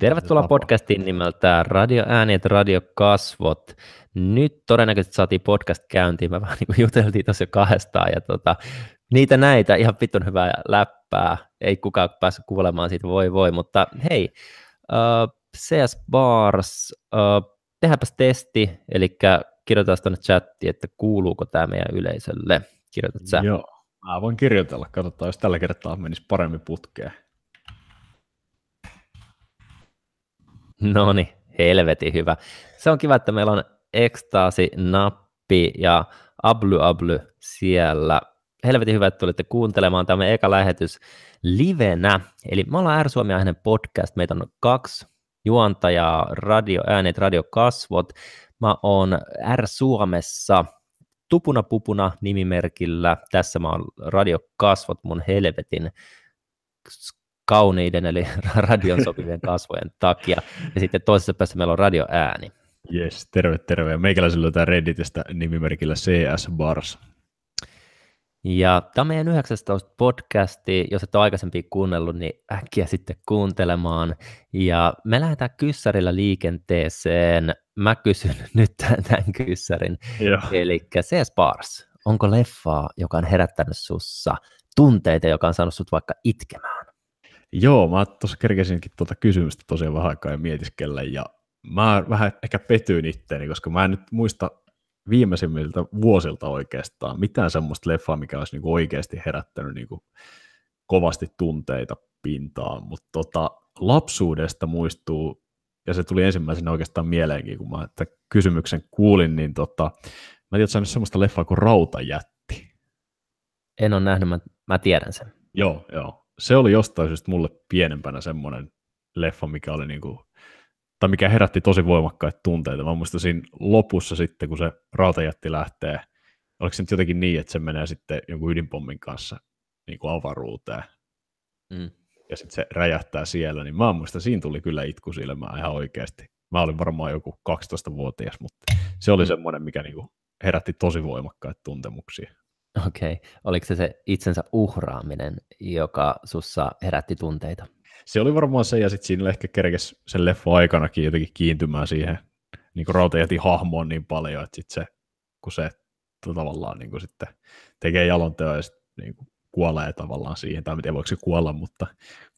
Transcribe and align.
Tervetuloa 0.00 0.48
podcastiin 0.48 1.04
nimeltä 1.04 1.64
Radio 1.66 2.04
Äänet, 2.08 2.44
Radio 2.44 2.80
Kasvot. 2.94 3.76
Nyt 4.14 4.52
todennäköisesti 4.66 5.14
saatiin 5.14 5.40
podcast 5.40 5.84
käyntiin, 5.90 6.30
me 6.30 6.40
vähän 6.40 6.56
niin 6.60 6.66
kuin 6.66 6.80
juteltiin 6.80 7.24
tuossa 7.24 7.42
jo 7.42 7.48
kahdestaan, 7.50 8.10
ja 8.14 8.20
tota, 8.20 8.56
niitä 9.14 9.36
näitä, 9.36 9.74
ihan 9.74 9.94
vitun 10.00 10.26
hyvää 10.26 10.52
läppää, 10.68 11.36
ei 11.60 11.76
kukaan 11.76 12.10
päässyt 12.20 12.44
kuulemaan 12.48 12.88
siitä, 12.88 13.08
voi 13.08 13.32
voi, 13.32 13.52
mutta 13.52 13.86
hei, 14.10 14.28
uh, 14.92 15.36
CS 15.56 16.04
Bars, 16.10 16.94
uh, 17.14 17.58
tehdäänpäs 17.80 18.14
testi, 18.16 18.70
eli 18.94 19.18
kirjoitetaan 19.64 19.98
tuonne 20.02 20.18
chattiin, 20.18 20.70
että 20.70 20.88
kuuluuko 20.96 21.46
tämä 21.46 21.66
meidän 21.66 21.96
yleisölle. 21.96 22.62
Kirjoitat 22.94 23.22
sä? 23.24 23.40
Joo, 23.44 23.64
mä 24.06 24.20
voin 24.20 24.36
kirjoitella, 24.36 24.86
katsotaan, 24.92 25.28
jos 25.28 25.38
tällä 25.38 25.58
kertaa 25.58 25.96
menisi 25.96 26.24
paremmin 26.28 26.60
putkeen. 26.60 27.12
No 30.94 31.12
niin, 31.12 31.28
helvetin 31.58 32.12
hyvä. 32.12 32.36
Se 32.78 32.90
on 32.90 32.98
kiva, 32.98 33.14
että 33.14 33.32
meillä 33.32 33.52
on 33.52 33.64
ekstaasi-nappi 33.92 35.72
ja 35.78 36.04
ably 36.42 36.78
ably 36.80 37.20
siellä. 37.38 38.20
Helvetin 38.64 38.94
hyvä, 38.94 39.06
että 39.06 39.18
tulitte 39.18 39.44
kuuntelemaan. 39.44 40.06
Tämä 40.06 40.26
eka 40.26 40.50
lähetys 40.50 40.98
livenä. 41.42 42.20
Eli 42.50 42.64
me 42.64 42.78
ollaan 42.78 43.06
R-Suomi 43.06 43.32
podcast. 43.62 44.16
Meitä 44.16 44.34
on 44.34 44.46
kaksi 44.60 45.06
juontajaa, 45.44 46.26
radio, 46.30 46.82
äänet, 46.86 47.18
radio 47.18 47.42
kasvot. 47.42 48.12
Mä 48.60 48.76
oon 48.82 49.18
R-Suomessa 49.56 50.64
Tupuna 51.28 51.62
Pupuna 51.62 52.12
nimimerkillä. 52.20 53.16
Tässä 53.30 53.58
mä 53.58 53.68
oon 53.68 53.84
radio 54.06 54.38
kasvot 54.56 54.98
mun 55.04 55.22
helvetin 55.28 55.92
kauniiden 57.50 58.06
eli 58.06 58.26
radion 58.68 59.04
sopivien 59.04 59.40
kasvojen 59.40 59.90
takia. 59.98 60.42
Ja 60.74 60.80
sitten 60.80 61.02
toisessa 61.02 61.34
päässä 61.34 61.58
meillä 61.58 61.72
on 61.72 61.78
radioääni. 61.78 62.52
Yes, 62.94 63.28
terve 63.30 63.58
terve. 63.58 63.96
Meikäläisellä 63.96 64.42
löytää 64.42 64.64
Redditistä 64.64 65.24
nimimerkillä 65.34 65.94
CS 65.94 66.48
Bars. 66.52 66.98
Ja 68.44 68.82
tämä 68.94 69.02
on 69.02 69.06
meidän 69.06 69.28
19 69.28 69.90
podcasti, 69.96 70.88
jos 70.90 71.02
et 71.02 71.14
ole 71.14 71.22
aikaisemmin 71.22 71.64
kuunnellut, 71.70 72.16
niin 72.16 72.32
äkkiä 72.52 72.86
sitten 72.86 73.16
kuuntelemaan. 73.28 74.16
Ja 74.52 74.94
me 75.04 75.20
lähdetään 75.20 75.50
kyssärillä 75.56 76.14
liikenteeseen. 76.14 77.54
Mä 77.76 77.96
kysyn 77.96 78.36
nyt 78.54 78.72
tämän 78.76 79.32
kyssärin. 79.36 79.98
Eli 80.52 80.80
CS 81.00 81.32
Bars, 81.34 81.88
onko 82.04 82.30
leffaa, 82.30 82.88
joka 82.96 83.18
on 83.18 83.24
herättänyt 83.24 83.78
sussa 83.78 84.34
tunteita, 84.76 85.28
joka 85.28 85.46
on 85.46 85.54
saanut 85.54 85.74
sut 85.74 85.92
vaikka 85.92 86.14
itkemään? 86.24 86.89
Joo, 87.52 87.88
mä 87.88 88.06
tuossa 88.06 88.36
kerkesinkin 88.36 88.92
tuota 88.96 89.14
kysymystä 89.14 89.64
tosiaan 89.66 89.94
vähän 89.94 90.08
aikaa 90.08 90.32
ja 90.32 90.38
mietiskellä, 90.38 91.02
ja 91.02 91.26
mä 91.66 92.04
vähän 92.08 92.32
ehkä 92.42 92.58
petyin 92.58 93.04
itteeni, 93.04 93.48
koska 93.48 93.70
mä 93.70 93.84
en 93.84 93.90
nyt 93.90 94.12
muista 94.12 94.50
viimeisimmiltä 95.10 95.80
vuosilta 96.00 96.48
oikeastaan 96.48 97.20
mitään 97.20 97.50
semmoista 97.50 97.90
leffaa, 97.90 98.16
mikä 98.16 98.38
olisi 98.38 98.56
niinku 98.56 98.72
oikeasti 98.72 99.22
herättänyt 99.26 99.74
niinku 99.74 100.04
kovasti 100.86 101.26
tunteita 101.38 101.96
pintaan, 102.22 102.82
mutta 102.82 103.08
tota, 103.12 103.50
lapsuudesta 103.80 104.66
muistuu, 104.66 105.42
ja 105.86 105.94
se 105.94 106.04
tuli 106.04 106.22
ensimmäisenä 106.22 106.70
oikeastaan 106.70 107.06
mieleenkin, 107.06 107.58
kun 107.58 107.70
mä 107.70 107.84
että 107.84 108.06
kysymyksen 108.28 108.84
kuulin, 108.90 109.36
niin 109.36 109.54
tota, 109.54 109.84
mä 110.50 110.58
tiedän, 110.58 110.64
että 110.64 110.84
semmoista 110.84 111.20
leffaa 111.20 111.44
kuin 111.44 111.58
Rautajätti. 111.58 112.74
En 113.80 113.92
ole 113.92 114.00
nähnyt, 114.00 114.28
mä, 114.28 114.38
mä 114.66 114.78
tiedän 114.78 115.12
sen. 115.12 115.32
Joo, 115.54 115.84
joo 115.92 116.20
se 116.40 116.56
oli 116.56 116.72
jostain 116.72 117.08
syystä 117.08 117.30
mulle 117.30 117.48
pienempänä 117.68 118.20
semmoinen 118.20 118.72
leffa, 119.16 119.46
mikä 119.46 119.72
oli 119.72 119.86
niinku, 119.86 120.24
tai 120.98 121.08
mikä 121.08 121.28
herätti 121.28 121.60
tosi 121.60 121.84
voimakkaita 121.84 122.40
tunteita. 122.44 122.84
Mä 122.84 122.94
muistan 122.94 123.20
siinä 123.20 123.42
lopussa 123.60 124.16
sitten, 124.16 124.48
kun 124.48 124.58
se 124.58 124.72
rautajätti 124.92 125.52
lähtee, 125.52 126.00
oliko 126.60 126.74
se 126.74 126.82
nyt 126.82 126.90
jotenkin 126.90 127.20
niin, 127.20 127.40
että 127.40 127.52
se 127.52 127.58
menee 127.58 127.86
sitten 127.86 128.22
jonkun 128.28 128.52
ydinpommin 128.52 129.00
kanssa 129.00 129.36
niin 129.88 129.98
kuin 129.98 130.12
avaruuteen, 130.12 130.82
mm. 131.72 131.90
ja 132.30 132.36
sitten 132.36 132.54
se 132.54 132.66
räjähtää 132.70 133.24
siellä, 133.24 133.64
niin 133.64 133.76
mä 133.76 133.92
muistan, 133.92 134.20
siinä 134.20 134.40
tuli 134.40 134.60
kyllä 134.60 134.82
itku 134.82 135.12
silmään 135.12 135.58
ihan 135.58 135.72
oikeasti. 135.72 136.24
Mä 136.50 136.62
olin 136.62 136.78
varmaan 136.78 137.12
joku 137.12 137.40
12-vuotias, 137.50 138.40
mutta 138.40 138.74
se 138.98 139.12
oli 139.12 139.22
mm. 139.22 139.28
semmoinen, 139.28 139.62
mikä 139.62 139.82
niin 139.82 139.94
kuin 139.94 140.08
herätti 140.44 140.72
tosi 140.72 141.04
voimakkaita 141.04 141.60
tuntemuksia. 141.64 142.34
Okei. 142.86 143.12
Okay. 143.12 143.30
Oliko 143.44 143.66
se 143.66 143.76
se 143.76 144.00
itsensä 144.06 144.44
uhraaminen, 144.52 145.36
joka 145.60 146.16
sussa 146.24 146.70
herätti 146.82 147.16
tunteita? 147.16 147.66
Se 148.04 148.20
oli 148.20 148.34
varmaan 148.34 148.64
se, 148.64 148.78
ja 148.78 148.88
sitten 148.88 149.06
siinä 149.06 149.28
ehkä 149.28 149.48
kerkesi 149.48 150.00
sen 150.06 150.24
leffo 150.24 150.54
aikanakin 150.54 151.04
jotenkin 151.04 151.30
kiintymään 151.34 151.86
siihen 151.86 152.18
niin 152.74 152.86
rautajätin 152.88 153.40
hahmoon 153.40 153.88
niin 153.88 154.06
paljon, 154.06 154.44
että 154.44 154.56
sitten 154.56 154.74
se, 154.74 154.92
kun 155.40 155.52
se 155.52 155.70
tavallaan 156.20 156.78
niin 156.78 156.90
kuin 156.90 157.00
sitten 157.00 157.28
tekee 157.80 158.06
jalonteon 158.06 158.56
ja 158.56 158.62
sitten 158.62 158.82
niin 159.00 159.14
kuin 159.14 159.28
kuolee 159.52 159.92
tavallaan 159.92 160.36
siihen, 160.36 160.64
tai 160.64 160.74
en 160.74 160.82
tiedä 160.82 160.94
voiko 160.94 161.06
se 161.06 161.16
kuolla, 161.24 161.52
mutta 161.52 161.86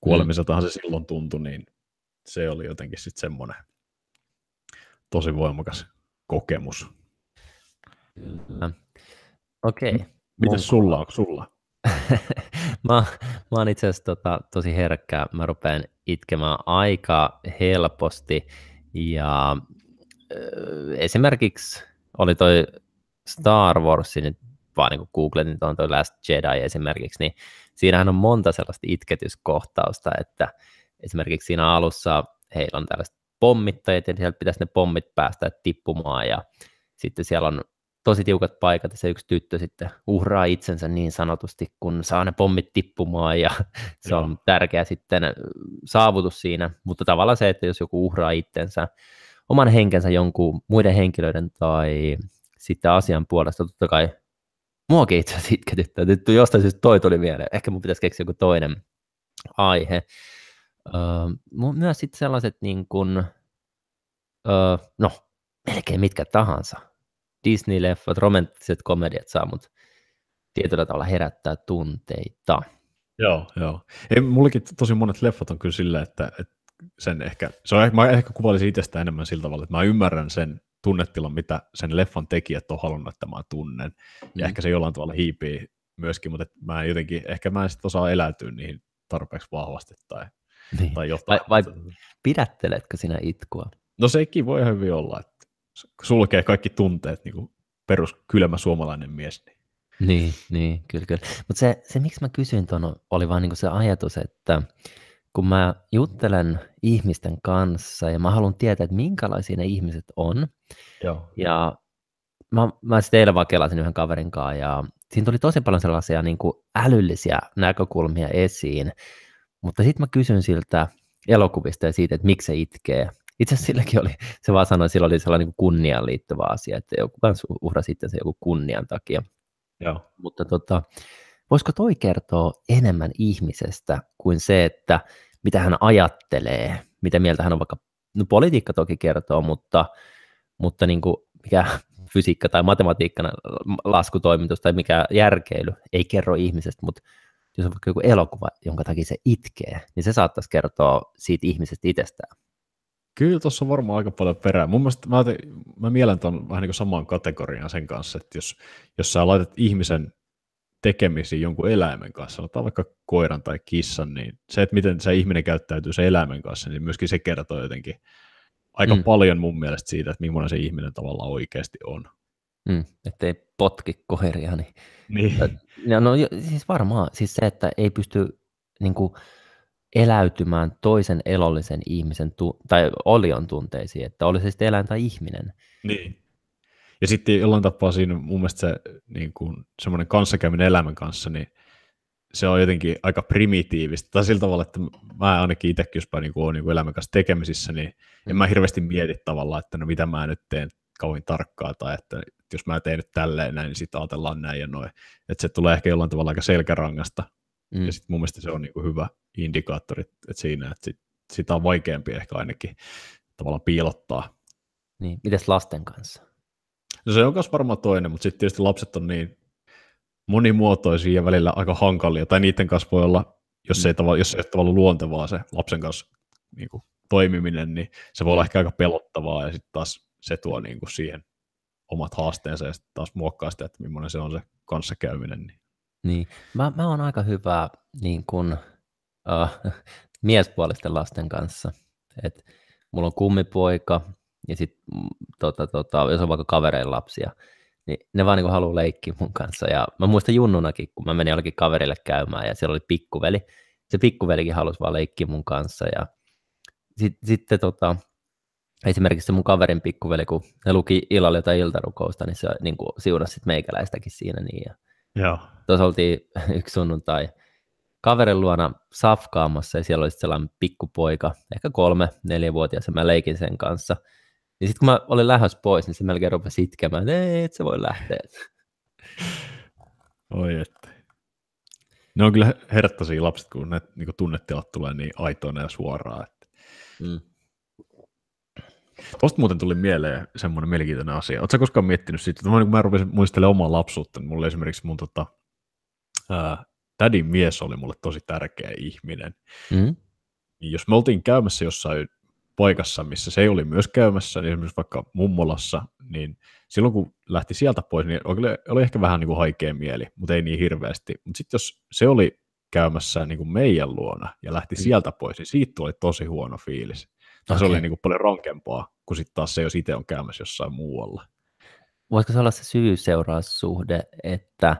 kuolemiseltahan 0.00 0.62
mm. 0.62 0.68
se 0.68 0.72
silloin 0.72 1.06
tuntui, 1.06 1.40
niin 1.40 1.66
se 2.26 2.50
oli 2.50 2.66
jotenkin 2.66 2.98
sitten 2.98 3.20
semmoinen 3.20 3.56
tosi 5.10 5.36
voimakas 5.36 5.86
kokemus. 6.26 6.86
Kyllä. 8.14 8.70
Okei. 9.62 9.94
Okay. 9.94 10.06
Miten 10.40 10.58
sulla 10.58 10.98
on 10.98 11.06
sulla? 11.08 11.52
mä, 12.88 13.04
mä 13.50 13.58
oon 13.58 13.68
itse 13.68 13.86
asiassa 13.86 14.04
tota, 14.04 14.40
tosi 14.52 14.76
herkkä. 14.76 15.26
Mä 15.32 15.46
rupean 15.46 15.84
itkemään 16.06 16.58
aika 16.66 17.40
helposti. 17.60 18.46
Ja 18.94 19.56
äh, 20.32 20.98
esimerkiksi 20.98 21.84
oli 22.18 22.34
toi 22.34 22.66
Star 23.26 23.80
Wars, 23.80 24.16
nyt 24.16 24.38
vaan 24.76 24.90
niin 24.90 25.08
Google, 25.14 25.44
niin 25.44 25.58
on 25.60 25.76
toi 25.76 25.88
Last 25.88 26.28
Jedi 26.28 26.60
esimerkiksi, 26.62 27.16
niin 27.20 27.34
siinähän 27.74 28.08
on 28.08 28.14
monta 28.14 28.52
sellaista 28.52 28.86
itketyskohtausta, 28.90 30.10
että 30.20 30.48
esimerkiksi 31.00 31.46
siinä 31.46 31.68
alussa 31.68 32.24
heillä 32.54 32.78
on 32.78 32.86
tällaiset 32.86 33.16
pommittajat, 33.40 34.08
ja 34.08 34.16
sieltä 34.16 34.38
pitäisi 34.38 34.60
ne 34.60 34.66
pommit 34.66 35.14
päästä 35.14 35.50
tippumaan, 35.62 36.28
ja 36.28 36.44
sitten 36.96 37.24
siellä 37.24 37.48
on 37.48 37.60
tosi 38.04 38.24
tiukat 38.24 38.60
paikat 38.60 38.92
ja 38.92 38.98
se 38.98 39.10
yksi 39.10 39.26
tyttö 39.28 39.58
sitten 39.58 39.90
uhraa 40.06 40.44
itsensä 40.44 40.88
niin 40.88 41.12
sanotusti, 41.12 41.72
kun 41.80 42.04
saa 42.04 42.24
ne 42.24 42.32
pommit 42.32 42.72
tippumaan 42.72 43.40
ja 43.40 43.50
se 44.08 44.14
on 44.14 44.38
tärkeä 44.46 44.84
sitten 44.84 45.22
saavutus 45.84 46.40
siinä, 46.40 46.70
mutta 46.84 47.04
tavallaan 47.04 47.36
se, 47.36 47.48
että 47.48 47.66
jos 47.66 47.80
joku 47.80 48.06
uhraa 48.06 48.30
itsensä, 48.30 48.88
oman 49.48 49.68
henkensä 49.68 50.10
jonkun 50.10 50.60
muiden 50.68 50.94
henkilöiden 50.94 51.50
tai 51.50 52.16
sitten 52.58 52.90
asian 52.90 53.26
puolesta, 53.26 53.64
totta 53.64 53.88
kai 53.88 54.08
muakin 54.88 55.18
itse 55.18 55.34
asiassa 55.34 55.54
itketyttää. 55.54 56.04
Nyt 56.04 56.28
jostain 56.28 56.62
syystä 56.62 56.80
toi 56.80 57.00
tuli 57.00 57.18
mieleen. 57.18 57.48
Ehkä 57.52 57.70
mun 57.70 57.82
pitäisi 57.82 58.00
keksiä 58.00 58.24
joku 58.24 58.34
toinen 58.34 58.84
aihe. 59.56 60.02
Öö, 60.94 61.02
myös 61.74 61.98
sitten 61.98 62.18
sellaiset 62.18 62.56
niin 62.60 62.86
kuin, 62.88 63.16
öö, 64.48 64.76
no, 64.98 65.10
melkein 65.66 66.00
mitkä 66.00 66.24
tahansa 66.24 66.91
Disney-leffat, 67.48 68.18
romanttiset 68.18 68.78
komediat 68.84 69.28
saa 69.28 69.46
mut 69.46 69.70
tietyllä 70.54 70.86
tavalla 70.86 71.04
herättää 71.04 71.56
tunteita. 71.56 72.62
Joo, 73.18 73.46
joo. 73.56 73.80
Ei, 74.10 74.20
mullekin 74.20 74.62
tosi 74.78 74.94
monet 74.94 75.22
leffat 75.22 75.50
on 75.50 75.58
kyllä 75.58 75.72
silleen, 75.72 76.02
että, 76.02 76.32
että 76.38 76.54
sen 76.98 77.22
ehkä, 77.22 77.50
se 77.64 77.74
on, 77.74 77.90
mä 77.92 78.10
ehkä 78.10 78.32
kuvailisin 78.32 78.68
itsestä 78.68 79.00
enemmän 79.00 79.26
sillä 79.26 79.42
tavalla, 79.42 79.64
että 79.64 79.76
mä 79.76 79.82
ymmärrän 79.82 80.30
sen 80.30 80.60
tunnetilan, 80.84 81.32
mitä 81.34 81.62
sen 81.74 81.96
leffan 81.96 82.28
tekijät 82.28 82.70
on 82.70 82.78
halunnut, 82.82 83.14
että 83.14 83.26
mä 83.26 83.42
tunnen. 83.50 83.92
Ja 84.22 84.28
mm. 84.34 84.44
ehkä 84.44 84.62
se 84.62 84.68
jollain 84.68 84.94
tavalla 84.94 85.12
hiipii 85.12 85.68
myöskin, 85.96 86.30
mutta 86.30 86.46
mä 86.60 86.82
en 86.82 86.88
jotenkin, 86.88 87.22
ehkä 87.28 87.50
mä 87.50 87.62
en 87.62 87.70
sitten 87.70 87.86
osaa 87.86 88.10
eläytyä 88.10 88.50
niihin 88.50 88.82
tarpeeksi 89.08 89.48
vahvasti 89.52 89.94
tai, 90.08 90.26
niin. 90.80 90.94
tai 90.94 91.08
jotain. 91.08 91.40
Vai, 91.48 91.62
vai 91.64 91.74
pidätteletkö 92.22 92.96
sinä 92.96 93.18
itkua? 93.22 93.70
No 94.00 94.08
sekin 94.08 94.46
voi 94.46 94.64
hyvin 94.64 94.92
olla, 94.92 95.20
että 95.20 95.31
sulkee 96.02 96.42
kaikki 96.42 96.70
tunteet, 96.70 97.24
niin 97.24 97.34
kuin 97.34 97.50
perus 97.86 98.16
kylmä 98.28 98.58
suomalainen 98.58 99.10
mies. 99.10 99.44
Niin, 100.00 100.08
niin, 100.08 100.34
niin 100.50 100.84
kyllä, 100.88 101.06
kyllä. 101.06 101.22
Mutta 101.48 101.60
se, 101.60 101.82
se, 101.84 102.00
miksi 102.00 102.20
mä 102.20 102.28
kysyin 102.28 102.66
tuon, 102.66 102.96
oli 103.10 103.28
vaan 103.28 103.42
niin 103.42 103.56
se 103.56 103.68
ajatus, 103.68 104.16
että 104.16 104.62
kun 105.32 105.46
mä 105.46 105.74
juttelen 105.92 106.60
ihmisten 106.82 107.36
kanssa 107.42 108.10
ja 108.10 108.18
mä 108.18 108.30
haluan 108.30 108.54
tietää, 108.54 108.84
että 108.84 108.96
minkälaisia 108.96 109.56
ne 109.56 109.64
ihmiset 109.64 110.04
on. 110.16 110.46
Joo. 111.04 111.30
Ja 111.36 111.76
mä, 112.50 112.68
mä 112.82 113.00
sitten 113.00 113.20
eilen 113.20 113.34
vaan 113.34 113.46
kelasin 113.46 113.78
yhden 113.78 113.94
kaverin 113.94 114.30
kanssa 114.30 114.54
ja 114.54 114.84
siinä 115.12 115.24
tuli 115.24 115.38
tosi 115.38 115.60
paljon 115.60 115.80
sellaisia 115.80 116.22
niin 116.22 116.38
kuin 116.38 116.52
älyllisiä 116.74 117.38
näkökulmia 117.56 118.28
esiin. 118.28 118.92
Mutta 119.60 119.82
sitten 119.82 120.02
mä 120.02 120.06
kysyn 120.10 120.42
siltä 120.42 120.88
elokuvista 121.28 121.86
ja 121.86 121.92
siitä, 121.92 122.14
että 122.14 122.26
miksi 122.26 122.46
se 122.46 122.54
itkee. 122.54 123.10
Itse 123.42 123.54
asiassa 123.54 123.66
silläkin 123.66 124.00
oli, 124.00 124.14
se 124.42 124.52
vaan 124.52 124.66
sanoi, 124.66 124.86
että 124.86 124.92
sillä 124.92 125.06
oli 125.06 125.18
sellainen 125.18 125.46
niin 125.48 125.54
kunniaan 125.56 126.06
liittyvä 126.06 126.42
asia, 126.48 126.76
että 126.76 126.94
joku 126.98 127.18
kanssa 127.22 127.48
uhrasi 127.60 127.96
se 128.06 128.18
joku 128.18 128.36
kunnian 128.40 128.86
takia. 128.86 129.22
Joo. 129.80 130.12
Mutta 130.18 130.44
tota, 130.44 130.82
voisiko 131.50 131.72
toi 131.72 131.94
kertoa 131.94 132.52
enemmän 132.68 133.10
ihmisestä 133.18 134.02
kuin 134.18 134.40
se, 134.40 134.64
että 134.64 135.00
mitä 135.44 135.60
hän 135.60 135.76
ajattelee, 135.80 136.80
mitä 137.00 137.18
mieltä 137.18 137.42
hän 137.42 137.52
on 137.52 137.58
vaikka, 137.58 137.76
no 138.14 138.24
politiikka 138.28 138.72
toki 138.72 138.96
kertoo, 138.96 139.42
mutta, 139.42 139.84
mutta 140.58 140.86
niin 140.86 141.00
kuin 141.00 141.16
mikä 141.42 141.64
fysiikka 142.12 142.48
tai 142.48 142.62
matematiikkana 142.62 143.30
laskutoimitus 143.84 144.60
tai 144.60 144.72
mikä 144.72 145.04
järkeily 145.10 145.72
ei 145.92 146.04
kerro 146.04 146.34
ihmisestä, 146.34 146.86
mutta 146.86 147.02
jos 147.58 147.66
on 147.66 147.72
vaikka 147.72 147.90
joku 147.90 148.00
elokuva, 148.00 148.48
jonka 148.64 148.84
takia 148.84 149.04
se 149.04 149.16
itkee, 149.24 149.80
niin 149.96 150.04
se 150.04 150.12
saattaisi 150.12 150.50
kertoa 150.50 151.12
siitä 151.16 151.46
ihmisestä 151.46 151.88
itsestään. 151.88 152.41
Kyllä 153.14 153.40
tuossa 153.40 153.64
on 153.64 153.68
varmaan 153.68 153.96
aika 153.96 154.10
paljon 154.10 154.36
perää. 154.36 154.66
Mun 154.66 154.80
mielestä 154.80 155.08
mä, 155.08 155.24
te, 155.24 155.38
mä 155.80 155.90
mielen 155.90 156.18
tuon 156.18 156.48
vähän 156.48 156.62
niin 156.62 156.68
kuin 156.68 156.74
samaan 156.74 157.06
kategoriaan 157.06 157.70
sen 157.70 157.86
kanssa, 157.86 158.18
että 158.22 158.38
jos, 158.38 158.56
jos 158.98 159.12
sä 159.12 159.26
laitat 159.26 159.52
ihmisen 159.56 160.12
tekemisiin 160.82 161.42
jonkun 161.42 161.70
eläimen 161.70 162.12
kanssa, 162.12 162.36
sanotaan 162.36 162.64
vaikka 162.64 162.84
koiran 163.06 163.42
tai 163.42 163.58
kissan, 163.64 164.14
niin 164.14 164.38
se, 164.50 164.62
että 164.62 164.74
miten 164.74 165.00
se 165.00 165.14
ihminen 165.14 165.44
käyttäytyy 165.44 165.92
se 165.92 166.06
eläimen 166.06 166.42
kanssa, 166.42 166.70
niin 166.70 166.82
myöskin 166.82 167.08
se 167.08 167.18
kertoo 167.18 167.62
jotenkin 167.62 167.94
aika 168.74 168.94
mm. 168.94 169.04
paljon 169.04 169.38
mun 169.38 169.58
mielestä 169.58 169.90
siitä, 169.90 170.10
että 170.10 170.20
millainen 170.20 170.48
se 170.48 170.56
ihminen 170.56 170.94
tavallaan 170.94 171.30
oikeasti 171.30 171.78
on. 171.84 172.04
Mm, 172.68 172.84
ettei 173.06 173.34
potki 173.56 174.04
koiria. 174.06 174.56
Niin, 174.56 174.74
niin. 175.08 175.60
No, 175.86 176.00
no 176.00 176.12
siis 176.50 176.68
varmaan, 176.68 177.10
siis 177.12 177.34
se, 177.34 177.46
että 177.46 177.70
ei 177.76 177.90
pysty 177.90 178.38
niin 178.80 178.94
kuin, 178.94 179.12
eläytymään 179.94 180.72
toisen 180.80 181.20
elollisen 181.24 181.80
ihmisen 181.86 182.32
tu- 182.34 182.58
tai 182.68 182.90
olion 183.04 183.46
tunteisiin, 183.46 184.06
että 184.06 184.26
oli 184.26 184.40
se 184.40 184.50
sitten 184.50 184.68
eläin 184.68 184.86
tai 184.86 185.04
ihminen. 185.04 185.52
Niin. 185.82 186.18
Ja 187.00 187.06
sitten 187.06 187.40
jollain 187.40 187.62
tapaa 187.62 187.92
siinä 187.92 188.14
mun 188.14 188.40
mielestä 188.40 188.60
se 188.60 188.80
niin 189.08 189.32
kuin, 189.32 189.56
semmoinen 189.82 190.06
kanssakäyminen 190.06 190.66
elämän 190.66 190.94
kanssa, 190.94 191.30
niin 191.30 191.46
se 192.34 192.48
on 192.48 192.60
jotenkin 192.60 192.96
aika 193.02 193.22
primitiivistä. 193.22 194.08
Tai 194.10 194.24
sillä 194.24 194.40
tavalla, 194.40 194.62
että 194.62 194.80
mä 195.20 195.40
ainakin 195.40 195.70
itsekin, 195.70 195.98
jos 195.98 196.08
niin 196.20 196.32
olen 196.34 196.54
niin 196.54 196.70
elämän 196.70 196.94
kanssa 196.94 197.10
tekemisissä, 197.10 197.72
niin 197.72 197.94
en 198.26 198.36
mä 198.36 198.46
hirveästi 198.46 198.80
mieti 198.80 199.14
tavallaan, 199.24 199.60
että 199.60 199.78
no 199.78 199.86
mitä 199.86 200.06
mä 200.06 200.26
nyt 200.26 200.40
teen 200.48 200.68
kauhean 200.98 201.22
tarkkaa, 201.26 201.74
tai 201.74 201.94
että 201.94 202.22
jos 202.52 202.66
mä 202.66 202.80
teen 202.80 202.98
nyt 202.98 203.12
tälleen 203.12 203.54
näin, 203.54 203.68
niin 203.68 203.76
sitten 203.76 204.00
ajatellaan 204.00 204.42
näin 204.42 204.60
ja 204.60 204.66
noin. 204.66 204.90
Että 205.28 205.42
se 205.42 205.48
tulee 205.48 205.74
ehkä 205.74 205.88
jollain 205.88 206.10
tavalla 206.10 206.30
aika 206.30 206.42
selkärangasta. 206.42 207.22
Mm. 207.74 207.86
Ja 207.86 207.92
sitten 207.92 208.06
mun 208.08 208.20
mielestä 208.20 208.40
se 208.40 208.50
on 208.50 208.62
niin 208.62 208.72
kuin 208.72 208.86
hyvä 208.86 209.08
indikaattori 209.36 210.00
että 210.02 210.40
siinä, 210.42 210.66
että 210.66 210.84
sit, 210.84 210.98
sitä 211.32 211.54
on 211.54 211.62
vaikeampi 211.62 212.12
ehkä 212.12 212.34
ainakin 212.34 212.76
tavallaan 213.36 213.60
piilottaa. 213.60 214.36
Niin, 214.98 215.20
mites 215.24 215.48
lasten 215.48 215.84
kanssa? 215.84 216.22
No 217.06 217.12
se 217.12 217.24
on 217.24 217.34
myös 217.34 217.52
varmaan 217.52 217.78
toinen, 217.78 218.10
mutta 218.10 218.22
sitten 218.22 218.38
tietysti 218.38 218.62
lapset 218.62 218.96
on 218.96 219.06
niin 219.06 219.38
monimuotoisia 220.28 221.12
ja 221.12 221.24
välillä 221.24 221.52
aika 221.56 221.74
hankalia, 221.74 222.26
tai 222.26 222.40
niiden 222.40 222.66
kanssa 222.66 222.88
voi 222.92 223.02
olla, 223.02 223.38
jos, 223.68 223.84
mm. 223.84 223.88
ei, 223.88 223.94
tavalla, 223.94 224.18
jos 224.18 224.34
ei 224.34 224.38
ole 224.38 224.44
tavallaan 224.44 224.74
luontevaa 224.74 225.26
se 225.26 225.40
lapsen 225.52 225.80
kanssa 225.80 226.06
niin 226.56 226.68
kuin, 226.68 226.82
toimiminen, 227.08 227.74
niin 227.74 227.90
se 228.12 228.24
voi 228.24 228.32
olla 228.32 228.42
ehkä 228.42 228.58
aika 228.58 228.70
pelottavaa, 228.70 229.46
ja 229.46 229.52
sitten 229.52 229.70
taas 229.72 230.08
se 230.20 230.36
tuo 230.36 230.60
niin 230.60 230.80
kuin, 230.80 230.90
siihen 230.90 231.24
omat 231.88 232.14
haasteensa, 232.14 232.66
ja 232.66 232.72
sitten 232.72 232.90
taas 232.94 233.14
muokkaa 233.14 233.50
sitä, 233.50 233.64
että 233.64 233.82
millainen 233.82 234.10
se 234.10 234.18
on 234.18 234.32
se 234.32 234.40
kanssakäyminen. 234.64 235.46
Niin. 235.46 235.60
Niin, 236.02 236.26
mä, 236.54 236.72
mä 236.76 236.88
oon 236.88 237.00
aika 237.00 237.22
hyvä 237.22 237.70
niin 238.00 238.24
kun, 238.26 238.56
uh, 239.28 239.72
miespuolisten 240.22 240.94
lasten 240.94 241.28
kanssa. 241.28 241.72
Et 242.22 242.44
mulla 242.92 243.06
on 243.06 243.14
kummipoika, 243.14 244.00
ja 244.48 244.56
sitten 244.56 244.84
mm, 244.94 245.08
tota, 245.38 245.66
tota, 245.66 246.06
jos 246.10 246.20
on 246.20 246.28
vaikka 246.28 246.44
kavereiden 246.44 246.90
lapsia, 246.90 247.30
niin 247.86 247.98
ne 248.12 248.24
vaan 248.24 248.38
niin 248.38 248.50
haluaa 248.50 248.74
leikkiä 248.74 249.14
mun 249.20 249.32
kanssa. 249.32 249.66
Ja 249.66 249.86
mä 249.98 250.06
muistan 250.06 250.34
junnunakin, 250.34 250.88
kun 250.94 251.04
mä 251.04 251.14
menin 251.14 251.30
jollekin 251.30 251.56
kaverille 251.56 251.94
käymään, 252.04 252.46
ja 252.46 252.54
siellä 252.54 252.72
oli 252.72 252.80
pikkuveli. 252.88 253.40
Se 253.88 253.98
pikkuvelikin 253.98 254.54
halusi 254.54 254.80
vaan 254.80 254.92
leikkiä 254.92 255.26
mun 255.26 255.44
kanssa. 255.44 255.86
Ja 255.86 256.06
sit, 256.96 257.18
sitten 257.24 257.60
tota, 257.60 257.96
esimerkiksi 258.86 259.26
se 259.26 259.32
mun 259.32 259.44
kaverin 259.44 259.80
pikkuveli, 259.80 260.24
kun 260.24 260.42
ne 260.66 260.72
luki 260.72 261.02
illalla 261.10 261.38
jotain 261.38 261.60
iltarukousta, 261.60 262.26
niin 262.26 262.36
se 262.36 262.48
niin 262.62 262.76
siunasi 262.98 263.34
sit 263.34 263.46
meikäläistäkin 263.46 264.12
siinä. 264.12 264.42
Niin, 264.42 264.62
ja 264.66 264.74
Joo. 265.16 265.38
Tuossa 265.66 265.84
oltiin 265.84 266.20
yksi 266.58 266.72
sunnuntai 266.72 267.28
kaverin 268.02 268.40
luona 268.40 268.72
safkaamassa 268.92 269.78
ja 269.78 269.84
siellä 269.84 270.02
oli 270.02 270.10
sellainen 270.10 270.50
pikkupoika, 270.60 271.34
ehkä 271.54 271.70
kolme, 271.70 272.08
neljävuotias 272.22 272.86
ja 272.86 272.92
mä 272.92 273.06
leikin 273.06 273.38
sen 273.38 273.58
kanssa. 273.58 273.96
Ja 274.60 274.66
sitten 274.66 274.78
kun 274.78 274.86
mä 274.86 275.00
olin 275.08 275.28
lähes 275.28 275.56
pois, 275.56 275.86
niin 275.86 275.94
se 275.94 276.04
melkein 276.04 276.32
rupesi 276.32 276.62
itkemään, 276.62 277.08
että 277.08 277.22
ei, 277.22 277.44
et 277.44 277.52
se 277.52 277.64
voi 277.64 277.82
lähteä. 277.82 278.18
Oi 280.34 280.60
että. 280.60 280.88
Ne 282.14 282.24
on 282.24 282.32
kyllä 282.32 282.54
herttaisia 282.72 283.22
lapset, 283.22 283.48
kun 283.52 283.70
ne 283.70 283.80
niin 283.96 284.08
tunnetilat 284.16 284.72
tulee 284.72 284.94
niin 284.94 285.10
aitoina 285.16 285.62
ja 285.62 285.68
suoraan. 285.68 286.26
Että. 286.26 286.46
Mm. 287.00 287.20
Tuosta 289.20 289.40
muuten 289.40 289.58
tuli 289.58 289.74
mieleen 289.74 290.28
semmoinen 290.36 290.68
mielenkiintoinen 290.68 291.14
asia. 291.14 291.40
Oletko 291.40 291.58
koskaan 291.58 291.84
miettinyt 291.84 292.20
siitä, 292.20 292.40
että 292.40 292.50
kun 292.50 292.70
mä 292.70 292.82
rupesin 292.82 293.14
muistelemaan 293.14 293.50
omaa 293.50 293.72
lapsuutta, 293.72 294.20
niin 294.20 294.28
mulle 294.28 294.46
esimerkiksi 294.46 294.86
mun 294.86 294.96
tota, 294.96 295.26
ää, 296.30 296.64
tädin 297.02 297.26
mies 297.26 297.62
oli 297.62 297.76
mulle 297.76 297.94
tosi 298.02 298.20
tärkeä 298.26 298.70
ihminen. 298.78 299.34
Mm. 299.70 299.96
Niin 300.60 300.72
jos 300.72 300.88
me 300.88 300.96
oltiin 300.96 301.22
käymässä 301.22 301.64
jossain 301.64 302.08
paikassa, 302.56 303.04
missä 303.04 303.30
se 303.30 303.40
ei 303.40 303.48
oli 303.48 303.64
myös 303.64 303.88
käymässä, 303.88 304.40
niin 304.40 304.52
esimerkiksi 304.52 304.76
vaikka 304.76 305.10
mummolassa, 305.12 305.82
niin 306.08 306.38
silloin 306.68 306.92
kun 306.92 307.14
lähti 307.28 307.54
sieltä 307.54 307.82
pois, 307.82 308.06
niin 308.06 308.20
oli, 308.24 308.40
oli 308.68 308.82
ehkä 308.82 309.00
vähän 309.00 309.20
niin 309.20 309.26
kuin 309.26 309.36
haikea 309.36 309.74
mieli, 309.74 310.06
mutta 310.16 310.34
ei 310.34 310.42
niin 310.42 310.58
hirveästi. 310.58 311.14
Mutta 311.24 311.38
sitten 311.38 311.54
jos 311.54 311.82
se 311.92 312.08
oli 312.08 312.40
käymässä 312.72 313.26
niin 313.26 313.38
kuin 313.38 313.52
meidän 313.52 313.96
luona 313.96 314.34
ja 314.42 314.52
lähti 314.52 314.74
mm. 314.74 314.82
sieltä 314.82 315.12
pois, 315.12 315.38
niin 315.38 315.46
siitä 315.46 315.72
tuli 315.76 315.92
tosi 316.00 316.24
huono 316.24 316.56
fiilis. 316.58 317.08
Okay. 317.50 317.58
Se 317.58 317.64
oli 317.64 317.80
niin 317.80 317.90
kuin 317.90 318.00
paljon 318.02 318.20
rankempaa 318.20 318.88
kuin 319.06 319.16
sitten 319.16 319.34
taas 319.34 319.54
se, 319.54 319.62
jos 319.62 319.74
itse 319.74 319.94
on 319.94 320.06
käymässä 320.06 320.42
jossain 320.42 320.72
muualla. 320.72 321.26
Voisiko 322.10 322.32
se 322.32 322.38
olla 322.38 322.50
se 322.50 322.64
syy-seuraussuhde, 322.64 324.02
että 324.22 324.76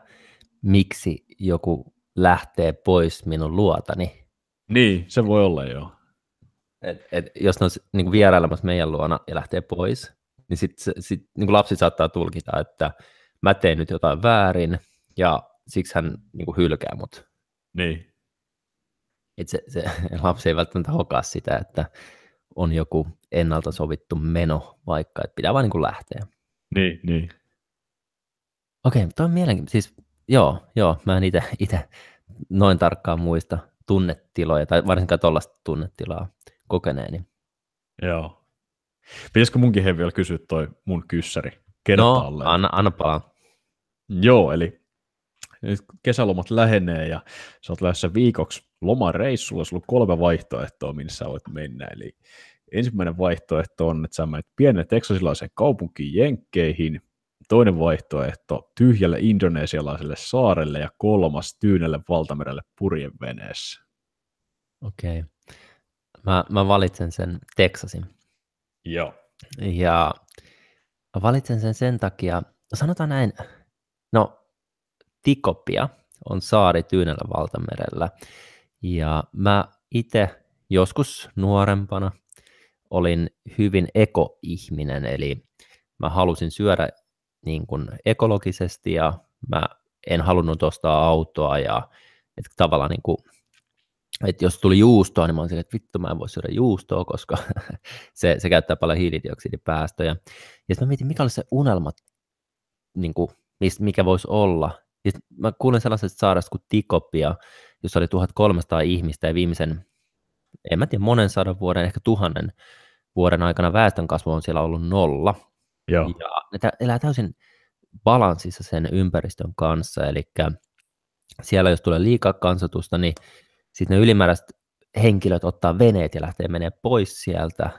miksi 0.62 1.24
joku 1.38 1.94
lähtee 2.16 2.72
pois 2.72 3.26
minun 3.26 3.56
luotani? 3.56 4.26
Niin, 4.70 5.04
se 5.08 5.26
voi 5.26 5.44
olla 5.44 5.64
joo. 5.64 5.92
Et, 6.82 7.06
et, 7.12 7.26
jos 7.40 7.60
ne 7.60 7.64
on 7.64 7.70
niin 7.92 8.12
vierailemassa 8.12 8.64
meidän 8.64 8.92
luona 8.92 9.20
ja 9.28 9.34
lähtee 9.34 9.60
pois, 9.60 10.12
niin 10.48 10.56
sitten 10.56 10.94
sit, 10.98 11.30
niin 11.38 11.52
lapsi 11.52 11.76
saattaa 11.76 12.08
tulkita, 12.08 12.60
että 12.60 12.90
mä 13.42 13.54
teen 13.54 13.78
nyt 13.78 13.90
jotain 13.90 14.22
väärin 14.22 14.78
ja 15.16 15.42
siksi 15.66 15.94
hän 15.94 16.18
niin 16.32 16.46
kuin 16.46 16.56
hylkää 16.56 16.94
mut. 16.96 17.28
Niin. 17.76 18.12
Et 19.38 19.48
se, 19.48 19.62
se 19.68 19.84
lapsi 20.22 20.48
ei 20.48 20.56
välttämättä 20.56 20.92
hokaa 20.92 21.22
sitä, 21.22 21.56
että 21.56 21.84
on 22.56 22.72
joku 22.72 23.08
ennalta 23.32 23.72
sovittu 23.72 24.16
meno 24.16 24.80
vaikka, 24.86 25.22
että 25.24 25.34
pitää 25.34 25.54
vaan 25.54 25.62
niin 25.64 25.70
kuin 25.70 25.82
lähteä. 25.82 26.20
Niin, 26.74 27.00
niin. 27.02 27.28
Okei, 28.84 29.02
okay, 29.02 29.12
toi 29.16 29.24
on 29.24 29.30
mielenkiintoinen. 29.30 29.82
Siis 29.82 29.94
joo, 30.28 30.58
joo, 30.76 30.96
mä 31.06 31.16
en 31.16 31.22
itse 31.58 31.88
noin 32.48 32.78
tarkkaan 32.78 33.20
muista 33.20 33.58
tunnetiloja, 33.86 34.66
tai 34.66 34.86
varsinkaan 34.86 35.20
tuollaista 35.20 35.60
tunnetilaa 35.64 36.28
kokeneeni. 36.68 37.26
Joo. 38.02 38.44
Pitäisikö 39.32 39.58
munkin 39.58 39.84
he 39.84 39.96
vielä 39.96 40.12
kysyä 40.12 40.38
toi 40.48 40.68
mun 40.84 41.04
kyssäri 41.08 41.50
kertaalleen? 41.84 42.44
No, 42.44 42.50
anna, 42.50 42.68
anna 42.72 42.90
palaa. 42.90 43.32
Joo, 44.08 44.52
eli 44.52 44.80
nyt 45.62 45.80
kesälomat 46.02 46.50
lähenee 46.50 47.08
ja 47.08 47.20
sä 47.60 47.72
oot 47.72 47.80
lähdössä 47.80 48.14
viikoksi 48.14 48.68
lomareissulla, 48.80 49.64
sulla 49.64 49.80
on 49.80 49.86
kolme 49.86 50.18
vaihtoehtoa, 50.18 50.92
minne 50.92 51.12
sä 51.12 51.24
voit 51.24 51.48
mennä. 51.48 51.86
Eli 51.86 52.16
ensimmäinen 52.72 53.18
vaihtoehto 53.18 53.88
on, 53.88 54.04
että 54.04 54.14
sä 54.14 54.26
menet 54.26 54.46
pienen 54.56 54.86
teksasilaiseen 54.86 55.50
kaupunkiin 55.54 56.14
Jenkkeihin, 56.14 57.02
toinen 57.48 57.78
vaihtoehto 57.78 58.72
tyhjälle 58.78 59.16
indonesialaiselle 59.20 60.16
saarelle 60.18 60.78
ja 60.78 60.90
kolmas 60.98 61.56
tyynelle 61.60 62.00
valtamerelle 62.08 62.62
purjeveneessä. 62.78 63.82
Okei. 64.80 65.18
Okay. 65.18 65.30
Mä, 66.26 66.44
mä 66.50 66.68
valitsen 66.68 67.12
sen 67.12 67.38
Texasin. 67.56 68.06
Joo. 68.84 69.14
Ja 69.58 70.14
valitsen 71.22 71.60
sen 71.60 71.74
sen 71.74 71.98
takia, 72.00 72.42
sanotaan 72.74 73.08
näin, 73.08 73.32
no 74.12 74.46
Tikopia 75.22 75.88
on 76.28 76.40
saari 76.40 76.82
Tyynellä 76.82 77.28
valtamerellä. 77.36 78.08
Ja 78.82 79.24
mä 79.32 79.64
itse 79.90 80.44
joskus 80.70 81.28
nuorempana 81.36 82.12
olin 82.90 83.30
hyvin 83.58 83.88
ekoihminen, 83.94 85.04
eli 85.04 85.44
mä 85.98 86.10
halusin 86.10 86.50
syödä 86.50 86.88
niin 87.44 87.66
kuin 87.66 87.88
ekologisesti 88.04 88.92
ja 88.92 89.12
mä 89.48 89.62
en 90.06 90.20
halunnut 90.20 90.62
ostaa 90.62 91.06
autoa 91.06 91.58
ja 91.58 91.88
että 92.36 92.50
tavallaan 92.56 92.90
niin 92.90 93.02
kuin, 93.02 93.16
että 94.26 94.44
jos 94.44 94.58
tuli 94.58 94.78
juustoa, 94.78 95.26
niin 95.26 95.34
mä 95.34 95.40
olisin, 95.40 95.58
että 95.58 95.74
vittu 95.74 95.98
mä 95.98 96.08
en 96.08 96.18
voi 96.18 96.28
syödä 96.28 96.48
juustoa, 96.50 97.04
koska 97.04 97.36
se, 98.14 98.36
se 98.38 98.48
käyttää 98.48 98.76
paljon 98.76 98.98
hiilidioksidipäästöjä. 98.98 100.10
Ja 100.68 100.74
sitten 100.74 100.86
mä 100.86 100.88
mietin, 100.88 101.06
mikä 101.06 101.22
olisi 101.22 101.34
se 101.34 101.44
unelma, 101.50 101.90
niin 102.96 103.14
kuin, 103.14 103.28
mikä 103.80 104.04
voisi 104.04 104.28
olla, 104.30 104.70
ja 105.04 105.10
mä 105.36 105.52
kuulin 105.58 105.80
sellaisesta 105.80 106.18
saaresta 106.18 106.50
kuin 106.50 106.62
Tikopia, 106.68 107.34
jossa 107.82 107.98
oli 107.98 108.08
1300 108.08 108.80
ihmistä 108.80 109.26
ja 109.26 109.34
viimeisen 109.34 109.84
en 110.70 110.78
mä 110.78 110.86
tiedä, 110.86 111.04
monen 111.04 111.30
sadan 111.30 111.60
vuoden, 111.60 111.84
ehkä 111.84 112.00
tuhannen 112.04 112.52
vuoden 113.16 113.42
aikana 113.42 113.72
väestönkasvu 113.72 114.30
on 114.30 114.42
siellä 114.42 114.60
ollut 114.60 114.88
nolla. 114.88 115.34
Joo. 115.88 116.14
Ja 116.20 116.58
ne 116.62 116.70
elää 116.80 116.98
täysin 116.98 117.36
balanssissa 118.04 118.62
sen 118.62 118.88
ympäristön 118.92 119.54
kanssa, 119.56 120.06
eli 120.06 120.22
siellä 121.42 121.70
jos 121.70 121.80
tulee 121.80 122.02
liikaa 122.02 122.32
kansotusta, 122.32 122.98
niin 122.98 123.14
sitten 123.72 123.96
ne 123.96 124.02
ylimääräiset 124.02 124.46
henkilöt 125.02 125.44
ottaa 125.44 125.78
veneet 125.78 126.14
ja 126.14 126.20
lähtee 126.20 126.48
menee 126.48 126.70
pois 126.82 127.22
sieltä, 127.22 127.70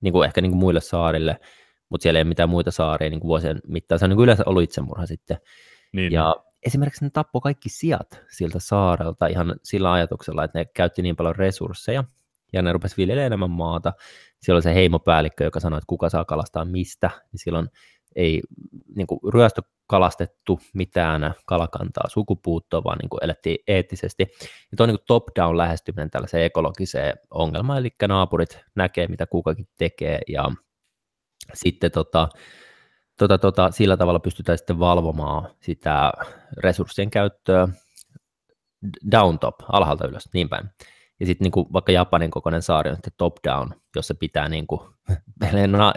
niin 0.00 0.12
kuin 0.12 0.26
ehkä 0.26 0.40
niin 0.40 0.50
kuin 0.50 0.60
muille 0.60 0.80
saarille, 0.80 1.40
mutta 1.88 2.02
siellä 2.02 2.18
ei 2.18 2.22
ole 2.22 2.28
mitään 2.28 2.48
muita 2.48 2.70
saaria 2.70 3.10
niin 3.10 3.20
kuin 3.20 3.28
vuosien 3.28 3.60
mittaan. 3.66 3.98
Se 3.98 4.04
on 4.04 4.08
niin 4.08 4.16
kuin 4.16 4.24
yleensä 4.24 4.42
ollut 4.46 4.62
itsemurha 4.62 5.06
sitten. 5.06 5.36
Niin, 5.92 6.12
ja 6.12 6.36
esimerkiksi 6.66 7.04
ne 7.04 7.10
tappoi 7.10 7.40
kaikki 7.40 7.68
sijat 7.68 8.22
siltä 8.30 8.58
saarelta 8.58 9.26
ihan 9.26 9.54
sillä 9.62 9.92
ajatuksella, 9.92 10.44
että 10.44 10.58
ne 10.58 10.64
käytti 10.64 11.02
niin 11.02 11.16
paljon 11.16 11.36
resursseja, 11.36 12.04
ja 12.52 12.62
ne 12.62 12.72
rupesi 12.72 12.96
viljelemään 12.96 13.26
enemmän 13.26 13.50
maata. 13.50 13.92
Siellä 14.40 14.56
oli 14.56 14.62
se 14.62 14.74
heimopäällikkö, 14.74 15.44
joka 15.44 15.60
sanoi, 15.60 15.78
että 15.78 15.86
kuka 15.86 16.08
saa 16.08 16.24
kalastaa 16.24 16.64
mistä, 16.64 17.10
niin 17.32 17.40
silloin 17.40 17.68
ei 18.16 18.42
niin 18.96 19.06
kuin 19.06 19.20
ryöstökalastettu 19.32 20.60
mitään 20.74 21.34
kalakantaa 21.46 22.08
sukupuuttoa, 22.08 22.84
vaan 22.84 22.98
niin 22.98 23.08
kuin 23.08 23.24
elettiin 23.24 23.58
eettisesti. 23.66 24.22
Ja 24.70 24.76
tuo 24.76 24.86
niin 24.86 24.98
top-down 25.06 25.58
lähestyminen 25.58 26.10
tällaiseen 26.10 26.44
ekologiseen 26.44 27.16
ongelmaan, 27.30 27.78
eli 27.78 27.90
naapurit 28.08 28.60
näkee, 28.74 29.06
mitä 29.06 29.26
kukakin 29.26 29.68
tekee, 29.78 30.20
ja 30.28 30.50
sitten 31.54 31.90
tota, 31.90 32.28
tota, 33.18 33.38
tota, 33.38 33.70
sillä 33.70 33.96
tavalla 33.96 34.20
pystytään 34.20 34.58
sitten 34.58 34.78
valvomaan 34.78 35.48
sitä 35.60 36.12
resurssien 36.56 37.10
käyttöä 37.10 37.68
down-top, 39.10 39.54
alhaalta 39.72 40.06
ylös, 40.06 40.28
niin 40.32 40.48
päin. 40.48 40.70
Ja 41.20 41.26
sitten 41.26 41.44
niin 41.44 41.66
vaikka 41.72 41.92
Japanin 41.92 42.30
kokoinen 42.30 42.62
saari 42.62 42.90
on 42.90 42.96
top-down, 43.16 43.70
jossa 43.96 44.14
pitää, 44.14 44.48
niin 44.54 44.66
kuin, 44.66 44.80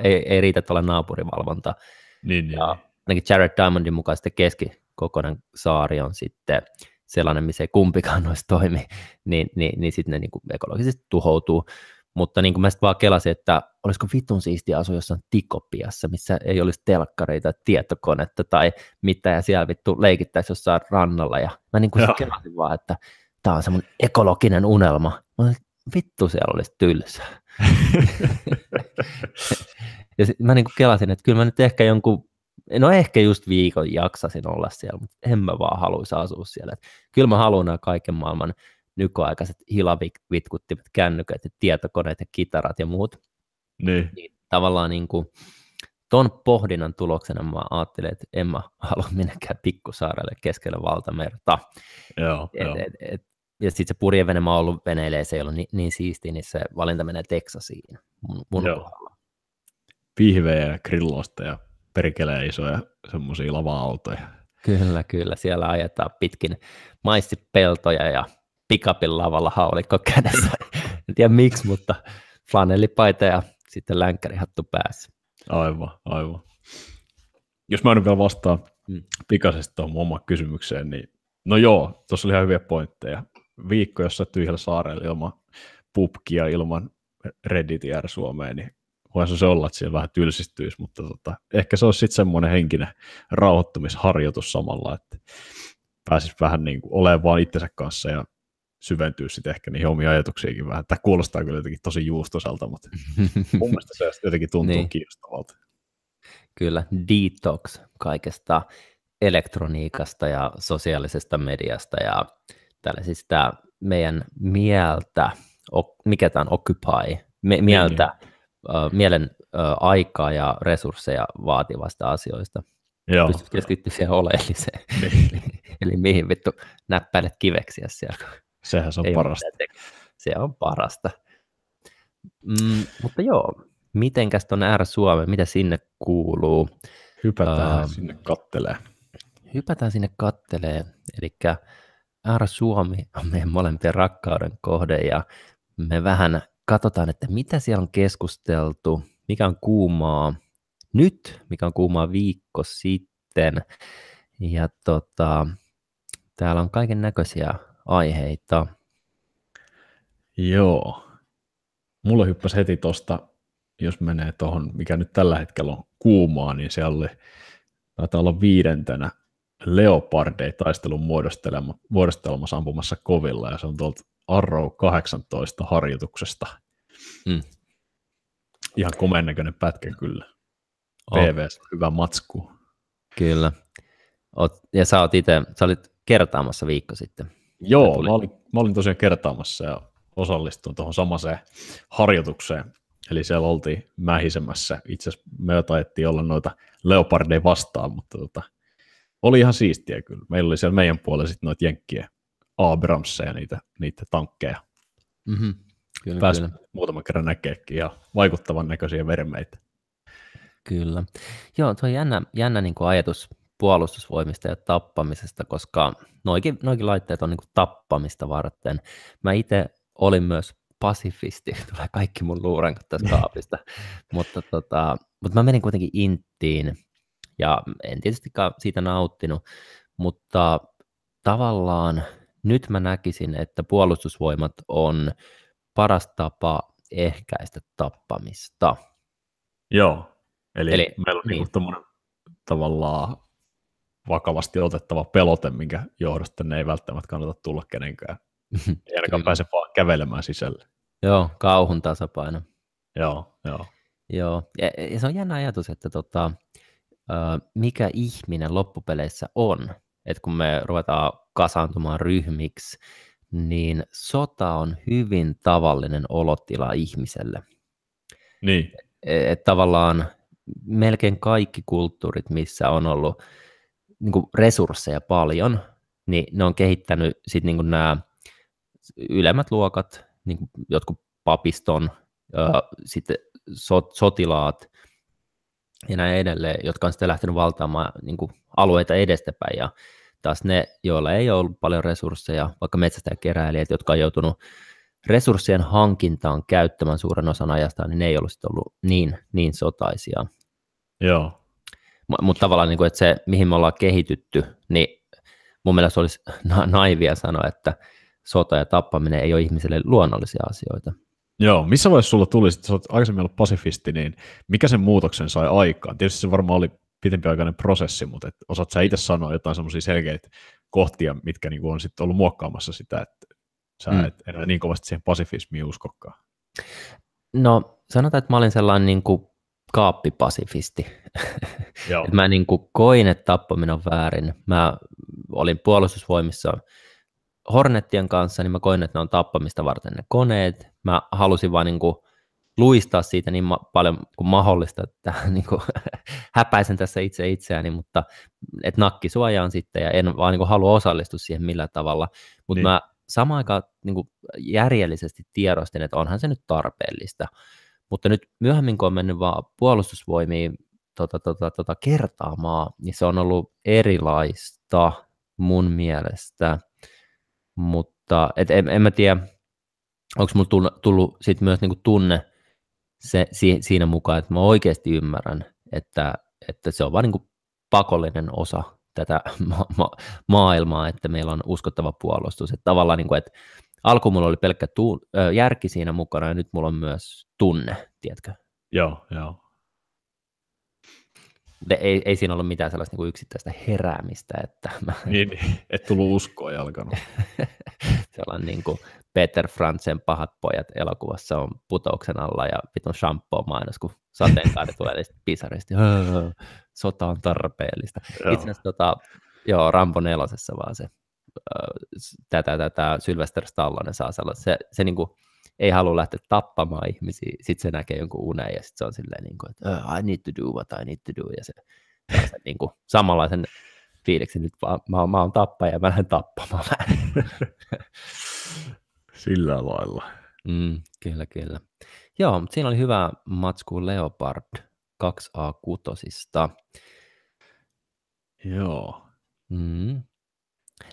ei, 0.04 0.34
ei 0.34 0.42
riitä 0.42 0.62
tuolla 0.62 0.82
naapurivalvonta. 0.82 1.76
Niin, 2.24 2.48
niin. 2.48 2.58
Ja 2.58 2.76
ainakin 3.08 3.24
Jared 3.30 3.52
Diamondin 3.58 3.94
mukaan 3.94 4.18
sitten 4.18 4.34
keskikokoinen 4.34 5.44
saari 5.56 6.02
on 6.02 6.14
sitten 6.14 6.62
sellainen, 7.06 7.44
missä 7.44 7.64
ei 7.64 7.68
kumpikaan 7.68 8.24
noista 8.24 8.56
toimi, 8.56 8.86
niin, 9.26 9.50
niin, 9.56 9.82
niin 9.82 9.92
sitten 9.92 10.12
ne 10.12 10.20
niin 10.20 10.32
kuin 10.32 10.42
ekologisesti 10.54 11.06
tuhoutuu. 11.10 11.66
Mutta 12.14 12.42
niin 12.42 12.54
kuin 12.54 12.62
mä 12.62 12.70
sitten 12.70 12.88
vaan 12.88 12.96
kelasin, 12.96 13.32
että 13.32 13.62
olisiko 13.84 14.08
vitun 14.14 14.42
siistiä 14.42 14.78
asua 14.78 14.96
jossain 14.96 15.24
Tikopiassa, 15.30 16.08
missä 16.08 16.40
ei 16.46 16.62
olisi 16.62 16.82
telkkareita, 16.86 17.52
tietokonetta 17.66 18.44
tai 18.44 18.72
mitä, 19.02 19.30
ja 19.30 19.42
siellä 19.42 19.68
vittu 19.68 20.02
leikittäisi 20.02 20.52
jossain 20.52 20.82
rannalla. 20.92 21.40
Ja 21.40 21.50
mä 21.74 21.80
niin 21.80 21.92
kuin 21.92 22.08
kelasin 22.18 22.56
vaan, 22.56 22.76
että 22.76 22.96
tämä 23.44 23.56
on 23.56 23.64
semmoinen 23.64 23.92
ekologinen 24.00 24.66
unelma. 24.66 25.24
Mä 25.38 25.54
vittu 25.96 26.30
siellä 26.30 26.54
olisi 26.54 26.76
tylsää. 26.78 27.42
ja 30.18 30.26
sit 30.26 30.40
mä 30.40 30.56
niin 30.56 30.66
kuin 30.66 30.74
kelasin, 30.78 31.10
että 31.10 31.24
kyllä 31.24 31.38
mä 31.38 31.46
nyt 31.46 31.60
ehkä 31.60 31.84
jonkun, 31.84 32.30
no 32.80 32.92
ehkä 32.92 33.20
just 33.20 33.48
viikon 33.48 33.94
jaksasin 33.94 34.48
olla 34.48 34.70
siellä, 34.70 35.00
mutta 35.00 35.18
en 35.26 35.40
mä 35.40 35.60
vaan 35.60 35.80
haluaisi 35.80 36.16
asua 36.16 36.46
siellä. 36.46 36.74
Et 36.74 36.80
kyllä 37.12 37.28
mä 37.28 37.38
haluan 37.38 37.66
nämä 37.66 37.78
kaiken 37.78 38.16
maailman 38.16 38.54
nykyaikaiset 38.96 39.58
hilavitkuttimet, 39.72 40.86
kännykät 40.94 41.44
ja 41.44 41.50
tietokoneet 41.60 42.20
ja 42.20 42.26
kitarat 42.32 42.80
ja 42.80 42.86
muut. 42.86 43.16
Niin. 43.82 44.10
niin 44.16 44.36
tavallaan 44.50 44.90
niin 44.90 45.08
kuin, 45.08 45.28
ton 46.10 46.42
pohdinnan 46.46 46.94
tuloksena 46.94 47.44
mä 47.44 47.62
ajattelin, 47.72 48.12
että 48.12 48.26
en 48.34 48.48
mä 48.48 48.62
halua 48.78 49.10
minnekään 49.12 49.60
pikkusaarelle 49.62 50.32
keskellä 50.42 50.78
valtamerta. 50.82 51.60
Joo, 52.18 52.50
et, 52.54 52.66
joo. 52.66 52.76
Et, 52.76 52.94
et, 53.02 53.22
ja 53.62 53.72
sitten 53.72 53.88
se 53.88 54.00
purjevene 54.00 54.40
mä 54.40 54.52
oon 54.52 54.60
ollut 54.60 54.86
veneilee, 54.86 55.24
se 55.24 55.36
ei 55.36 55.42
ollut 55.42 55.56
niin, 55.56 55.68
niin 55.72 55.92
siistiä, 55.92 56.32
niin 56.32 56.44
se 56.44 56.62
valinta 56.76 57.04
menee 57.04 57.24
Texasiin 57.24 58.00
mun, 58.28 58.46
mun 58.52 58.64
kohdalla. 58.64 59.16
Pihvejä 60.16 60.68
ja 60.68 60.80
grillosta 60.80 61.44
ja 61.44 61.60
perkelee 61.94 62.46
isoja 62.46 62.80
semmoisia 63.12 63.54
lava-autoja. 63.54 64.20
Kyllä, 64.64 65.04
kyllä. 65.04 65.36
Siellä 65.36 65.70
ajetaan 65.70 66.10
pitkin 66.20 66.58
maissipeltoja 67.04 68.10
ja 68.10 68.26
pikapin 68.68 69.18
lavalla 69.18 69.52
haulikko 69.56 70.00
kädessä. 70.00 70.52
en 71.10 71.16
tiedä 71.16 71.30
miksi, 71.30 71.68
mutta 71.68 71.96
flanellipaita 72.52 73.26
ja 73.26 73.44
sitten 73.70 74.00
länkkärihattu 74.00 74.64
päässä. 74.64 75.19
Aivan, 75.50 75.92
aivan. 76.06 76.42
Jos 77.70 77.84
mä 77.84 77.96
nyt 77.96 78.04
vielä 78.04 78.18
vastaan 78.18 78.60
hmm. 78.88 79.04
pikaisesti 79.28 79.74
tuohon 79.76 79.98
omaan 79.98 80.22
kysymykseen, 80.26 80.90
niin 80.90 81.14
no 81.46 81.58
joo, 81.58 82.06
tuossa 82.10 82.28
oli 82.28 82.34
ihan 82.34 82.44
hyviä 82.44 82.60
pointteja. 82.60 83.24
Viikko, 83.70 84.04
jossa 84.04 84.26
tyhjällä 84.26 84.58
saarella 84.58 85.06
ilman 85.06 85.34
pubkia, 85.94 86.48
ilman 86.48 86.90
Redditia 87.46 88.02
Suomeen, 88.06 88.56
niin 88.56 88.72
voisi 89.16 89.38
se 89.38 89.46
olla, 89.46 89.68
että 89.68 89.78
siellä 89.78 89.94
vähän 89.94 90.10
tylsistyisi, 90.14 90.78
mutta 90.80 91.04
tota, 91.04 91.36
ehkä 91.54 91.78
se 91.78 91.86
olisi 91.86 92.00
sitten 92.00 92.16
semmoinen 92.16 92.52
henkinen 92.52 92.88
rauhoittumisharjoitus 93.32 94.52
samalla, 94.52 94.96
että 94.96 95.18
pääsisi 96.10 96.36
vähän 96.42 96.64
niin 96.64 96.82
kuin 96.82 96.94
olemaan 96.94 97.24
vaan 97.24 97.40
itsensä 97.40 97.68
kanssa 97.76 98.10
ja 98.10 98.26
syventyä 98.80 99.30
sitten 99.30 99.52
ehkä 99.52 99.72
niihin 99.72 99.88
omiin 99.88 100.10
ajatuksiinkin 100.10 100.68
vähän. 100.68 100.86
Tämä 100.88 101.00
kuulostaa 101.04 101.44
kyllä 101.44 101.58
jotenkin 101.58 101.80
tosi 101.84 102.06
juustosalta, 102.06 102.68
mutta 102.68 102.90
mun 103.60 103.70
mielestä 103.70 103.94
se 103.98 104.12
jotenkin 104.24 104.50
tuntuu 104.52 104.76
niin. 104.76 104.90
kiinnostavalta. 104.90 105.54
Kyllä, 106.56 106.84
detox 106.92 107.82
kaikesta 108.00 108.62
elektroniikasta 109.22 110.28
ja 110.28 110.52
sosiaalisesta 110.60 111.38
mediasta 111.38 112.04
ja 112.04 112.26
tällaisista 112.82 113.54
meidän 113.80 114.26
mieltä, 114.40 115.32
mikä 116.06 116.30
tämä 116.30 116.42
on, 116.42 116.54
occupy, 116.54 117.18
me, 117.42 117.62
mieltä, 117.62 118.18
niin. 118.22 118.32
uh, 118.70 118.92
mielen 118.92 119.30
uh, 119.42 119.60
aikaa 119.80 120.32
ja 120.32 120.58
resursseja 120.62 121.26
vaativasta 121.46 122.12
asioista. 122.12 122.64
Joo. 123.08 123.28
Pystyt 123.28 123.50
keskittyä 123.50 123.94
siihen 123.94 124.12
oleelliseen. 124.12 124.80
Niin. 125.02 125.30
eli, 125.34 125.42
eli 125.82 125.98
mihin 125.98 126.30
vittu 126.30 126.52
näppäilet 126.88 127.34
kiveksiä 127.40 127.86
siellä. 127.90 128.18
Sehän 128.70 128.94
se 128.94 129.00
on 129.00 129.06
Ei 129.06 129.14
parasta. 129.14 129.46
Se 130.18 130.32
on 130.38 130.56
parasta. 130.56 131.10
Mm, 132.42 132.84
mutta 133.04 133.22
joo, 133.22 133.64
mitenkäs 133.94 134.48
Ääri 134.66 134.86
Suomi, 134.86 135.26
mitä 135.26 135.46
sinne 135.46 135.80
kuuluu? 136.00 136.70
Hypätään 137.24 137.84
uh, 137.84 137.92
sinne 137.92 138.18
kattelee. 138.24 138.76
Hypätään 139.54 139.92
sinne 139.92 140.10
kattelee, 140.18 140.86
eli 141.22 141.36
Ääri 142.26 142.48
Suomi 142.48 143.08
on 143.18 143.28
meidän 143.28 143.50
molempien 143.50 143.96
rakkauden 143.96 144.52
kohde 144.62 144.98
ja 144.98 145.24
me 145.78 146.04
vähän 146.04 146.42
katsotaan, 146.66 147.10
että 147.10 147.28
mitä 147.30 147.60
siellä 147.60 147.82
on 147.82 147.92
keskusteltu, 147.92 149.04
mikä 149.28 149.48
on 149.48 149.58
kuumaa 149.62 150.34
nyt, 150.94 151.42
mikä 151.50 151.66
on 151.66 151.74
kuumaa 151.74 152.12
viikko 152.12 152.64
sitten. 152.64 153.54
Ja 154.40 154.70
tota, 154.86 155.48
täällä 156.36 156.62
on 156.62 156.70
kaiken 156.70 157.02
näköisiä 157.02 157.54
aiheita. 157.90 158.68
Joo. 160.38 161.04
Mulla 162.06 162.26
hyppäsi 162.26 162.56
heti 162.56 162.78
tuosta, 162.78 163.20
jos 163.82 164.00
menee 164.00 164.32
tuohon, 164.32 164.72
mikä 164.74 164.98
nyt 164.98 165.14
tällä 165.14 165.40
hetkellä 165.40 165.72
on 165.72 165.84
kuumaa, 166.00 166.54
niin 166.54 166.72
siellä 166.72 166.98
oli, 166.98 167.08
taitaa 167.96 168.22
olla 168.22 168.40
viidentenä 168.40 169.12
Leopardei 169.66 170.52
taistelun 170.52 171.02
muodostelma, 171.02 171.76
muodostelmassa 171.90 172.58
ampumassa 172.58 172.96
kovilla, 173.04 173.52
ja 173.52 173.58
se 173.58 173.68
on 173.68 173.78
tuolta 173.78 174.04
Arrow 174.28 174.72
18 174.78 175.64
harjoituksesta. 175.64 176.48
Mm. 177.26 177.42
Ihan 178.78 178.92
komeen 178.98 179.26
näköinen 179.26 179.54
pätkä 179.54 179.92
kyllä. 180.00 180.26
Oh. 181.12 181.18
PVS, 181.18 181.60
hyvä 181.72 181.90
matsku. 181.90 182.52
Kyllä. 183.18 183.52
Oot, 184.36 184.60
ja 184.74 184.86
sä, 184.86 185.02
oot 185.02 185.14
ite, 185.14 185.42
sä 185.60 185.66
olit 185.66 185.92
kertaamassa 186.06 186.68
viikko 186.68 186.96
sitten. 186.96 187.39
Joo, 187.60 188.04
mä 188.04 188.12
olin, 188.12 188.30
mä 188.30 188.60
olin 188.60 188.74
tosiaan 188.74 188.96
kertaamassa 188.98 189.66
ja 189.66 189.82
osallistuin 190.16 190.76
tuohon 190.76 190.94
samaseen 190.94 191.40
harjoitukseen. 191.90 192.74
Eli 193.12 193.24
siellä 193.24 193.48
oltiin 193.48 193.86
mähisemässä. 193.98 194.82
Itse 194.88 195.10
asiassa 195.10 195.30
me 195.40 195.64
taidettiin 195.64 196.08
olla 196.08 196.24
noita 196.24 196.52
leopardeja 196.84 197.44
vastaan, 197.44 197.92
mutta 197.92 198.18
tota, 198.18 198.42
oli 199.22 199.40
ihan 199.40 199.54
siistiä 199.54 200.02
kyllä. 200.02 200.26
Meillä 200.30 200.48
oli 200.48 200.58
siellä 200.58 200.76
meidän 200.76 201.00
puolella 201.00 201.28
sitten 201.28 201.48
noita 201.48 201.66
jenkkien 201.66 202.06
Abramseja, 202.58 203.34
niitä, 203.34 203.60
niitä 203.80 204.04
tankkeja. 204.12 204.64
Mm-hmm. 205.26 205.54
Kyllä, 206.04 206.20
Pääsi 206.20 206.42
kyllä. 206.42 206.54
muutaman 206.74 207.04
kerran 207.04 207.26
näkeekin 207.26 207.78
ja 207.78 207.98
vaikuttavan 208.16 208.68
näköisiä 208.68 209.08
vermeitä. 209.08 209.58
Kyllä. 210.64 211.04
Joo, 211.58 211.76
tuo 211.76 211.90
on 211.90 211.94
jännä, 211.94 212.22
jännä 212.34 212.62
niin 212.62 212.76
kuin 212.76 212.88
ajatus 212.88 213.30
puolustusvoimista 213.60 214.48
ja 214.48 214.56
tappamisesta, 214.56 215.46
koska 215.46 215.94
noikin, 216.24 216.60
noikin 216.64 216.86
laitteet 216.86 217.22
on 217.22 217.30
niin 217.30 217.38
kuin 217.38 217.50
tappamista 217.54 218.30
varten. 218.30 218.82
Mä 219.24 219.34
itse 219.34 219.66
olin 219.96 220.24
myös 220.24 220.56
pasifisti, 220.80 221.52
tulee 221.76 221.88
kaikki 221.92 222.24
mun 222.24 222.44
luurenkot 222.44 222.90
tästä 222.90 223.10
kaapista, 223.10 223.58
mutta, 224.14 224.42
tota, 224.42 224.98
mutta 225.22 225.40
mä 225.40 225.44
menin 225.44 225.62
kuitenkin 225.62 225.90
inttiin 225.94 226.78
ja 227.40 227.64
en 227.84 228.02
tietysti 228.02 228.30
siitä 228.60 228.82
nauttinut, 228.82 229.44
mutta 229.98 230.60
tavallaan 231.24 232.04
nyt 232.44 232.70
mä 232.70 232.80
näkisin, 232.80 233.36
että 233.36 233.64
puolustusvoimat 233.64 234.54
on 234.68 235.12
paras 235.76 236.10
tapa 236.16 236.60
ehkäistä 236.92 237.60
tappamista. 237.78 238.76
Joo, 239.72 240.12
eli, 240.56 240.74
Eli- 240.74 240.94
meillä 241.06 241.20
on 241.20 241.24
niin. 241.26 241.30
niin. 241.30 241.38
niinku 241.38 241.50
tommonen 241.52 241.82
tavallaan 242.46 243.18
vakavasti 244.08 244.60
otettava 244.60 245.04
pelote, 245.04 245.50
minkä 245.50 245.84
johdosta 246.00 246.44
ne 246.44 246.58
ei 246.58 246.66
välttämättä 246.66 247.08
kannata 247.08 247.40
tulla 247.44 247.64
kenenkään. 247.72 248.18
Ei 248.68 248.96
ainakaan 248.96 249.24
pääse 249.24 249.46
vaan 249.54 249.72
kävelemään 249.76 250.24
sisälle. 250.24 250.68
Joo, 251.04 251.30
kauhun 251.40 251.82
tasapaino. 251.82 252.42
Joo, 252.96 253.40
joo. 253.46 253.66
Joo, 254.10 254.44
ja, 254.58 254.72
ja 254.92 255.00
se 255.00 255.08
on 255.08 255.16
jännä 255.16 255.36
ajatus, 255.36 255.70
että 255.70 255.90
tota, 255.90 256.32
mikä 257.56 257.90
ihminen 257.94 258.54
loppupeleissä 258.54 259.30
on. 259.36 259.70
Että 260.06 260.22
kun 260.22 260.34
me 260.34 260.62
ruvetaan 260.66 261.12
kasaantumaan 261.34 262.00
ryhmiksi, 262.00 262.78
niin 263.32 263.84
sota 263.92 264.54
on 264.54 264.78
hyvin 264.88 265.36
tavallinen 265.44 266.04
olotila 266.10 266.74
ihmiselle. 266.74 267.44
Niin, 268.42 268.72
Että 269.04 269.44
tavallaan 269.44 270.06
melkein 270.66 271.20
kaikki 271.20 271.64
kulttuurit, 271.66 272.30
missä 272.30 272.70
on 272.70 272.88
ollut 272.88 273.22
niin 274.00 274.12
kuin 274.12 274.26
resursseja 274.36 275.02
paljon, 275.02 275.60
niin 276.06 276.26
ne 276.38 276.44
on 276.44 276.56
kehittänyt 276.56 277.18
sit 277.28 277.44
niin 277.44 277.56
kuin 277.56 277.70
nämä 277.70 277.98
ylemmät 279.10 279.52
luokat, 279.52 280.06
niin 280.26 280.38
kuin 280.38 280.50
jotkut 280.70 281.02
papiston, 281.24 281.90
ö, 282.38 282.48
sitten 282.86 283.18
sot, 283.54 283.96
sotilaat 283.96 284.70
ja 285.90 285.98
näin 285.98 286.18
edelleen, 286.18 286.60
jotka 286.64 286.88
on 286.88 286.94
sitten 286.94 287.08
lähtenyt 287.08 287.36
valtaamaan 287.36 287.92
niin 288.02 288.18
kuin 288.18 288.32
alueita 288.58 288.96
edestäpäin. 288.96 289.58
Ja 289.58 289.70
taas 290.22 290.44
ne, 290.44 290.68
joilla 290.84 291.14
ei 291.14 291.30
ole 291.30 291.40
ollut 291.40 291.60
paljon 291.60 291.84
resursseja, 291.84 292.50
vaikka 292.62 292.78
metsästäjäkeräilijät, 292.78 293.70
jotka 293.70 293.94
on 293.94 294.00
joutunut 294.00 294.40
resurssien 295.08 295.62
hankintaan 295.62 296.44
käyttämään 296.46 297.00
suuren 297.00 297.30
osan 297.30 297.52
ajastaan, 297.52 297.90
niin 297.90 298.00
ne 298.00 298.08
ei 298.08 298.18
ollut 298.18 298.32
sitten 298.32 298.52
ollut 298.52 298.74
niin, 298.82 299.18
niin 299.32 299.54
sotaisia. 299.54 300.26
joo. 301.02 301.39
Mutta 302.22 302.40
tavallaan, 302.40 302.70
niin 302.70 302.78
kuin, 302.78 302.88
että 302.88 303.00
se, 303.00 303.16
mihin 303.28 303.48
me 303.48 303.56
ollaan 303.56 303.74
kehitytty, 303.80 304.44
niin 304.70 304.88
mun 305.66 305.76
mielestä 305.76 306.00
olisi 306.00 306.20
na- 306.50 306.66
naivia 306.66 307.16
sanoa, 307.16 307.48
että 307.48 307.74
sota 308.26 308.56
ja 308.56 308.66
tappaminen 308.66 309.20
ei 309.20 309.34
ole 309.34 309.42
ihmiselle 309.42 309.82
luonnollisia 309.84 310.44
asioita. 310.50 310.92
Joo, 311.40 311.64
missä 311.66 311.90
vaiheessa 311.92 312.10
sulla 312.10 312.26
tuli, 312.26 312.48
että 312.48 312.68
sä 312.68 312.74
oot 312.74 312.86
aikaisemmin 312.90 313.20
ollut 313.20 313.36
pasifisti, 313.36 313.92
niin 313.92 314.16
mikä 314.48 314.68
sen 314.68 314.80
muutoksen 314.80 315.30
sai 315.30 315.48
aikaan? 315.48 315.98
Tietysti 315.98 316.22
se 316.22 316.32
varmaan 316.32 316.58
oli 316.58 316.72
pitempiaikainen 317.02 317.56
prosessi, 317.56 318.06
mutta 318.06 318.28
et 318.28 318.36
osaat 318.50 318.72
sä 318.72 318.82
itse 318.82 318.98
sanoa 318.98 319.34
jotain 319.34 319.56
semmoisia 319.56 319.82
selkeitä 319.82 320.30
kohtia, 320.70 321.16
mitkä 321.24 321.50
niinku 321.50 321.70
on 321.70 321.80
sitten 321.80 322.04
ollut 322.04 322.18
muokkaamassa 322.18 322.74
sitä, 322.74 323.02
että 323.02 323.36
sä 323.84 323.92
Mm. 323.92 323.98
mm. 323.98 324.06
et 324.06 324.24
enää 324.28 324.46
niin 324.46 324.60
kovasti 324.60 324.88
siihen 324.88 325.02
pasifismiin 325.02 325.66
uskokaan. 325.66 326.20
No 327.34 327.80
sanotaan, 327.90 328.20
että 328.20 328.34
mä 328.34 328.38
olin 328.38 328.52
sellainen 328.52 328.86
niin 328.86 329.04
kuin 329.04 329.28
kaappipasifisti. 329.74 330.86
Joo, 331.90 332.04
Et 332.08 332.14
mä 332.14 332.28
niin 332.28 332.46
kuin 332.46 332.62
koin, 332.74 333.08
että 333.08 333.24
tappaminen 333.24 333.76
on 333.76 333.82
väärin. 333.92 334.34
Mä 334.46 334.78
olin 335.32 335.60
puolustusvoimissa 335.64 336.54
Hornettien 337.54 338.10
kanssa, 338.10 338.44
niin 338.44 338.52
mä 338.52 338.60
koin, 338.60 338.84
että 338.84 339.00
ne 339.00 339.02
on 339.02 339.10
tappamista 339.10 339.66
varten 339.66 339.94
ne 339.94 340.04
koneet. 340.08 340.68
Mä 340.84 341.02
halusin 341.12 341.52
vaan 341.52 341.66
niin 341.66 341.80
kuin 341.80 341.96
luistaa 342.58 343.02
siitä 343.02 343.32
niin 343.32 343.44
ma- 343.44 343.70
paljon 343.74 343.98
kuin 344.18 344.28
mahdollista, 344.28 344.84
että 344.84 345.14
niin 345.30 345.46
kuin 345.46 345.62
häpäisen 346.36 346.78
tässä 346.78 347.00
itse 347.00 347.30
itseäni, 347.30 347.70
mutta 347.70 348.04
et 348.64 348.78
nakki 348.78 349.10
suojaan 349.10 349.52
sitten 349.52 349.84
ja 349.84 349.92
en 349.92 350.18
vaan 350.18 350.32
niin 350.32 350.40
kuin 350.40 350.50
halua 350.50 350.72
osallistua 350.72 351.20
siihen 351.20 351.44
millään 351.44 351.70
tavalla. 351.74 352.08
Mutta 352.48 352.58
Niin. 352.60 352.64
mä 352.64 352.82
samaan 353.10 353.38
aikaan 353.38 353.64
niin 353.86 353.96
kuin 353.96 354.10
järjellisesti 354.38 355.24
tiedostin, 355.34 355.82
että 355.82 355.98
onhan 355.98 356.20
se 356.20 356.28
nyt 356.28 356.42
tarpeellista. 356.48 357.26
Mutta 357.92 358.10
nyt 358.10 358.22
myöhemmin, 358.40 358.78
kun 358.78 358.88
on 358.88 358.94
mennyt 358.94 359.20
vaan 359.20 359.44
puolustusvoimiin 359.60 360.54
tota, 360.96 361.20
tota, 361.20 361.52
tota, 361.52 361.76
kertaamaan, 361.76 362.72
niin 362.82 362.94
se 362.94 363.06
on 363.06 363.18
ollut 363.18 363.54
erilaista 363.66 364.92
mun 365.38 365.72
mielestä. 365.72 366.60
Mutta 367.56 368.30
et 368.36 368.52
en, 368.52 368.70
en 368.70 368.82
mä 368.82 368.92
tiedä, 368.92 369.28
onko 370.18 370.32
mulla 370.36 370.50
tullut, 370.50 370.82
tullut 370.82 371.18
sit 371.22 371.42
myös 371.42 371.62
niinku 371.62 371.80
tunne 371.84 372.26
se, 373.00 373.28
si, 373.32 373.58
siinä 373.62 373.86
mukaan, 373.86 374.20
että 374.20 374.34
mä 374.34 374.40
oikeasti 374.40 374.92
ymmärrän, 374.92 375.46
että, 375.72 376.14
että 376.48 376.72
se 376.72 376.84
on 376.84 376.92
vain 376.92 377.04
niinku 377.04 377.30
pakollinen 377.70 378.40
osa 378.40 378.64
tätä 378.96 379.22
ma- 379.50 379.66
ma- 379.78 379.92
maailmaa, 380.28 380.88
että 380.88 381.08
meillä 381.08 381.32
on 381.32 381.44
uskottava 381.46 381.94
puolustus. 382.02 382.52
Että 382.52 382.64
tavallaan, 382.64 382.98
niinku, 382.98 383.14
että 383.14 383.32
alkuun 383.84 384.14
mulla 384.14 384.28
oli 384.28 384.38
pelkkä 384.38 384.68
tu- 384.76 385.00
järki 385.34 385.70
siinä 385.70 385.92
mukana 385.92 386.28
ja 386.28 386.34
nyt 386.34 386.48
mulla 386.54 386.68
on 386.68 386.76
myös 386.76 387.28
tunne, 387.38 387.90
tiedätkö? 388.02 388.34
joo, 388.72 389.06
joo. 389.12 389.44
Mutta 391.60 391.76
Ei, 391.76 392.02
ei 392.06 392.16
siinä 392.16 392.34
ollut 392.34 392.48
mitään 392.48 392.72
sellaista 392.72 392.98
niin 392.98 393.08
yksittäistä 393.08 393.52
heräämistä, 393.68 394.34
että 394.44 394.70
mä 394.86 394.94
Niin, 395.06 395.30
niin, 395.30 395.60
et 395.70 395.84
tullut 395.84 396.16
uskoa 396.16 396.52
ja 396.52 396.62
alkanut. 396.62 396.94
sellainen 398.16 398.48
niin 398.48 398.64
kuin 398.64 398.78
Peter 399.14 399.48
Frantzen 399.48 400.02
pahat 400.02 400.30
pojat 400.42 400.68
elokuvassa 400.76 401.38
on 401.38 401.50
putouksen 401.68 402.20
alla 402.20 402.46
ja 402.46 402.58
vitun 402.76 402.94
shampoo 402.94 403.44
mainos, 403.48 403.80
kun 403.80 403.92
sateenkaari 404.12 404.74
tulee 404.74 404.96
niistä 404.96 405.16
pisarista. 405.26 405.76
"Öö, 405.76 406.32
Sota 406.74 407.08
on 407.08 407.22
tarpeellista. 407.22 408.00
Joo. 408.24 408.34
Itse 408.34 408.44
asiassa 408.44 408.64
tota, 408.64 408.96
joo, 409.48 409.72
Rambo 409.72 410.00
nelosessa 410.00 410.54
vaan 410.58 410.76
se, 410.76 410.88
tätä, 412.30 412.58
tätä 412.58 412.98
Sylvester 413.00 413.48
Stallone 413.48 413.94
saa 413.94 414.12
sellainen, 414.12 414.44
se, 414.44 414.58
se 414.72 414.84
niin 414.84 414.96
kuin, 414.96 415.10
ei 415.60 415.70
halua 415.70 415.96
lähteä 415.96 416.20
tappamaan 416.30 416.90
ihmisiä, 416.90 417.32
sitten 417.42 417.62
se 417.62 417.72
näkee 417.72 417.98
jonkun 417.98 418.24
unen 418.24 418.54
ja 418.56 418.64
sitten 418.64 418.78
se 418.78 418.86
on 418.86 418.94
silleen, 418.94 419.24
niin 419.24 419.38
kuin, 419.38 419.52
että 419.52 419.70
"Oh, 419.70 420.00
I 420.00 420.04
need 420.04 420.18
to 420.18 420.32
do 420.42 420.52
what 420.52 420.68
I 420.82 420.86
need 420.86 420.98
to 421.06 421.12
do, 421.22 421.30
ja 421.38 421.44
se 421.44 421.54
sen 422.30 422.42
niin 422.46 422.58
kuin, 422.58 422.72
samanlaisen 422.88 423.46
fiiliksen, 424.06 424.42
nyt 424.42 424.54
vaan, 424.62 424.80
mä, 424.90 425.08
mä 425.08 425.22
oon 425.22 425.32
tappaja 425.32 425.72
ja 425.74 425.80
mä 425.80 425.88
lähden 425.88 426.06
tappamaan. 426.06 426.66
Sillä 429.14 429.56
lailla. 429.66 430.04
Mm, 430.48 430.82
kyllä, 431.04 431.26
kyllä. 431.26 431.60
Joo, 432.20 432.40
mutta 432.40 432.54
siinä 432.54 432.70
oli 432.70 432.78
hyvä 432.78 433.12
matsku 433.26 433.86
Leopard 433.86 434.44
2A6. 435.04 436.50
Joo. 438.46 439.08
Mm. 439.50 440.04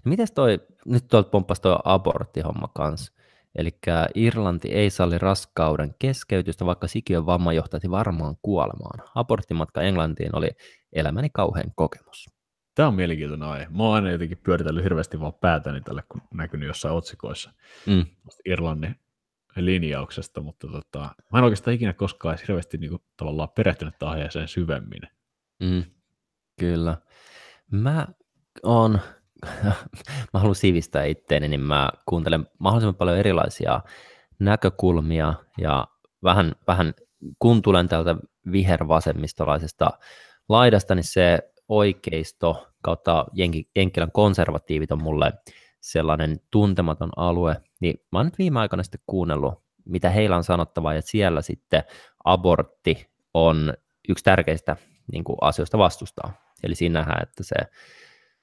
Mites 0.04 0.32
toi, 0.32 0.60
nyt 0.86 1.08
tuolta 1.08 1.30
pomppasi 1.30 1.62
toi 1.62 1.78
aborttihomma 1.84 2.68
kanssa. 2.74 3.12
Eli 3.54 3.78
Irlanti 4.14 4.68
ei 4.68 4.90
salli 4.90 5.18
raskauden 5.18 5.94
keskeytystä, 5.98 6.66
vaikka 6.66 6.86
sikiön 6.86 7.26
vamma 7.26 7.52
johtaisi 7.52 7.90
varmaan 7.90 8.36
kuolemaan. 8.42 9.08
Aborttimatka 9.14 9.82
Englantiin 9.82 10.36
oli 10.36 10.50
elämäni 10.92 11.30
kauhean 11.32 11.72
kokemus. 11.74 12.30
Tämä 12.74 12.88
on 12.88 12.94
mielenkiintoinen 12.94 13.48
aihe. 13.48 13.66
Mä 13.70 13.82
oon 13.82 13.94
aina 13.94 14.10
jotenkin 14.10 14.38
pyöritellyt 14.38 14.84
hirveästi 14.84 15.20
vaan 15.20 15.34
päätäni 15.34 15.80
tälle, 15.80 16.02
kun 16.08 16.22
näkynyt 16.34 16.66
jossain 16.66 16.94
otsikoissa 16.94 17.50
Mm. 17.86 18.06
Irlannin 18.44 18.96
linjauksesta, 19.56 20.40
mutta 20.40 20.66
tota, 20.68 21.14
mä 21.32 21.38
en 21.38 21.44
oikeastaan 21.44 21.74
ikinä 21.74 21.92
koskaan 21.92 22.34
edes 22.34 22.48
hirveästi 22.48 22.78
niin 22.78 22.90
kuin, 22.90 23.02
tavallaan 23.16 23.48
perehtynyt 23.48 24.02
aiheeseen 24.02 24.48
syvemmin. 24.48 25.02
Mm, 25.62 25.84
kyllä. 26.60 26.96
Mä 27.70 28.06
on, 28.62 29.00
mä 30.32 30.40
haluan 30.40 30.54
sivistää 30.54 31.04
itteeni, 31.04 31.48
niin 31.48 31.60
mä 31.60 31.88
kuuntelen 32.08 32.46
mahdollisimman 32.58 32.94
paljon 32.94 33.18
erilaisia 33.18 33.80
näkökulmia 34.38 35.34
ja 35.58 35.86
vähän, 36.22 36.52
vähän 36.66 36.94
kun 37.38 37.62
tulen 37.62 37.88
täältä 37.88 38.16
vihervasemmistolaisesta 38.52 39.90
laidasta, 40.48 40.94
niin 40.94 41.04
se 41.04 41.38
oikeisto 41.68 42.68
kautta 42.82 43.26
Jenki, 43.32 43.70
konservatiivit 44.12 44.92
on 44.92 45.02
mulle 45.02 45.32
sellainen 45.80 46.40
tuntematon 46.50 47.10
alue, 47.16 47.56
niin 47.80 47.94
mä 48.12 48.18
oon 48.18 48.26
nyt 48.26 48.38
viime 48.38 48.60
aikoina 48.60 48.82
sitten 48.82 49.00
kuunnellut, 49.06 49.62
mitä 49.84 50.10
heillä 50.10 50.36
on 50.36 50.44
sanottavaa, 50.44 50.94
ja 50.94 51.02
siellä 51.02 51.42
sitten 51.42 51.82
abortti 52.24 53.10
on 53.34 53.74
yksi 54.08 54.24
tärkeistä 54.24 54.76
niin 55.12 55.24
kuin 55.24 55.36
asioista 55.40 55.78
vastustaa. 55.78 56.32
Eli 56.62 56.74
siinä 56.74 56.98
nähdään, 56.98 57.22
että 57.22 57.42
se, 57.42 57.54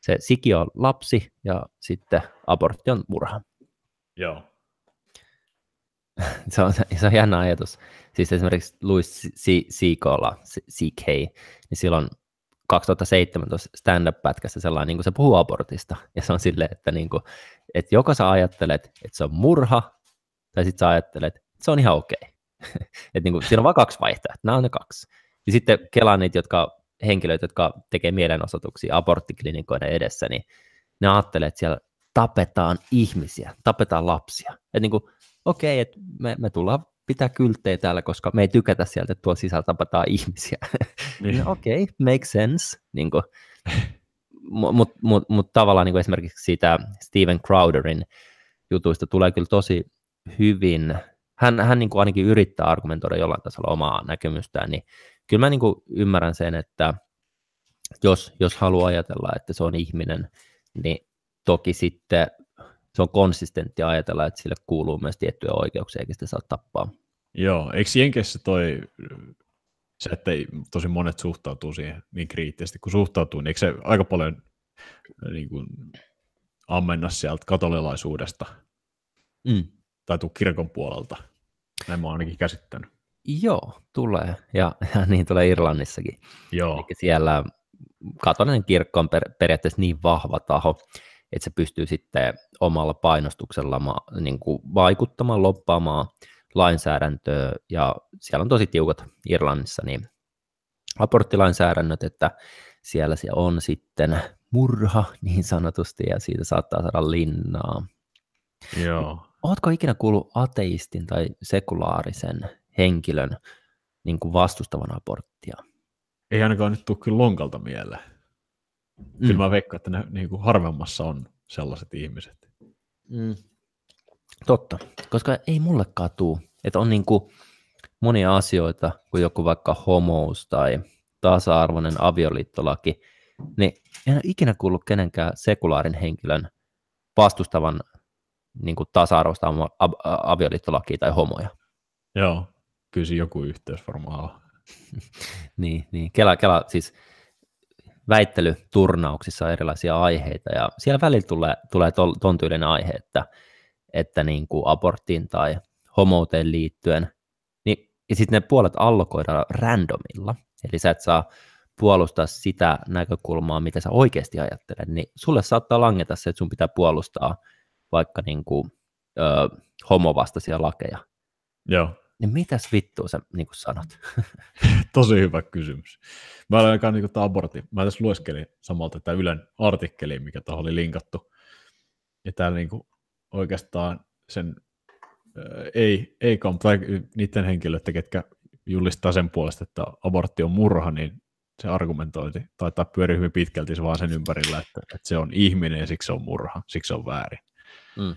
se 0.03 0.15
siki 0.19 0.53
on 0.53 0.67
lapsi 0.75 1.33
ja 1.43 1.65
sitten 1.79 2.21
abortti 2.47 2.91
on 2.91 3.03
murha. 3.07 3.41
Joo. 4.17 4.43
Se 6.49 6.61
on, 6.61 6.73
se 6.73 7.07
on 7.07 7.13
jännä 7.13 7.39
ajatus. 7.39 7.79
Siis 8.15 8.33
esimerkiksi 8.33 8.75
Louis 8.81 9.27
C.K.lla, 9.69 10.37
C.K., 10.71 11.05
niin 11.07 11.77
silloin 11.77 12.07
2017 12.67 13.69
stand-up-pätkässä 13.75 14.59
sellainen, 14.59 14.87
niin 14.87 14.97
kuin 14.97 15.03
se 15.03 15.11
puhuu 15.11 15.35
abortista, 15.35 15.95
ja 16.15 16.21
se 16.21 16.33
on 16.33 16.39
silleen, 16.39 16.69
että, 16.71 16.91
niin 16.91 17.09
kuin, 17.09 17.23
että 17.73 17.95
joko 17.95 18.13
sä 18.13 18.29
ajattelet, 18.29 18.85
että 18.85 19.17
se 19.17 19.23
on 19.23 19.33
murha, 19.33 19.91
tai 20.55 20.63
sitten 20.63 20.79
sä 20.79 20.89
ajattelet, 20.89 21.35
että 21.35 21.49
se 21.61 21.71
on 21.71 21.79
ihan 21.79 21.95
okei. 21.95 22.17
Okay. 22.63 22.87
että 23.13 23.23
niin 23.23 23.33
kuin, 23.33 23.43
siinä 23.43 23.59
on 23.59 23.63
vain 23.63 23.75
kaksi 23.75 23.99
vaihtoehtoa, 23.99 24.41
nämä 24.43 24.57
on 24.57 24.63
ne 24.63 24.69
kaksi. 24.69 25.07
Ja 25.45 25.51
sitten 25.51 25.79
kelaan 25.91 26.19
niitä, 26.19 26.37
jotka, 26.37 26.82
henkilöt, 27.05 27.41
jotka 27.41 27.73
tekee 27.89 28.11
mielenosoituksia 28.11 28.97
aborttiklinikoiden 28.97 29.89
edessä, 29.89 30.27
niin 30.29 30.43
ne 31.01 31.07
ajattelee, 31.07 31.47
että 31.47 31.59
siellä 31.59 31.77
tapetaan 32.13 32.77
ihmisiä, 32.91 33.55
tapetaan 33.63 34.05
lapsia. 34.05 34.53
Että 34.53 34.79
niin 34.79 34.91
kuin, 34.91 35.03
okei, 35.45 35.79
että 35.79 35.99
me, 36.19 36.35
me 36.39 36.49
tullaan 36.49 36.85
pitää 37.05 37.29
kylttejä 37.29 37.77
täällä, 37.77 38.01
koska 38.01 38.31
me 38.33 38.41
ei 38.41 38.47
tykätä 38.47 38.85
sieltä, 38.85 39.13
että 39.13 39.21
tuolla 39.21 39.39
sisällä 39.39 39.63
tapataan 39.63 40.05
ihmisiä. 40.09 40.57
Niin. 41.21 41.37
no, 41.37 41.51
okei, 41.51 41.83
okay, 41.83 41.95
make 41.99 42.25
sense. 42.25 42.77
Niin 42.93 43.09
Mutta 44.49 44.99
mut, 45.01 45.23
mut 45.29 45.53
tavallaan 45.53 45.85
niin 45.85 45.97
esimerkiksi 45.97 46.43
siitä 46.43 46.79
Steven 47.03 47.39
Crowderin 47.39 48.03
jutuista 48.71 49.07
tulee 49.07 49.31
kyllä 49.31 49.47
tosi 49.49 49.83
hyvin, 50.39 50.95
hän, 51.37 51.59
hän 51.59 51.79
niin 51.79 51.89
kuin 51.89 51.99
ainakin 51.99 52.25
yrittää 52.25 52.65
argumentoida 52.65 53.17
jollain 53.17 53.41
tasolla 53.41 53.73
omaa 53.73 54.03
näkemystään, 54.07 54.69
niin 54.69 54.83
kyllä 55.27 55.39
mä 55.45 55.49
niin 55.49 55.59
kuin 55.59 55.75
ymmärrän 55.89 56.35
sen, 56.35 56.55
että 56.55 56.93
jos, 58.03 58.33
jos 58.39 58.55
haluaa 58.55 58.87
ajatella, 58.87 59.29
että 59.35 59.53
se 59.53 59.63
on 59.63 59.75
ihminen, 59.75 60.29
niin 60.83 61.07
toki 61.45 61.73
sitten 61.73 62.27
se 62.95 63.01
on 63.01 63.09
konsistentti 63.09 63.83
ajatella, 63.83 64.25
että 64.25 64.41
sille 64.41 64.55
kuuluu 64.65 64.99
myös 64.99 65.17
tiettyjä 65.17 65.51
oikeuksia, 65.53 65.99
eikä 65.99 66.13
sitä 66.13 66.27
saa 66.27 66.39
tappaa. 66.49 66.91
Joo, 67.33 67.71
eikö 67.73 67.89
Jenkeissä 67.95 68.39
toi, 68.43 68.81
se, 69.99 70.09
että 70.09 70.31
ei, 70.31 70.47
tosi 70.71 70.87
monet 70.87 71.19
suhtautuu 71.19 71.73
siihen 71.73 72.03
niin 72.11 72.27
kriittisesti, 72.27 72.79
kun 72.79 72.91
suhtautuu, 72.91 73.41
niin 73.41 73.47
eikö 73.47 73.59
se 73.59 73.73
aika 73.83 74.03
paljon 74.03 74.43
niin 75.31 75.49
kuin, 75.49 75.67
ammenna 76.67 77.09
sieltä 77.09 77.43
katolilaisuudesta 77.45 78.45
mm. 79.47 79.67
tai 80.05 80.17
tuu 80.17 80.29
kirkon 80.29 80.69
puolelta? 80.69 81.15
Näin 81.87 81.99
mä 81.99 82.07
oon 82.07 82.13
ainakin 82.13 82.37
käsittänyt. 82.37 82.92
Joo, 83.25 83.79
tulee. 83.93 84.35
Ja, 84.53 84.75
ja 84.95 85.05
niin 85.09 85.25
tulee 85.25 85.47
Irlannissakin. 85.47 86.19
Joo. 86.51 86.73
Eli 86.73 86.95
siellä 86.99 87.43
katolinen 88.21 88.63
kirkko 88.63 88.99
on 88.99 89.09
per, 89.09 89.23
periaatteessa 89.39 89.81
niin 89.81 90.03
vahva 90.03 90.39
taho, 90.39 90.77
että 91.31 91.43
se 91.43 91.49
pystyy 91.49 91.85
sitten 91.85 92.33
omalla 92.59 92.93
painostuksella 92.93 94.01
niin 94.19 94.39
kuin 94.39 94.61
vaikuttamaan, 94.73 95.43
loppaamaan 95.43 96.07
lainsäädäntöä, 96.55 97.53
ja 97.69 97.95
siellä 98.21 98.41
on 98.41 98.49
tosi 98.49 98.67
tiukat 98.67 99.05
Irlannissa, 99.29 99.81
niin 99.85 100.07
aborttilainsäädännöt, 100.99 102.03
että 102.03 102.31
siellä 102.81 103.15
se 103.15 103.27
on 103.35 103.61
sitten 103.61 104.21
murha 104.51 105.03
niin 105.21 105.43
sanotusti, 105.43 106.03
ja 106.09 106.19
siitä 106.19 106.43
saattaa 106.43 106.81
saada 106.81 107.11
linnaa. 107.11 107.85
Joo. 108.83 109.25
Oletko 109.43 109.69
ikinä 109.69 109.93
kuullut 109.93 110.31
ateistin 110.35 111.07
tai 111.07 111.27
sekulaarisen 111.41 112.49
henkilön 112.77 113.37
niin 114.03 114.19
kuin 114.19 114.33
vastustavan 114.33 114.95
aborttia? 114.95 115.55
Ei 116.31 116.43
ainakaan 116.43 116.71
nyt 116.71 116.85
tule 116.85 116.97
kyllä 116.97 117.17
lonkalta 117.17 117.59
mieleen. 117.59 118.01
Mm. 118.97 119.27
Kyllä 119.27 119.37
mä 119.37 119.51
veikkaan, 119.51 119.75
että 119.77 119.89
ne 119.89 120.03
niin 120.09 120.29
kuin 120.29 120.41
harvemmassa 120.41 121.03
on 121.03 121.25
sellaiset 121.47 121.93
ihmiset. 121.93 122.49
Mm. 123.09 123.35
Totta, 124.45 124.77
koska 125.09 125.37
ei 125.47 125.59
mullekaan 125.59 126.09
tuu, 126.17 126.39
että 126.63 126.79
on 126.79 126.89
niin 126.89 127.05
kuin 127.05 127.21
monia 127.99 128.35
asioita, 128.35 128.91
kuin 129.11 129.21
joku 129.21 129.43
vaikka 129.43 129.83
homous 129.87 130.47
tai 130.47 130.79
tasa-arvoinen 131.21 132.01
avioliittolaki, 132.01 133.01
niin 133.57 133.73
en 134.07 134.13
ole 134.13 134.21
ikinä 134.23 134.53
kuullut 134.53 134.83
kenenkään 134.83 135.31
sekulaarin 135.35 135.93
henkilön 135.93 136.49
vastustavan 137.17 137.79
niin 138.61 138.75
kuin 138.75 138.89
tasa-arvoista 138.93 139.47
avioliittolakia 140.03 140.97
tai 140.97 141.11
homoja. 141.11 141.49
Joo, 142.15 142.47
kyllä 142.93 143.15
joku 143.17 143.43
yhteys 143.43 143.87
varmaan 143.87 144.23
on. 144.23 144.29
niin, 145.57 145.87
niin. 145.91 146.11
Kela, 146.11 146.37
Kela, 146.37 146.63
siis 146.67 146.93
väittelyturnauksissa 148.09 149.45
on 149.45 149.51
erilaisia 149.51 150.01
aiheita, 150.01 150.49
ja 150.55 150.69
siellä 150.77 151.01
välillä 151.01 151.27
tulee, 151.27 151.53
tulee 151.71 151.91
ton 152.21 152.37
tyylinen 152.37 152.69
aihe, 152.69 152.91
että, 152.91 153.25
että 153.93 154.23
niin 154.23 154.47
kuin 154.47 154.63
aborttiin 154.65 155.27
tai 155.27 155.55
homouteen 155.97 156.51
liittyen, 156.51 157.11
niin, 157.65 157.89
ja 158.09 158.15
sitten 158.15 158.41
ne 158.41 158.47
puolet 158.49 158.73
allokoidaan 158.77 159.45
randomilla, 159.49 160.35
eli 160.63 160.79
sä 160.79 160.89
et 160.89 161.01
saa 161.01 161.29
puolustaa 161.79 162.27
sitä 162.27 162.79
näkökulmaa, 162.87 163.59
mitä 163.59 163.79
sä 163.79 163.89
oikeasti 163.89 164.39
ajattelet, 164.39 164.87
niin 164.87 165.05
sulle 165.15 165.41
saattaa 165.41 165.81
langeta 165.81 166.15
se, 166.15 166.29
että 166.29 166.37
sun 166.37 166.49
pitää 166.49 166.67
puolustaa 166.67 167.35
vaikka 167.91 168.21
niin 168.25 168.45
kuin, 168.45 168.71
ö, 169.19 169.49
homovastaisia 169.89 170.61
lakeja. 170.61 170.97
Joo. 171.69 171.89
Niin 172.23 172.33
mitäs 172.33 172.71
vittua 172.71 173.07
sä 173.07 173.19
niin 173.33 173.47
kuin 173.47 173.55
sanot? 173.55 173.99
Tosi 174.93 175.15
hyvä 175.15 175.41
kysymys. 175.41 175.99
Mä 176.49 176.59
olen 176.59 176.71
aika 176.71 176.91
niin 176.91 177.09
abortti. 177.15 177.63
Mä 177.71 177.85
tässä 177.85 178.03
lueskelin 178.03 178.45
samalta 178.61 178.99
tätä 178.99 179.11
Ylen 179.11 179.47
artikkeliin, 179.57 180.23
mikä 180.23 180.41
tuohon 180.41 180.61
oli 180.61 180.75
linkattu. 180.75 181.31
Ja 182.25 182.31
täällä 182.31 182.57
niin 182.57 182.69
kuin 182.69 182.83
oikeastaan 183.31 183.99
sen 184.29 184.55
äh, 185.37 185.43
ei, 185.73 186.17
ei 186.21 186.39
tai 186.61 186.79
niiden 187.15 187.45
henkilöiden, 187.45 187.93
ketkä 187.93 188.23
julistaa 188.65 189.11
sen 189.11 189.29
puolesta, 189.29 189.63
että 189.63 189.83
abortti 190.03 190.43
on 190.43 190.51
murha, 190.51 190.91
niin 190.91 191.21
se 191.61 191.67
argumentointi 191.67 192.41
taitaa 192.57 192.85
pyöriä 192.85 193.17
hyvin 193.17 193.31
pitkälti 193.31 193.73
vaan 193.81 193.97
sen 193.97 194.11
ympärillä, 194.11 194.57
että, 194.57 194.81
että 194.95 195.07
se 195.07 195.17
on 195.17 195.29
ihminen 195.33 195.79
ja 195.79 195.87
siksi 195.87 196.05
se 196.05 196.13
on 196.13 196.23
murha, 196.23 196.61
siksi 196.67 196.87
se 196.87 196.93
on 196.93 197.05
väärin. 197.05 197.39
Mm. 197.97 198.15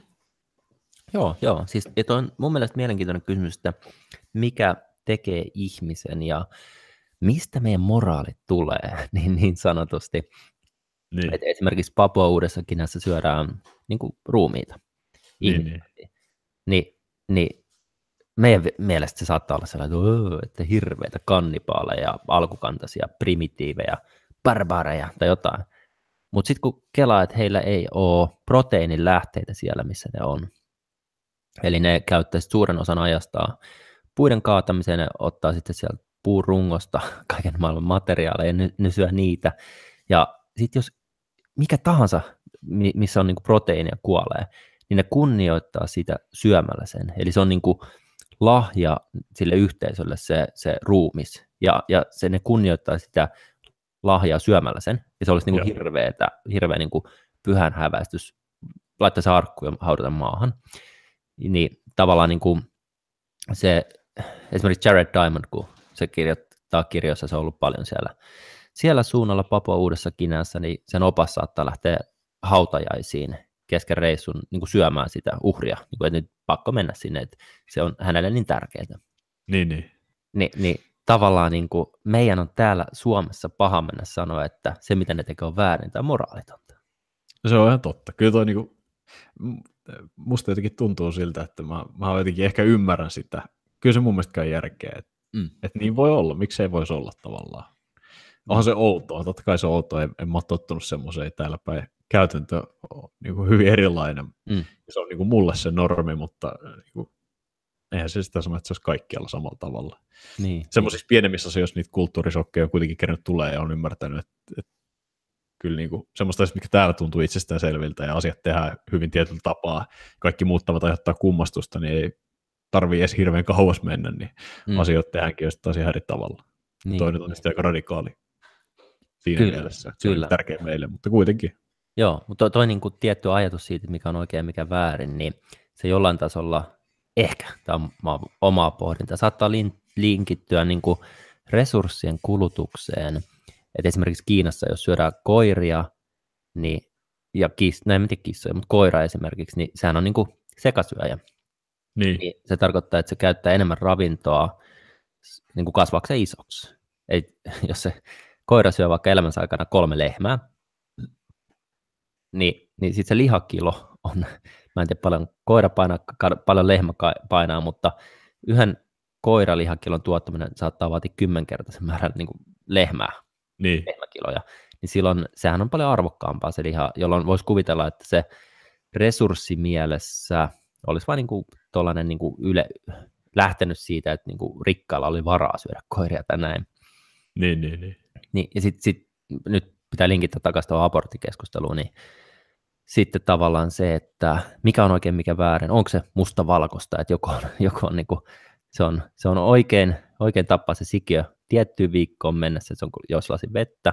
Joo, 1.15 1.37
joo. 1.43 1.65
Siis, 1.67 1.89
että 1.97 2.15
on 2.15 2.33
mun 2.39 2.53
mielestä 2.53 2.77
mielenkiintoinen 2.77 3.23
kysymys, 3.23 3.57
että 3.57 3.73
mikä 4.33 4.77
tekee 5.05 5.45
ihmisen 5.55 6.23
ja 6.23 6.47
mistä 7.21 7.61
meidän 7.61 7.81
moraalit 7.81 8.39
tulee, 8.49 8.97
niin, 9.13 9.37
niin 9.37 9.57
sanotusti. 9.57 10.23
Niin. 11.15 11.35
Et 11.35 11.41
esimerkiksi 11.45 11.93
Papua 11.95 12.29
Uudessakin 12.29 12.79
näissä 12.79 13.01
syödään 13.01 13.63
niin 13.89 13.99
kuin, 13.99 14.13
ruumiita. 14.25 14.81
Niin, 15.41 15.65
niin. 15.65 15.83
Niin, 16.67 16.85
niin 17.29 17.65
meidän 18.37 18.63
mielestä 18.79 19.19
se 19.19 19.25
saattaa 19.25 19.57
olla 19.57 19.67
sellainen, 19.67 19.99
että 20.43 20.65
hirveitä 20.65 21.19
kannipaaleja, 21.25 22.19
alkukantaisia, 22.29 23.09
primitiivejä, 23.19 23.97
barbaareja 24.43 25.09
tai 25.19 25.29
jotain. 25.29 25.65
Mutta 26.31 26.49
sitten 26.49 26.61
kun 26.61 26.83
kelaa, 26.93 27.23
että 27.23 27.37
heillä 27.37 27.61
ei 27.61 27.87
ole 27.95 28.29
proteiinin 28.47 29.05
lähteitä 29.05 29.55
siellä, 29.55 29.83
missä 29.83 30.09
ne 30.13 30.25
on, 30.25 30.49
eli 31.63 31.81
ne 31.81 32.01
käyttäisi 32.01 32.49
suuren 32.51 32.79
osan 32.79 32.99
ajastaan 32.99 33.59
puiden 34.15 34.43
kaatamiseen, 34.43 34.99
ne 34.99 35.07
ottaa 35.19 35.53
sitten 35.53 35.75
sieltä 35.75 36.05
puurungosta 36.23 37.01
kaiken 37.33 37.55
maailman 37.59 37.85
materiaaleja, 37.85 38.53
ne, 38.53 38.71
ne 38.79 38.91
syö 38.91 39.09
niitä. 39.13 39.53
Ja 40.09 40.35
sitten 40.57 40.79
jos 40.79 40.93
mikä 41.57 41.79
tahansa, 41.79 42.21
missä 42.95 43.21
on 43.21 43.27
niinku 43.27 43.43
proteiinia 43.43 43.97
kuolee, 44.03 44.47
niin 44.89 44.97
ne 44.97 45.03
kunnioittaa 45.03 45.87
sitä 45.87 46.17
syömällä 46.33 46.87
sen. 46.87 47.13
Eli 47.17 47.33
se 47.33 47.41
on 47.41 47.49
niinku 47.49 47.83
lahja 48.41 48.97
sille 49.35 49.55
yhteisölle 49.55 50.17
se, 50.17 50.47
se 50.55 50.77
ruumis, 50.83 51.47
ja, 51.61 51.83
ja 51.89 52.05
se 52.11 52.29
ne 52.29 52.39
kunnioittaa 52.39 52.99
sitä 52.99 53.29
lahjaa 54.03 54.39
syömällä 54.39 54.81
sen, 54.81 55.05
ja 55.21 55.27
se 55.27 55.33
olisi 55.33 55.51
niin 55.51 55.61
kuin 55.61 55.75
hirveetä, 55.75 56.29
hirveä 56.53 56.79
niin 56.79 56.91
kuin 56.91 57.05
pyhän 57.43 57.73
häväistys, 57.73 58.35
laittaa 59.01 59.23
se 59.23 59.31
arkku 59.31 59.65
ja 59.65 59.73
haudata 59.81 60.11
maahan. 60.11 60.53
Niin 61.37 61.83
tavallaan 61.97 62.29
niin 62.29 62.41
kuin 62.41 62.63
se, 63.53 63.87
esimerkiksi 64.53 64.89
Jared 64.89 65.09
Diamond, 65.13 65.45
kun 65.51 65.67
se 65.95 66.07
kirjoittaa 66.07 66.85
kirjoissa, 66.85 67.27
se 67.27 67.37
on 67.37 67.41
ollut 67.41 67.59
paljon 67.59 67.87
siellä, 67.87 68.15
siellä 68.75 69.03
suunnalla 69.03 69.45
Papua 69.45 69.77
Uudessa 69.77 70.11
Kinässä, 70.11 70.61
niin 70.61 70.83
sen 70.89 71.03
opas 71.03 71.35
saattaa 71.35 71.67
lähteä 71.67 71.99
hautajaisiin 72.43 73.37
kesken 73.67 73.97
reissun 73.97 74.43
niin 74.51 74.61
kuin 74.61 74.69
syömään 74.69 75.09
sitä 75.09 75.31
uhria, 75.43 75.77
niin 75.77 75.99
kuin, 75.99 76.07
että 76.07 76.21
nyt 76.21 76.31
pakko 76.47 76.73
mennä 76.73 76.93
sinne, 76.95 77.21
että 77.21 77.37
se 77.71 77.83
on 77.83 77.97
hänelle 78.01 78.31
niin 78.31 78.47
tärkeää. 78.47 78.99
Niin, 79.47 79.69
niin. 79.69 79.91
Ni, 80.33 80.51
niin 80.57 80.77
tavallaan 81.07 81.53
niin 81.53 81.69
kuin 81.69 81.87
meidän 82.05 82.39
on 82.39 82.51
täällä 82.57 82.87
Suomessa 82.93 83.49
paha 83.49 83.83
mennä 83.83 84.05
sanoa, 84.05 84.45
että 84.45 84.75
se 84.81 84.95
mitä 84.95 85.15
ne 85.15 85.23
tekee 85.23 85.49
on 85.49 85.57
väärin 85.57 85.91
tai 85.91 86.03
moraalitonta. 86.03 86.75
Se 87.49 87.55
on 87.55 87.67
ihan 87.69 87.81
totta. 87.81 88.13
Kyllä 88.13 88.33
toi 88.33 88.47
niin 88.47 88.57
kuin, 88.57 88.77
musta 90.17 90.51
jotenkin 90.51 90.77
tuntuu 90.77 91.13
siltä, 91.13 91.43
että 91.43 91.63
mä, 91.63 91.85
mä 91.99 92.19
jotenkin 92.19 92.45
ehkä 92.45 92.63
ymmärrän 92.63 93.11
sitä. 93.11 93.43
Kyllä 93.81 93.93
se 93.93 94.01
mun 94.01 94.15
mielestä 94.15 94.33
käy 94.33 94.49
järkeä, 94.49 94.93
että, 94.97 95.13
mm. 95.37 95.51
että 95.63 95.79
niin 95.79 95.97
voi 95.97 96.11
olla, 96.11 96.35
miksei 96.35 96.71
voisi 96.71 96.93
olla 96.93 97.11
tavallaan. 97.23 97.77
Onhan 98.49 98.65
se 98.65 98.75
outoa, 98.75 99.25
totta 99.25 99.43
kai 99.43 99.59
se 99.59 99.67
on 99.67 99.73
outoa, 99.73 100.03
en, 100.03 100.11
en 100.19 100.29
mä 100.29 100.39
ole 100.39 100.43
tottunut 100.49 100.85
semmoiseen 100.85 101.33
täällä 101.37 101.59
päin. 101.65 101.89
Käytäntö 102.09 102.63
on 102.91 103.09
niin 103.25 103.35
kuin 103.35 103.49
hyvin 103.49 103.69
erilainen. 103.69 104.25
Mm. 104.51 104.65
Se 104.89 105.01
on 105.01 105.09
niin 105.09 105.17
kuin 105.17 105.29
mulle 105.29 105.57
se 105.57 105.71
normi, 105.71 106.15
mutta 106.15 106.53
niin 106.77 106.93
kuin, 106.93 107.11
eihän 107.93 108.09
se 108.09 108.23
sitä 108.23 108.43
sano, 108.43 108.57
että 108.57 108.69
se 108.69 108.73
olisi 108.73 108.83
kaikkialla 108.83 109.29
samalla 109.29 109.57
tavalla. 109.61 110.01
Niin. 110.39 110.67
Semmoisissa 110.71 111.07
pienemmissä 111.09 111.49
asioissa 111.49 111.77
niitä 111.77 111.91
kulttuurisokkeja 111.93 112.65
on 112.65 112.71
kuitenkin 112.71 112.97
kerran 112.97 113.19
tulee 113.25 113.53
ja 113.53 113.61
on 113.61 113.73
ymmärtänyt, 113.73 114.19
että, 114.19 114.35
että 114.59 114.73
kyllä 115.59 115.77
niin 115.77 115.91
kuin, 115.91 116.09
semmoista, 116.17 116.45
mikä 116.55 116.69
täällä 116.71 116.93
tuntuu 116.93 117.21
itsestään 117.21 117.61
selviltä 117.61 118.05
ja 118.05 118.15
asiat 118.15 118.43
tehdään 118.43 118.77
hyvin 118.93 119.11
tietyllä 119.11 119.41
tapaa, 119.43 119.87
kaikki 120.19 120.45
muuttavat 120.45 120.85
aiheuttaa 120.85 121.15
kummastusta, 121.15 121.81
niin 121.81 121.93
ei 121.93 122.13
tarvii 122.71 123.01
edes 123.01 123.17
hirveän 123.17 123.45
kauas 123.45 123.83
mennä, 123.83 124.11
niin 124.11 124.31
mm. 124.67 124.79
asioita 124.79 125.11
tehdäänkin 125.11 125.45
jostain 125.45 125.79
ihan 125.79 125.89
eri 125.89 126.01
tavalla. 126.07 126.45
Niin. 126.85 126.99
Toinen 126.99 127.23
on 127.23 127.35
sitten 127.35 127.51
aika 127.51 127.63
radikaali 127.63 128.11
siinä 129.19 129.39
kyllä, 129.39 129.53
mielessä. 129.53 129.93
Kyllä. 130.03 130.27
on 130.27 130.31
tärkeä 130.31 130.59
meille, 130.61 130.87
mutta 130.87 131.11
kuitenkin. 131.11 131.59
Joo, 131.97 132.25
mutta 132.29 132.45
toi, 132.45 132.51
toi 132.51 132.67
niin 132.67 132.81
kuin 132.81 132.95
tietty 133.01 133.33
ajatus 133.33 133.67
siitä, 133.67 133.91
mikä 133.91 134.09
on 134.09 134.17
oikein 134.17 134.39
ja 134.39 134.43
mikä 134.43 134.69
väärin, 134.69 135.19
niin 135.19 135.35
se 135.75 135.89
jollain 135.89 136.19
tasolla 136.19 136.77
ehkä, 137.17 137.47
tämä 137.65 137.89
on 138.05 138.21
omaa 138.41 138.71
pohdinta, 138.71 139.17
saattaa 139.17 139.51
linkittyä 139.97 140.65
niin 140.65 140.83
kuin 140.83 140.99
resurssien 141.51 142.19
kulutukseen. 142.23 143.21
Et 143.79 143.87
esimerkiksi 143.87 144.23
Kiinassa, 144.27 144.67
jos 144.71 144.83
syödään 144.83 145.13
koiria, 145.25 145.85
niin, 146.55 146.81
ja 147.35 147.49
kiss, 147.49 147.87
no 147.87 147.95
en 147.95 148.09
tiedä 148.09 148.23
kissoja, 148.23 148.55
mutta 148.55 148.67
koira 148.69 149.03
esimerkiksi, 149.03 149.57
niin 149.57 149.71
sehän 149.75 149.97
on 149.97 150.05
niin 150.05 150.15
kuin 150.15 150.29
sekasyöjä. 150.59 151.19
Niin. 151.95 152.19
niin. 152.19 152.35
Se 152.45 152.57
tarkoittaa, 152.57 153.01
että 153.01 153.11
se 153.11 153.17
käyttää 153.17 153.53
enemmän 153.53 153.79
ravintoa 153.81 154.63
niin 155.55 155.65
kuin 155.65 155.73
kasvaakseen 155.73 156.21
isoksi. 156.21 156.75
Ei, 157.09 157.27
jos 157.69 157.83
se 157.83 158.03
koira 158.45 158.71
syö 158.71 158.89
vaikka 158.89 159.11
elämänsä 159.11 159.41
aikana 159.41 159.65
kolme 159.65 159.99
lehmää, 159.99 160.39
niin, 162.33 162.71
niin 162.81 162.95
sitten 162.95 163.09
se 163.09 163.17
lihakilo 163.17 163.99
on, 164.05 164.17
mä 164.77 164.83
en 164.83 164.89
tiedä 164.89 165.01
paljon 165.03 165.29
koira 165.45 165.69
painaa, 165.69 165.99
paljon 166.47 166.67
lehmä 166.67 166.93
painaa, 167.29 167.61
mutta 167.61 167.93
yhden 168.47 168.77
koiralihakilon 169.21 170.03
tuottaminen 170.03 170.49
saattaa 170.57 170.91
vaatia 170.91 171.13
kymmenkertaisen 171.17 171.85
määrän 171.85 172.13
niin 172.15 172.27
kuin 172.27 172.39
lehmää, 172.67 173.13
niin. 173.59 173.85
lehmäkiloja, 173.87 174.41
niin 174.83 174.89
silloin 174.89 175.25
sehän 175.35 175.63
on 175.63 175.71
paljon 175.71 175.91
arvokkaampaa 175.91 176.51
se 176.51 176.63
liha, 176.63 176.91
jolloin 176.97 177.27
voisi 177.27 177.45
kuvitella, 177.45 177.87
että 177.87 178.05
se 178.09 178.25
resurssimielessä 178.93 180.49
olisi 180.87 181.07
vain 181.07 181.17
niin 181.17 181.27
kuin 181.27 181.45
niin 182.05 182.19
yle, 182.39 182.67
lähtenyt 183.37 183.79
siitä, 183.79 184.13
että 184.13 184.31
niin 184.31 184.39
kuin 184.39 184.67
rikkaalla 184.67 185.07
oli 185.07 185.25
varaa 185.25 185.59
syödä 185.59 185.81
koiria 185.89 186.23
tai 186.29 186.39
näin. 186.39 186.67
Niin, 187.35 187.61
niin, 187.61 187.81
niin. 187.81 187.97
niin 188.33 188.49
ja 188.55 188.61
sitten 188.61 188.83
sit, 188.83 189.09
nyt 189.49 189.75
pitää 189.91 190.09
linkittää 190.09 190.41
takaisin 190.43 190.69
tuohon 190.69 190.85
aborttikeskusteluun, 190.85 191.77
niin 191.77 191.91
sitten 192.87 193.23
tavallaan 193.23 193.71
se, 193.71 193.95
että 193.95 194.39
mikä 194.63 194.85
on 194.85 194.91
oikein, 194.91 195.15
mikä 195.15 195.37
väärin, 195.37 195.71
onko 195.71 195.89
se 195.89 196.03
musta 196.15 196.47
valkoista, 196.47 196.97
että 197.01 197.13
joku 197.13 197.31
on, 197.31 197.43
joku 197.61 197.87
on 197.87 197.97
niin 197.97 198.07
kuin, 198.07 198.21
se 198.71 198.85
on, 198.85 199.03
se 199.15 199.29
on 199.29 199.39
oikein, 199.39 199.95
oikein 200.21 200.47
tappaa 200.47 200.75
se 200.75 200.85
sikiö 200.85 201.25
tiettyyn 201.49 201.93
viikkoon 201.93 202.35
mennessä, 202.35 202.75
että 202.75 202.79
se 202.79 202.85
on 202.85 202.91
jos 203.09 203.31
lasi 203.31 203.47
vettä, 203.53 203.93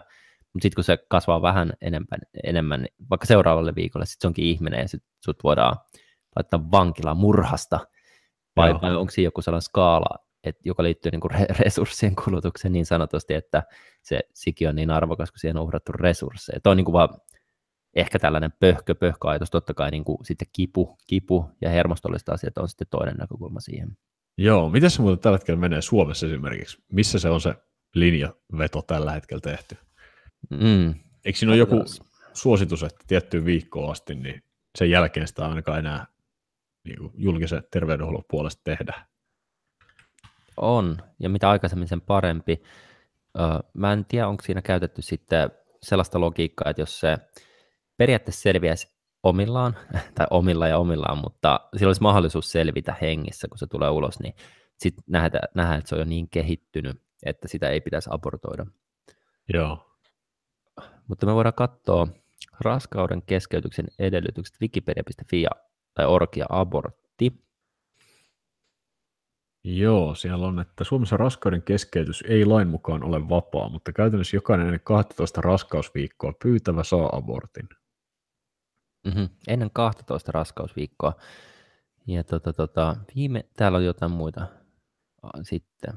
mutta 0.54 0.64
sitten 0.64 0.76
kun 0.76 0.84
se 0.84 0.98
kasvaa 1.08 1.42
vähän 1.42 1.74
enemmän, 1.82 2.20
enemmän 2.44 2.82
niin 2.82 2.94
vaikka 3.10 3.26
seuraavalle 3.26 3.76
viikolle, 3.76 4.06
sitten 4.06 4.22
se 4.22 4.28
onkin 4.28 4.46
ihminen 4.46 4.80
ja 4.80 4.88
sitten 4.88 5.12
sut 5.26 5.44
voidaan 5.44 5.76
laittaa 6.36 6.72
vankilaan 6.72 7.18
murhasta, 7.18 7.80
vai, 8.56 8.74
vai 8.82 8.96
onko 8.96 9.12
siinä 9.12 9.28
joku 9.28 9.42
sellainen 9.42 9.62
skaala, 9.62 10.18
et, 10.44 10.58
joka 10.66 10.84
liittyy 10.84 11.12
niin 11.12 11.22
kuin 11.22 11.32
resurssien 11.60 12.16
kulutukseen 12.16 12.72
niin 12.72 12.86
sanotusti, 12.86 13.34
että 13.34 13.64
se 14.02 14.20
sikiö 14.34 14.70
on 14.70 14.76
niin 14.76 14.92
arvokas, 14.92 15.32
kun 15.32 15.40
siihen 15.40 15.58
on 15.58 15.64
uhrattu 15.64 15.92
resursseja. 15.92 16.60
Tuo 16.60 16.72
on 16.72 16.78
niin 16.78 16.86
kuin 16.86 16.94
vaan 16.94 17.10
ehkä 17.96 18.20
tällainen 18.20 18.54
pöhkö, 18.60 18.96
pöhköajatus, 18.96 19.52
totta 19.52 19.74
kai 19.74 19.92
niin 19.92 20.04
kuin 20.04 20.18
sitten 20.26 20.48
kipu, 20.54 20.98
kipu 21.08 21.50
ja 21.62 21.70
hermostolliset 21.70 22.30
asiat 22.30 22.58
on 22.58 22.70
sitten 22.70 22.88
toinen 22.92 23.16
näkökulma 23.16 23.60
siihen. 23.60 23.98
Joo, 24.38 24.70
miten 24.70 24.92
se 24.92 25.02
muuten 25.02 25.20
tällä 25.20 25.38
hetkellä 25.38 25.60
menee 25.60 25.82
Suomessa 25.82 26.26
esimerkiksi? 26.26 26.84
Missä 26.92 27.20
se 27.20 27.30
on 27.30 27.42
se 27.42 27.56
linjaveto 27.96 28.82
tällä 28.82 29.12
hetkellä 29.12 29.42
tehty? 29.42 29.78
Mm. 30.50 30.96
Eikö 31.26 31.40
siinä 31.40 31.52
ole 31.52 31.58
joku 31.58 31.76
suositus, 32.34 32.84
että 32.84 33.04
tiettyyn 33.08 33.46
viikkoon 33.46 33.92
asti, 33.92 34.16
niin 34.16 34.44
sen 34.78 34.90
jälkeen 34.90 35.28
sitä 35.28 35.48
ainakaan 35.48 35.80
enää 35.80 36.08
niin 36.86 36.98
kuin 36.98 37.12
julkisen 37.16 37.64
terveydenhuollon 37.72 38.24
puolesta 38.30 38.62
tehdä? 38.64 39.06
On, 40.58 40.98
ja 41.20 41.30
mitä 41.30 41.50
aikaisemmin 41.50 41.88
sen 41.88 42.02
parempi. 42.02 42.64
Mä 43.74 43.94
en 43.94 44.06
tiedä, 44.06 44.28
onko 44.28 44.44
siinä 44.44 44.62
käytetty 44.62 45.02
sitten 45.02 45.52
sellaista 45.82 46.20
logiikkaa, 46.20 46.70
että 46.70 46.82
jos 46.82 47.00
se 47.00 47.18
periaatteessa 47.98 48.42
selviäisi 48.42 48.93
omillaan, 49.24 49.78
tai 50.16 50.28
omilla 50.30 50.68
ja 50.68 50.78
omillaan, 50.78 51.18
mutta 51.18 51.60
sillä 51.78 51.90
olisi 51.90 52.02
mahdollisuus 52.02 52.52
selvitä 52.52 52.96
hengissä, 53.02 53.48
kun 53.48 53.58
se 53.58 53.68
tulee 53.68 53.90
ulos, 53.90 54.20
niin 54.20 54.34
sitten 54.78 55.04
nähdään, 55.08 55.48
nähdään, 55.56 55.78
että 55.78 55.90
se 55.90 55.96
on 55.96 56.02
jo 56.02 56.06
niin 56.06 56.30
kehittynyt, 56.30 57.02
että 57.26 57.48
sitä 57.48 57.70
ei 57.70 57.82
pitäisi 57.82 58.10
abortoida. 58.14 58.66
Joo. 59.54 59.90
Mutta 61.08 61.26
me 61.26 61.36
voidaan 61.36 61.54
katsoa 61.54 62.08
raskauden 62.62 63.22
keskeytyksen 63.22 63.86
edellytykset 64.00 64.56
wikipedia.fi 64.62 65.46
tai 65.94 66.06
orkia 66.06 66.46
abortti. 66.50 67.44
Joo, 69.64 70.16
siellä 70.16 70.48
on, 70.48 70.60
että 70.60 70.84
Suomessa 70.84 71.18
raskauden 71.18 71.62
keskeytys 71.62 72.24
ei 72.28 72.46
lain 72.46 72.68
mukaan 72.68 73.04
ole 73.04 73.30
vapaa, 73.30 73.70
mutta 73.70 73.94
käytännössä 73.94 74.38
jokainen 74.38 74.68
ennen 74.68 74.82
12 74.84 75.42
raskausviikkoa 75.42 76.34
pyytävä 76.44 76.84
saa 76.84 77.16
abortin. 77.16 77.70
Mm-hmm. 79.04 79.30
Ennen 79.48 79.70
12 79.74 80.32
raskausviikkoa. 80.32 81.14
Ja 82.08 82.24
tota, 82.24 82.54
tota, 82.54 82.96
viime, 83.16 83.46
täällä 83.58 83.78
on 83.78 83.86
jotain 83.86 84.12
muita 84.12 84.48
sitten. 85.42 85.94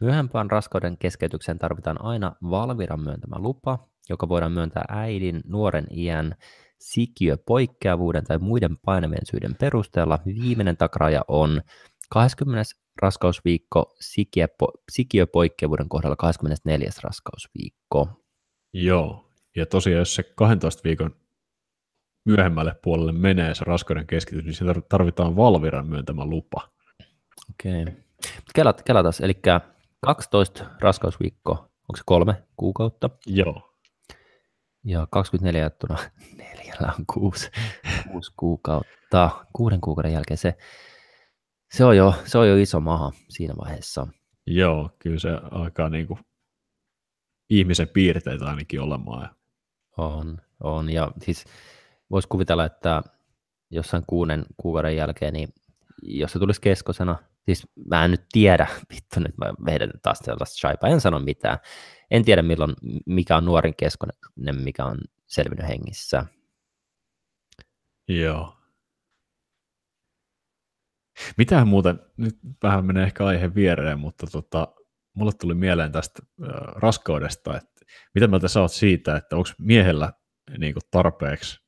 Myöhempään 0.00 0.50
raskauden 0.50 0.98
keskeytykseen 0.98 1.58
tarvitaan 1.58 2.04
aina 2.04 2.36
Valviran 2.50 3.00
myöntämä 3.00 3.36
lupa, 3.38 3.88
joka 4.08 4.28
voidaan 4.28 4.52
myöntää 4.52 4.84
äidin, 4.88 5.40
nuoren 5.46 5.86
iän, 5.90 6.34
sikiöpoikkeavuuden 6.80 8.24
tai 8.24 8.38
muiden 8.38 8.76
painavien 8.84 9.26
syiden 9.26 9.54
perusteella. 9.54 10.18
Viimeinen 10.26 10.76
takaraja 10.76 11.22
on 11.28 11.62
20. 12.10 12.62
raskausviikko, 13.02 13.94
sikiöpo, 14.00 14.72
sikiöpoikkeavuuden 14.92 15.88
kohdalla 15.88 16.16
24. 16.16 16.90
raskausviikko. 17.02 18.08
Joo, 18.72 19.25
ja 19.56 19.66
tosiaan 19.66 19.98
jos 19.98 20.14
se 20.14 20.22
12 20.22 20.80
viikon 20.84 21.16
myöhemmälle 22.24 22.74
puolelle 22.82 23.12
menee 23.12 23.54
se 23.54 23.64
raskauden 23.64 24.06
keskitys, 24.06 24.44
niin 24.44 24.54
siinä 24.54 24.74
tarvitaan 24.88 25.36
Valviran 25.36 25.86
myöntämä 25.86 26.24
lupa. 26.24 26.68
Okei. 27.50 27.82
Okay. 27.82 27.94
Kelat, 28.54 28.82
kelatas, 28.82 29.20
eli 29.20 29.34
12 30.00 30.64
raskausviikko, 30.80 31.52
onko 31.52 31.96
se 31.96 32.02
kolme 32.06 32.42
kuukautta? 32.56 33.10
Joo. 33.26 33.72
Ja 34.84 35.08
24 35.10 35.60
jaettuna 35.60 35.98
neljällä 36.38 36.92
on 36.98 37.04
kuusi, 37.14 37.50
kuusi 38.10 38.32
kuukautta. 38.36 39.30
Kuuden 39.52 39.80
kuukauden 39.80 40.12
jälkeen 40.12 40.38
se, 40.38 40.56
se, 41.72 41.84
on 41.84 41.96
jo, 41.96 42.14
se 42.24 42.38
on 42.38 42.48
jo 42.48 42.56
iso 42.56 42.80
maha 42.80 43.12
siinä 43.28 43.54
vaiheessa. 43.56 44.06
Joo, 44.46 44.90
kyllä 44.98 45.18
se 45.18 45.28
alkaa 45.50 45.88
niin 45.88 46.06
kuin 46.06 46.20
ihmisen 47.50 47.88
piirteitä 47.88 48.44
ainakin 48.44 48.80
olemaan. 48.80 49.35
On, 49.96 50.38
on. 50.60 50.90
Ja 50.90 51.12
siis 51.22 51.44
voisi 52.10 52.28
kuvitella, 52.28 52.64
että 52.64 53.02
jossain 53.70 54.04
kuuden 54.06 54.44
kuukauden 54.56 54.96
jälkeen, 54.96 55.32
niin 55.32 55.48
jos 56.02 56.32
se 56.32 56.38
tulisi 56.38 56.60
keskosena, 56.60 57.16
siis 57.44 57.66
mä 57.90 58.04
en 58.04 58.10
nyt 58.10 58.24
tiedä, 58.32 58.66
vittu 58.94 59.20
nyt 59.20 59.38
mä 59.38 59.54
vedän 59.66 59.90
taas 60.02 60.18
sellaista 60.18 60.56
shaipaa, 60.56 60.90
en 60.90 61.00
sano 61.00 61.18
mitään. 61.18 61.58
En 62.10 62.24
tiedä 62.24 62.42
milloin, 62.42 62.74
mikä 63.06 63.36
on 63.36 63.44
nuorin 63.44 63.74
keskonen, 63.76 64.16
mikä 64.62 64.84
on 64.84 64.98
selvinnyt 65.26 65.68
hengissä. 65.68 66.26
Joo. 68.08 68.52
Mitähän 71.36 71.68
muuten, 71.68 72.00
nyt 72.16 72.38
vähän 72.62 72.84
menee 72.84 73.04
ehkä 73.04 73.26
aihe 73.26 73.54
viereen, 73.54 74.00
mutta 74.00 74.26
tota, 74.26 74.68
mulle 75.14 75.32
tuli 75.40 75.54
mieleen 75.54 75.92
tästä 75.92 76.22
äh, 76.42 76.48
raskaudesta, 76.76 77.56
että 77.56 77.75
mitä 78.14 78.26
mieltä 78.26 78.48
sä 78.48 78.60
oot 78.60 78.72
siitä, 78.72 79.16
että 79.16 79.36
onko 79.36 79.48
miehellä 79.58 80.12
niin 80.58 80.74
tarpeeksi 80.90 81.66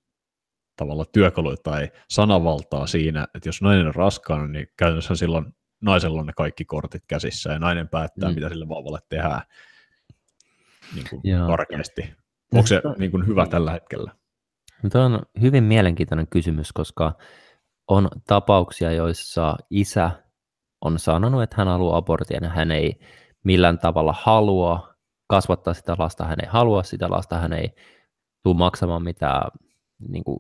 tavalla 0.77 1.05
työkaluja 1.05 1.57
tai 1.57 1.91
sanavaltaa 2.11 2.87
siinä, 2.87 3.29
että 3.35 3.49
jos 3.49 3.63
nainen 3.63 3.87
on 3.87 3.95
raskaana, 3.95 4.47
niin 4.47 4.67
käytännössä 4.77 5.15
silloin 5.15 5.47
naisella 5.81 6.21
on 6.21 6.27
ne 6.27 6.33
kaikki 6.37 6.65
kortit 6.65 7.03
käsissä 7.07 7.53
ja 7.53 7.59
nainen 7.59 7.89
päättää, 7.89 8.29
mm. 8.29 8.35
mitä 8.35 8.49
sille 8.49 8.69
vauvalle 8.69 8.99
tehdään 9.09 9.43
niin 10.95 11.07
kuin 11.11 11.23
karkeasti. 11.47 12.15
Onko 12.55 12.67
se 12.67 12.83
niin 12.99 13.11
kuin 13.11 13.27
hyvä 13.27 13.47
tällä 13.47 13.73
hetkellä? 13.73 14.13
No, 14.83 14.91
Tuo 14.91 15.01
on 15.01 15.23
hyvin 15.41 15.65
mielenkiintoinen 15.65 16.29
kysymys, 16.29 16.73
koska 16.73 17.13
on 17.89 18.09
tapauksia, 18.27 18.93
joissa 18.93 19.57
isä 19.71 20.11
on 20.81 20.99
sanonut, 20.99 21.43
että 21.43 21.57
hän 21.59 21.69
haluaa 21.69 21.97
abortin 21.97 22.39
ja 22.43 22.49
hän 22.49 22.71
ei 22.71 23.01
millään 23.45 23.79
tavalla 23.79 24.15
halua 24.19 24.95
kasvattaa 25.29 25.75
sitä 25.75 25.97
lasta, 25.99 26.25
hän 26.25 26.39
ei 26.43 26.49
halua 26.49 26.83
sitä 26.83 27.11
lasta, 27.11 27.39
hän 27.39 27.53
ei 27.53 27.75
tule 28.43 28.57
maksamaan 28.57 29.03
mitään 29.03 29.51
niin 30.09 30.25
kuin, 30.25 30.39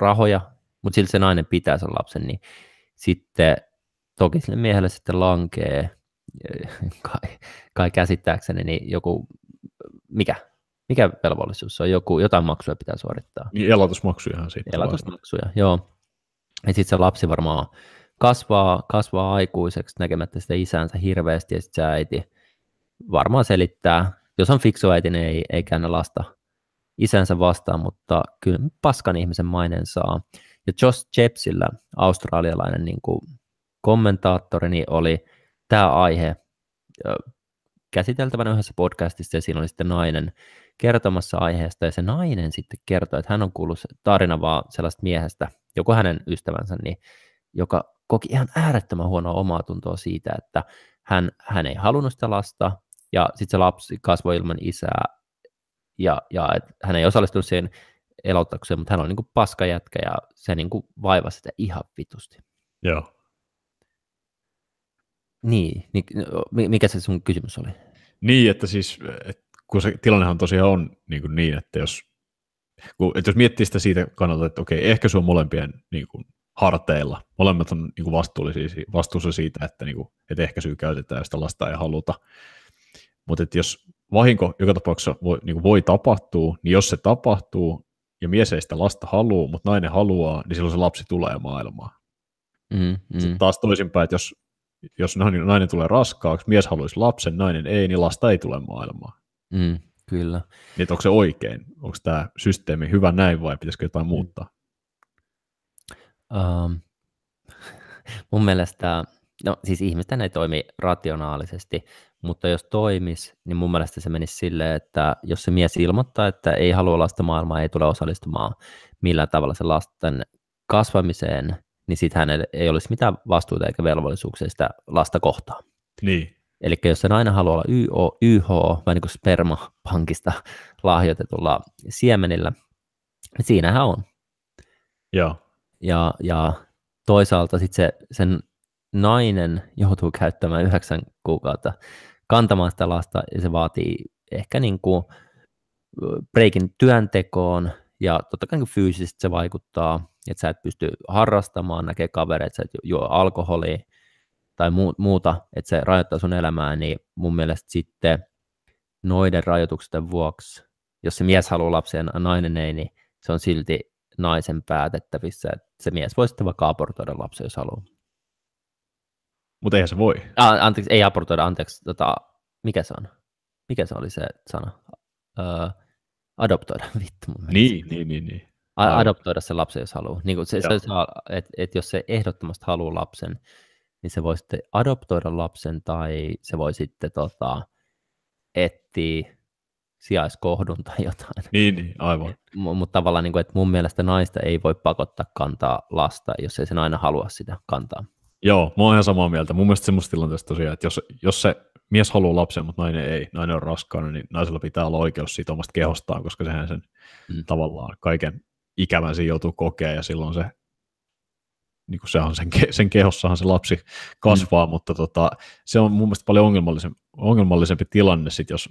rahoja, 0.00 0.40
mutta 0.82 0.94
silti 0.94 1.10
se 1.10 1.18
nainen 1.18 1.46
pitää 1.46 1.78
sen 1.78 1.88
lapsen, 1.90 2.22
niin 2.22 2.40
sitten 2.94 3.56
toki 4.18 4.40
sille 4.40 4.56
miehelle 4.56 4.88
sitten 4.88 5.20
lankee, 5.20 5.90
kai, 7.12 7.38
kai 7.72 7.90
käsittääkseni, 7.90 8.64
niin 8.64 8.90
joku, 8.90 9.26
mikä, 10.08 10.34
mikä 10.88 11.10
velvollisuus 11.22 11.76
se 11.76 11.82
on, 11.82 11.90
joku, 11.90 12.18
jotain 12.18 12.44
maksuja 12.44 12.76
pitää 12.76 12.96
suorittaa. 12.96 13.50
Niin 13.52 13.70
elatusmaksuja 13.70 14.48
sitten. 14.48 14.74
Elatusmaksuja, 14.74 15.50
joo. 15.56 15.90
Ja 16.66 16.74
sitten 16.74 16.90
se 16.90 16.96
lapsi 16.96 17.28
varmaan 17.28 17.66
kasvaa, 18.18 18.82
kasvaa 18.90 19.34
aikuiseksi 19.34 19.96
näkemättä 19.98 20.40
sitä 20.40 20.54
isänsä 20.54 20.98
hirveästi, 20.98 21.54
ja 21.54 21.62
sitten 21.62 21.84
se 21.84 21.90
äiti 21.90 22.35
varmaan 23.10 23.44
selittää, 23.44 24.12
jos 24.38 24.50
on 24.50 24.60
fiksu 24.60 24.90
äiti, 24.90 25.10
niin 25.10 25.24
ei, 25.24 25.44
ei 25.52 25.62
käännä 25.62 25.92
lasta 25.92 26.24
isänsä 26.98 27.38
vastaan, 27.38 27.80
mutta 27.80 28.22
kyllä 28.40 28.58
paskan 28.82 29.16
ihmisen 29.16 29.46
mainen 29.46 29.86
saa. 29.86 30.20
Ja 30.66 30.72
Josh 30.82 31.08
Jepsillä, 31.16 31.68
australialainen 31.96 32.84
niin 32.84 33.00
kuin 33.02 33.20
kommentaattori, 33.80 34.68
niin 34.68 34.84
oli 34.90 35.24
tämä 35.68 35.92
aihe 35.92 36.36
käsiteltävänä 37.90 38.52
yhdessä 38.52 38.72
podcastissa, 38.76 39.36
ja 39.36 39.42
siinä 39.42 39.60
oli 39.60 39.68
sitten 39.68 39.88
nainen 39.88 40.32
kertomassa 40.78 41.38
aiheesta, 41.38 41.84
ja 41.84 41.92
se 41.92 42.02
nainen 42.02 42.52
sitten 42.52 42.80
kertoi, 42.86 43.20
että 43.20 43.32
hän 43.32 43.42
on 43.42 43.52
kuullut 43.52 43.78
tarina 44.02 44.40
vaan 44.40 44.64
sellaista 44.68 45.02
miehestä, 45.02 45.48
joko 45.76 45.94
hänen 45.94 46.20
ystävänsä, 46.26 46.76
niin, 46.84 46.96
joka 47.52 47.94
koki 48.06 48.28
ihan 48.30 48.48
äärettömän 48.56 49.08
huonoa 49.08 49.32
omaa 49.32 49.62
tuntoa 49.62 49.96
siitä, 49.96 50.34
että 50.38 50.64
hän, 51.02 51.30
hän 51.38 51.66
ei 51.66 51.74
halunnut 51.74 52.12
sitä 52.12 52.30
lasta, 52.30 52.72
ja 53.16 53.28
sitten 53.34 53.50
se 53.50 53.56
lapsi 53.56 53.98
kasvoi 54.02 54.36
ilman 54.36 54.56
isää, 54.60 55.04
ja, 55.98 56.22
ja 56.30 56.48
et 56.56 56.64
hän 56.82 56.96
ei 56.96 57.06
osallistunut 57.06 57.46
siihen 57.46 57.70
elottaukseen, 58.24 58.78
mutta 58.78 58.92
hän 58.92 59.00
on 59.00 59.08
niin 59.08 59.16
kuin 59.16 59.28
paskajätkä, 59.34 59.98
ja 60.04 60.16
se 60.34 60.54
niin 60.54 60.70
kuin 60.70 60.84
vaivasi 61.02 61.36
sitä 61.36 61.50
ihan 61.58 61.82
vitusti. 61.98 62.38
Joo. 62.82 63.12
Niin, 65.42 65.84
niin, 65.92 66.04
mikä 66.70 66.88
se 66.88 67.00
sun 67.00 67.22
kysymys 67.22 67.58
oli? 67.58 67.68
Niin, 68.20 68.50
että 68.50 68.66
siis, 68.66 68.98
että 69.24 69.42
kun 69.66 69.82
se 69.82 69.94
tilannehan 70.02 70.38
tosiaan 70.38 70.70
on 70.70 70.96
niin, 71.10 71.22
kuin 71.22 71.34
niin 71.34 71.58
että 71.58 71.78
jos, 71.78 72.00
kun, 72.96 73.18
että 73.18 73.28
jos 73.28 73.36
miettii 73.36 73.66
sitä 73.66 73.78
siitä 73.78 74.06
kannalta, 74.14 74.46
että 74.46 74.62
okei, 74.62 74.90
ehkä 74.90 75.08
se 75.08 75.18
on 75.18 75.24
molempien 75.24 75.72
niin 75.92 76.08
kuin, 76.08 76.24
harteilla, 76.56 77.22
molemmat 77.38 77.72
on 77.72 77.92
niin 77.96 78.04
kuin 78.04 78.12
vastuullisia, 78.12 78.68
vastuussa 78.92 79.32
siitä, 79.32 79.64
että, 79.64 79.84
niin 79.84 79.96
kuin, 79.96 80.08
että 80.30 80.42
ehkäisyä 80.42 80.76
käytetään 80.76 81.24
sitä 81.24 81.40
lasta 81.40 81.70
ei 81.70 81.76
haluta, 81.76 82.14
mutta 83.26 83.42
että 83.42 83.58
jos 83.58 83.86
vahinko 84.12 84.54
joka 84.58 84.74
tapauksessa 84.74 85.14
voi, 85.22 85.38
niin 85.42 85.62
voi 85.62 85.82
tapahtua, 85.82 86.56
niin 86.62 86.72
jos 86.72 86.88
se 86.88 86.96
tapahtuu 86.96 87.86
ja 88.20 88.28
mies 88.28 88.52
ei 88.52 88.62
sitä 88.62 88.78
lasta 88.78 89.06
halua, 89.06 89.48
mutta 89.48 89.70
nainen 89.70 89.90
haluaa, 89.90 90.42
niin 90.46 90.54
silloin 90.54 90.72
se 90.72 90.78
lapsi 90.78 91.04
tulee 91.08 91.38
maailmaan. 91.38 91.90
Mm, 92.74 92.96
mm. 93.14 93.20
Sitten 93.20 93.38
taas 93.38 93.58
toisinpäin, 93.58 94.04
että 94.04 94.14
jos 94.14 94.34
jos 94.98 95.16
nainen 95.16 95.68
tulee 95.70 95.88
raskaaksi, 95.88 96.48
mies 96.48 96.66
haluaisi 96.66 96.96
lapsen, 96.96 97.36
nainen 97.36 97.66
ei, 97.66 97.88
niin 97.88 98.00
lasta 98.00 98.30
ei 98.30 98.38
tule 98.38 98.60
maailmaan. 98.60 99.20
Mm, 99.50 99.78
kyllä. 100.10 100.40
Niin 100.78 100.86
onko 100.90 101.02
se 101.02 101.08
oikein? 101.08 101.64
Onko 101.82 101.96
tämä 102.02 102.28
systeemi 102.38 102.90
hyvä 102.90 103.12
näin 103.12 103.42
vai 103.42 103.56
pitäisikö 103.56 103.84
jotain 103.84 104.06
muuttaa? 104.06 104.50
Um, 106.34 106.80
mun 108.32 108.44
mielestä, 108.44 109.04
no 109.44 109.56
siis 109.64 109.82
ihmisten 109.82 110.20
ei 110.20 110.30
toimi 110.30 110.64
rationaalisesti, 110.78 111.84
mutta 112.26 112.48
jos 112.48 112.64
toimis, 112.64 113.34
niin 113.44 113.56
mun 113.56 113.70
mielestä 113.70 114.00
se 114.00 114.08
menisi 114.08 114.36
silleen, 114.36 114.76
että 114.76 115.16
jos 115.22 115.42
se 115.42 115.50
mies 115.50 115.76
ilmoittaa, 115.76 116.26
että 116.26 116.52
ei 116.52 116.70
halua 116.70 116.98
lasta 116.98 117.22
maailmaa, 117.22 117.62
ei 117.62 117.68
tule 117.68 117.84
osallistumaan 117.84 118.54
millään 119.00 119.28
tavalla 119.28 119.54
se 119.54 119.64
lasten 119.64 120.22
kasvamiseen, 120.66 121.56
niin 121.88 121.96
sitten 121.96 122.18
hänellä 122.18 122.44
ei 122.52 122.68
olisi 122.68 122.90
mitään 122.90 123.16
vastuuta 123.28 123.66
eikä 123.66 123.84
velvollisuuksia 123.84 124.50
sitä 124.50 124.70
lasta 124.86 125.20
kohtaan. 125.20 125.64
Niin. 126.02 126.36
Eli 126.60 126.76
jos 126.84 127.00
se 127.00 127.08
aina 127.10 127.32
haluaa 127.32 127.54
olla 127.54 127.64
YO, 127.68 128.18
YH, 128.22 128.48
vai 128.86 128.94
niin 128.94 129.02
kuin 129.02 129.10
spermapankista 129.10 130.32
lahjoitetulla 130.82 131.60
siemenillä, 131.88 132.52
niin 133.38 133.46
siinähän 133.46 133.84
on. 133.84 134.04
Joo. 135.12 135.36
Ja, 135.80 136.14
ja 136.22 136.52
toisaalta 137.06 137.58
sitten 137.58 137.76
se, 137.76 137.92
sen 138.12 138.40
nainen 138.92 139.62
joutuu 139.76 140.10
käyttämään 140.18 140.64
yhdeksän 140.64 141.00
kuukautta 141.22 141.72
kantamaan 142.26 142.70
sitä 142.70 142.88
lasta, 142.88 143.22
ja 143.34 143.40
se 143.40 143.52
vaatii 143.52 143.96
ehkä 144.32 144.60
niin 144.60 144.80
kuin 144.80 145.04
breikin 146.32 146.74
työntekoon, 146.78 147.70
ja 148.00 148.20
totta 148.30 148.46
kai 148.46 148.58
niin 148.58 148.68
fyysisesti 148.68 149.16
se 149.20 149.30
vaikuttaa, 149.30 150.12
että 150.30 150.40
sä 150.40 150.48
et 150.48 150.62
pysty 150.62 150.88
harrastamaan, 151.08 151.86
näkee 151.86 152.08
kavereita, 152.08 152.56
sä 152.56 152.62
et 152.62 152.70
juo 152.82 153.00
alkoholia 153.00 153.78
tai 154.56 154.70
muuta, 154.98 155.36
että 155.56 155.68
se 155.68 155.80
rajoittaa 155.80 156.18
sun 156.18 156.32
elämää, 156.32 156.76
niin 156.76 156.98
mun 157.14 157.36
mielestä 157.36 157.70
sitten 157.70 158.24
noiden 159.02 159.44
rajoitusten 159.44 160.10
vuoksi, 160.10 160.64
jos 161.02 161.16
se 161.16 161.24
mies 161.24 161.50
haluaa 161.50 161.72
lapsia 161.72 162.04
ja 162.14 162.20
nainen 162.20 162.56
ei, 162.56 162.72
niin 162.72 162.88
se 163.20 163.32
on 163.32 163.40
silti 163.40 163.80
naisen 164.18 164.62
päätettävissä, 164.62 165.48
että 165.52 165.68
se 165.80 165.90
mies 165.90 166.16
voi 166.16 166.28
sitten 166.28 166.44
vaikka 166.44 166.68
abortoida 166.68 167.18
lapsen, 167.18 167.44
jos 167.44 167.56
haluaa. 167.56 167.95
Mutta 169.60 169.76
eihän 169.76 169.88
se 169.88 169.98
voi. 169.98 170.14
A, 170.36 170.48
anteeksi, 170.48 170.92
ei 170.92 171.02
abortoida, 171.02 171.44
anteeksi, 171.44 171.84
tota, 171.84 172.14
mikä 172.62 172.82
se 172.82 172.94
on? 172.98 173.08
Mikä 173.68 173.86
se 173.86 173.94
oli 173.98 174.10
se 174.10 174.26
sana? 174.50 174.72
Öö, 175.38 175.68
adoptoida, 176.36 176.84
vittu 177.00 177.26
mun 177.28 177.46
Niin, 177.48 177.86
niin, 177.88 178.08
niin, 178.08 178.26
niin. 178.26 178.48
A- 178.76 178.98
adoptoida 178.98 179.40
se 179.40 179.54
lapsen, 179.54 179.80
jos 179.80 179.94
haluaa. 179.94 180.20
Niin 180.24 180.36
kuin 180.36 180.46
se, 180.46 180.60
se 180.60 180.78
saa, 180.78 181.06
että 181.30 181.50
et 181.58 181.74
jos 181.74 181.90
se 181.90 182.04
ehdottomasti 182.08 182.64
haluaa 182.66 182.94
lapsen, 182.94 183.40
niin 184.02 184.10
se 184.10 184.22
voi 184.22 184.36
sitten 184.36 184.60
adoptoida 184.72 185.36
lapsen 185.36 185.82
tai 185.82 186.34
se 186.42 186.58
voi 186.58 186.74
sitten 186.74 187.12
tota, 187.12 187.62
etsiä 188.54 189.36
sijaiskohdun 189.98 190.84
tai 190.84 190.96
jotain. 190.98 191.44
Niin, 191.52 191.74
niin 191.74 191.94
aivan. 191.98 192.34
M- 192.56 192.60
mutta 192.76 192.92
tavallaan, 192.92 193.24
niin 193.24 193.32
kuin, 193.32 193.40
että 193.40 193.52
mun 193.54 193.70
mielestä 193.70 194.02
naista 194.02 194.40
ei 194.40 194.60
voi 194.64 194.74
pakottaa 194.74 195.26
kantaa 195.34 195.82
lasta, 195.90 196.32
jos 196.38 196.58
ei 196.58 196.66
sen 196.66 196.78
aina 196.78 196.98
halua 196.98 197.28
sitä 197.28 197.56
kantaa. 197.66 198.04
Joo, 198.46 198.72
mä 198.76 198.82
oon 198.82 198.94
ihan 198.94 199.04
samaa 199.04 199.28
mieltä. 199.28 199.52
Mun 199.52 199.66
mielestä 199.66 199.86
semmoista 199.86 200.10
tilanteesta 200.10 200.48
tosiaan, 200.48 200.72
että 200.72 200.86
jos, 200.86 201.00
jos 201.22 201.42
se 201.42 201.56
mies 201.90 202.10
haluaa 202.10 202.36
lapsen, 202.36 202.64
mutta 202.64 202.82
nainen 202.82 203.12
ei, 203.12 203.28
nainen 203.32 203.56
on 203.56 203.62
raskaana, 203.62 204.10
niin 204.10 204.24
naisella 204.32 204.58
pitää 204.58 204.86
olla 204.86 204.98
oikeus 204.98 205.34
siitä 205.34 205.52
omasta 205.52 205.72
kehostaan, 205.72 206.22
koska 206.22 206.44
sehän 206.44 206.68
sen 206.68 206.82
mm. 207.28 207.44
tavallaan 207.46 207.96
kaiken 208.00 208.40
ikävän 208.76 209.14
siinä 209.14 209.28
joutuu 209.28 209.52
kokea 209.52 209.92
ja 209.92 210.02
silloin 210.02 210.34
se, 210.34 210.44
niin 211.86 212.00
kuin 212.00 212.10
se 212.10 212.20
on 212.20 212.34
sen, 212.34 212.48
sen 212.70 212.90
kehossahan 212.90 213.36
se 213.36 213.44
lapsi 213.44 213.78
kasvaa, 214.20 214.66
mm. 214.66 214.70
mutta 214.70 214.94
tota, 214.94 215.30
se 215.64 215.80
on 215.80 215.92
mun 215.92 216.08
mielestä 216.08 216.26
paljon 216.26 216.46
ongelmallisempi, 216.46 216.98
ongelmallisempi 217.16 217.84
tilanne 217.90 218.30
sit, 218.30 218.50
jos, 218.50 218.68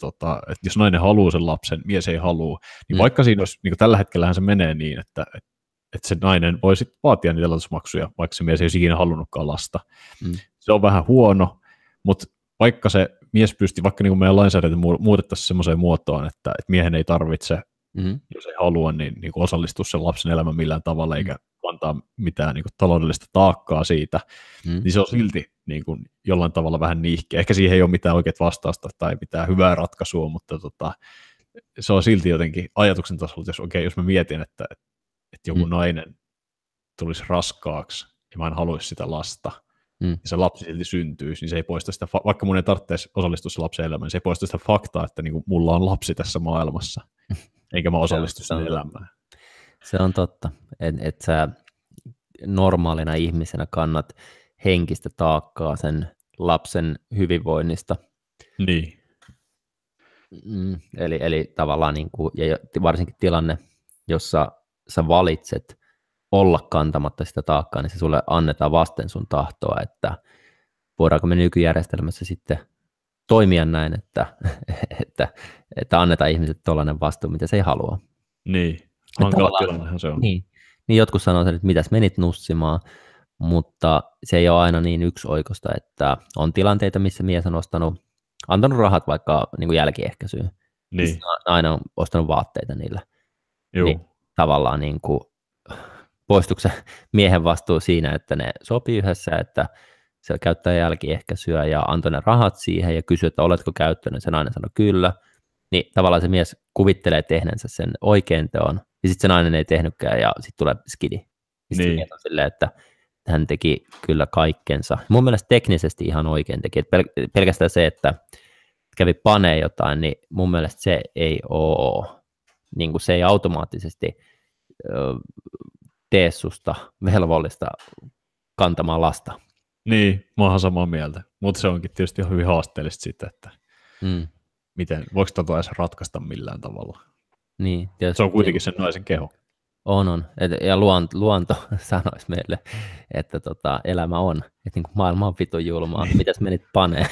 tota, 0.00 0.42
että 0.48 0.66
jos 0.66 0.76
nainen 0.76 1.00
haluaa 1.00 1.30
sen 1.30 1.46
lapsen, 1.46 1.80
mies 1.84 2.08
ei 2.08 2.16
halua, 2.16 2.58
niin 2.88 2.96
mm. 2.96 2.98
vaikka 2.98 3.24
siinä 3.24 3.40
olisi, 3.40 3.58
niin 3.62 3.70
kuin 3.70 3.78
tällä 3.78 3.96
hetkellähän 3.96 4.34
se 4.34 4.40
menee 4.40 4.74
niin, 4.74 5.00
että, 5.00 5.26
että 5.34 5.57
että 5.94 6.08
se 6.08 6.16
nainen 6.20 6.58
voi 6.62 6.76
sitten 6.76 6.98
vaatia 7.02 7.32
niitä 7.32 7.46
elatusmaksuja, 7.46 8.10
vaikka 8.18 8.34
se 8.34 8.44
mies 8.44 8.60
ei 8.60 8.64
olisi 8.64 8.78
ikinä 8.78 8.96
halunnutkaan 8.96 9.46
lasta. 9.46 9.80
Mm. 10.24 10.32
Se 10.58 10.72
on 10.72 10.82
vähän 10.82 11.06
huono, 11.06 11.60
mutta 12.04 12.24
vaikka 12.60 12.88
se 12.88 13.08
mies 13.32 13.54
pystyy, 13.54 13.82
vaikka 13.82 14.04
niin 14.04 14.10
kuin 14.10 14.18
meidän 14.18 14.36
lainsäädäntö 14.36 14.76
muutettaisiin 14.98 15.46
semmoiseen 15.46 15.78
muotoon, 15.78 16.26
että, 16.26 16.50
että 16.50 16.70
miehen 16.70 16.94
ei 16.94 17.04
tarvitse 17.04 17.62
mm-hmm. 17.92 18.20
jos 18.34 18.46
ei 18.46 18.54
halua, 18.58 18.92
niin, 18.92 19.14
niin 19.20 19.32
kuin 19.32 19.44
osallistua 19.44 19.84
sen 19.84 20.04
lapsen 20.04 20.32
elämään 20.32 20.56
millään 20.56 20.82
tavalla, 20.82 21.16
eikä 21.16 21.36
antaa 21.68 22.00
mitään 22.16 22.54
niin 22.54 22.64
kuin 22.64 22.72
taloudellista 22.76 23.26
taakkaa 23.32 23.84
siitä, 23.84 24.20
mm-hmm. 24.66 24.82
niin 24.82 24.92
se 24.92 25.00
on 25.00 25.06
silti 25.06 25.52
niin 25.66 25.84
kuin 25.84 26.04
jollain 26.26 26.52
tavalla 26.52 26.80
vähän 26.80 27.02
niihkeä. 27.02 27.40
Ehkä 27.40 27.54
siihen 27.54 27.74
ei 27.74 27.82
ole 27.82 27.90
mitään 27.90 28.16
oikeat 28.16 28.40
vastausta 28.40 28.88
tai 28.98 29.16
mitään 29.20 29.48
hyvää 29.48 29.74
ratkaisua, 29.74 30.28
mutta 30.28 30.58
tota, 30.58 30.92
se 31.80 31.92
on 31.92 32.02
silti 32.02 32.28
jotenkin 32.28 32.68
ajatuksen 32.74 33.18
tasolla, 33.18 33.44
jos, 33.46 33.60
okay, 33.60 33.82
jos 33.82 33.96
mä 33.96 34.02
mietin, 34.02 34.40
että, 34.40 34.64
että 34.70 34.84
joku 35.46 35.64
mm. 35.64 35.70
nainen 35.70 36.16
tulisi 36.98 37.24
raskaaksi 37.28 38.06
ja 38.30 38.38
mä 38.38 38.46
en 38.46 38.54
haluaisi 38.54 38.88
sitä 38.88 39.10
lasta, 39.10 39.50
mm. 40.00 40.10
ja 40.10 40.18
se 40.24 40.36
lapsi 40.36 40.64
silti 40.64 40.84
syntyisi, 40.84 41.44
niin 41.44 41.50
se 41.50 41.56
ei 41.56 41.62
poista 41.62 41.92
sitä, 41.92 42.06
vaikka 42.24 42.46
mun 42.46 42.56
ei 42.56 42.62
tarvitse 42.62 42.96
osallistua 43.14 43.50
se 43.50 43.60
lapsen 43.60 43.84
elämään, 43.84 44.06
niin 44.06 44.10
se 44.10 44.16
ei 44.16 44.20
poista 44.20 44.46
sitä 44.46 44.58
faktaa, 44.58 45.04
että 45.04 45.22
niin 45.22 45.32
kuin 45.32 45.44
mulla 45.46 45.76
on 45.76 45.86
lapsi 45.86 46.14
tässä 46.14 46.38
maailmassa. 46.38 47.00
eikä 47.74 47.90
mä 47.90 47.98
osallistu 47.98 48.44
sen 48.44 48.66
elämään. 48.66 49.08
Se 49.84 49.96
on 50.00 50.12
totta, 50.12 50.50
että 50.80 51.02
et 51.04 51.20
sä 51.20 51.48
normaalina 52.46 53.14
ihmisenä 53.14 53.66
kannat 53.70 54.12
henkistä 54.64 55.08
taakkaa 55.16 55.76
sen 55.76 56.10
lapsen 56.38 56.98
hyvinvoinnista. 57.16 57.96
Niin. 58.58 58.98
Mm, 60.44 60.80
eli, 60.96 61.18
eli 61.20 61.52
tavallaan, 61.56 61.94
niin 61.94 62.10
kuin, 62.12 62.30
ja 62.34 62.58
varsinkin 62.82 63.16
tilanne, 63.20 63.58
jossa 64.08 64.52
sä 64.88 65.08
valitset 65.08 65.78
olla 66.32 66.58
kantamatta 66.70 67.24
sitä 67.24 67.42
taakkaa, 67.42 67.82
niin 67.82 67.90
se 67.90 67.98
sulle 67.98 68.22
annetaan 68.26 68.72
vasten 68.72 69.08
sun 69.08 69.26
tahtoa, 69.28 69.76
että 69.82 70.18
voidaanko 70.98 71.26
me 71.26 71.34
nykyjärjestelmässä 71.34 72.24
sitten 72.24 72.58
toimia 73.26 73.64
näin, 73.64 73.94
että, 73.94 74.26
että, 75.02 75.28
että 75.76 76.00
annetaan 76.00 76.30
ihmisille 76.30 76.60
tuollainen 76.64 77.00
vastuu, 77.00 77.30
mitä 77.30 77.46
se 77.46 77.56
ei 77.56 77.62
halua. 77.62 77.98
Niin, 78.44 78.78
hankala 79.20 79.58
tilannehan 79.58 80.00
se 80.00 80.08
on. 80.08 80.20
Niin, 80.20 80.44
niin 80.86 80.96
jotkut 80.96 81.22
sanoo 81.22 81.44
sen, 81.44 81.54
että 81.54 81.66
mitäs 81.66 81.90
menit 81.90 82.18
nussimaan, 82.18 82.80
mutta 83.38 84.02
se 84.24 84.36
ei 84.36 84.48
ole 84.48 84.58
aina 84.58 84.80
niin 84.80 85.02
yksioikosta, 85.02 85.68
että 85.76 86.16
on 86.36 86.52
tilanteita, 86.52 86.98
missä 86.98 87.22
mies 87.22 87.46
on 87.46 87.54
ostanut, 87.54 88.02
antanut 88.48 88.78
rahat 88.78 89.06
vaikka 89.06 89.48
niin 89.58 89.68
kuin 89.68 89.76
jälkiehkäisyyn. 89.76 90.50
Niin. 90.90 91.20
Aina 91.44 91.72
on 91.72 91.80
ostanut 91.96 92.28
vaatteita 92.28 92.74
niillä. 92.74 93.00
Joo. 93.72 93.84
Niin, 93.84 94.00
tavallaan 94.38 94.80
niin 94.80 95.00
kuin, 95.00 95.20
poistuuko 96.26 96.60
se 96.60 96.72
miehen 97.18 97.44
vastuu 97.44 97.80
siinä, 97.80 98.12
että 98.14 98.36
ne 98.36 98.50
sopii 98.62 98.98
yhdessä, 98.98 99.30
että 99.36 99.66
se 100.20 100.38
käyttää 100.38 100.74
jälkiehkäisyä 100.74 101.64
ja 101.64 101.80
antoi 101.80 102.10
ne 102.10 102.20
rahat 102.26 102.56
siihen 102.56 102.94
ja 102.94 103.02
kysyi, 103.02 103.26
että 103.26 103.42
oletko 103.42 103.72
käyttänyt, 103.76 104.22
se 104.22 104.30
nainen 104.30 104.52
sanoi 104.52 104.70
kyllä, 104.74 105.12
niin 105.72 105.84
tavallaan 105.94 106.22
se 106.22 106.28
mies 106.28 106.56
kuvittelee 106.74 107.22
tehneensä 107.22 107.68
sen 107.70 107.90
oikein 108.00 108.50
teon, 108.50 108.80
ja 109.02 109.08
sitten 109.08 109.22
se 109.22 109.28
nainen 109.28 109.54
ei 109.54 109.64
tehnytkään, 109.64 110.20
ja 110.20 110.32
sitten 110.40 110.58
tulee 110.58 110.74
skidi. 110.86 111.16
Niin. 111.76 111.96
niin. 111.96 112.06
Silleen, 112.18 112.46
että 112.46 112.68
hän 113.28 113.46
teki 113.46 113.84
kyllä 114.06 114.26
kaikkensa. 114.26 114.98
Mun 115.08 115.24
mielestä 115.24 115.46
teknisesti 115.48 116.04
ihan 116.04 116.26
oikein 116.26 116.62
teki. 116.62 116.78
Et 116.78 116.86
pel- 116.96 117.28
pelkästään 117.32 117.70
se, 117.70 117.86
että 117.86 118.14
kävi 118.96 119.14
panee 119.14 119.58
jotain, 119.58 120.00
niin 120.00 120.14
mun 120.30 120.50
mielestä 120.50 120.82
se 120.82 121.00
ei 121.16 121.40
ole, 121.48 122.17
niin 122.76 122.90
kuin 122.90 123.00
se 123.00 123.14
ei 123.14 123.22
automaattisesti 123.22 124.16
ö, 124.84 124.94
tee 126.10 126.30
susta 126.30 126.74
velvollista 127.04 127.66
kantamaan 128.56 129.00
lasta. 129.00 129.40
Niin, 129.84 130.24
mä 130.36 130.44
oon 130.44 130.60
samaa 130.60 130.86
mieltä, 130.86 131.22
mutta 131.40 131.60
se 131.60 131.68
onkin 131.68 131.90
tietysti 131.90 132.22
hyvin 132.30 132.46
haasteellista 132.46 133.02
sitten, 133.02 133.28
että 133.28 133.50
mm. 134.02 134.28
miten, 134.74 135.04
voiko 135.14 135.30
tota 135.34 135.54
edes 135.54 135.70
ratkaista 135.78 136.20
millään 136.20 136.60
tavalla. 136.60 137.00
Niin, 137.58 137.88
tietysti, 137.98 138.16
se 138.16 138.22
on 138.22 138.32
kuitenkin 138.32 138.60
sen 138.60 138.74
naisen 138.78 139.04
keho. 139.04 139.30
On, 139.84 140.08
on. 140.08 140.24
Et, 140.40 140.52
ja 140.60 140.76
luonto, 140.76 141.18
luonto 141.24 141.54
sanoisi 141.76 142.26
meille, 142.28 142.58
että 143.14 143.40
tota, 143.40 143.80
elämä 143.84 144.18
on. 144.18 144.36
Että 144.36 144.80
niin 144.80 144.94
maailma 144.94 145.26
on 145.26 145.34
vitun 145.38 145.66
julmaa. 145.66 146.04
Niin. 146.04 146.16
Mitäs 146.16 146.40
menit 146.40 146.62
panee? 146.72 147.06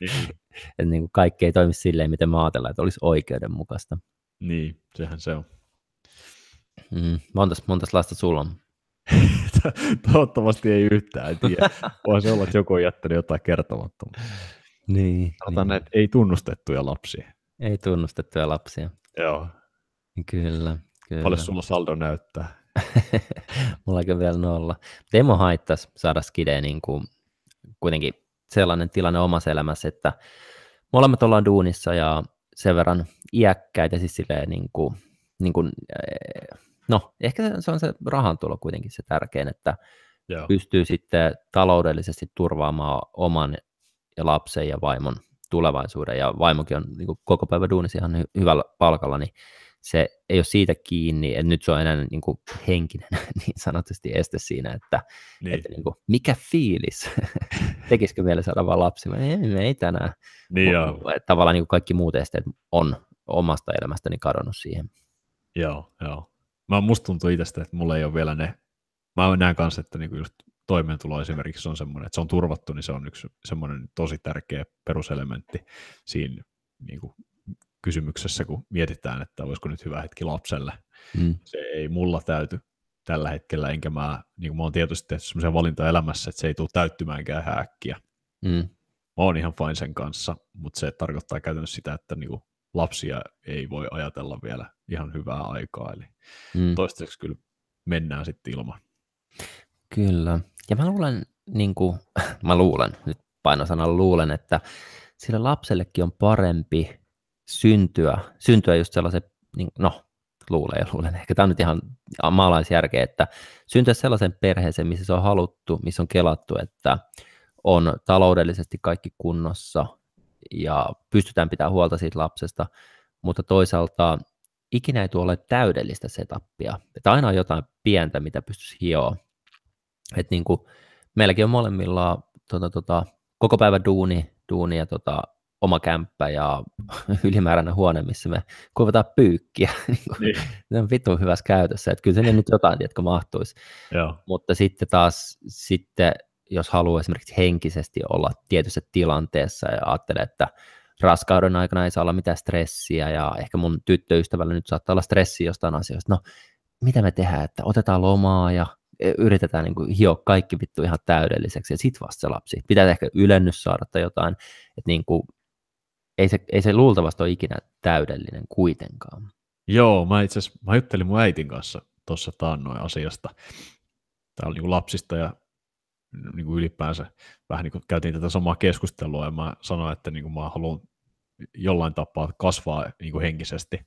niin. 0.00 0.10
että 0.78 0.90
niin 0.90 1.02
kuin 1.02 1.10
kaikki 1.12 1.46
ei 1.46 1.52
toimi 1.52 1.72
silleen, 1.72 2.10
miten 2.10 2.28
mä 2.28 2.44
ajatellaan, 2.44 2.70
että 2.70 2.82
olisi 2.82 2.98
oikeudenmukaista. 3.02 3.98
Niin, 4.40 4.82
sehän 4.94 5.20
se 5.20 5.34
on. 5.34 5.44
Mm, 6.90 7.20
montas, 7.34 7.62
montas 7.66 7.94
lasta 7.94 8.14
sulla 8.14 8.40
on? 8.40 8.56
Toivottavasti 10.12 10.72
ei 10.72 10.82
yhtään, 10.82 11.38
tiedä. 11.38 11.70
Voisi 12.06 12.30
olla, 12.30 12.44
että 12.44 12.58
joku 12.58 12.74
on 12.74 12.82
jättänyt 12.82 13.16
jotain 13.16 13.40
kertomatta. 13.40 14.06
Niin. 14.86 15.34
Sanotaan 15.44 15.66
niin. 15.66 15.70
näitä 15.70 15.86
ei 15.92 16.08
tunnustettuja 16.08 16.86
lapsia. 16.86 17.32
Ei 17.60 17.78
tunnustettuja 17.78 18.48
lapsia. 18.48 18.90
Joo. 19.16 19.46
Kyllä. 20.30 20.78
Kyllä. 21.08 21.22
Paljon 21.22 21.40
sulla 21.40 21.62
saldo 21.62 21.94
näyttää? 21.94 22.60
Mulla 23.86 24.18
vielä 24.18 24.38
nolla. 24.38 24.76
Demo 25.12 25.36
haittaisi 25.36 25.88
saada 25.96 26.22
skideen 26.22 26.62
niin 26.62 26.80
kuin, 26.80 27.04
kuitenkin 27.80 28.14
sellainen 28.54 28.90
tilanne 28.90 29.18
omassa 29.18 29.50
elämässä, 29.50 29.88
että 29.88 30.12
molemmat 30.92 31.22
ollaan 31.22 31.44
duunissa 31.44 31.94
ja 31.94 32.22
sen 32.56 32.76
verran 32.76 33.04
iäkkäitä, 33.32 33.98
siis 33.98 34.14
silleen 34.14 34.50
niin 34.50 34.70
kuin, 34.72 34.96
niin 35.38 35.52
kuin, 35.52 35.70
eh, 36.02 36.58
no 36.88 37.14
ehkä 37.20 37.60
se 37.60 37.70
on 37.70 37.80
se 37.80 37.94
rahantulo 38.06 38.58
kuitenkin 38.58 38.90
se 38.90 39.02
tärkein, 39.08 39.48
että 39.48 39.76
Joo. 40.28 40.46
pystyy 40.46 40.84
sitten 40.84 41.34
taloudellisesti 41.52 42.26
turvaamaan 42.34 43.02
oman 43.16 43.56
ja 44.16 44.26
lapsen 44.26 44.68
ja 44.68 44.78
vaimon 44.80 45.16
tulevaisuuden, 45.50 46.18
ja 46.18 46.34
vaimokin 46.38 46.76
on 46.76 46.84
niin 46.96 47.06
kuin 47.06 47.18
koko 47.24 47.46
päivä 47.46 47.70
duunissa 47.70 47.98
ihan 47.98 48.24
hyvällä 48.38 48.62
palkalla, 48.78 49.18
niin 49.18 49.32
se 49.80 50.08
ei 50.28 50.38
ole 50.38 50.44
siitä 50.44 50.74
kiinni, 50.74 51.34
että 51.34 51.42
nyt 51.42 51.62
se 51.62 51.72
on 51.72 51.80
enää 51.80 52.06
niin 52.10 52.20
kuin 52.20 52.38
henkinen 52.68 53.08
niin 53.40 53.54
sanotusti 53.56 54.10
este 54.14 54.38
siinä, 54.38 54.72
että, 54.72 55.02
niin. 55.42 55.54
että 55.54 55.68
niin 55.68 55.82
kuin, 55.84 55.94
mikä 56.06 56.36
fiilis, 56.50 57.10
tekisikö 57.88 58.24
vielä 58.24 58.42
saada 58.42 58.66
vaan 58.66 58.78
lapsi, 58.78 59.08
ei, 59.18 59.64
ei 59.64 59.74
tänään. 59.74 60.12
Niin 60.50 60.72
Tavallaan 61.26 61.54
niin 61.54 61.62
kuin 61.62 61.68
kaikki 61.68 61.94
muut 61.94 62.14
esteet 62.14 62.44
on 62.72 62.96
omasta 63.26 63.72
elämästäni 63.80 64.18
kadonnut 64.18 64.56
siihen. 64.56 64.90
Joo, 65.56 65.92
joo. 66.00 66.32
Mä 66.68 66.80
musta 66.80 67.04
tuntuu 67.04 67.30
itsestä, 67.30 67.62
että 67.62 67.76
mulla 67.76 67.96
ei 67.96 68.04
ole 68.04 68.14
vielä 68.14 68.34
ne, 68.34 68.54
mä 69.16 69.36
näen 69.36 69.56
kanssa, 69.56 69.80
että 69.80 69.98
niin 69.98 70.10
kuin 70.10 70.18
just 70.18 70.34
toimeentulo 70.66 71.20
esimerkiksi 71.20 71.68
on 71.68 71.76
semmoinen, 71.76 72.06
että 72.06 72.14
se 72.14 72.20
on 72.20 72.28
turvattu, 72.28 72.72
niin 72.72 72.82
se 72.82 72.92
on 72.92 73.06
yksi 73.06 73.28
semmoinen 73.44 73.88
tosi 73.94 74.18
tärkeä 74.18 74.64
peruselementti 74.84 75.58
siinä 76.04 76.42
niin 76.80 77.00
kuin 77.00 77.12
kysymyksessä, 77.82 78.44
kun 78.44 78.66
mietitään, 78.70 79.22
että 79.22 79.44
olisiko 79.44 79.68
nyt 79.68 79.84
hyvä 79.84 80.02
hetki 80.02 80.24
lapselle. 80.24 80.72
Mm. 81.18 81.34
Se 81.44 81.58
ei 81.58 81.88
mulla 81.88 82.20
täyty 82.20 82.60
tällä 83.04 83.30
hetkellä, 83.30 83.70
enkä 83.70 83.90
mä, 83.90 84.22
niin 84.36 84.50
kuin 84.50 84.56
mä 84.56 84.62
oon 84.62 84.72
tietysti 84.72 85.08
tehty 85.08 85.24
sellaisia 85.24 85.52
valintoja 85.52 85.88
elämässä, 85.88 86.30
että 86.30 86.40
se 86.40 86.46
ei 86.46 86.54
tule 86.54 86.68
täyttymäänkään 86.72 87.44
häkkiä. 87.44 88.00
Mm. 88.44 88.68
Mä 89.16 89.24
oon 89.24 89.36
ihan 89.36 89.54
fine 89.58 89.74
sen 89.74 89.94
kanssa, 89.94 90.36
mutta 90.52 90.80
se 90.80 90.90
tarkoittaa 90.90 91.40
käytännössä 91.40 91.74
sitä, 91.74 91.94
että 91.94 92.14
niin 92.14 92.28
kuin 92.28 92.42
lapsia 92.74 93.20
ei 93.46 93.70
voi 93.70 93.88
ajatella 93.90 94.38
vielä 94.42 94.70
ihan 94.88 95.14
hyvää 95.14 95.40
aikaa, 95.40 95.92
eli 95.96 96.04
mm. 96.54 96.74
toistaiseksi 96.74 97.18
kyllä 97.18 97.36
mennään 97.84 98.24
sitten 98.24 98.54
ilman. 98.54 98.80
Kyllä, 99.94 100.40
ja 100.70 100.76
mä 100.76 100.86
luulen, 100.86 101.22
niin 101.46 101.74
kuin, 101.74 101.98
mä 102.44 102.56
luulen, 102.56 102.92
nyt 103.06 103.18
painosanan 103.42 103.96
luulen, 103.96 104.30
että 104.30 104.60
sille 105.16 105.38
lapsellekin 105.38 106.04
on 106.04 106.12
parempi 106.12 106.99
syntyä, 107.50 108.18
syntyä 108.38 108.76
just 108.76 108.92
sellaisen, 108.92 109.22
niin, 109.56 109.68
no 109.78 110.04
luulen 110.50 110.78
ja 110.80 110.86
luulen, 110.92 111.14
ehkä 111.14 111.34
tämä 111.34 111.44
on 111.44 111.48
nyt 111.48 111.60
ihan 111.60 111.80
maalaisjärkeä, 112.30 113.02
että 113.02 113.26
syntyä 113.66 113.94
sellaisen 113.94 114.32
perheeseen, 114.40 114.88
missä 114.88 115.04
se 115.04 115.12
on 115.12 115.22
haluttu, 115.22 115.80
missä 115.82 116.02
on 116.02 116.08
kelattu, 116.08 116.54
että 116.62 116.98
on 117.64 117.96
taloudellisesti 118.04 118.78
kaikki 118.82 119.10
kunnossa 119.18 119.86
ja 120.50 120.86
pystytään 121.10 121.50
pitämään 121.50 121.72
huolta 121.72 121.98
siitä 121.98 122.18
lapsesta, 122.18 122.66
mutta 123.22 123.42
toisaalta 123.42 124.18
ikinä 124.72 125.02
ei 125.02 125.08
tule 125.08 125.24
ole 125.24 125.36
täydellistä 125.36 126.08
setupia. 126.08 126.80
Että 126.96 127.12
aina 127.12 127.28
on 127.28 127.34
jotain 127.34 127.62
pientä, 127.82 128.20
mitä 128.20 128.42
pystyisi 128.42 128.76
hioa. 128.80 129.16
Et 130.16 130.30
niin 130.30 130.44
kuin, 130.44 130.60
meilläkin 131.14 131.44
on 131.44 131.50
molemmilla 131.50 132.22
tota, 132.50 132.70
tota, 132.70 133.04
koko 133.38 133.58
päivä 133.58 133.80
duuni, 133.84 134.32
duuni 134.52 134.78
ja 134.78 134.86
tota, 134.86 135.22
oma 135.60 135.80
kämppä 135.80 136.28
ja 136.28 136.62
ylimääräinen 137.24 137.74
huone, 137.74 138.02
missä 138.02 138.28
me 138.28 138.42
kuvataan 138.76 139.04
pyykkiä. 139.16 139.70
niin. 140.20 140.36
ne 140.70 140.78
on 140.80 140.90
vitun 140.90 141.20
hyvässä 141.20 141.44
käytössä, 141.46 141.90
että 141.90 142.02
kyllä 142.02 142.14
se 142.14 142.32
nyt 142.32 142.46
jotain, 142.50 142.78
tiedätkö, 142.78 143.02
mahtuisi. 143.02 143.54
Joo. 143.92 144.16
Mutta 144.26 144.54
sitten 144.54 144.88
taas, 144.88 145.38
sitten, 145.48 146.12
jos 146.50 146.68
haluaa 146.68 147.00
esimerkiksi 147.00 147.36
henkisesti 147.36 148.00
olla 148.08 148.30
tietyssä 148.48 148.80
tilanteessa 148.92 149.70
ja 149.70 149.80
ajattelee, 149.86 150.22
että 150.22 150.48
raskauden 151.00 151.56
aikana 151.56 151.84
ei 151.84 151.90
saa 151.90 152.02
olla 152.02 152.12
mitään 152.12 152.36
stressiä 152.36 153.10
ja 153.10 153.32
ehkä 153.38 153.58
mun 153.58 153.78
tyttöystävällä 153.84 154.54
nyt 154.54 154.66
saattaa 154.66 154.92
olla 154.94 155.02
stressi 155.02 155.44
jostain 155.44 155.74
asioista. 155.74 156.12
No, 156.12 156.20
mitä 156.84 157.02
me 157.02 157.10
tehdään, 157.10 157.44
että 157.44 157.62
otetaan 157.64 158.02
lomaa 158.02 158.52
ja 158.52 158.66
yritetään 159.18 159.64
niin 159.64 159.74
kuin 159.74 159.90
hioa 159.90 160.22
kaikki 160.26 160.56
vittu 160.60 160.82
ihan 160.82 160.98
täydelliseksi 161.06 161.74
ja 161.74 161.78
sit 161.78 161.94
vasta 162.00 162.20
se 162.20 162.28
lapsi. 162.28 162.60
Pitää 162.68 162.90
ehkä 162.90 163.08
ylennys 163.14 163.62
saada 163.62 163.84
tai 163.92 164.02
jotain, 164.02 164.32
että 164.78 164.86
niin 164.86 165.04
kuin 165.04 165.22
ei 166.20 166.28
se, 166.28 166.38
ei 166.52 166.62
se 166.62 166.72
luultavasti 166.72 167.22
ole 167.22 167.30
ikinä 167.30 167.56
täydellinen 167.82 168.44
kuitenkaan. 168.48 169.30
Joo, 169.68 170.04
mä 170.04 170.22
itse 170.22 170.38
asiassa, 170.38 170.58
mä 170.66 170.74
juttelin 170.74 171.06
mun 171.06 171.20
äitin 171.20 171.48
kanssa 171.48 171.82
tuossa 172.06 172.32
taannoin 172.38 172.80
asiasta. 172.80 173.28
Tämä 174.36 174.48
oli 174.50 174.58
niin 174.58 174.70
lapsista 174.70 175.16
ja 175.16 175.34
niin 176.34 176.46
kuin 176.46 176.58
ylipäänsä 176.58 177.06
vähän 177.48 177.64
niin 177.64 177.72
kuin 177.72 177.84
käytiin 177.88 178.14
tätä 178.14 178.28
samaa 178.28 178.56
keskustelua 178.56 179.24
ja 179.24 179.30
mä 179.30 179.54
sanoin, 179.62 179.92
että 179.92 180.10
niin 180.10 180.22
kuin 180.22 180.32
mä 180.32 180.48
haluan 180.48 180.80
jollain 181.54 181.94
tapaa 181.94 182.32
kasvaa 182.38 182.86
niin 183.00 183.12
kuin 183.12 183.22
henkisesti 183.22 183.80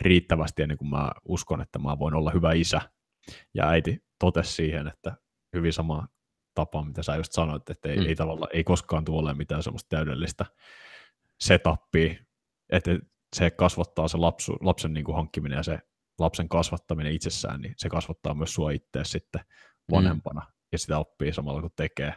riittävästi 0.00 0.62
ennen 0.62 0.78
kuin 0.78 0.90
mä 0.90 1.10
uskon, 1.24 1.60
että 1.60 1.78
mä 1.78 1.98
voin 1.98 2.14
olla 2.14 2.30
hyvä 2.30 2.52
isä. 2.52 2.80
Ja 3.54 3.68
äiti 3.68 4.04
totesi 4.20 4.52
siihen, 4.52 4.86
että 4.86 5.16
hyvin 5.56 5.72
sama 5.72 6.08
tapa, 6.54 6.84
mitä 6.84 7.02
sä 7.02 7.16
just 7.16 7.32
sanoit, 7.32 7.70
että 7.70 7.88
ei, 7.88 7.96
mm. 7.96 8.06
ei, 8.06 8.16
tavalla, 8.16 8.48
ei 8.52 8.64
koskaan 8.64 9.04
tule 9.04 9.34
mitään 9.34 9.62
semmoista 9.62 9.96
täydellistä 9.96 10.46
setappi, 11.40 12.18
että 12.72 12.98
se 13.36 13.50
kasvattaa 13.50 14.08
se 14.08 14.16
lapsu, 14.16 14.52
lapsen 14.60 14.94
niin 14.94 15.04
kuin 15.04 15.16
hankkiminen 15.16 15.56
ja 15.56 15.62
se 15.62 15.78
lapsen 16.18 16.48
kasvattaminen 16.48 17.12
itsessään, 17.12 17.60
niin 17.60 17.74
se 17.76 17.88
kasvattaa 17.88 18.34
myös 18.34 18.54
sua 18.54 18.70
itseä 18.70 19.04
sitten 19.04 19.40
vanhempana, 19.90 20.40
mm. 20.40 20.52
ja 20.72 20.78
sitä 20.78 20.98
oppii 20.98 21.32
samalla 21.32 21.60
kun 21.60 21.70
tekee. 21.76 22.14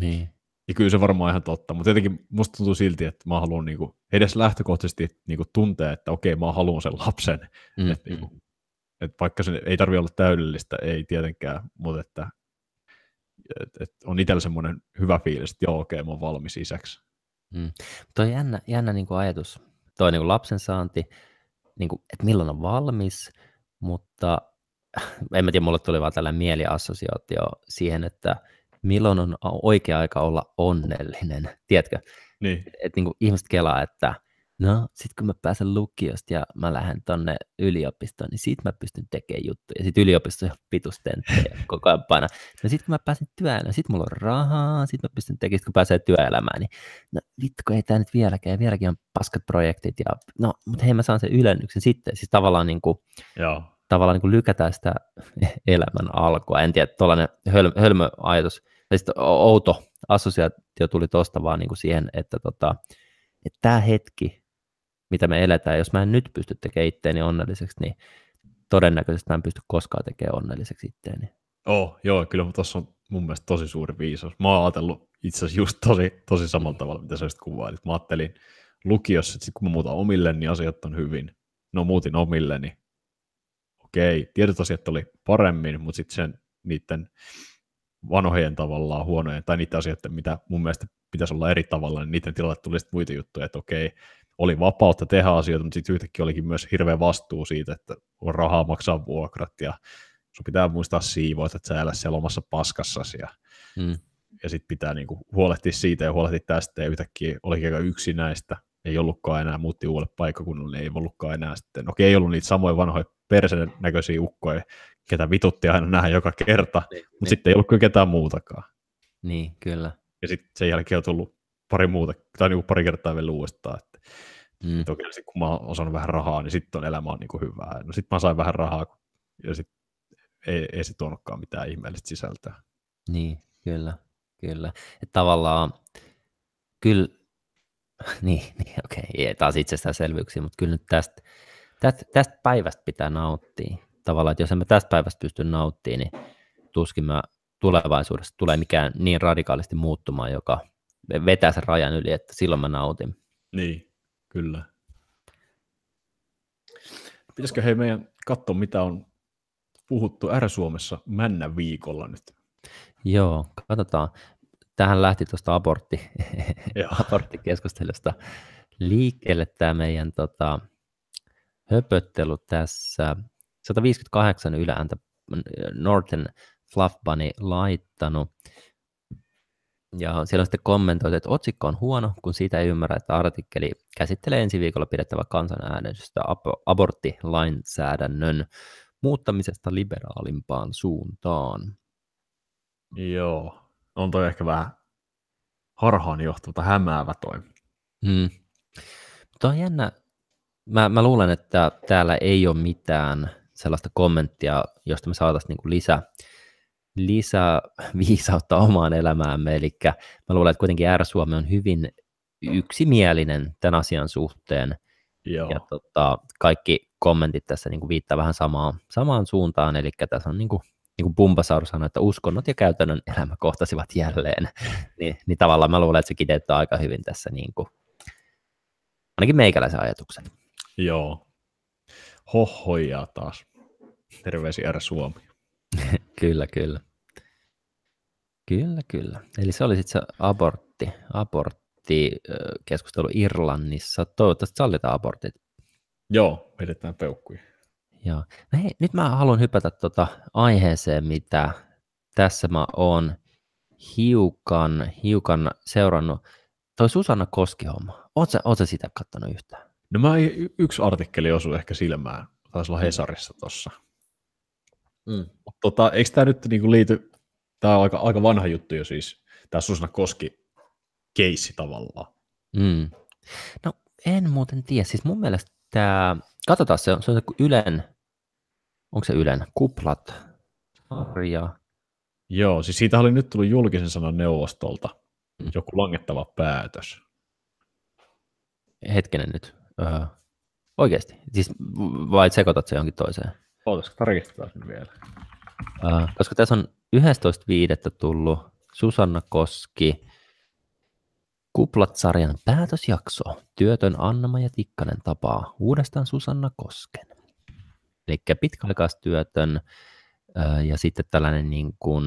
Niin. 0.00 0.28
Ja 0.68 0.74
kyllä 0.74 0.90
se 0.90 1.00
varmaan 1.00 1.30
ihan 1.30 1.42
totta, 1.42 1.74
mutta 1.74 1.90
jotenkin 1.90 2.26
musta 2.30 2.56
tuntuu 2.56 2.74
silti, 2.74 3.04
että 3.04 3.28
mä 3.28 3.40
haluan 3.40 3.64
niinku, 3.64 3.96
edes 4.12 4.36
lähtökohtaisesti 4.36 5.08
niinku 5.28 5.44
tuntea, 5.54 5.92
että 5.92 6.12
okei, 6.12 6.36
mä 6.36 6.52
haluan 6.52 6.82
sen 6.82 6.98
lapsen. 6.98 7.48
Mm, 7.78 7.90
että 7.90 8.10
niinku, 8.10 8.26
mm. 8.26 8.40
et 9.00 9.14
vaikka 9.20 9.42
se 9.42 9.62
ei 9.66 9.76
tarvitse 9.76 9.98
olla 9.98 10.08
täydellistä, 10.16 10.76
ei 10.82 11.04
tietenkään, 11.04 11.70
mutta 11.78 12.00
että 12.00 12.30
et, 13.60 13.68
et 13.80 13.90
on 14.04 14.18
itsellä 14.18 14.40
semmoinen 14.40 14.82
hyvä 14.98 15.18
fiilis, 15.18 15.50
että 15.50 15.64
joo, 15.64 15.80
okei, 15.80 16.02
mä 16.02 16.10
oon 16.10 16.20
valmis 16.20 16.56
isäksi. 16.56 17.11
Mm. 17.52 17.72
Tuo 18.16 18.24
on 18.24 18.30
jännä, 18.30 18.60
jännä 18.66 18.92
niin 18.92 19.06
kuin 19.06 19.18
ajatus, 19.18 19.60
tuo 19.98 20.10
niin 20.10 20.20
kuin 20.20 20.28
lapsen 20.28 20.58
saanti, 20.58 21.04
niin 21.78 21.88
kuin, 21.88 22.02
että 22.12 22.24
milloin 22.24 22.50
on 22.50 22.62
valmis, 22.62 23.32
mutta 23.80 24.38
en 25.34 25.44
mä 25.44 25.52
tiedä, 25.52 25.64
mulle 25.64 25.78
tuli 25.78 26.00
vaan 26.00 26.12
tällainen 26.12 26.38
mieliassosiaatio 26.38 27.42
siihen, 27.68 28.04
että 28.04 28.36
milloin 28.82 29.18
on 29.18 29.36
oikea 29.62 29.98
aika 29.98 30.20
olla 30.20 30.54
onnellinen, 30.58 31.50
tiedätkö? 31.68 31.98
Niin. 32.40 32.58
Että 32.58 32.78
et, 32.82 32.96
niin 32.96 33.04
kuin 33.04 33.16
ihmiset 33.20 33.48
kelaa, 33.48 33.82
että 33.82 34.14
no 34.62 34.88
sit 34.94 35.14
kun 35.18 35.26
mä 35.26 35.32
pääsen 35.42 35.74
lukiosta 35.74 36.34
ja 36.34 36.46
mä 36.54 36.72
lähden 36.72 37.02
tonne 37.06 37.36
yliopistoon, 37.58 38.28
niin 38.30 38.38
sit 38.38 38.58
mä 38.64 38.72
pystyn 38.72 39.04
tekemään 39.10 39.44
juttuja. 39.46 39.78
Ja 39.78 39.84
sit 39.84 39.98
yliopisto 39.98 40.46
on 40.46 40.52
pitustenttejä 40.70 41.58
koko 41.66 41.88
ajan 41.88 42.04
paina. 42.08 42.26
No 42.62 42.68
sit 42.68 42.82
kun 42.82 42.92
mä 42.92 42.98
pääsen 42.98 43.28
työelämään, 43.36 43.74
sit 43.74 43.88
mulla 43.88 44.04
on 44.04 44.16
rahaa, 44.20 44.86
sit 44.86 45.02
mä 45.02 45.08
pystyn 45.14 45.38
tekemään, 45.38 45.58
sit 45.58 45.64
kun 45.64 45.72
pääsee 45.72 45.98
työelämään, 45.98 46.60
niin 46.60 46.70
no 47.12 47.20
vittu, 47.42 47.62
ei 47.72 47.82
tää 47.82 47.98
nyt 47.98 48.14
vieläkään, 48.14 48.58
vieläkin 48.58 48.88
on 48.88 48.96
paskat 49.18 49.42
projektit, 49.46 49.94
ja 49.98 50.12
no, 50.38 50.52
mutta 50.66 50.84
hei 50.84 50.94
mä 50.94 51.02
saan 51.02 51.20
sen 51.20 51.32
ylennyksen 51.32 51.82
sitten. 51.82 52.16
Siis 52.16 52.30
tavallaan 52.30 52.66
niin 52.66 52.80
kuin, 52.80 52.98
Joo. 53.36 53.62
tavallaan 53.88 54.14
niin 54.14 54.20
kuin 54.20 54.30
lykätään 54.30 54.72
sitä 54.72 54.94
elämän 55.66 56.14
alkua. 56.14 56.60
En 56.60 56.72
tiedä, 56.72 56.92
tuollainen 56.98 57.28
höl, 57.48 57.72
hölmö 57.76 58.10
ajatus, 58.16 58.62
tai 58.88 58.98
sitten 58.98 59.14
outo 59.18 59.82
assosiaatio 60.08 60.88
tuli 60.90 61.08
tuosta 61.08 61.42
vaan 61.42 61.58
niin 61.58 61.68
kuin 61.68 61.78
siihen, 61.78 62.08
että, 62.12 62.38
tota, 62.42 62.74
että 63.46 63.58
tämä 63.62 63.80
hetki, 63.80 64.41
mitä 65.12 65.28
me 65.28 65.44
eletään, 65.44 65.78
jos 65.78 65.92
mä 65.92 66.02
en 66.02 66.12
nyt 66.12 66.30
pysty 66.34 66.54
tekemään 66.60 66.88
itteeni 66.88 67.22
onnelliseksi, 67.22 67.76
niin 67.80 67.94
todennäköisesti 68.68 69.30
mä 69.30 69.34
en 69.34 69.42
pysty 69.42 69.60
koskaan 69.66 70.04
tekemään 70.04 70.36
onnelliseksi 70.36 70.86
itteeni. 70.86 71.28
Oh, 71.66 71.98
joo, 72.04 72.26
kyllä 72.26 72.52
tuossa 72.54 72.78
on 72.78 72.94
mun 73.10 73.22
mielestä 73.22 73.46
tosi 73.46 73.68
suuri 73.68 73.98
viisaus. 73.98 74.32
Mä 74.38 74.48
oon 74.48 74.64
ajatellut 74.64 75.08
itse 75.22 75.38
asiassa 75.38 75.60
just 75.60 75.78
tosi, 75.86 76.12
tosi 76.28 76.48
samalla 76.48 76.78
tavalla, 76.78 77.02
mitä 77.02 77.16
sä 77.16 77.24
just 77.24 77.38
kuvailit. 77.38 77.84
Mä 77.84 77.92
ajattelin 77.92 78.34
lukiossa, 78.84 79.36
että 79.36 79.44
sit 79.44 79.54
kun 79.54 79.68
mä 79.68 79.72
muutan 79.72 79.94
omille, 79.94 80.32
niin 80.32 80.50
asiat 80.50 80.84
on 80.84 80.96
hyvin. 80.96 81.36
No 81.72 81.84
muutin 81.84 82.16
omille, 82.16 82.58
niin 82.58 82.72
okei, 83.84 84.30
tietyt 84.34 84.60
asiat 84.60 84.88
oli 84.88 85.04
paremmin, 85.26 85.80
mutta 85.80 85.96
sitten 85.96 86.14
sen 86.14 86.34
niiden 86.64 87.08
vanhojen 88.10 88.56
tavallaan 88.56 89.06
huonojen, 89.06 89.44
tai 89.44 89.56
niiden 89.56 89.78
asioiden, 89.78 90.12
mitä 90.12 90.38
mun 90.48 90.62
mielestä 90.62 90.86
pitäisi 91.10 91.34
olla 91.34 91.50
eri 91.50 91.62
tavalla, 91.62 92.00
niin 92.00 92.12
niiden 92.12 92.34
tilalle 92.34 92.56
tuli 92.62 92.80
sitten 92.80 92.96
muita 92.96 93.12
juttuja, 93.12 93.46
että 93.46 93.58
okei, 93.58 93.92
oli 94.38 94.58
vapautta 94.58 95.06
tehdä 95.06 95.30
asioita, 95.30 95.64
mutta 95.64 95.74
sitten 95.74 95.94
yhtäkkiä 95.94 96.22
olikin 96.22 96.46
myös 96.46 96.68
hirveä 96.72 96.98
vastuu 96.98 97.44
siitä, 97.44 97.72
että 97.72 97.94
on 98.20 98.34
rahaa 98.34 98.64
maksaa 98.64 99.06
vuokrat 99.06 99.52
ja 99.60 99.74
sun 100.36 100.44
pitää 100.44 100.68
muistaa 100.68 101.00
siivoa, 101.00 101.46
että 101.46 101.58
sä 101.68 101.80
elä 101.80 101.92
siellä 101.92 102.18
omassa 102.18 102.42
paskassasi 102.50 103.18
ja, 103.20 103.28
mm. 103.76 103.96
ja 104.42 104.48
sitten 104.48 104.68
pitää 104.68 104.94
niinku 104.94 105.18
huolehtia 105.34 105.72
siitä 105.72 106.04
ja 106.04 106.12
huolehtia 106.12 106.40
tästä 106.46 106.82
ja 106.82 106.88
yhtäkkiä 106.88 107.38
olikin 107.42 107.66
aika 107.66 107.78
yksinäistä, 107.78 108.56
ei 108.84 108.98
ollutkaan 108.98 109.40
enää, 109.40 109.58
muutti 109.58 109.86
uudelle 109.86 110.14
paikkakunnalle, 110.16 110.78
ei 110.78 110.90
ollutkaan 110.94 111.34
enää 111.34 111.56
sitten, 111.56 111.90
okei 111.90 112.06
ei 112.06 112.16
ollut 112.16 112.30
niitä 112.30 112.46
samoja 112.46 112.76
vanhoja 112.76 113.04
perseen 113.28 113.72
näköisiä 113.80 114.20
ukkoja, 114.20 114.62
ketä 115.08 115.30
vitutti 115.30 115.68
aina 115.68 115.86
nähdä 115.86 116.08
joka 116.08 116.32
kerta, 116.46 116.82
niin, 116.90 117.04
mutta 117.04 117.16
niin. 117.20 117.28
sitten 117.28 117.50
ei 117.50 117.54
ollut 117.54 117.68
kyllä 117.68 117.80
ketään 117.80 118.08
muutakaan. 118.08 118.64
Niin, 119.22 119.56
kyllä. 119.60 119.90
Ja 120.22 120.28
sitten 120.28 120.50
sen 120.56 120.68
jälkeen 120.68 120.96
on 120.96 121.02
tullut 121.02 121.36
pari 121.70 121.86
muuta, 121.86 122.12
tai 122.38 122.48
niin 122.48 122.64
pari 122.64 122.84
kertaa 122.84 123.14
vielä 123.14 123.32
uudestaan, 123.32 123.78
mm. 124.64 124.80
että 124.80 124.92
okei, 124.92 125.06
kun 125.26 125.38
mä 125.38 125.48
oon 125.48 125.66
osannut 125.66 125.92
vähän 125.92 126.08
rahaa, 126.08 126.42
niin 126.42 126.50
sitten 126.50 126.78
on 126.78 126.84
elämä 126.84 127.10
on 127.10 127.18
niin 127.20 127.28
kuin 127.28 127.40
hyvää. 127.40 127.82
No 127.84 127.92
sitten 127.92 128.16
mä 128.16 128.18
sain 128.18 128.36
vähän 128.36 128.54
rahaa, 128.54 128.86
ja 129.44 129.54
sitten 129.54 129.76
ei, 130.46 130.68
ei 130.72 130.84
se 130.84 130.94
tuonutkaan 130.98 131.40
mitään 131.40 131.68
ihmeellistä 131.68 132.08
sisältöä. 132.08 132.54
Niin, 133.08 133.42
kyllä, 133.64 133.98
kyllä. 134.40 134.72
Että 134.94 135.12
tavallaan, 135.12 135.72
kyllä, 136.80 137.08
niin, 138.22 138.42
niin 138.64 138.76
okei, 138.84 139.24
okay. 139.24 139.34
taas 139.34 139.56
itsestäänselvyyksiä, 139.56 140.42
mutta 140.42 140.56
kyllä 140.58 140.72
nyt 140.72 140.86
tästä, 140.88 141.22
tästä, 141.80 142.04
tästä 142.12 142.38
päivästä 142.42 142.82
pitää 142.84 143.10
nauttia. 143.10 143.76
Tavallaan, 144.04 144.32
että 144.32 144.42
jos 144.42 144.52
emme 144.52 144.64
tästä 144.64 144.88
päivästä 144.88 145.18
pysty 145.18 145.44
nauttimaan, 145.44 145.98
niin 145.98 146.10
tuskin 146.72 147.04
mä 147.04 147.22
tulevaisuudessa 147.60 148.34
tulee 148.36 148.56
mikään 148.56 148.92
niin 148.98 149.20
radikaalisti 149.20 149.74
muuttumaan, 149.74 150.32
joka 150.32 150.60
vetää 151.26 151.52
sen 151.52 151.62
rajan 151.62 151.92
yli, 151.92 152.12
että 152.12 152.34
silloin 152.34 152.60
mä 152.60 152.68
nautin. 152.68 153.16
Niin, 153.52 153.91
kyllä. 154.32 154.64
Pitäisikö 157.34 157.62
hei 157.62 157.74
meidän 157.74 158.08
katsoa, 158.26 158.54
mitä 158.54 158.82
on 158.82 159.06
puhuttu 159.88 160.28
R-Suomessa 160.40 160.98
männä 161.06 161.56
viikolla 161.56 162.08
nyt? 162.08 162.22
Joo, 163.04 163.46
katsotaan. 163.68 164.08
Tähän 164.76 165.02
lähti 165.02 165.24
tuosta 165.24 165.54
abortti, 165.54 166.10
aborttikeskustelusta 167.00 168.12
liikkeelle 168.78 169.46
tämä 169.46 169.74
meidän 169.74 170.12
tota, 170.12 170.60
höpöttely 171.70 172.36
tässä. 172.46 173.16
158 173.62 174.54
ylääntä 174.54 174.96
Northern 175.74 176.26
Fluff 176.74 176.94
Bunny 177.04 177.30
laittanut. 177.40 178.30
Ja 179.98 180.26
siellä 180.26 180.42
on 180.42 180.46
sitten 180.46 180.60
kommentoitu, 180.62 181.16
että 181.16 181.28
otsikko 181.28 181.66
on 181.66 181.80
huono, 181.80 182.12
kun 182.22 182.34
siitä 182.34 182.60
ei 182.60 182.68
ymmärrä, 182.68 182.96
että 182.96 183.16
artikkeli 183.16 183.70
käsittelee 183.98 184.42
ensi 184.42 184.60
viikolla 184.60 184.86
pidettävä 184.86 185.22
kansanäänestystä 185.30 186.20
aborttilainsäädännön 186.66 188.46
muuttamisesta 189.02 189.74
liberaalimpaan 189.74 190.74
suuntaan. 190.74 191.76
Joo, 192.96 193.58
on 193.94 194.10
toi 194.10 194.26
ehkä 194.26 194.46
vähän 194.46 194.70
harhaan 195.74 196.20
johtuva, 196.20 196.62
hämäävä 196.62 197.12
toi. 197.20 197.42
Hmm. 198.06 198.30
Tuo 199.40 199.50
on 199.50 199.58
jännä. 199.58 199.92
Mä, 200.66 200.88
mä 200.88 201.02
luulen, 201.02 201.30
että 201.30 201.72
täällä 201.88 202.16
ei 202.20 202.46
ole 202.46 202.56
mitään 202.56 203.30
sellaista 203.54 203.88
kommenttia, 203.94 204.64
josta 204.86 205.10
me 205.10 205.14
saataisiin 205.14 205.48
niinku 205.48 205.68
lisää, 205.68 206.02
lisää 206.96 207.60
viisautta 207.98 208.56
omaan 208.56 208.92
elämäämme. 208.92 209.56
Eli 209.56 209.70
mä 210.28 210.34
luulen, 210.34 210.50
että 210.50 210.58
kuitenkin 210.58 210.86
R-Suomi 210.98 211.34
on 211.34 211.50
hyvin 211.50 211.88
yksimielinen 212.42 213.56
tämän 213.60 213.80
asian 213.80 214.08
suhteen. 214.08 214.76
Joo. 215.24 215.50
Ja 215.50 215.60
tota, 215.60 216.18
kaikki 216.40 216.90
kommentit 216.98 217.46
tässä 217.46 217.70
niin 217.70 217.80
kuin 217.80 217.88
viittaa 217.88 218.18
vähän 218.18 218.34
samaan, 218.34 218.74
samaan 218.90 219.26
suuntaan, 219.26 219.76
eli 219.76 219.90
tässä 220.10 220.30
on 220.30 220.38
niin 220.38 220.48
kuin, 220.48 220.60
niin 220.98 221.04
kuin 221.04 221.14
Bumbasaur 221.14 221.66
sanoi, 221.66 221.86
että 221.86 222.00
uskonnot 222.00 222.48
ja 222.48 222.54
käytännön 222.54 223.02
elämä 223.16 223.36
kohtasivat 223.38 223.86
jälleen, 223.94 224.48
niin, 225.00 225.18
niin 225.26 225.38
tavallaan 225.38 225.70
mä 225.70 225.80
luulen, 225.80 225.98
että 225.98 226.08
se 226.08 226.14
kiteyttää 226.14 226.56
aika 226.56 226.76
hyvin 226.76 227.02
tässä 227.02 227.30
niin 227.30 227.54
kuin, 227.54 227.66
ainakin 229.18 229.36
meikäläisen 229.36 229.80
ajatukset. 229.80 230.32
Joo. 230.76 231.26
Hohoja 232.32 233.06
taas. 233.14 233.46
Terveisiä 234.24 234.72
R 234.72 234.80
Suomi. 234.80 235.31
kyllä, 236.20 236.46
kyllä. 236.46 236.80
Kyllä, 238.48 238.80
kyllä. 238.88 239.20
Eli 239.38 239.52
se 239.52 239.64
oli 239.64 239.76
sitten 239.76 240.02
se 240.02 240.06
abortti, 240.18 240.88
abortti 241.12 242.10
keskustelu 242.64 243.08
Irlannissa. 243.14 244.04
Toivottavasti 244.04 244.56
sallitaan 244.56 244.94
abortit 244.94 245.34
Joo, 246.10 246.54
vedetään 246.60 246.94
peukkuja. 246.94 247.40
Joo. 248.04 248.24
No 248.52 248.58
hei, 248.62 248.70
nyt 248.78 248.92
mä 248.94 249.08
haluan 249.08 249.40
hypätä 249.40 249.70
tuota 249.70 250.06
aiheeseen, 250.34 251.04
mitä 251.04 251.50
tässä 252.14 252.48
mä 252.48 252.66
oon 252.76 253.14
hiukan, 253.96 254.92
hiukan 255.02 255.50
seurannut. 255.60 256.20
Toi 256.76 256.88
Susanna 256.88 257.26
Koski-homma, 257.26 258.10
ootko, 258.16 258.38
ootko 258.44 258.66
sitä 258.66 258.88
katsonut 258.94 259.30
yhtään? 259.30 259.70
No 259.90 260.00
mä 260.00 260.14
yksi 260.58 260.82
artikkeli 260.82 261.32
osui 261.32 261.54
ehkä 261.54 261.74
silmään, 261.74 262.26
taisi 262.52 262.72
olla. 262.72 262.80
Hesarissa 262.80 263.34
tuossa. 263.40 263.70
Mm. 265.06 265.26
Tota, 265.60 265.90
eikö 265.90 266.10
tämä 266.10 266.24
nyt 266.24 266.46
niinku 266.46 266.70
liity, 266.70 267.10
tämä 267.60 267.76
on 267.76 267.82
aika, 267.82 267.98
aika 267.98 268.22
vanha 268.22 268.46
juttu 268.46 268.74
jo 268.74 268.84
siis, 268.84 269.22
tämä 269.50 269.60
Susanna 269.60 269.88
Koski 269.88 270.48
keissi 271.16 271.52
tavallaan. 271.56 272.14
Mm. 272.56 272.90
No 273.64 273.72
en 274.06 274.30
muuten 274.30 274.62
tiedä, 274.62 274.84
siis 274.84 275.04
mun 275.04 275.20
mielestä 275.20 275.50
tämä, 275.70 276.16
katsotaan 276.46 276.78
se, 276.78 276.84
se 276.84 277.10
on 277.10 277.16
se 277.16 277.22
Ylen, 277.38 277.84
onko 278.92 279.04
se 279.04 279.12
Ylen, 279.12 279.46
kuplat, 279.54 280.14
sarja. 280.88 281.56
Joo, 282.28 282.62
siis 282.62 282.78
siitä 282.78 282.98
oli 282.98 283.12
nyt 283.12 283.30
tullut 283.30 283.48
julkisen 283.48 283.90
sanan 283.90 284.16
neuvostolta 284.16 284.88
mm. 285.42 285.50
joku 285.54 285.78
langettava 285.78 286.24
päätös. 286.24 287.02
Hetkinen 288.94 289.28
nyt. 289.32 289.54
Öö, 289.80 290.06
oikeasti? 290.78 291.14
Siis 291.32 291.50
vai 292.10 292.30
sekoitat 292.30 292.66
se 292.66 292.76
jonkin 292.76 292.94
toiseen? 292.94 293.30
Ootas, 293.66 293.94
tarkistetaan 293.94 294.50
sen 294.50 294.68
vielä. 294.68 294.92
Öö, 295.84 296.06
koska 296.18 296.34
tässä 296.34 296.54
on 296.54 296.68
11.5. 296.96 297.00
tullut 297.98 298.38
Susanna 298.72 299.22
Koski, 299.28 300.06
Kuplat-sarjan 301.52 302.34
päätösjakso. 302.44 303.24
Työtön 303.56 303.94
Anna 303.98 304.40
ja 304.40 304.50
Tikkanen 304.50 304.98
tapaa 305.04 305.54
uudestaan 305.58 306.06
Susanna 306.06 306.50
Kosken. 306.56 307.06
Eli 308.08 308.16
pitkäaikaistyötön 308.40 309.60
ja 310.64 310.78
sitten 310.78 311.04
tällainen 311.10 311.50
niin 311.50 311.76
kuin, 311.78 312.04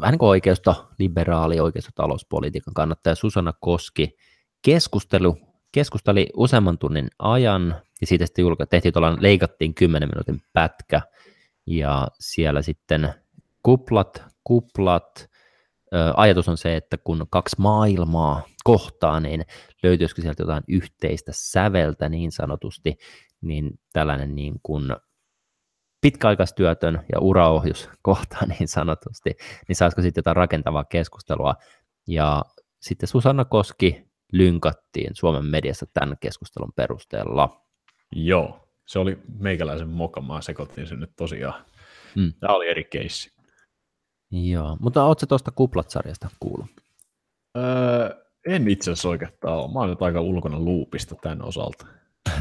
vähän 0.00 0.12
niin 0.12 0.18
kuin 0.18 0.28
oikeisto, 0.28 0.88
liberaali 0.98 1.60
oikeisto 1.60 1.90
talouspolitiikan 1.94 2.74
kannattaja 2.74 3.14
Susanna 3.14 3.52
Koski 3.60 4.16
keskustelu, 4.62 5.36
keskusteli 5.72 6.28
useamman 6.36 6.78
tunnin 6.78 7.08
ajan 7.18 7.82
ja 8.00 8.06
siitä 8.06 8.26
sitten 8.26 8.42
julka, 8.42 8.66
tehtiin 8.66 8.92
tuolla, 8.92 9.16
leikattiin 9.20 9.74
10 9.74 10.08
minuutin 10.08 10.42
pätkä 10.52 11.02
ja 11.66 12.08
siellä 12.20 12.62
sitten 12.62 13.14
kuplat, 13.62 14.22
kuplat, 14.44 15.28
ajatus 16.16 16.48
on 16.48 16.56
se, 16.56 16.76
että 16.76 16.98
kun 16.98 17.26
kaksi 17.30 17.56
maailmaa 17.58 18.42
kohtaa, 18.64 19.20
niin 19.20 19.44
löytyisikö 19.82 20.22
sieltä 20.22 20.42
jotain 20.42 20.64
yhteistä 20.68 21.32
säveltä 21.34 22.08
niin 22.08 22.32
sanotusti, 22.32 22.96
niin 23.40 23.70
tällainen 23.92 24.34
niin 24.34 24.54
kuin 24.62 24.96
pitkäaikaistyötön 26.00 27.00
ja 27.12 27.20
uraohjus 27.20 27.90
kohtaa 28.02 28.46
niin 28.46 28.68
sanotusti, 28.68 29.30
niin 29.68 29.76
saisiko 29.76 30.02
sitten 30.02 30.20
jotain 30.20 30.36
rakentavaa 30.36 30.84
keskustelua. 30.84 31.54
Ja 32.08 32.44
sitten 32.80 33.08
Susanna 33.08 33.44
Koski 33.44 34.07
lynkattiin 34.32 35.10
Suomen 35.14 35.44
mediassa 35.44 35.86
tämän 35.94 36.16
keskustelun 36.20 36.72
perusteella. 36.76 37.62
Joo, 38.12 38.68
Se 38.86 38.98
oli 38.98 39.18
meikäläisen 39.38 39.88
moka, 39.88 40.20
mä 40.20 40.40
sekoittiin 40.40 40.86
sen 40.86 41.00
nyt 41.00 41.12
tosiaan. 41.16 41.64
Mm. 42.16 42.32
Tämä 42.40 42.54
oli 42.54 42.68
eri 42.68 42.84
keissi. 42.84 43.30
Joo, 44.30 44.76
mutta 44.80 45.04
ootko 45.04 45.26
tuosta 45.26 45.50
Kuplat-sarjasta 45.50 46.28
kuullut? 46.40 46.66
Öö, 47.56 48.24
en 48.46 48.68
itse 48.68 48.90
asiassa 48.90 49.08
oikeastaan 49.08 49.54
ole. 49.54 49.72
Mä 49.72 49.78
oon 49.78 49.90
nyt 49.90 50.02
aika 50.02 50.20
ulkona 50.20 50.58
luupista 50.58 51.14
tämän 51.22 51.42
osalta. 51.42 51.86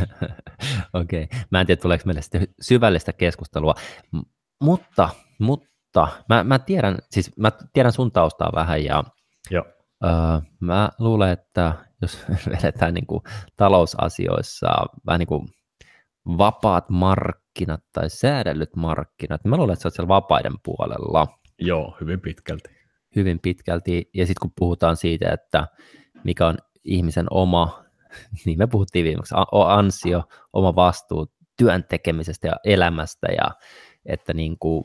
Okei. 0.94 1.24
Okay. 1.24 1.40
Mä 1.52 1.62
en 1.62 1.68
tiedä, 1.68 1.82
tuleeko 1.82 2.04
meille 2.06 2.22
sitten 2.22 2.48
syvällistä 2.62 3.14
keskustelua, 3.14 3.74
M- 4.12 4.30
mutta, 4.64 5.10
mutta 5.40 6.08
mä, 6.30 6.44
mä, 6.44 6.60
tiedän, 6.60 6.98
siis 7.12 7.38
mä 7.38 7.52
tiedän 7.74 7.92
sun 7.92 8.12
taustaa 8.12 8.52
vähän 8.56 8.84
ja 8.84 9.04
Joo. 9.52 9.66
Öö, 10.04 10.12
mä 10.60 10.90
luulen, 11.00 11.30
että 11.30 11.74
jos 12.02 12.26
vedetään 12.52 12.94
niin 12.94 13.08
kuin 13.08 13.22
talousasioissa 13.58 14.68
vähän 15.06 15.20
niin 15.20 15.28
kuin 15.28 15.48
vapaat 16.38 16.90
markkinat 16.90 17.84
tai 17.94 18.10
säädellyt 18.10 18.76
markkinat, 18.76 19.44
niin 19.44 19.50
mä 19.50 19.58
luulen, 19.58 19.74
että 19.74 19.84
sä 19.84 19.88
oot 19.88 19.94
siellä 19.94 20.08
vapaiden 20.08 20.54
puolella 20.64 21.28
Joo, 21.60 21.98
hyvin 22.02 22.22
pitkälti. 22.22 22.70
hyvin 23.16 23.40
pitkälti. 23.40 24.10
Ja 24.14 24.26
sitten 24.26 24.42
kun 24.42 24.54
puhutaan 24.60 24.96
siitä, 24.96 25.32
että 25.32 25.68
mikä 26.24 26.48
on 26.48 26.58
ihmisen 26.84 27.26
oma, 27.30 27.84
niin 28.46 28.58
me 28.58 28.68
puhuttiin 28.68 29.06
viimeksi, 29.06 29.36
ansio, 29.52 30.24
oma 30.54 30.76
vastuu 30.76 31.28
työn 31.58 31.84
tekemisestä 31.84 32.48
ja 32.48 32.54
elämästä 32.64 33.28
ja 33.28 33.52
että 34.06 34.34
niin 34.34 34.58
kuin, 34.60 34.84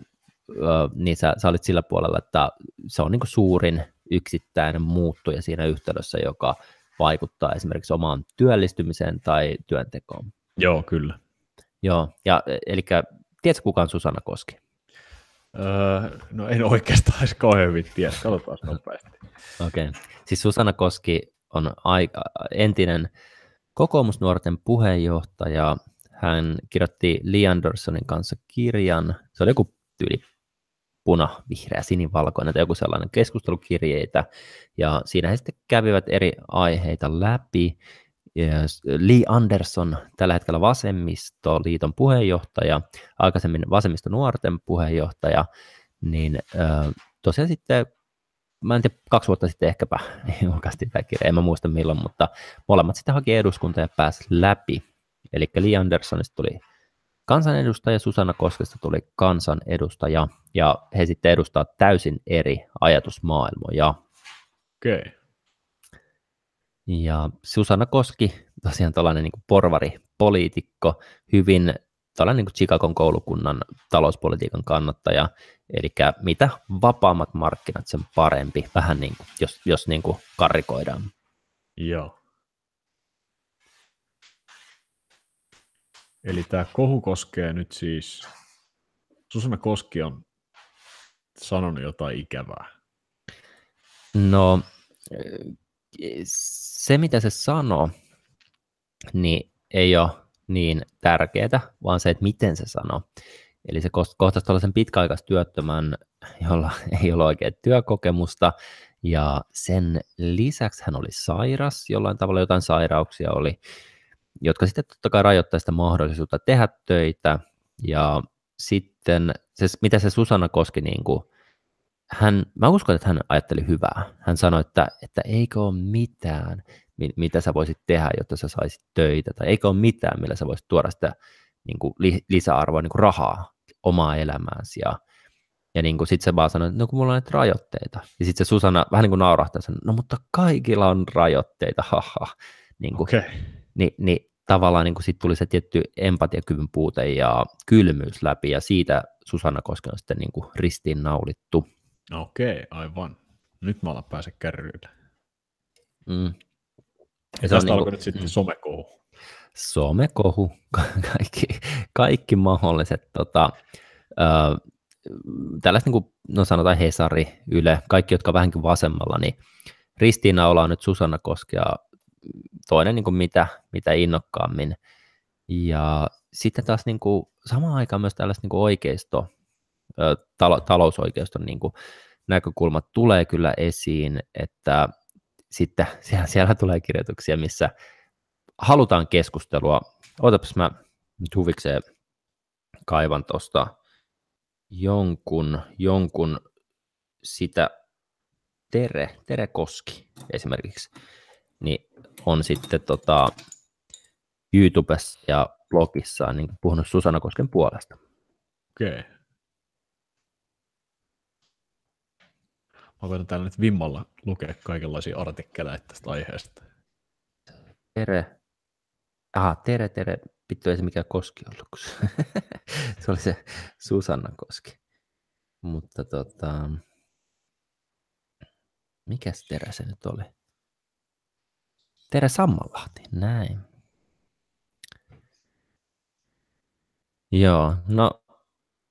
niin 0.95 1.17
sä, 1.17 1.35
sä 1.37 1.49
olit 1.49 1.63
sillä 1.63 1.83
puolella, 1.83 2.19
että 2.19 2.49
se 2.87 3.03
on 3.03 3.13
niin 3.13 3.21
kuin 3.21 3.29
suurin 3.29 3.83
yksittäinen 4.13 4.83
muuttuja 4.83 5.43
siinä 5.43 5.65
yhtälössä, 5.65 6.19
joka 6.25 6.55
vaikuttaa 6.99 7.53
esimerkiksi 7.53 7.93
omaan 7.93 8.25
työllistymiseen 8.37 9.21
tai 9.21 9.57
työntekoon. 9.67 10.33
Joo, 10.59 10.83
kyllä. 10.83 11.19
Joo, 11.83 12.09
ja 12.25 12.43
eli 12.67 12.83
tiedätkö 13.43 13.63
kuka 13.63 13.83
on 13.83 13.89
Susanna 13.89 14.21
Koski? 14.25 14.57
Öö, 15.59 16.19
no 16.31 16.49
en 16.49 16.65
oikeastaan 16.65 17.19
edes 17.19 17.35
kauhean 17.35 17.69
hyvin 17.69 17.87
tiedä. 17.95 18.13
Katsotaan 18.23 18.59
nopeasti. 18.63 19.11
Okei. 19.67 19.89
Okay. 19.89 20.01
Siis 20.25 20.43
Susanna 20.43 20.73
Koski 20.73 21.21
on 21.55 21.73
aika, 21.85 22.23
entinen 22.55 23.09
kokoomusnuorten 23.75 24.59
puheenjohtaja. 24.59 25.77
Hän 26.11 26.59
kirjoitti 26.71 27.21
Lee 27.23 27.49
Andersonin 27.49 28.07
kanssa 28.07 28.37
kirjan. 28.49 29.15
Se 29.33 29.43
oli 29.43 29.51
joku 29.51 29.75
tyyli 29.99 30.23
puna, 31.05 31.43
vihreä, 31.49 31.83
sinivalkoinen 31.83 32.55
tai 32.55 32.63
joku 32.63 32.75
sellainen 32.75 33.11
keskustelukirjeitä. 33.11 34.25
Ja 34.79 35.03
siinä 35.05 35.29
he 35.29 35.37
sitten 35.37 35.55
kävivät 35.69 36.05
eri 36.09 36.33
aiheita 36.49 37.21
läpi. 37.21 37.79
Lee 38.85 39.23
Anderson, 39.29 39.97
tällä 40.17 40.35
hetkellä 40.35 40.61
vasemmistoliiton 40.61 41.95
puheenjohtaja, 41.95 42.81
aikaisemmin 43.19 43.63
vasemmistonuorten 43.71 44.61
puheenjohtaja, 44.61 45.45
niin 46.01 46.39
tosiaan 47.23 47.49
sitten 47.49 47.87
mä 48.65 48.77
en 48.77 48.83
tiedä, 48.83 48.97
kaksi 49.11 49.29
vuotta 49.29 49.49
sitten 49.49 49.69
ehkäpä 49.69 49.97
julkaistiin 50.43 50.91
tämä 50.91 51.03
kirja, 51.03 51.29
en 51.29 51.35
mä 51.35 51.41
muista 51.41 51.69
milloin, 51.69 52.03
mutta 52.03 52.29
molemmat 52.69 52.97
sitten 52.97 53.15
haki 53.15 53.35
eduskunta 53.35 53.81
ja 53.81 53.89
pääsi 53.97 54.25
läpi. 54.31 54.83
Eli 55.33 55.51
Li 55.57 55.77
Anderssonista 55.77 56.35
tuli 56.35 56.59
kansanedustaja, 57.33 57.99
Susanna 57.99 58.33
Koskesta 58.33 58.77
tuli 58.83 58.99
kansanedustaja, 59.17 60.29
ja 60.55 60.79
he 60.97 61.07
sitten 61.07 61.33
edustaa 61.33 61.65
täysin 61.79 62.21
eri 62.27 62.65
ajatusmaailmoja. 62.81 63.95
Okei. 64.77 64.99
Okay. 64.99 65.13
Ja 66.87 67.31
Susanna 67.45 67.87
Koski, 67.87 68.47
tosiaan 68.63 68.93
tällainen 68.93 69.23
niin 69.23 69.43
porvari 69.47 70.01
poliitikko, 70.19 71.03
hyvin 71.33 71.75
tällainen 72.17 72.45
niin 72.45 72.55
Chicagon 72.55 72.95
koulukunnan 72.95 73.65
talouspolitiikan 73.91 74.65
kannattaja, 74.65 75.29
eli 75.73 75.89
mitä 76.23 76.49
vapaammat 76.83 77.35
markkinat, 77.35 77.87
sen 77.87 78.01
parempi, 78.15 78.65
vähän 78.75 79.01
niin 79.01 79.15
kuin, 79.17 79.27
jos, 79.41 79.61
jos 79.67 79.89
niin 79.89 80.03
kuin 80.03 80.17
karikoidaan. 80.37 81.03
Joo. 81.77 82.22
Eli 86.25 86.45
tämä 86.49 86.67
kohu 86.73 87.01
koskee 87.01 87.53
nyt 87.53 87.73
siis, 87.73 88.29
Susanna 89.33 89.57
Koski 89.57 90.03
on 90.03 90.25
sanonut 91.39 91.83
jotain 91.83 92.19
ikävää. 92.19 92.67
No, 94.15 94.61
se 96.25 96.99
mitä 96.99 97.21
se 97.21 97.31
sanoo, 97.31 97.91
niin 99.13 99.51
ei 99.75 99.97
ole 99.97 100.11
niin 100.49 100.83
tärkeää, 101.01 101.61
vaan 101.83 102.01
se, 102.01 102.11
että 102.11 102.23
miten 102.23 102.57
se 102.57 102.65
sanoo. 102.67 103.03
Eli 103.69 103.81
se 103.81 103.91
kohtasi 104.17 104.47
tällaisen 104.47 104.73
pitkäaikaistyöttömän, 104.73 105.95
jolla 106.41 106.71
ei 107.03 107.13
ole 107.13 107.25
oikein 107.25 107.55
työkokemusta, 107.63 108.53
ja 109.03 109.41
sen 109.53 110.01
lisäksi 110.19 110.83
hän 110.87 110.97
oli 110.97 111.09
sairas, 111.11 111.85
jollain 111.91 112.19
tavalla 112.19 112.41
jotain 112.41 112.63
sairauksia 112.63 113.33
oli, 113.33 113.61
jotka 114.43 114.67
sitten 114.67 114.85
totta 114.85 115.11
kai 115.11 115.23
rajoittaa 115.23 115.61
sitä 115.61 115.73
mahdollisuutta 115.73 116.39
tehdä 116.39 116.69
töitä, 116.87 117.39
ja 117.89 118.23
sitten 118.59 119.33
se, 119.55 119.67
mitä 119.83 119.99
se 119.99 120.11
Susanna 120.11 120.49
koski, 120.49 120.81
niin 120.81 121.05
kuin, 121.05 121.21
hän, 122.11 122.43
mä 122.55 122.69
uskon, 122.69 122.95
että 122.95 123.09
hän 123.09 123.21
ajatteli 123.29 123.67
hyvää. 123.69 124.05
Hän 124.19 124.37
sanoi, 124.37 124.61
että, 124.61 124.87
että 125.03 125.21
eikö 125.25 125.63
ole 125.63 125.75
mitään, 125.75 126.63
mitä 127.17 127.41
sä 127.41 127.55
voisit 127.55 127.79
tehdä, 127.87 128.11
jotta 128.19 128.37
sä 128.37 128.49
saisit 128.49 128.81
töitä, 128.95 129.31
tai 129.37 129.47
eikö 129.47 129.69
ole 129.69 129.77
mitään, 129.77 130.21
millä 130.21 130.37
sä 130.37 130.47
voisit 130.47 130.69
tuoda 130.69 130.91
sitä 130.91 131.13
niin 131.67 131.79
kuin 131.79 131.95
lisäarvoa, 132.29 132.83
niin 132.83 132.91
kuin 132.91 133.01
rahaa 133.01 133.53
omaa 133.83 134.17
elämäänsä. 134.17 134.81
Ja, 134.85 134.99
ja 135.75 135.83
niin 135.83 135.97
sitten 136.05 136.25
se 136.25 136.37
vaan 136.37 136.51
sanoi, 136.51 136.69
että 136.69 136.79
no 136.79 136.87
kun 136.87 136.99
mulla 136.99 137.13
on 137.13 137.15
näitä 137.15 137.31
rajoitteita. 137.33 138.01
Ja 138.19 138.25
sitten 138.25 138.47
se 138.47 138.49
Susanna 138.49 138.87
vähän 138.93 139.03
niin 139.03 139.11
kuin 139.11 139.19
naurahtaa, 139.19 139.63
sanoi, 139.63 139.79
no 139.85 139.93
mutta 139.93 140.17
kaikilla 140.31 140.89
on 140.89 141.05
rajoitteita, 141.15 141.83
haha. 141.91 142.27
Niin 142.79 142.97
kuin, 142.97 143.09
okay. 143.09 143.31
niin, 143.75 143.95
niin 143.99 144.32
tavallaan 144.47 144.85
niin 144.85 144.95
sitten 145.01 145.23
tuli 145.23 145.37
se 145.37 145.47
tietty 145.47 145.83
empatiakyvyn 145.97 146.69
puute 146.73 147.13
ja 147.13 147.45
kylmyys 147.67 148.23
läpi, 148.23 148.51
ja 148.51 148.61
siitä 148.61 149.03
Susanna 149.25 149.63
Koske 149.63 149.91
on 149.93 149.99
sitten 149.99 150.17
niin 150.17 150.33
kuin 150.33 150.47
ristiinnaulittu. 150.57 151.67
Okei, 152.13 152.67
aivan. 152.71 153.17
Nyt 153.61 153.83
mä 153.83 153.91
alan 153.91 154.05
pääse 154.05 154.31
kärryille. 154.39 154.89
Mm. 156.07 156.35
Ja 157.43 157.49
tästä 157.49 157.65
niin 157.65 157.73
alkoi 157.73 157.93
nyt 157.93 158.01
sitten 158.01 158.23
mm. 158.23 158.29
somekohu. 158.29 158.87
Somekohu, 159.57 160.53
kaikki, 161.13 161.47
kaikki 161.93 162.37
mahdolliset 162.37 163.13
tota, 163.13 163.51
äh, 164.21 164.73
tällaiset, 165.63 165.87
niin 165.87 165.93
kuin, 165.93 166.15
no 166.29 166.45
sanotaan 166.45 166.77
Hesari, 166.77 167.29
Yle, 167.51 167.83
kaikki, 167.89 168.15
jotka 168.15 168.33
vähänkin 168.33 168.63
vasemmalla, 168.63 169.19
niin 169.19 169.39
ristiinnaula 169.97 170.63
on 170.63 170.71
nyt 170.71 170.83
Susanna 170.83 171.19
Koskea 171.19 171.77
toinen 172.69 172.95
niin 172.95 173.05
kuin 173.05 173.15
mitä, 173.15 173.47
mitä 173.73 173.93
innokkaammin. 173.93 174.77
Ja 175.49 176.09
sitten 176.33 176.65
taas 176.65 176.87
niin 176.87 177.01
kuin, 177.01 177.27
samaan 177.47 177.75
aikaan 177.75 178.01
myös 178.01 178.15
tällaista 178.15 178.43
niin 178.43 178.61
oikeisto, 178.61 179.27
talo, 180.39 180.61
talousoikeiston 180.61 181.43
niin 181.47 181.61
kuin, 181.61 181.73
näkökulmat 182.29 182.93
tulee 182.93 183.25
kyllä 183.25 183.55
esiin, 183.57 184.21
että 184.35 184.89
sitten 185.51 185.87
siellä, 186.01 186.27
siellä 186.27 186.55
tulee 186.55 186.81
kirjoituksia, 186.81 187.37
missä 187.37 187.71
halutaan 188.59 189.09
keskustelua. 189.09 189.81
Otapas 190.21 190.57
mä 190.57 190.71
nyt 191.21 191.37
huvikseen 191.37 191.83
kaivan 192.87 193.25
tuosta 193.25 193.67
jonkun, 194.71 195.61
jonkun 195.79 196.41
sitä 197.23 197.71
Tere, 198.71 199.17
Tere 199.27 199.47
Koski 199.47 200.09
esimerkiksi, 200.33 200.91
niin 201.63 201.85
on 202.27 202.45
sitten 202.45 202.81
tota, 202.81 203.29
YouTubessa 204.53 205.21
ja 205.29 205.57
blogissa 205.69 206.33
niin 206.33 206.49
puhunut 206.61 206.87
Susanna 206.87 207.21
Kosken 207.21 207.49
puolesta. 207.49 207.95
Okei. 208.71 208.99
Okay. 208.99 209.13
Mä 213.03 213.09
koitan 213.09 213.27
täällä 213.27 213.45
nyt 213.45 213.61
vimmalla 213.61 214.07
lukea 214.27 214.55
kaikenlaisia 214.65 215.19
artikkeleja 215.19 215.79
tästä 215.79 216.11
aiheesta. 216.11 216.63
Tere. 217.95 218.41
Aha, 219.37 219.55
Tere, 219.55 219.89
Tere. 219.89 220.19
Vittu 220.51 220.71
ei 220.71 220.77
se 220.77 220.83
mikään 220.83 221.07
Koski 221.09 221.45
ollut, 221.47 221.69
kun 221.71 221.79
se, 221.79 223.11
oli 223.11 223.21
se 223.21 223.45
Susanna 223.79 224.31
Koski. 224.37 224.79
Mutta 225.63 226.05
tota, 226.05 226.71
mikäs 229.07 229.47
Tere 229.49 229.73
se 229.73 229.85
nyt 229.85 230.07
oli? 230.07 230.42
Tere 232.13 232.29
Sammalahti, 232.29 233.03
näin. 233.13 233.59
Joo, 237.31 237.77
no 237.89 238.11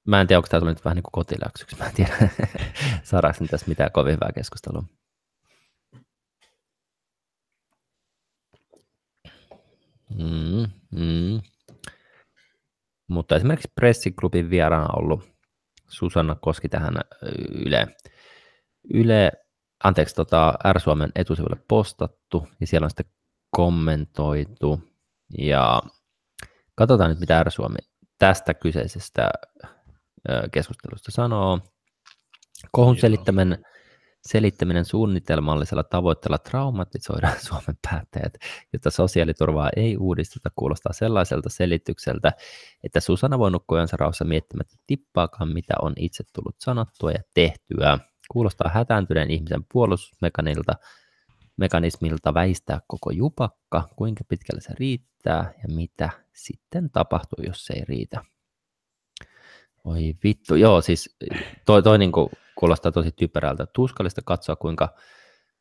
mä 0.07 0.22
en 0.22 0.28
tiedä, 0.28 0.39
onko 0.39 0.47
tämä 0.47 0.59
tullut 0.59 0.76
nyt 0.76 0.86
vähän 0.86 0.95
niin 0.95 1.03
kuin 1.03 1.11
kotiläksyksi. 1.11 1.76
Mä 1.76 1.86
en 1.86 1.93
tiedä, 1.93 2.13
saadaanko 3.03 3.45
tässä 3.51 3.67
mitään 3.67 3.91
kovin 3.91 4.13
hyvää 4.13 4.30
keskustelua. 4.36 4.84
Mm, 10.09 10.67
mm. 10.91 11.41
Mutta 13.07 13.36
esimerkiksi 13.36 13.72
Pressiklubin 13.76 14.49
vieraana 14.49 14.93
ollut 14.93 15.30
Susanna 15.89 16.36
Koski 16.36 16.69
tähän 16.69 16.93
Yle, 17.65 17.88
Yle 18.93 19.32
anteeksi, 19.84 20.15
tota, 20.15 20.53
R-Suomen 20.73 21.11
etusivulle 21.15 21.57
postattu, 21.67 22.47
ja 22.59 22.67
siellä 22.67 22.86
on 22.86 22.89
sitten 22.89 23.05
kommentoitu, 23.49 24.79
ja 25.38 25.82
katsotaan 26.75 27.09
nyt, 27.09 27.19
mitä 27.19 27.43
R-Suomi 27.43 27.77
tästä 28.19 28.53
kyseisestä 28.53 29.32
keskustelusta 30.51 31.11
sanoo. 31.11 31.59
Kohun 32.71 32.97
selittäminen, 32.97 33.65
selittäminen 34.21 34.86
suunnitelmallisella 34.86 35.84
tavoitteella 35.84 36.38
traumatisoidaan 36.38 37.39
Suomen 37.47 37.77
päättäjät, 37.89 38.34
jotta 38.73 38.91
sosiaaliturvaa 38.91 39.69
ei 39.75 39.97
uudisteta, 39.97 40.49
kuulostaa 40.55 40.93
sellaiselta 40.93 41.49
selitykseltä, 41.49 42.34
että 42.84 42.99
Susanna 42.99 43.39
voi 43.39 43.51
nukkua 43.51 43.86
rauhassa 43.93 44.25
miettimättä 44.25 44.75
tippaakaan, 44.88 45.49
mitä 45.49 45.73
on 45.82 45.93
itse 45.97 46.23
tullut 46.34 46.55
sanottua 46.59 47.11
ja 47.11 47.21
tehtyä. 47.34 47.99
Kuulostaa 48.32 48.71
hätääntyneen 48.73 49.32
ihmisen 49.32 49.65
puolustusmekanismilta 49.73 50.73
mekanismilta 51.57 52.34
väistää 52.34 52.79
koko 52.88 53.11
jupakka, 53.11 53.89
kuinka 53.95 54.23
pitkälle 54.27 54.61
se 54.61 54.73
riittää 54.79 55.53
ja 55.63 55.75
mitä 55.75 56.09
sitten 56.34 56.89
tapahtuu, 56.89 57.43
jos 57.47 57.65
se 57.65 57.73
ei 57.73 57.86
riitä. 57.86 58.23
Oi 59.84 60.15
vittu, 60.23 60.55
joo, 60.55 60.82
siis 60.82 61.17
toi, 61.65 61.84
toi 61.84 61.99
niin 61.99 62.11
kuulostaa 62.55 62.91
tosi 62.91 63.11
typerältä. 63.11 63.65
Tuskallista 63.65 64.21
katsoa, 64.25 64.55
kuinka 64.55 64.95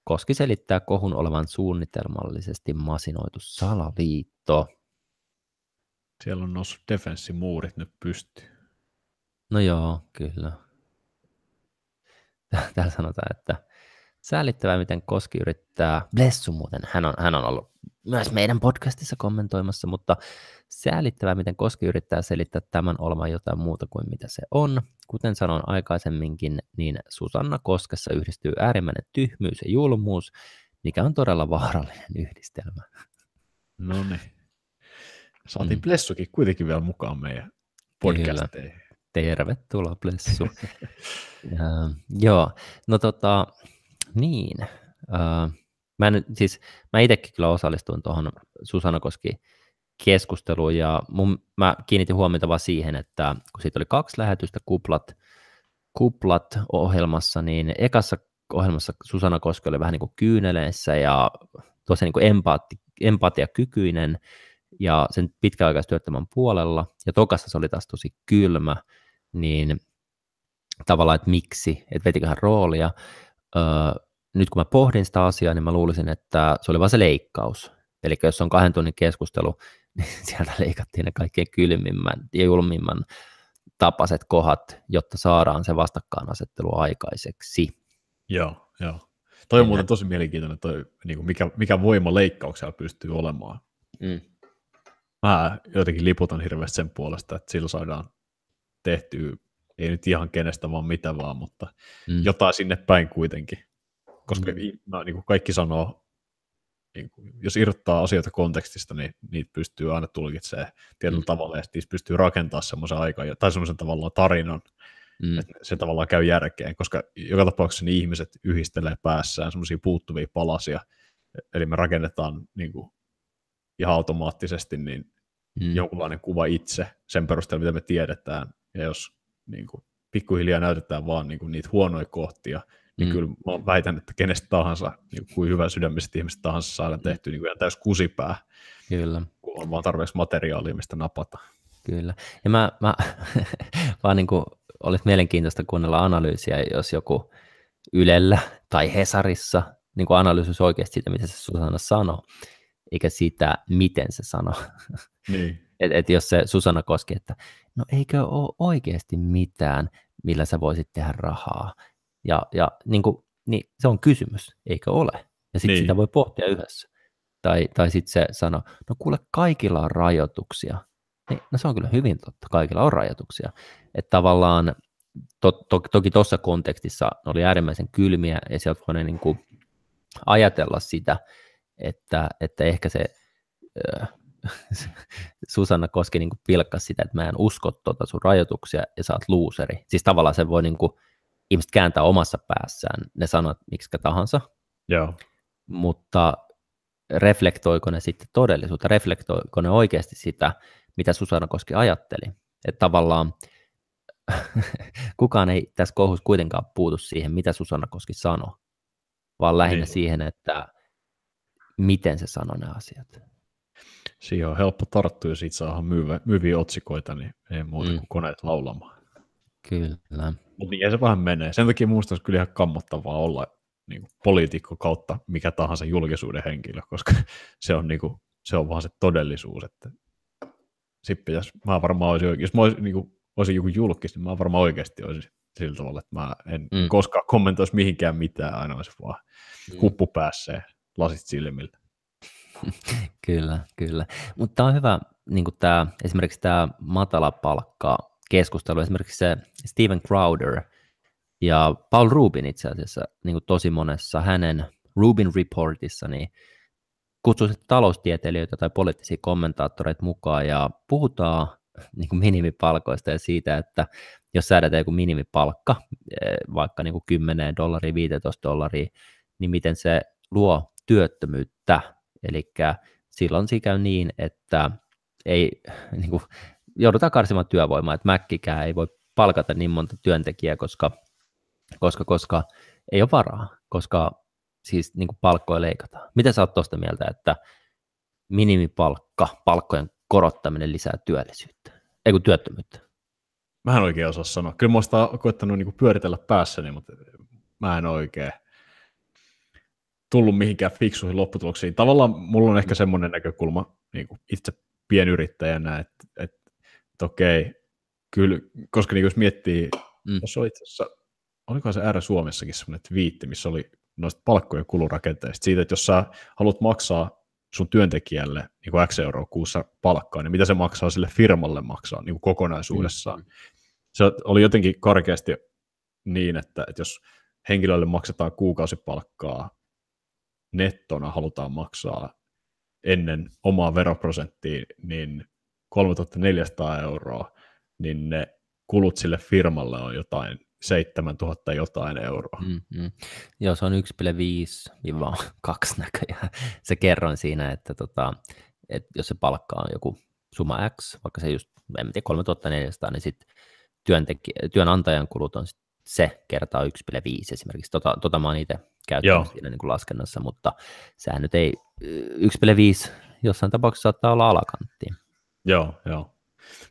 Koski 0.04 0.34
selittää 0.34 0.80
kohun 0.80 1.14
olevan 1.14 1.48
suunnitelmallisesti 1.48 2.72
masinoitu 2.72 3.38
salaliitto. 3.40 4.66
Siellä 6.24 6.44
on 6.44 6.54
noussut 6.54 6.80
defenssimuurit 6.88 7.76
nyt 7.76 7.92
pystyyn. 8.00 8.58
No 9.50 9.60
joo, 9.60 10.00
kyllä. 10.12 10.52
Täällä 12.74 12.92
sanotaan, 12.92 13.36
että 13.38 13.56
säälittävää, 14.20 14.78
miten 14.78 15.02
Koski 15.02 15.38
yrittää, 15.38 16.02
Blessu 16.14 16.52
muuten, 16.52 16.80
hän 16.88 17.04
on, 17.04 17.14
hän 17.18 17.34
on 17.34 17.44
ollut 17.44 17.70
myös 18.06 18.32
meidän 18.32 18.60
podcastissa 18.60 19.16
kommentoimassa, 19.18 19.86
mutta 19.86 20.16
säälittävää, 20.68 21.34
miten 21.34 21.56
Koski 21.56 21.86
yrittää 21.86 22.22
selittää 22.22 22.62
tämän 22.70 22.96
olemaan 22.98 23.30
jotain 23.30 23.58
muuta 23.58 23.86
kuin 23.90 24.10
mitä 24.10 24.28
se 24.28 24.42
on. 24.50 24.82
Kuten 25.06 25.34
sanoin 25.34 25.62
aikaisemminkin, 25.66 26.58
niin 26.76 26.98
Susanna 27.08 27.58
Koskessa 27.62 28.14
yhdistyy 28.14 28.52
äärimmäinen 28.58 29.04
tyhmyys 29.12 29.62
ja 29.64 29.70
julmuus, 29.70 30.32
mikä 30.84 31.04
on 31.04 31.14
todella 31.14 31.50
vaarallinen 31.50 32.10
yhdistelmä. 32.16 32.82
No 33.78 34.04
niin. 34.04 34.20
Saatiin 35.48 35.78
mm. 35.78 35.82
Blessukin 35.82 36.26
kuitenkin 36.32 36.66
vielä 36.66 36.80
mukaan 36.80 37.20
meidän 37.20 37.52
podcasteihin. 38.02 38.89
Tervetuloa 39.12 39.96
Blessu. 39.96 40.44
ja, 41.56 41.90
joo, 42.18 42.50
no 42.88 42.98
tota, 42.98 43.46
niin. 44.14 44.56
Uh, 45.08 45.52
mä, 45.98 46.06
en, 46.06 46.24
siis, 46.32 46.60
mä 46.92 47.00
itsekin 47.00 47.32
kyllä 47.36 47.48
osallistuin 47.48 48.02
tuohon 48.02 48.32
Susanna 48.62 49.00
Koski 49.00 49.30
keskusteluun 50.04 50.76
ja 50.76 51.02
mun, 51.08 51.42
mä 51.56 51.76
kiinnitin 51.86 52.16
huomiota 52.16 52.48
vaan 52.48 52.60
siihen, 52.60 52.96
että 52.96 53.36
kun 53.52 53.62
siitä 53.62 53.78
oli 53.78 53.84
kaksi 53.88 54.18
lähetystä 54.18 54.58
kuplat, 54.66 55.16
kuplat 55.92 56.58
ohjelmassa, 56.72 57.42
niin 57.42 57.74
ekassa 57.78 58.18
ohjelmassa 58.52 58.92
Susanna 59.04 59.40
Koski 59.40 59.68
oli 59.68 59.80
vähän 59.80 59.92
niin 59.92 60.00
kuin 60.00 60.12
kyyneleissä 60.16 60.96
ja 60.96 61.30
tosi 61.86 62.04
niin 62.04 62.12
kuin 62.12 62.26
empaati, 62.26 62.76
empatiakykyinen 63.00 64.18
ja 64.80 65.06
sen 65.10 65.34
pitkäaikaistyöttömän 65.40 66.26
puolella, 66.34 66.94
ja 67.06 67.12
tokassa 67.12 67.50
se 67.50 67.58
oli 67.58 67.68
taas 67.68 67.86
tosi 67.86 68.14
kylmä, 68.26 68.76
niin 69.32 69.80
tavallaan, 70.86 71.16
että 71.16 71.30
miksi, 71.30 71.84
että 71.90 72.04
vetiköhän 72.04 72.38
roolia. 72.42 72.90
Öö, 73.56 73.62
nyt 74.34 74.50
kun 74.50 74.60
mä 74.60 74.64
pohdin 74.64 75.04
sitä 75.04 75.24
asiaa, 75.24 75.54
niin 75.54 75.64
mä 75.64 75.72
luulisin, 75.72 76.08
että 76.08 76.56
se 76.62 76.72
oli 76.72 76.78
vain 76.78 76.90
se 76.90 76.98
leikkaus. 76.98 77.72
Eli 78.02 78.16
jos 78.22 78.40
on 78.40 78.48
kahden 78.48 78.72
tunnin 78.72 78.94
keskustelu, 78.94 79.58
niin 79.98 80.08
sieltä 80.22 80.52
leikattiin 80.58 81.04
ne 81.04 81.12
kaikkein 81.12 81.50
kylmimmän 81.50 82.28
ja 82.34 82.44
julmimman 82.44 83.04
tapaset 83.78 84.24
kohdat, 84.28 84.80
jotta 84.88 85.18
saadaan 85.18 85.64
se 85.64 85.76
vastakkainasettelu 85.76 86.78
aikaiseksi. 86.78 87.68
Joo, 88.28 88.70
joo. 88.80 89.00
Toi 89.48 89.60
on 89.60 89.66
muuten 89.66 89.86
tosi 89.86 90.04
mielenkiintoinen, 90.04 90.58
toi, 90.58 90.84
niin 91.04 91.18
kuin 91.18 91.26
mikä, 91.26 91.50
mikä 91.56 91.82
voima 91.82 92.14
leikkauksella 92.14 92.72
pystyy 92.72 93.18
olemaan. 93.18 93.60
Mm. 94.00 94.20
Mä 95.22 95.58
jotenkin 95.74 96.04
liputan 96.04 96.40
hirveästi 96.40 96.76
sen 96.76 96.90
puolesta, 96.90 97.36
että 97.36 97.52
sillä 97.52 97.68
saadaan 97.68 98.10
tehtyä, 98.82 99.36
ei 99.78 99.88
nyt 99.88 100.06
ihan 100.06 100.30
kenestä 100.30 100.70
vaan 100.70 100.84
mitä 100.84 101.16
vaan, 101.16 101.36
mutta 101.36 101.66
mm. 102.08 102.22
jotain 102.24 102.54
sinne 102.54 102.76
päin 102.76 103.08
kuitenkin. 103.08 103.58
Koska 104.26 104.52
mm. 104.52 104.78
no, 104.86 105.02
niin 105.02 105.14
kuin 105.14 105.24
kaikki 105.24 105.52
sanoo, 105.52 106.04
niin 106.94 107.10
kuin, 107.10 107.32
jos 107.42 107.56
irrottaa 107.56 108.02
asioita 108.02 108.30
kontekstista, 108.30 108.94
niin 108.94 109.14
niitä 109.30 109.50
pystyy 109.54 109.94
aina 109.94 110.06
tulkitsemaan 110.06 110.72
tietyllä 110.98 111.20
mm. 111.20 111.26
tavalla, 111.26 111.56
ja 111.56 111.62
niistä 111.74 111.90
pystyy 111.90 112.16
rakentamaan 112.16 112.62
semmoisen 112.62 112.98
aikaa, 112.98 113.24
tai 113.38 113.52
semmoisen 113.52 113.76
tavallaan 113.76 114.12
tarinan, 114.14 114.62
mm. 115.22 115.38
että 115.38 115.52
se 115.62 115.76
tavallaan 115.76 116.08
käy 116.08 116.24
järkeen, 116.24 116.76
koska 116.76 117.02
joka 117.16 117.44
tapauksessa 117.44 117.84
niin 117.84 118.00
ihmiset 118.00 118.28
yhdistelee 118.44 118.94
päässään 119.02 119.52
semmoisia 119.52 119.78
puuttuvia 119.82 120.26
palasia, 120.32 120.80
eli 121.54 121.66
me 121.66 121.76
rakennetaan 121.76 122.48
niin 122.54 122.72
kuin, 122.72 122.90
ihan 123.78 123.94
automaattisesti 123.94 124.76
niin 124.76 125.12
mm. 125.60 125.74
jonkunlainen 125.74 126.20
kuva 126.20 126.46
itse 126.46 126.86
sen 127.06 127.26
perusteella, 127.26 127.60
mitä 127.60 127.72
me 127.72 127.80
tiedetään, 127.80 128.54
ja 128.74 128.84
jos 128.84 129.12
niin 129.46 129.66
kuin, 129.66 129.84
pikkuhiljaa 130.10 130.60
näytetään 130.60 131.06
vaan 131.06 131.28
niin 131.28 131.38
kuin, 131.38 131.52
niitä 131.52 131.68
huonoja 131.72 132.04
kohtia, 132.04 132.60
niin 132.96 133.08
mm. 133.08 133.12
kyllä 133.12 133.28
mä 133.28 133.66
väitän, 133.66 133.98
että 133.98 134.12
kenestä 134.16 134.46
tahansa, 134.50 134.92
niin 135.12 135.26
kuin 135.34 135.50
hyvä 135.50 135.68
sydämisestä 135.68 136.18
ihmistä 136.18 136.42
tahansa 136.42 136.74
saadaan 136.74 137.00
mm. 137.00 137.04
tehty 137.04 137.30
niin 137.30 137.40
kuin 137.40 137.58
täys 137.58 137.76
kusipää, 137.76 138.36
kyllä. 138.88 139.22
kun 139.42 139.62
on 139.62 139.70
vaan 139.70 139.82
tarpeeksi 139.82 140.16
materiaalia, 140.16 140.74
mistä 140.74 140.96
napata. 140.96 141.38
Kyllä, 141.84 142.14
ja 142.44 142.50
mä, 142.50 142.72
mä 142.80 142.94
vaan 144.02 144.16
niin 144.16 144.26
kuin, 144.26 144.44
olisi 144.82 145.02
mielenkiintoista 145.04 145.64
kuunnella 145.64 146.04
analyysiä, 146.04 146.64
jos 146.74 146.92
joku 146.92 147.30
Ylellä 147.92 148.38
tai 148.68 148.94
Hesarissa 148.94 149.62
niin 149.94 150.06
kuin 150.06 150.18
analysoisi 150.18 150.62
oikeasti 150.62 150.94
sitä, 150.94 151.10
mitä 151.10 151.26
se 151.26 151.36
Susanna 151.36 151.78
sanoo, 151.78 152.22
eikä 152.92 153.08
sitä, 153.08 153.54
miten 153.68 154.06
se 154.10 154.22
sanoo. 154.22 154.54
Niin. 155.28 155.69
Et, 155.80 155.92
et 155.92 156.10
jos 156.10 156.28
se 156.28 156.42
Susanna 156.46 156.82
koski, 156.82 157.14
että 157.16 157.36
no 157.76 157.84
eikö 157.92 158.26
ole 158.26 158.54
oikeasti 158.58 159.16
mitään, 159.16 159.90
millä 160.24 160.44
sä 160.44 160.60
voisit 160.60 160.88
tehdä 160.92 161.12
rahaa. 161.16 161.74
Ja, 162.24 162.42
ja 162.52 162.68
niin 162.84 163.02
kuin, 163.02 163.24
niin 163.46 163.70
se 163.78 163.88
on 163.88 164.00
kysymys, 164.00 164.56
eikö 164.66 164.90
ole? 164.92 165.26
Ja 165.54 165.60
sitten 165.60 165.74
niin. 165.74 165.82
sitä 165.82 165.96
voi 165.96 166.06
pohtia 166.06 166.46
yhdessä. 166.46 166.88
Tai, 167.42 167.68
tai 167.74 167.90
sitten 167.90 168.12
se 168.12 168.26
sanoo, 168.32 168.62
no 168.88 168.96
kuule, 168.98 169.18
kaikilla 169.30 169.80
on 169.80 169.90
rajoituksia. 169.90 170.78
Niin, 171.30 171.40
no 171.52 171.58
se 171.58 171.68
on 171.68 171.74
kyllä 171.74 171.88
hyvin 171.88 172.18
totta, 172.18 172.46
kaikilla 172.50 172.82
on 172.82 172.92
rajoituksia. 172.92 173.52
Että 173.94 174.10
tavallaan, 174.10 174.74
to, 175.40 175.52
to, 175.52 175.80
toki 175.80 176.10
tuossa 176.10 176.38
kontekstissa 176.38 177.10
oli 177.26 177.44
äärimmäisen 177.44 177.88
kylmiä, 177.88 178.38
ja 178.50 178.58
sieltä 178.58 178.80
voi 178.88 179.04
niin 179.04 179.18
kuin 179.18 179.46
ajatella 180.26 180.80
sitä, 180.80 181.16
että, 181.78 182.28
että 182.40 182.64
ehkä 182.64 182.88
se 182.88 183.04
Susanna 185.54 185.88
Koski 185.88 186.18
niin 186.18 186.30
kuin 186.30 186.40
pilkkasi 186.46 186.86
sitä, 186.86 187.02
että 187.02 187.16
mä 187.16 187.28
en 187.28 187.34
usko 187.38 187.70
tuota 187.70 188.06
sun 188.06 188.20
rajoituksia 188.24 188.82
ja 188.96 189.04
sä 189.04 189.12
oot 189.12 189.28
luuseri. 189.28 189.84
Siis 189.88 190.02
tavallaan 190.02 190.34
se 190.34 190.48
voi 190.48 190.62
niin 190.62 190.78
kuin, 190.78 190.92
ihmiset 191.50 191.70
kääntää 191.70 192.02
omassa 192.02 192.38
päässään 192.48 193.10
ne 193.14 193.26
sanat 193.26 193.58
miksi 193.70 193.90
tahansa, 194.02 194.40
Joo. 194.88 195.14
mutta 195.66 196.34
reflektoiko 197.10 197.90
ne 197.90 198.00
sitten 198.00 198.28
todellisuutta, 198.32 198.88
reflektoiko 198.88 199.60
ne 199.60 199.70
oikeasti 199.70 200.16
sitä, 200.16 200.52
mitä 200.96 201.12
Susanna 201.12 201.46
Koski 201.46 201.74
ajatteli. 201.74 202.32
Että 202.64 202.78
tavallaan 202.78 203.34
kukaan 205.16 205.50
ei 205.50 205.72
tässä 205.76 205.94
kohussa 205.94 206.22
kuitenkaan 206.24 206.66
puutu 206.74 206.98
siihen, 206.98 207.32
mitä 207.32 207.52
Susanna 207.52 207.86
Koski 207.86 208.12
sanoi, 208.14 208.56
vaan 209.40 209.58
lähinnä 209.58 209.84
niin. 209.84 209.92
siihen, 209.92 210.20
että 210.20 210.68
miten 211.78 212.18
se 212.18 212.26
sanoi 212.26 212.58
ne 212.58 212.66
asiat 212.76 213.29
siihen 214.20 214.48
on 214.48 214.56
helppo 214.56 214.86
tarttua 214.86 215.30
ja 215.30 215.34
siitä 215.34 215.56
saadaan 215.56 215.84
myyvä, 215.84 216.20
myyviä 216.24 216.58
otsikoita, 216.58 217.14
niin 217.14 217.34
ei 217.50 217.64
muuta 217.64 217.90
mm. 217.90 217.96
kuin 217.96 218.08
koneet 218.08 218.42
laulamaan. 218.42 219.02
Kyllä. 219.68 219.96
Mutta 220.56 220.70
niin 220.70 220.90
se 220.90 221.00
vähän 221.00 221.18
menee. 221.18 221.52
Sen 221.52 221.66
takia 221.66 221.86
minusta 221.86 222.12
olisi 222.12 222.24
kyllä 222.24 222.36
ihan 222.36 222.54
kammottavaa 222.54 223.18
olla 223.18 223.46
niin 223.86 224.00
kuin 224.00 224.10
poliitikko 224.24 224.76
kautta 224.76 225.18
mikä 225.26 225.50
tahansa 225.50 225.84
julkisuuden 225.84 226.42
henkilö, 226.44 226.80
koska 226.90 227.12
se 227.60 227.74
on, 227.74 227.88
niin 227.88 228.00
kuin, 228.00 228.16
se 228.44 228.56
on 228.56 228.68
vaan 228.68 228.82
se 228.82 228.88
todellisuus. 229.00 229.64
Että 229.64 229.90
sitten 231.04 231.34
jos 231.34 231.50
mä 231.66 231.82
varmaan 231.82 232.10
olisin, 232.10 232.40
jos 232.40 232.54
mä 232.54 232.62
olisin, 232.62 232.84
niin 232.84 232.94
kuin, 232.94 233.12
olisin 233.36 233.56
joku 233.56 233.68
julkis, 233.68 234.16
niin 234.16 234.24
mä 234.24 234.38
varmaan 234.38 234.62
oikeasti 234.62 235.02
olisin 235.02 235.30
sillä 235.58 235.76
tavalla, 235.76 236.00
että 236.00 236.14
mä 236.16 236.36
en 236.46 236.68
mm. 236.72 236.88
koskaan 236.88 237.26
kommentoisi 237.26 237.74
mihinkään 237.74 238.16
mitään, 238.16 238.54
aina 238.54 238.76
olisi 238.76 238.90
vaan 239.02 239.20
mm. 239.72 239.80
huppu 239.80 240.06
päässä 240.06 240.62
lasit 240.98 241.26
silmillä. 241.26 241.79
kyllä, 243.26 243.58
kyllä. 243.76 244.06
Mutta 244.36 244.64
on 244.64 244.74
hyvä, 244.74 245.00
niin 245.30 245.44
tämä, 245.58 245.86
esimerkiksi 246.04 246.40
tämä 246.40 246.68
matalapalkka 246.80 247.98
keskustelu, 248.30 248.80
esimerkiksi 248.80 249.18
se 249.18 249.36
Steven 249.66 250.00
Crowder 250.00 250.62
ja 251.40 251.74
Paul 251.90 252.08
Rubin 252.08 252.46
itse 252.46 252.68
asiassa 252.68 253.04
niin 253.24 253.38
tosi 253.46 253.70
monessa 253.70 254.20
hänen 254.20 254.66
Rubin 254.96 255.30
Reportissa, 255.36 256.08
niin 256.08 256.28
kutsuisit 257.22 257.66
taloustieteilijöitä 257.66 258.56
tai 258.56 258.70
poliittisia 258.70 259.16
kommentaattoreita 259.20 260.04
mukaan 260.04 260.46
ja 260.46 260.70
puhutaan 260.88 261.48
niin 261.96 262.08
minimipalkoista 262.12 263.10
ja 263.10 263.18
siitä, 263.18 263.58
että 263.58 263.86
jos 264.34 264.48
säädetään 264.48 264.80
joku 264.80 264.90
minimipalkka, 264.90 265.76
eh, 266.22 266.36
vaikka 266.54 266.82
niin 266.82 266.92
kuin 266.92 267.02
10 267.06 267.56
dollaria, 267.56 267.94
15 267.94 268.48
dollaria, 268.48 268.86
niin 269.38 269.50
miten 269.50 269.76
se 269.76 270.00
luo 270.30 270.72
työttömyyttä. 270.86 271.80
Eli 272.28 272.52
silloin 273.10 273.48
se 273.48 273.60
käy 273.60 273.78
niin, 273.78 274.10
että 274.18 274.70
ei, 275.26 275.50
niin 276.00 276.10
kuin, 276.10 276.22
joudutaan 276.76 277.12
karsimaan 277.12 277.46
työvoimaa, 277.46 277.94
että 277.94 278.08
Mäkkikään 278.08 278.66
ei 278.66 278.74
voi 278.74 278.86
palkata 279.14 279.54
niin 279.54 279.70
monta 279.70 279.96
työntekijää, 280.02 280.56
koska, 280.56 280.90
koska, 281.80 282.04
koska 282.04 282.42
ei 282.92 283.02
ole 283.02 283.08
varaa, 283.12 283.56
koska 283.68 284.10
siis 284.64 284.94
niin 284.96 285.06
kuin 285.06 285.18
palkkoja 285.20 285.60
leikataan. 285.60 286.10
Mitä 286.14 286.32
sä 286.32 286.42
oot 286.42 286.54
tuosta 286.54 286.76
mieltä, 286.76 287.04
että 287.10 287.36
minimipalkka, 288.28 289.28
palkkojen 289.44 289.90
korottaminen 290.08 290.72
lisää 290.72 290.98
työllisyyttä, 291.06 291.80
ei 292.06 292.12
kun 292.12 292.22
työttömyyttä? 292.22 292.80
Mä 293.64 293.76
en 293.76 293.82
oikein 293.82 294.08
osaa 294.08 294.24
sanoa. 294.24 294.52
Kyllä 294.52 294.72
mä 294.72 294.98
oon 294.98 295.18
koettanut 295.18 295.58
niin 295.58 295.74
pyöritellä 295.74 296.18
päässäni, 296.18 296.70
mutta 296.70 296.92
mä 297.58 297.78
en 297.78 297.86
oikein 297.86 298.32
tullut 300.10 300.38
mihinkään 300.38 300.72
fiksuihin 300.72 301.16
lopputuloksiin. 301.16 301.74
Tavallaan 301.74 302.10
mulla 302.10 302.50
on 302.50 302.58
ehkä 302.58 302.74
semmoinen 302.74 303.10
näkökulma 303.10 303.76
niin 303.94 304.08
kuin 304.08 304.20
itse 304.32 304.52
pienyrittäjänä, 304.88 305.78
että, 305.78 305.94
että, 306.20 306.50
että 306.92 307.04
okei, 307.04 307.54
kyllä, 308.10 308.38
koska 308.70 308.94
niin 308.94 309.04
jos 309.04 309.16
miettii, 309.16 309.68
mm. 310.08 310.18
tuossa 310.18 310.40
oli 310.40 310.48
itse 310.48 310.64
asiassa, 310.64 310.86
olikohan 311.46 311.74
se 311.74 311.92
R 311.92 312.02
Suomessakin 312.02 312.54
semmoinen 312.54 312.82
twiitti, 312.88 313.26
missä 313.26 313.48
oli 313.48 313.70
noista 313.96 314.22
palkkojen 314.24 314.66
kulurakenteista, 314.66 315.44
siitä, 315.44 315.62
että 315.62 315.72
jos 315.72 315.86
sä 315.86 316.04
haluat 316.36 316.60
maksaa 316.60 317.20
sun 317.54 317.68
työntekijälle 317.68 318.40
niin 318.40 318.70
kuin 318.70 318.88
X 318.88 318.98
euroa 318.98 319.26
kuussa 319.26 319.64
palkkaa, 319.82 320.22
niin 320.22 320.30
mitä 320.30 320.44
se 320.44 320.54
maksaa 320.54 320.90
sille 320.90 321.08
firmalle 321.16 321.60
maksaa 321.60 322.02
niin 322.02 322.14
kuin 322.14 322.20
kokonaisuudessaan. 322.20 323.18
Mm. 323.18 323.24
Se 323.94 324.04
oli 324.24 324.42
jotenkin 324.42 324.80
karkeasti 324.80 325.36
niin, 326.04 326.36
että, 326.36 326.64
että 326.68 326.80
jos 326.80 327.00
henkilölle 327.48 327.86
maksetaan 327.86 328.32
kuukausipalkkaa 328.32 329.59
nettona 330.52 331.10
halutaan 331.10 331.52
maksaa 331.52 332.14
ennen 332.84 333.30
omaa 333.42 333.74
veroprosenttia 333.74 334.64
niin 334.82 335.24
3400 335.68 336.80
euroa, 336.80 337.32
niin 337.78 338.10
ne 338.10 338.28
kulut 338.66 338.96
sille 338.96 339.18
firmalle 339.18 339.78
on 339.78 339.94
jotain 339.94 340.38
7000 340.62 341.52
jotain 341.52 341.98
euroa. 341.98 342.42
Mm-hmm. 342.46 342.90
Joo, 343.40 343.54
se 343.54 343.64
on 343.64 343.72
1,5-2 343.72 343.76
näköjään. 345.78 346.28
Se 346.62 346.76
kerroin 346.76 347.16
siinä, 347.16 347.50
että, 347.50 347.74
tota, 347.74 348.12
että 348.68 348.88
jos 348.96 349.08
se 349.08 349.14
palkka 349.14 349.56
on 349.56 349.68
joku 349.72 349.98
summa 350.36 350.70
X, 350.80 350.98
vaikka 351.04 351.20
se 351.20 351.30
just, 351.30 351.48
en 351.78 351.92
tiedä, 351.92 352.04
3400, 352.04 352.90
niin 352.90 353.00
sitten 353.00 353.28
työnantajan 354.52 355.08
kulut 355.08 355.36
on 355.36 355.46
sit 355.46 355.60
se 355.84 356.24
kertaa 356.28 356.64
1,5 356.64 356.70
esimerkiksi. 357.32 357.70
Tota, 357.70 357.96
tota 358.00 358.18
mä 358.18 358.28
oon 358.28 358.36
itse 358.36 358.54
käyttänyt 358.90 359.14
Joo. 359.14 359.24
siinä 359.24 359.50
niin 359.50 359.58
kuin 359.58 359.68
laskennassa, 359.68 360.20
mutta 360.20 360.52
sehän 360.96 361.22
nyt 361.22 361.34
ei, 361.34 361.54
1,5 361.82 362.90
jossain 363.22 363.52
tapauksessa 363.52 363.82
saattaa 363.82 364.12
olla 364.12 364.30
alakanttiin. 364.30 364.94
Joo, 365.44 365.74
joo. 365.86 366.16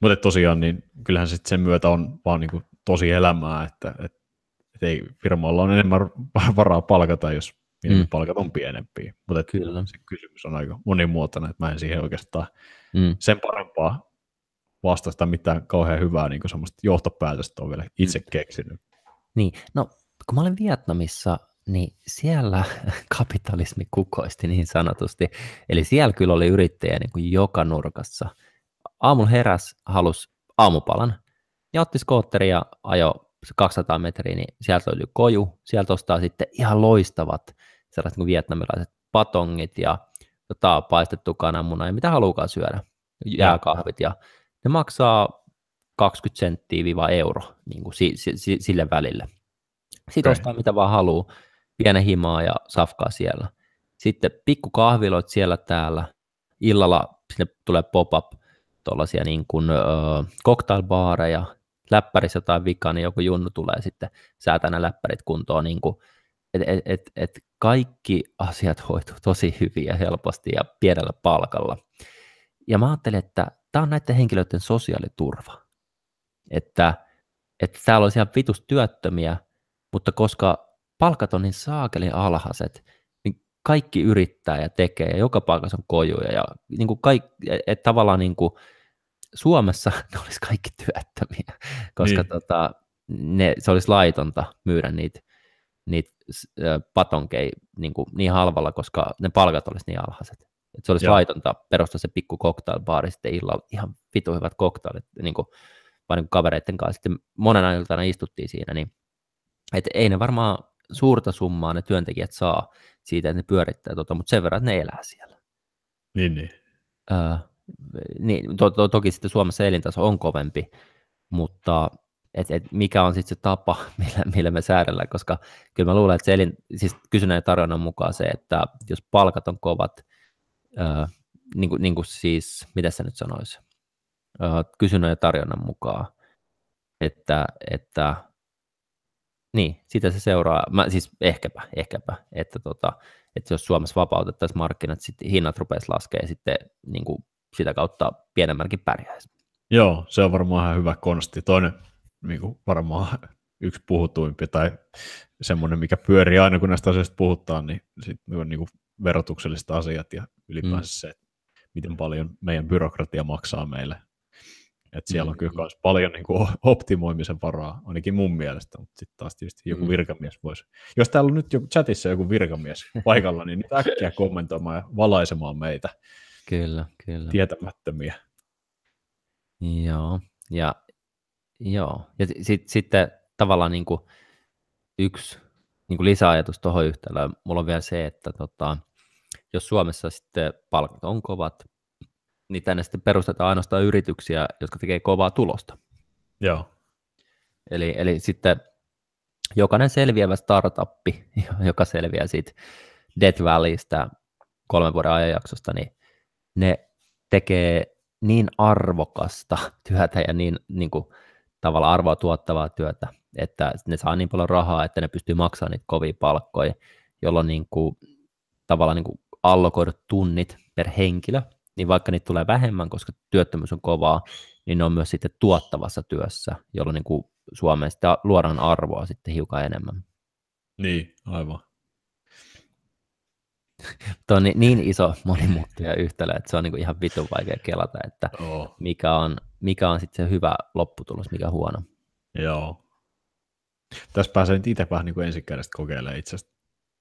Mutta 0.01 0.15
tosiaan, 0.15 0.59
niin 0.59 0.83
kyllähän 1.03 1.27
sitten 1.27 1.49
sen 1.49 1.59
myötä 1.59 1.89
on 1.89 2.19
vaan 2.25 2.39
niin 2.39 2.49
kuin 2.51 2.63
tosi 2.85 3.11
elämää, 3.11 3.63
että, 3.63 3.89
että, 3.89 4.19
että 4.73 4.87
ei 4.87 5.01
firmoilla 5.23 5.61
on 5.61 5.71
enemmän 5.71 6.01
varaa 6.55 6.81
palkata, 6.81 7.33
jos 7.33 7.53
mm. 7.89 8.07
palkat 8.09 8.37
on 8.37 8.51
pienempiä. 8.51 9.13
Mutta 9.27 9.43
Kyllä. 9.43 9.83
se 9.85 9.97
kysymys 10.05 10.45
on 10.45 10.55
aika 10.55 10.79
monimuotoinen, 10.85 11.49
että 11.49 11.65
mä 11.65 11.71
en 11.71 11.79
siihen 11.79 12.03
oikeastaan 12.03 12.47
mm. 12.93 13.15
sen 13.19 13.39
parempaa 13.39 14.09
vastasta 14.83 15.25
mitään 15.25 15.67
kauhean 15.67 15.99
hyvää 15.99 16.29
niin 16.29 16.41
kuin 16.41 16.63
johtopäätöstä 16.83 17.63
on 17.63 17.69
vielä 17.69 17.85
itse 17.99 18.19
mm. 18.19 18.25
keksinyt. 18.31 18.81
Niin, 19.35 19.51
no 19.73 19.85
kun 20.25 20.35
mä 20.35 20.41
olin 20.41 20.57
Vietnamissa, 20.59 21.37
niin 21.73 21.93
siellä 22.07 22.63
kapitalismi 23.17 23.87
kukoisti 23.91 24.47
niin 24.47 24.67
sanotusti. 24.67 25.29
Eli 25.69 25.83
siellä 25.83 26.13
kyllä 26.13 26.33
oli 26.33 26.47
yrittäjä 26.47 26.99
niin 26.99 27.11
kuin 27.11 27.31
joka 27.31 27.63
nurkassa. 27.63 28.29
Aamulla 28.99 29.29
heräs, 29.29 29.75
halus 29.85 30.29
aamupalan 30.57 31.15
ja 31.73 31.81
otti 31.81 31.99
skootteri 31.99 32.49
ja 32.49 32.65
ajo 32.83 33.31
200 33.55 33.99
metriä, 33.99 34.35
niin 34.35 34.55
sieltä 34.61 34.91
löytyy 34.91 35.11
koju. 35.13 35.59
Sieltä 35.63 35.93
ostaa 35.93 36.19
sitten 36.19 36.47
ihan 36.51 36.81
loistavat 36.81 37.55
sellaiset 37.91 38.17
niin 38.17 38.25
vietnamilaiset 38.25 38.93
patongit 39.11 39.77
ja 39.77 39.97
tota, 40.47 40.81
paistettu 40.81 41.33
kananmuna 41.33 41.85
ja 41.85 41.93
mitä 41.93 42.11
haluukaan 42.11 42.49
syödä, 42.49 42.83
jääkahvit. 43.25 43.99
Ja 43.99 44.15
ne 44.65 44.69
maksaa 44.69 45.45
20 45.97 46.39
senttiä 46.39 46.83
viiva 46.83 47.09
euro 47.09 47.41
niin 47.65 47.83
kuin 47.83 47.93
si, 47.93 48.13
si, 48.15 48.57
sille 48.59 48.87
välille. 48.91 49.27
Sitten 50.11 50.31
okay. 50.31 50.31
ostaa 50.31 50.53
mitä 50.53 50.75
vaan 50.75 50.89
haluaa, 50.89 51.33
pienen 51.83 52.03
himaa 52.03 52.43
ja 52.43 52.55
safkaa 52.67 53.09
siellä. 53.09 53.47
Sitten 53.97 54.31
pikku 54.45 54.69
kahviloit 54.69 55.29
siellä 55.29 55.57
täällä. 55.57 56.05
Illalla 56.61 57.23
sinne 57.33 57.51
tulee 57.65 57.83
pop-up 57.83 58.25
tuollaisia 58.83 59.23
niin 59.23 59.45
kuin, 59.47 59.65
cocktailbaareja, 60.45 61.55
läppärissä 61.91 62.37
jotain 62.37 62.65
vikaa, 62.65 62.93
niin 62.93 63.03
joku 63.03 63.19
junnu 63.19 63.49
tulee 63.49 63.81
sitten 63.81 64.09
säätää 64.39 64.69
nämä 64.69 64.81
läppärit 64.81 65.21
kuntoon. 65.21 65.63
Niin 65.63 65.81
kuin, 65.81 65.95
et, 66.53 66.61
et, 66.67 66.81
et, 66.85 67.11
et 67.15 67.39
kaikki 67.59 68.23
asiat 68.39 68.89
hoituu 68.89 69.15
tosi 69.23 69.55
hyvin 69.59 69.85
ja 69.85 69.95
helposti 69.95 70.49
ja 70.55 70.61
pienellä 70.79 71.13
palkalla. 71.23 71.77
Ja 72.67 72.77
mä 72.77 72.87
ajattelin, 72.87 73.19
että 73.19 73.47
tämä 73.71 73.83
on 73.83 73.89
näiden 73.89 74.15
henkilöiden 74.15 74.59
sosiaaliturva. 74.59 75.61
Että, 76.51 76.93
että 77.59 77.79
täällä 77.85 78.05
olisi 78.05 78.19
ihan 78.19 78.29
vitus 78.35 78.63
työttömiä, 78.67 79.37
mutta 79.93 80.11
koska 80.11 80.68
palkat 80.99 81.33
on 81.33 81.41
niin 81.41 81.53
saakelin 81.53 82.15
alhaiset, 82.15 82.83
niin 83.23 83.41
kaikki 83.63 84.01
yrittää 84.01 84.61
ja 84.61 84.69
tekee, 84.69 85.07
ja 85.07 85.17
joka 85.17 85.41
paikassa 85.41 85.77
on 85.77 85.83
kojuja, 85.87 86.31
ja 86.31 86.43
niin 86.77 86.87
kuin 86.87 87.01
kaikki, 87.01 87.29
että 87.67 87.83
tavallaan 87.83 88.19
niin 88.19 88.35
kuin 88.35 88.51
Suomessa 89.35 89.91
ne 90.13 90.19
olisi 90.23 90.39
kaikki 90.39 90.69
työttömiä, 90.85 91.57
koska 91.95 92.21
niin. 92.21 92.29
tota, 92.29 92.71
ne, 93.07 93.53
se 93.59 93.71
olisi 93.71 93.87
laitonta 93.87 94.43
myydä 94.65 94.91
niitä, 94.91 95.19
niitä 95.85 96.11
patonkeja 96.93 97.51
niin, 97.77 97.93
kuin, 97.93 98.05
niin 98.11 98.31
halvalla, 98.31 98.71
koska 98.71 99.11
ne 99.21 99.29
palkat 99.29 99.67
olisi 99.67 99.83
niin 99.87 99.99
alhaiset. 99.99 100.49
Et 100.77 100.85
se 100.85 100.91
olisi 100.91 101.05
Joo. 101.05 101.13
laitonta 101.13 101.55
perustaa 101.69 101.99
se 101.99 102.07
pikku 102.07 102.37
cocktailbaari 102.37 103.11
sitten 103.11 103.33
illalla, 103.33 103.67
ihan 103.71 103.95
vitu 104.15 104.33
hyvät 104.33 104.55
cocktailit, 104.55 105.05
niin 105.21 105.33
kuin, 105.33 105.45
vaan 106.09 106.17
niin 106.17 106.23
kuin 106.23 106.29
kavereiden 106.29 106.77
kanssa. 106.77 106.93
Sitten 106.93 107.19
monena 107.37 107.73
iltana 107.73 108.03
istuttiin 108.03 108.49
siinä, 108.49 108.73
niin 108.73 108.91
et 109.73 109.85
ei 109.93 110.09
ne 110.09 110.19
varmaan 110.19 110.57
suurta 110.91 111.31
summaa 111.31 111.73
ne 111.73 111.81
työntekijät 111.81 112.31
saa 112.31 112.73
siitä, 113.03 113.29
että 113.29 113.39
ne 113.39 113.43
pyörittää, 113.43 113.95
tota, 113.95 114.13
mutta 114.13 114.29
sen 114.29 114.43
verran, 114.43 114.59
että 114.59 114.71
ne 114.71 114.79
elää 114.79 114.99
siellä. 115.01 115.37
Niin, 116.15 116.35
niin. 116.35 116.49
Öö, 117.11 117.37
niin 118.19 118.57
to, 118.57 118.69
to, 118.69 118.87
toki 118.87 119.11
sitten 119.11 119.29
Suomessa 119.29 119.65
elintaso 119.65 120.07
on 120.07 120.19
kovempi, 120.19 120.71
mutta 121.29 121.89
et, 122.33 122.51
et 122.51 122.71
mikä 122.71 123.03
on 123.03 123.13
sitten 123.13 123.37
se 123.37 123.41
tapa, 123.41 123.77
millä, 123.99 124.23
millä 124.35 124.51
me 124.51 124.61
säädellään, 124.61 125.09
koska 125.09 125.37
kyllä 125.73 125.91
mä 125.91 125.95
luulen, 125.95 126.15
että 126.15 126.25
se 126.25 126.33
elin, 126.33 126.53
siis 126.75 126.95
kysynnän 127.09 127.35
ja 127.35 127.41
tarjonnan 127.41 127.79
mukaan 127.79 128.13
se, 128.13 128.23
että 128.23 128.63
jos 128.89 129.01
palkat 129.11 129.47
on 129.47 129.59
kovat, 129.59 130.05
öö, 130.79 131.05
niin, 131.55 131.69
kuin, 131.69 131.81
niin 131.81 131.95
kuin 131.95 132.05
siis, 132.05 132.67
mitä 132.75 132.89
se 132.89 133.03
nyt 133.03 133.15
sanoisi, 133.15 133.59
öö, 134.41 134.49
kysynnän 134.77 135.09
ja 135.09 135.15
tarjonnan 135.15 135.65
mukaan, 135.65 136.07
että, 137.01 137.45
että 137.71 138.15
niin, 139.53 139.81
sitä 139.87 140.11
se 140.11 140.19
seuraa, 140.19 140.63
mä, 140.71 140.89
siis 140.89 141.11
ehkäpä, 141.21 141.61
ehkäpä, 141.75 142.17
että, 142.31 142.59
tota, 142.59 142.93
että 143.35 143.53
jos 143.53 143.65
Suomessa 143.65 144.01
vapautettaisiin 144.01 144.57
markkinat, 144.57 145.01
sitten 145.01 145.29
hinnat 145.29 145.57
rupeaisi 145.57 145.89
laskemaan 145.89 146.23
ja 146.23 146.27
sitten 146.27 146.55
niin 146.87 147.05
kuin 147.05 147.25
sitä 147.55 147.73
kautta 147.73 148.11
pienemmälläkin 148.33 148.79
pärjäisi. 148.79 149.29
Joo, 149.71 150.05
se 150.09 150.23
on 150.23 150.31
varmaan 150.31 150.65
ihan 150.65 150.77
hyvä 150.77 150.95
konsti. 150.95 151.41
Toinen 151.41 151.73
niin 152.23 152.41
kuin 152.41 152.59
varmaan 152.67 153.19
yksi 153.61 153.83
puhutuimpi 153.87 154.47
tai 154.47 154.71
semmoinen, 155.41 155.79
mikä 155.79 155.97
pyörii 155.97 156.39
aina, 156.39 156.59
kun 156.59 156.69
näistä 156.69 156.89
asioista 156.89 157.15
puhutaan, 157.15 157.67
niin, 157.67 157.81
sit, 158.01 158.21
niin 158.45 158.57
kuin 158.57 158.69
verotukselliset 159.03 159.71
asiat 159.71 160.13
ja 160.13 160.27
ylipäänsä 160.47 161.07
mm. 161.07 161.11
se, 161.11 161.13
miten 161.73 161.97
paljon 161.97 162.29
meidän 162.41 162.67
byrokratia 162.67 163.23
maksaa 163.23 163.65
meille 163.65 163.95
et 164.93 165.07
siellä 165.07 165.29
on 165.29 165.37
kyllä 165.37 165.53
myös 165.55 165.75
mm. 165.75 165.79
paljon 165.81 166.11
niin 166.11 166.23
kuin, 166.23 166.47
optimoimisen 166.63 167.37
varaa, 167.41 167.81
ainakin 167.85 168.15
mun 168.15 168.37
mielestä, 168.37 168.77
mutta 168.77 168.93
sitten 168.99 169.17
taas 169.17 169.35
tietysti 169.35 169.69
joku 169.69 169.83
mm. 169.83 169.89
virkamies 169.89 170.39
voisi. 170.43 170.63
Jos 170.97 171.09
täällä 171.09 171.27
on 171.27 171.33
nyt 171.33 171.53
joku 171.53 171.67
chatissa 171.67 172.09
joku 172.09 172.29
virkamies 172.29 172.79
paikalla, 173.03 173.45
niin 173.45 173.59
nyt 173.59 173.73
äkkiä 173.73 174.11
kommentoimaan 174.11 174.75
ja 174.75 174.83
valaisemaan 174.95 175.57
meitä. 175.57 175.89
Kyllä, 176.49 176.85
kyllä. 177.05 177.29
Tietämättömiä. 177.29 178.15
Joo, 179.61 180.19
ja, 180.51 180.75
joo. 181.59 182.01
ja 182.19 182.27
sit, 182.41 182.67
sitten 182.67 183.11
tavallaan 183.37 183.71
niin 183.71 183.85
kuin 183.85 184.01
yksi 184.99 185.39
niin 185.89 185.97
kuin 185.97 186.05
lisäajatus 186.05 186.59
tuohon 186.59 186.85
yhtälöön, 186.85 187.33
mulla 187.43 187.59
on 187.59 187.65
vielä 187.65 187.81
se, 187.81 188.05
että 188.05 188.31
tota, 188.37 188.77
jos 189.53 189.67
Suomessa 189.67 190.09
sitten 190.09 190.53
palkat 190.69 191.03
on 191.03 191.21
kovat, 191.21 191.68
niin 192.49 192.63
tänne 192.63 192.83
sitten 192.83 193.01
perustetaan 193.01 193.49
ainoastaan 193.49 193.83
yrityksiä, 193.83 194.47
jotka 194.61 194.79
tekee 194.79 194.99
kovaa 194.99 195.31
tulosta. 195.31 195.77
Joo. 196.41 196.69
Eli, 197.71 197.93
eli 197.97 198.19
sitten 198.19 198.61
jokainen 199.55 199.89
selviävä 199.89 200.35
startuppi, 200.35 201.25
joka 201.69 201.85
selviää 201.85 202.27
siitä 202.27 202.51
Death 203.19 203.43
Valleystä 203.43 204.09
kolmen 204.67 204.93
vuoden 204.93 205.11
ajanjaksosta, 205.11 205.73
niin 205.73 205.95
ne 206.55 206.89
tekee 207.29 207.95
niin 208.21 208.47
arvokasta 208.57 209.57
työtä 209.89 210.23
ja 210.27 210.33
niin, 210.33 210.59
niin 210.67 210.91
kuin, 210.91 211.05
tavallaan 211.61 211.93
arvoa 211.93 212.15
tuottavaa 212.15 212.69
työtä, 212.69 213.07
että 213.37 213.71
ne 213.87 213.97
saa 213.97 214.15
niin 214.15 214.29
paljon 214.29 214.49
rahaa, 214.49 214.85
että 214.85 215.01
ne 215.01 215.07
pystyy 215.07 215.35
maksamaan 215.35 215.71
niitä 215.71 215.83
kovia 215.87 216.13
palkkoja, 216.19 216.73
jolloin 217.21 217.47
niin 217.47 217.67
kuin, 217.69 217.97
tavallaan 218.67 218.95
niin 218.95 219.03
kuin 219.03 219.19
allokoidut 219.43 220.07
tunnit 220.07 220.57
per 220.75 220.89
henkilö, 220.89 221.41
niin 221.79 221.87
vaikka 221.87 222.11
niitä 222.11 222.25
tulee 222.25 222.47
vähemmän, 222.47 222.89
koska 222.89 223.11
työttömyys 223.29 223.73
on 223.73 223.81
kovaa, 223.81 224.21
niin 224.65 224.77
ne 224.77 224.83
on 224.83 224.91
myös 224.91 225.09
sitten 225.09 225.31
tuottavassa 225.39 226.03
työssä, 226.03 226.55
jolloin 226.73 226.93
niin 226.93 227.03
kuin 227.03 227.23
Suomeen 227.53 227.91
sitä 227.91 228.17
luodaan 228.23 228.59
arvoa 228.59 229.05
sitten 229.05 229.33
hiukan 229.33 229.65
enemmän. 229.65 230.03
Niin, 230.77 231.15
aivan. 231.25 231.59
Tuo 234.27 234.37
on 234.37 234.43
niin, 234.43 234.59
niin 234.59 234.79
iso 234.79 235.13
monimutkia 235.23 235.95
yhtälö, 235.95 236.33
että 236.33 236.51
se 236.51 236.57
on 236.57 236.63
niin 236.63 236.71
kuin 236.71 236.81
ihan 236.81 237.01
vitun 237.01 237.27
vaikea 237.37 237.57
kelata, 237.63 237.99
että 238.07 238.29
oh. 238.39 238.75
mikä 238.79 239.15
on, 239.15 239.37
mikä 239.59 239.89
on 239.89 239.99
sitten 239.99 240.25
se 240.25 240.31
hyvä 240.31 240.55
lopputulos, 240.73 241.31
mikä 241.31 241.49
huono. 241.49 241.79
Joo. 242.35 242.85
Tässä 244.13 244.31
pääsee 244.31 244.57
nyt 244.57 244.67
itse 244.67 244.87
vähän 244.91 245.05
niin 245.05 245.21
ensikädestä 245.21 245.77
kokeilemaan 245.77 246.19
itse 246.19 246.35
asiassa 246.35 246.55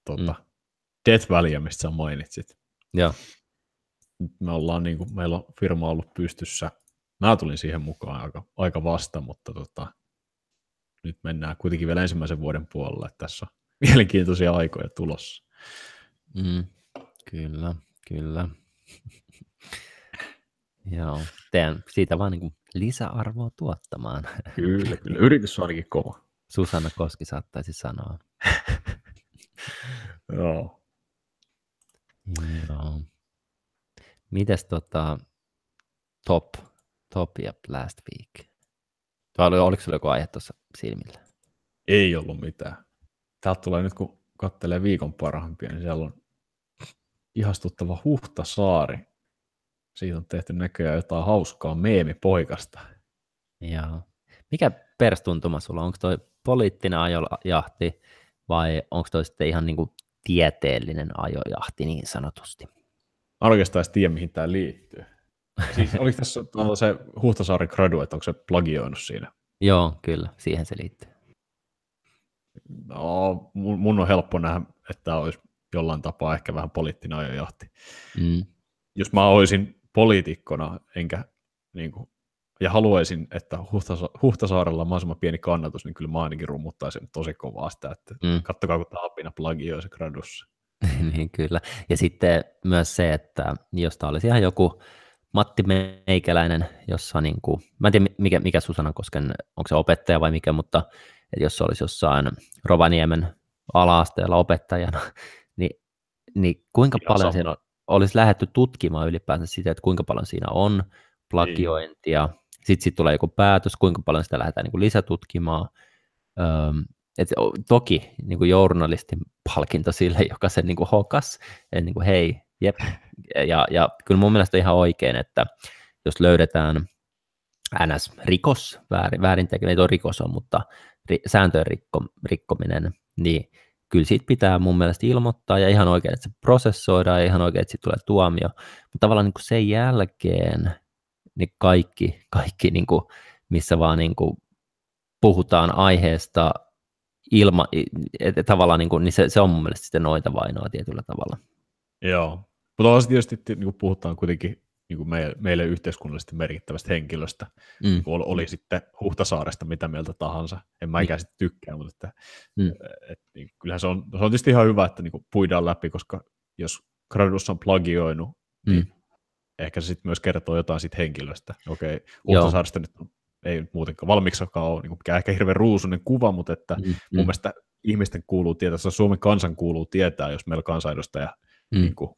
tuota, 0.07 0.33
mm. 0.33 0.45
Death 1.11 1.31
Valley, 1.31 1.59
mistä 1.59 1.83
sä 1.83 1.91
mainitsit. 1.91 2.59
Joo. 2.95 3.15
Me 4.41 4.53
ollaan 4.53 4.83
niin 4.83 4.99
kuin, 4.99 5.15
meillä 5.15 5.37
on 5.37 5.45
firma 5.61 5.89
ollut 5.89 6.15
pystyssä. 6.15 6.71
Mä 7.21 7.37
tulin 7.37 7.59
siihen 7.59 7.83
mukaan 7.83 8.21
aika, 8.21 8.45
aika 8.57 8.85
vasta, 8.85 9.21
mutta 9.21 9.53
tota, 9.53 9.93
nyt 11.05 11.19
mennään 11.23 11.57
kuitenkin 11.57 11.89
vielä 11.89 12.03
ensimmäisen 12.03 12.41
vuoden 12.41 12.67
puolella, 12.73 13.07
että 13.07 13.19
tässä 13.19 13.47
on 13.47 13.57
mielenkiintoisia 13.87 14.53
aikoja 14.53 14.89
tulossa. 14.89 15.45
Mm, 16.35 16.67
kyllä, 17.31 17.75
kyllä. 18.09 18.49
Joo, 20.91 21.21
teen 21.51 21.85
siitä 21.91 22.19
vaan 22.19 22.33
niin 22.33 22.57
lisäarvoa 22.75 23.51
tuottamaan. 23.57 24.25
Kyllä, 24.55 24.97
kyllä. 24.97 25.19
Yritys 25.19 25.59
on 25.59 25.63
ainakin 25.63 25.87
kova. 25.89 26.21
Susanna 26.49 26.91
Koski 26.97 27.25
saattaisi 27.25 27.73
sanoa. 27.73 28.19
Joo. 30.33 30.83
Joo. 32.69 33.01
Mites 34.31 34.65
tota, 34.65 35.19
top, 36.27 36.55
top 37.15 37.31
ja 37.39 37.53
last 37.69 37.99
week? 38.13 38.49
Vai 39.39 39.59
oliko 39.59 39.83
sulla 39.83 39.97
joku 39.97 40.09
aihe 40.09 40.27
tuossa 40.27 40.55
silmillä? 40.79 41.21
Ei 41.89 42.17
ollut 42.17 42.41
mitään. 42.41 42.85
Täältä 43.41 43.61
tulee 43.61 43.83
nyt, 43.83 43.95
kun 43.95 44.19
kattelee 44.39 44.83
viikon 44.83 45.13
parhaimpia, 45.13 45.69
niin 45.69 45.81
siellä 45.83 46.05
on 46.05 46.23
ihastuttava 47.35 48.01
Huhtasaari. 48.05 48.99
Siitä 49.97 50.17
on 50.17 50.27
tehty 50.27 50.53
näköjään 50.53 50.97
jotain 50.97 51.25
hauskaa 51.25 51.75
meemipoikasta. 51.75 52.81
Joo. 53.61 54.03
Mikä 54.51 54.71
perstuntuma 54.99 55.61
sulla 55.61 55.81
on? 55.81 55.87
Onko 55.87 55.99
toi 56.01 56.19
poliittinen 56.45 56.99
ajojahti 56.99 58.01
vai 58.49 58.83
onko 58.91 59.09
toi 59.13 59.25
sitten 59.25 59.49
ihan 59.49 59.67
niinku 59.67 59.95
tieteellinen 60.25 61.21
ajojahti 61.21 61.85
niin 61.85 62.07
sanotusti? 62.07 62.78
Mä 63.41 63.51
oikeastaan 63.51 63.81
edes 63.81 63.89
tiedä, 63.89 64.15
mihin 64.15 64.31
tämä 64.31 64.53
liittyy. 64.53 65.05
Siis 65.75 65.95
oliko 65.95 66.17
tässä 66.19 66.41
se 66.75 66.97
Huhtasaari 67.23 67.67
gradu, 67.67 68.01
että 68.01 68.17
onko 68.17 68.25
se 68.25 68.33
plagioinut 68.33 68.99
siinä? 68.99 69.33
Joo, 69.61 69.99
kyllä, 70.03 70.29
siihen 70.37 70.67
se 70.67 70.75
liittyy. 70.79 71.09
No, 72.87 73.51
mun 73.55 74.01
on 74.01 74.09
helppo 74.09 74.39
nähdä, 74.39 74.61
että 74.91 75.05
tämä 75.05 75.17
olisi 75.17 75.39
jollain 75.75 76.03
tapaa 76.03 76.35
ehkä 76.35 76.55
vähän 76.55 76.71
poliittinen 76.71 77.19
ajojahti. 77.19 77.71
Mm. 78.21 78.45
Jos 78.95 79.13
mä 79.13 79.29
olisin 79.29 79.81
poliitikkona, 79.93 80.81
enkä 80.97 81.25
niin 81.73 81.93
kuin, 81.93 82.09
ja 82.61 82.71
haluaisin, 82.71 83.29
että 83.35 83.57
Huhtasa- 83.57 84.19
Huhtasaarella 84.23 84.83
on 84.83 84.89
mahdollisimman 84.89 85.21
pieni 85.21 85.39
kannatus, 85.39 85.85
niin 85.85 85.95
kyllä 85.95 86.11
mä 86.11 86.23
ainakin 86.23 86.49
rummuttaisin 86.49 87.09
tosi 87.13 87.35
kovaa 87.35 87.71
sitä, 87.71 87.91
että 87.91 88.15
mm. 88.23 88.43
kattokaa, 88.43 88.77
kun 88.79 88.87
tämä 88.91 89.07
apina 89.07 89.31
plagioi 89.37 89.83
se 89.83 89.89
gradussa. 89.89 90.47
niin 91.13 91.31
kyllä. 91.31 91.61
Ja 91.89 91.97
sitten 91.97 92.45
myös 92.65 92.97
se, 92.97 93.13
että 93.13 93.55
jos 93.73 93.99
tämä 93.99 94.11
olisi 94.11 94.27
ihan 94.27 94.43
joku 94.43 94.83
Matti 95.33 95.63
Meikäläinen, 95.63 96.67
jossa 96.89 97.21
niin 97.21 97.41
kuin, 97.43 97.61
mä 97.79 97.89
en 97.89 97.93
tiedä 97.93 98.07
mikä, 98.19 98.41
mikä 98.41 98.61
Susanna 98.61 98.93
Kosken, 98.93 99.25
onko 99.57 99.69
se 99.69 99.75
opettaja 99.75 100.21
vai 100.21 100.31
mikä, 100.31 100.53
mutta 100.53 100.83
että 101.33 101.45
jos 101.45 101.57
se 101.57 101.65
olisi 101.65 101.85
jossain 101.85 102.29
Rovaniemen 102.65 103.35
ala-asteella 103.75 104.37
opettajana, 104.37 105.01
niin, 105.57 105.81
niin 106.35 106.65
kuinka 106.73 106.99
Ihan 107.03 107.17
paljon 107.17 107.33
siinä 107.33 107.57
olisi 107.87 108.17
lähdetty 108.17 108.47
tutkimaan 108.47 109.09
ylipäänsä 109.09 109.47
sitä, 109.47 109.71
että 109.71 109.83
kuinka 109.83 110.05
paljon 110.05 110.27
siinä 110.27 110.47
on 110.51 110.83
plagiointia, 111.31 112.27
niin. 112.27 112.41
sitten 112.65 112.85
sit 112.85 112.95
tulee 112.95 113.15
joku 113.15 113.29
päätös, 113.29 113.77
kuinka 113.77 114.03
paljon 114.05 114.25
sitä 114.25 114.39
lähdetään 114.39 114.65
niin 114.65 114.71
kuin 114.71 114.81
lisätutkimaan. 114.81 115.69
Öm, 116.41 116.85
et 117.19 117.29
toki 117.69 118.11
niin 118.23 118.39
kuin 118.39 118.51
journalistin 118.51 119.19
palkinto 119.55 119.93
sille, 119.93 120.19
joka 120.31 120.49
sen 120.49 120.67
niin 120.67 120.77
kuin 120.77 120.89
hokas, 120.93 121.39
että 121.73 121.85
niin 121.85 121.95
kuin, 121.95 122.07
hei, 122.07 122.41
jep. 122.61 122.77
Ja, 123.47 123.67
ja 123.71 123.89
kyllä 124.05 124.21
mun 124.21 124.33
mielestä 124.33 124.59
ihan 124.59 124.75
oikein, 124.75 125.17
että 125.17 125.47
jos 126.05 126.21
löydetään 126.21 126.89
NS-rikos, 127.87 128.81
väärin 129.23 129.49
tekeminen, 129.49 129.71
ei 129.71 129.77
tuo 129.77 129.87
rikos 129.87 130.21
on, 130.21 130.33
mutta 130.33 130.61
ri, 131.11 131.19
sääntöjen 131.27 131.67
rikko, 131.67 132.05
rikkominen, 132.25 132.93
niin 133.17 133.51
kyllä 133.89 134.05
siitä 134.05 134.25
pitää 134.29 134.59
mun 134.59 134.79
mielestä 134.79 135.07
ilmoittaa 135.07 135.59
ja 135.59 135.69
ihan 135.69 135.89
oikein, 135.89 136.15
että 136.15 136.29
se 136.29 136.37
prosessoidaan 136.41 137.21
ja 137.21 137.27
ihan 137.27 137.43
oikein, 137.43 137.63
että 137.63 137.71
siitä 137.71 137.85
tulee 137.85 137.99
tuomio. 138.07 138.49
Mutta 138.59 138.99
tavallaan 139.01 139.25
niin 139.25 139.33
kuin 139.33 139.45
sen 139.45 139.69
jälkeen 139.69 140.75
niin 141.35 141.55
kaikki, 141.59 142.21
kaikki 142.31 142.71
niin 142.71 142.87
kuin, 142.87 143.03
missä 143.49 143.79
vaan 143.79 143.99
niin 143.99 144.17
kuin 144.17 144.37
puhutaan 145.21 145.75
aiheesta 145.75 146.51
ilma, 147.31 147.67
että 148.21 148.43
tavallaan 148.43 148.79
niin, 148.79 148.89
kuin, 148.89 149.05
niin 149.05 149.13
se, 149.13 149.29
se 149.29 149.41
on 149.41 149.51
mun 149.51 149.63
mielestä 149.63 149.85
sitten 149.85 150.03
noita 150.03 150.33
vainoa 150.33 150.69
tietyllä 150.71 151.03
tavalla. 151.07 151.37
Joo, 152.03 152.49
mutta 152.79 152.93
on 152.93 153.07
tietysti, 153.09 153.37
niin 153.49 153.65
kuin 153.65 153.77
puhutaan 153.81 154.17
kuitenkin 154.17 154.63
niin 154.89 154.97
kuin 154.97 155.09
meille, 155.09 155.35
meille 155.41 155.65
yhteiskunnallisesti 155.65 156.37
merkittävästä 156.37 156.93
henkilöstä, 156.93 157.47
mm. 157.83 157.89
niin 157.89 158.03
oli, 158.07 158.25
oli 158.27 158.49
sitten 158.49 158.83
Huhtasaaresta 159.01 159.65
mitä 159.65 159.89
mieltä 159.89 160.13
tahansa. 160.13 160.61
En 160.83 160.91
mä 160.91 161.01
ikään 161.01 161.21
sitten 161.21 161.39
tykkää, 161.39 161.77
mutta 161.77 161.91
että, 161.95 162.13
mm. 162.57 162.73
et, 163.11 163.21
niin, 163.35 163.51
kyllähän 163.63 163.81
se 163.81 163.87
on, 163.87 164.05
se 164.11 164.25
on 164.25 164.31
tietysti 164.31 164.51
ihan 164.51 164.67
hyvä, 164.67 164.85
että 164.85 165.03
niin 165.03 165.13
kuin 165.13 165.27
puidaan 165.33 165.65
läpi, 165.65 165.91
koska 165.91 166.25
jos 166.59 166.79
Gradus 167.13 167.51
on 167.51 167.59
plagioinut, 167.59 168.29
mm. 168.67 168.73
niin 168.73 168.93
ehkä 169.59 169.81
se 169.81 169.87
sitten 169.87 170.09
myös 170.09 170.21
kertoo 170.21 170.57
jotain 170.57 170.81
siitä 170.81 170.97
henkilöstä. 170.97 171.55
Okei, 171.69 172.01
Huhtasaaresta 172.27 172.79
nyt 172.79 172.91
ei 173.45 173.65
muutenkaan 173.73 174.09
valmiiksakaan 174.09 174.67
ole 174.67 174.83
niin 174.83 174.91
kuin, 174.91 175.17
ehkä 175.17 175.33
hirveän 175.33 175.57
ruusunen 175.57 176.01
kuva, 176.05 176.33
mutta 176.33 176.53
että 176.53 176.75
mm. 176.75 176.85
mun 176.85 176.97
mm. 177.13 177.17
mielestä 177.17 177.53
ihmisten 177.85 178.23
kuuluu 178.27 178.55
tietää, 178.55 178.79
Suomen 178.79 179.19
kansan 179.19 179.57
kuuluu 179.57 179.87
tietää, 179.87 180.31
jos 180.31 180.47
meillä 180.47 180.63
kansanedustaja 180.63 181.37
mm. 181.71 181.81
niin 181.81 181.95
kuin, 181.95 182.11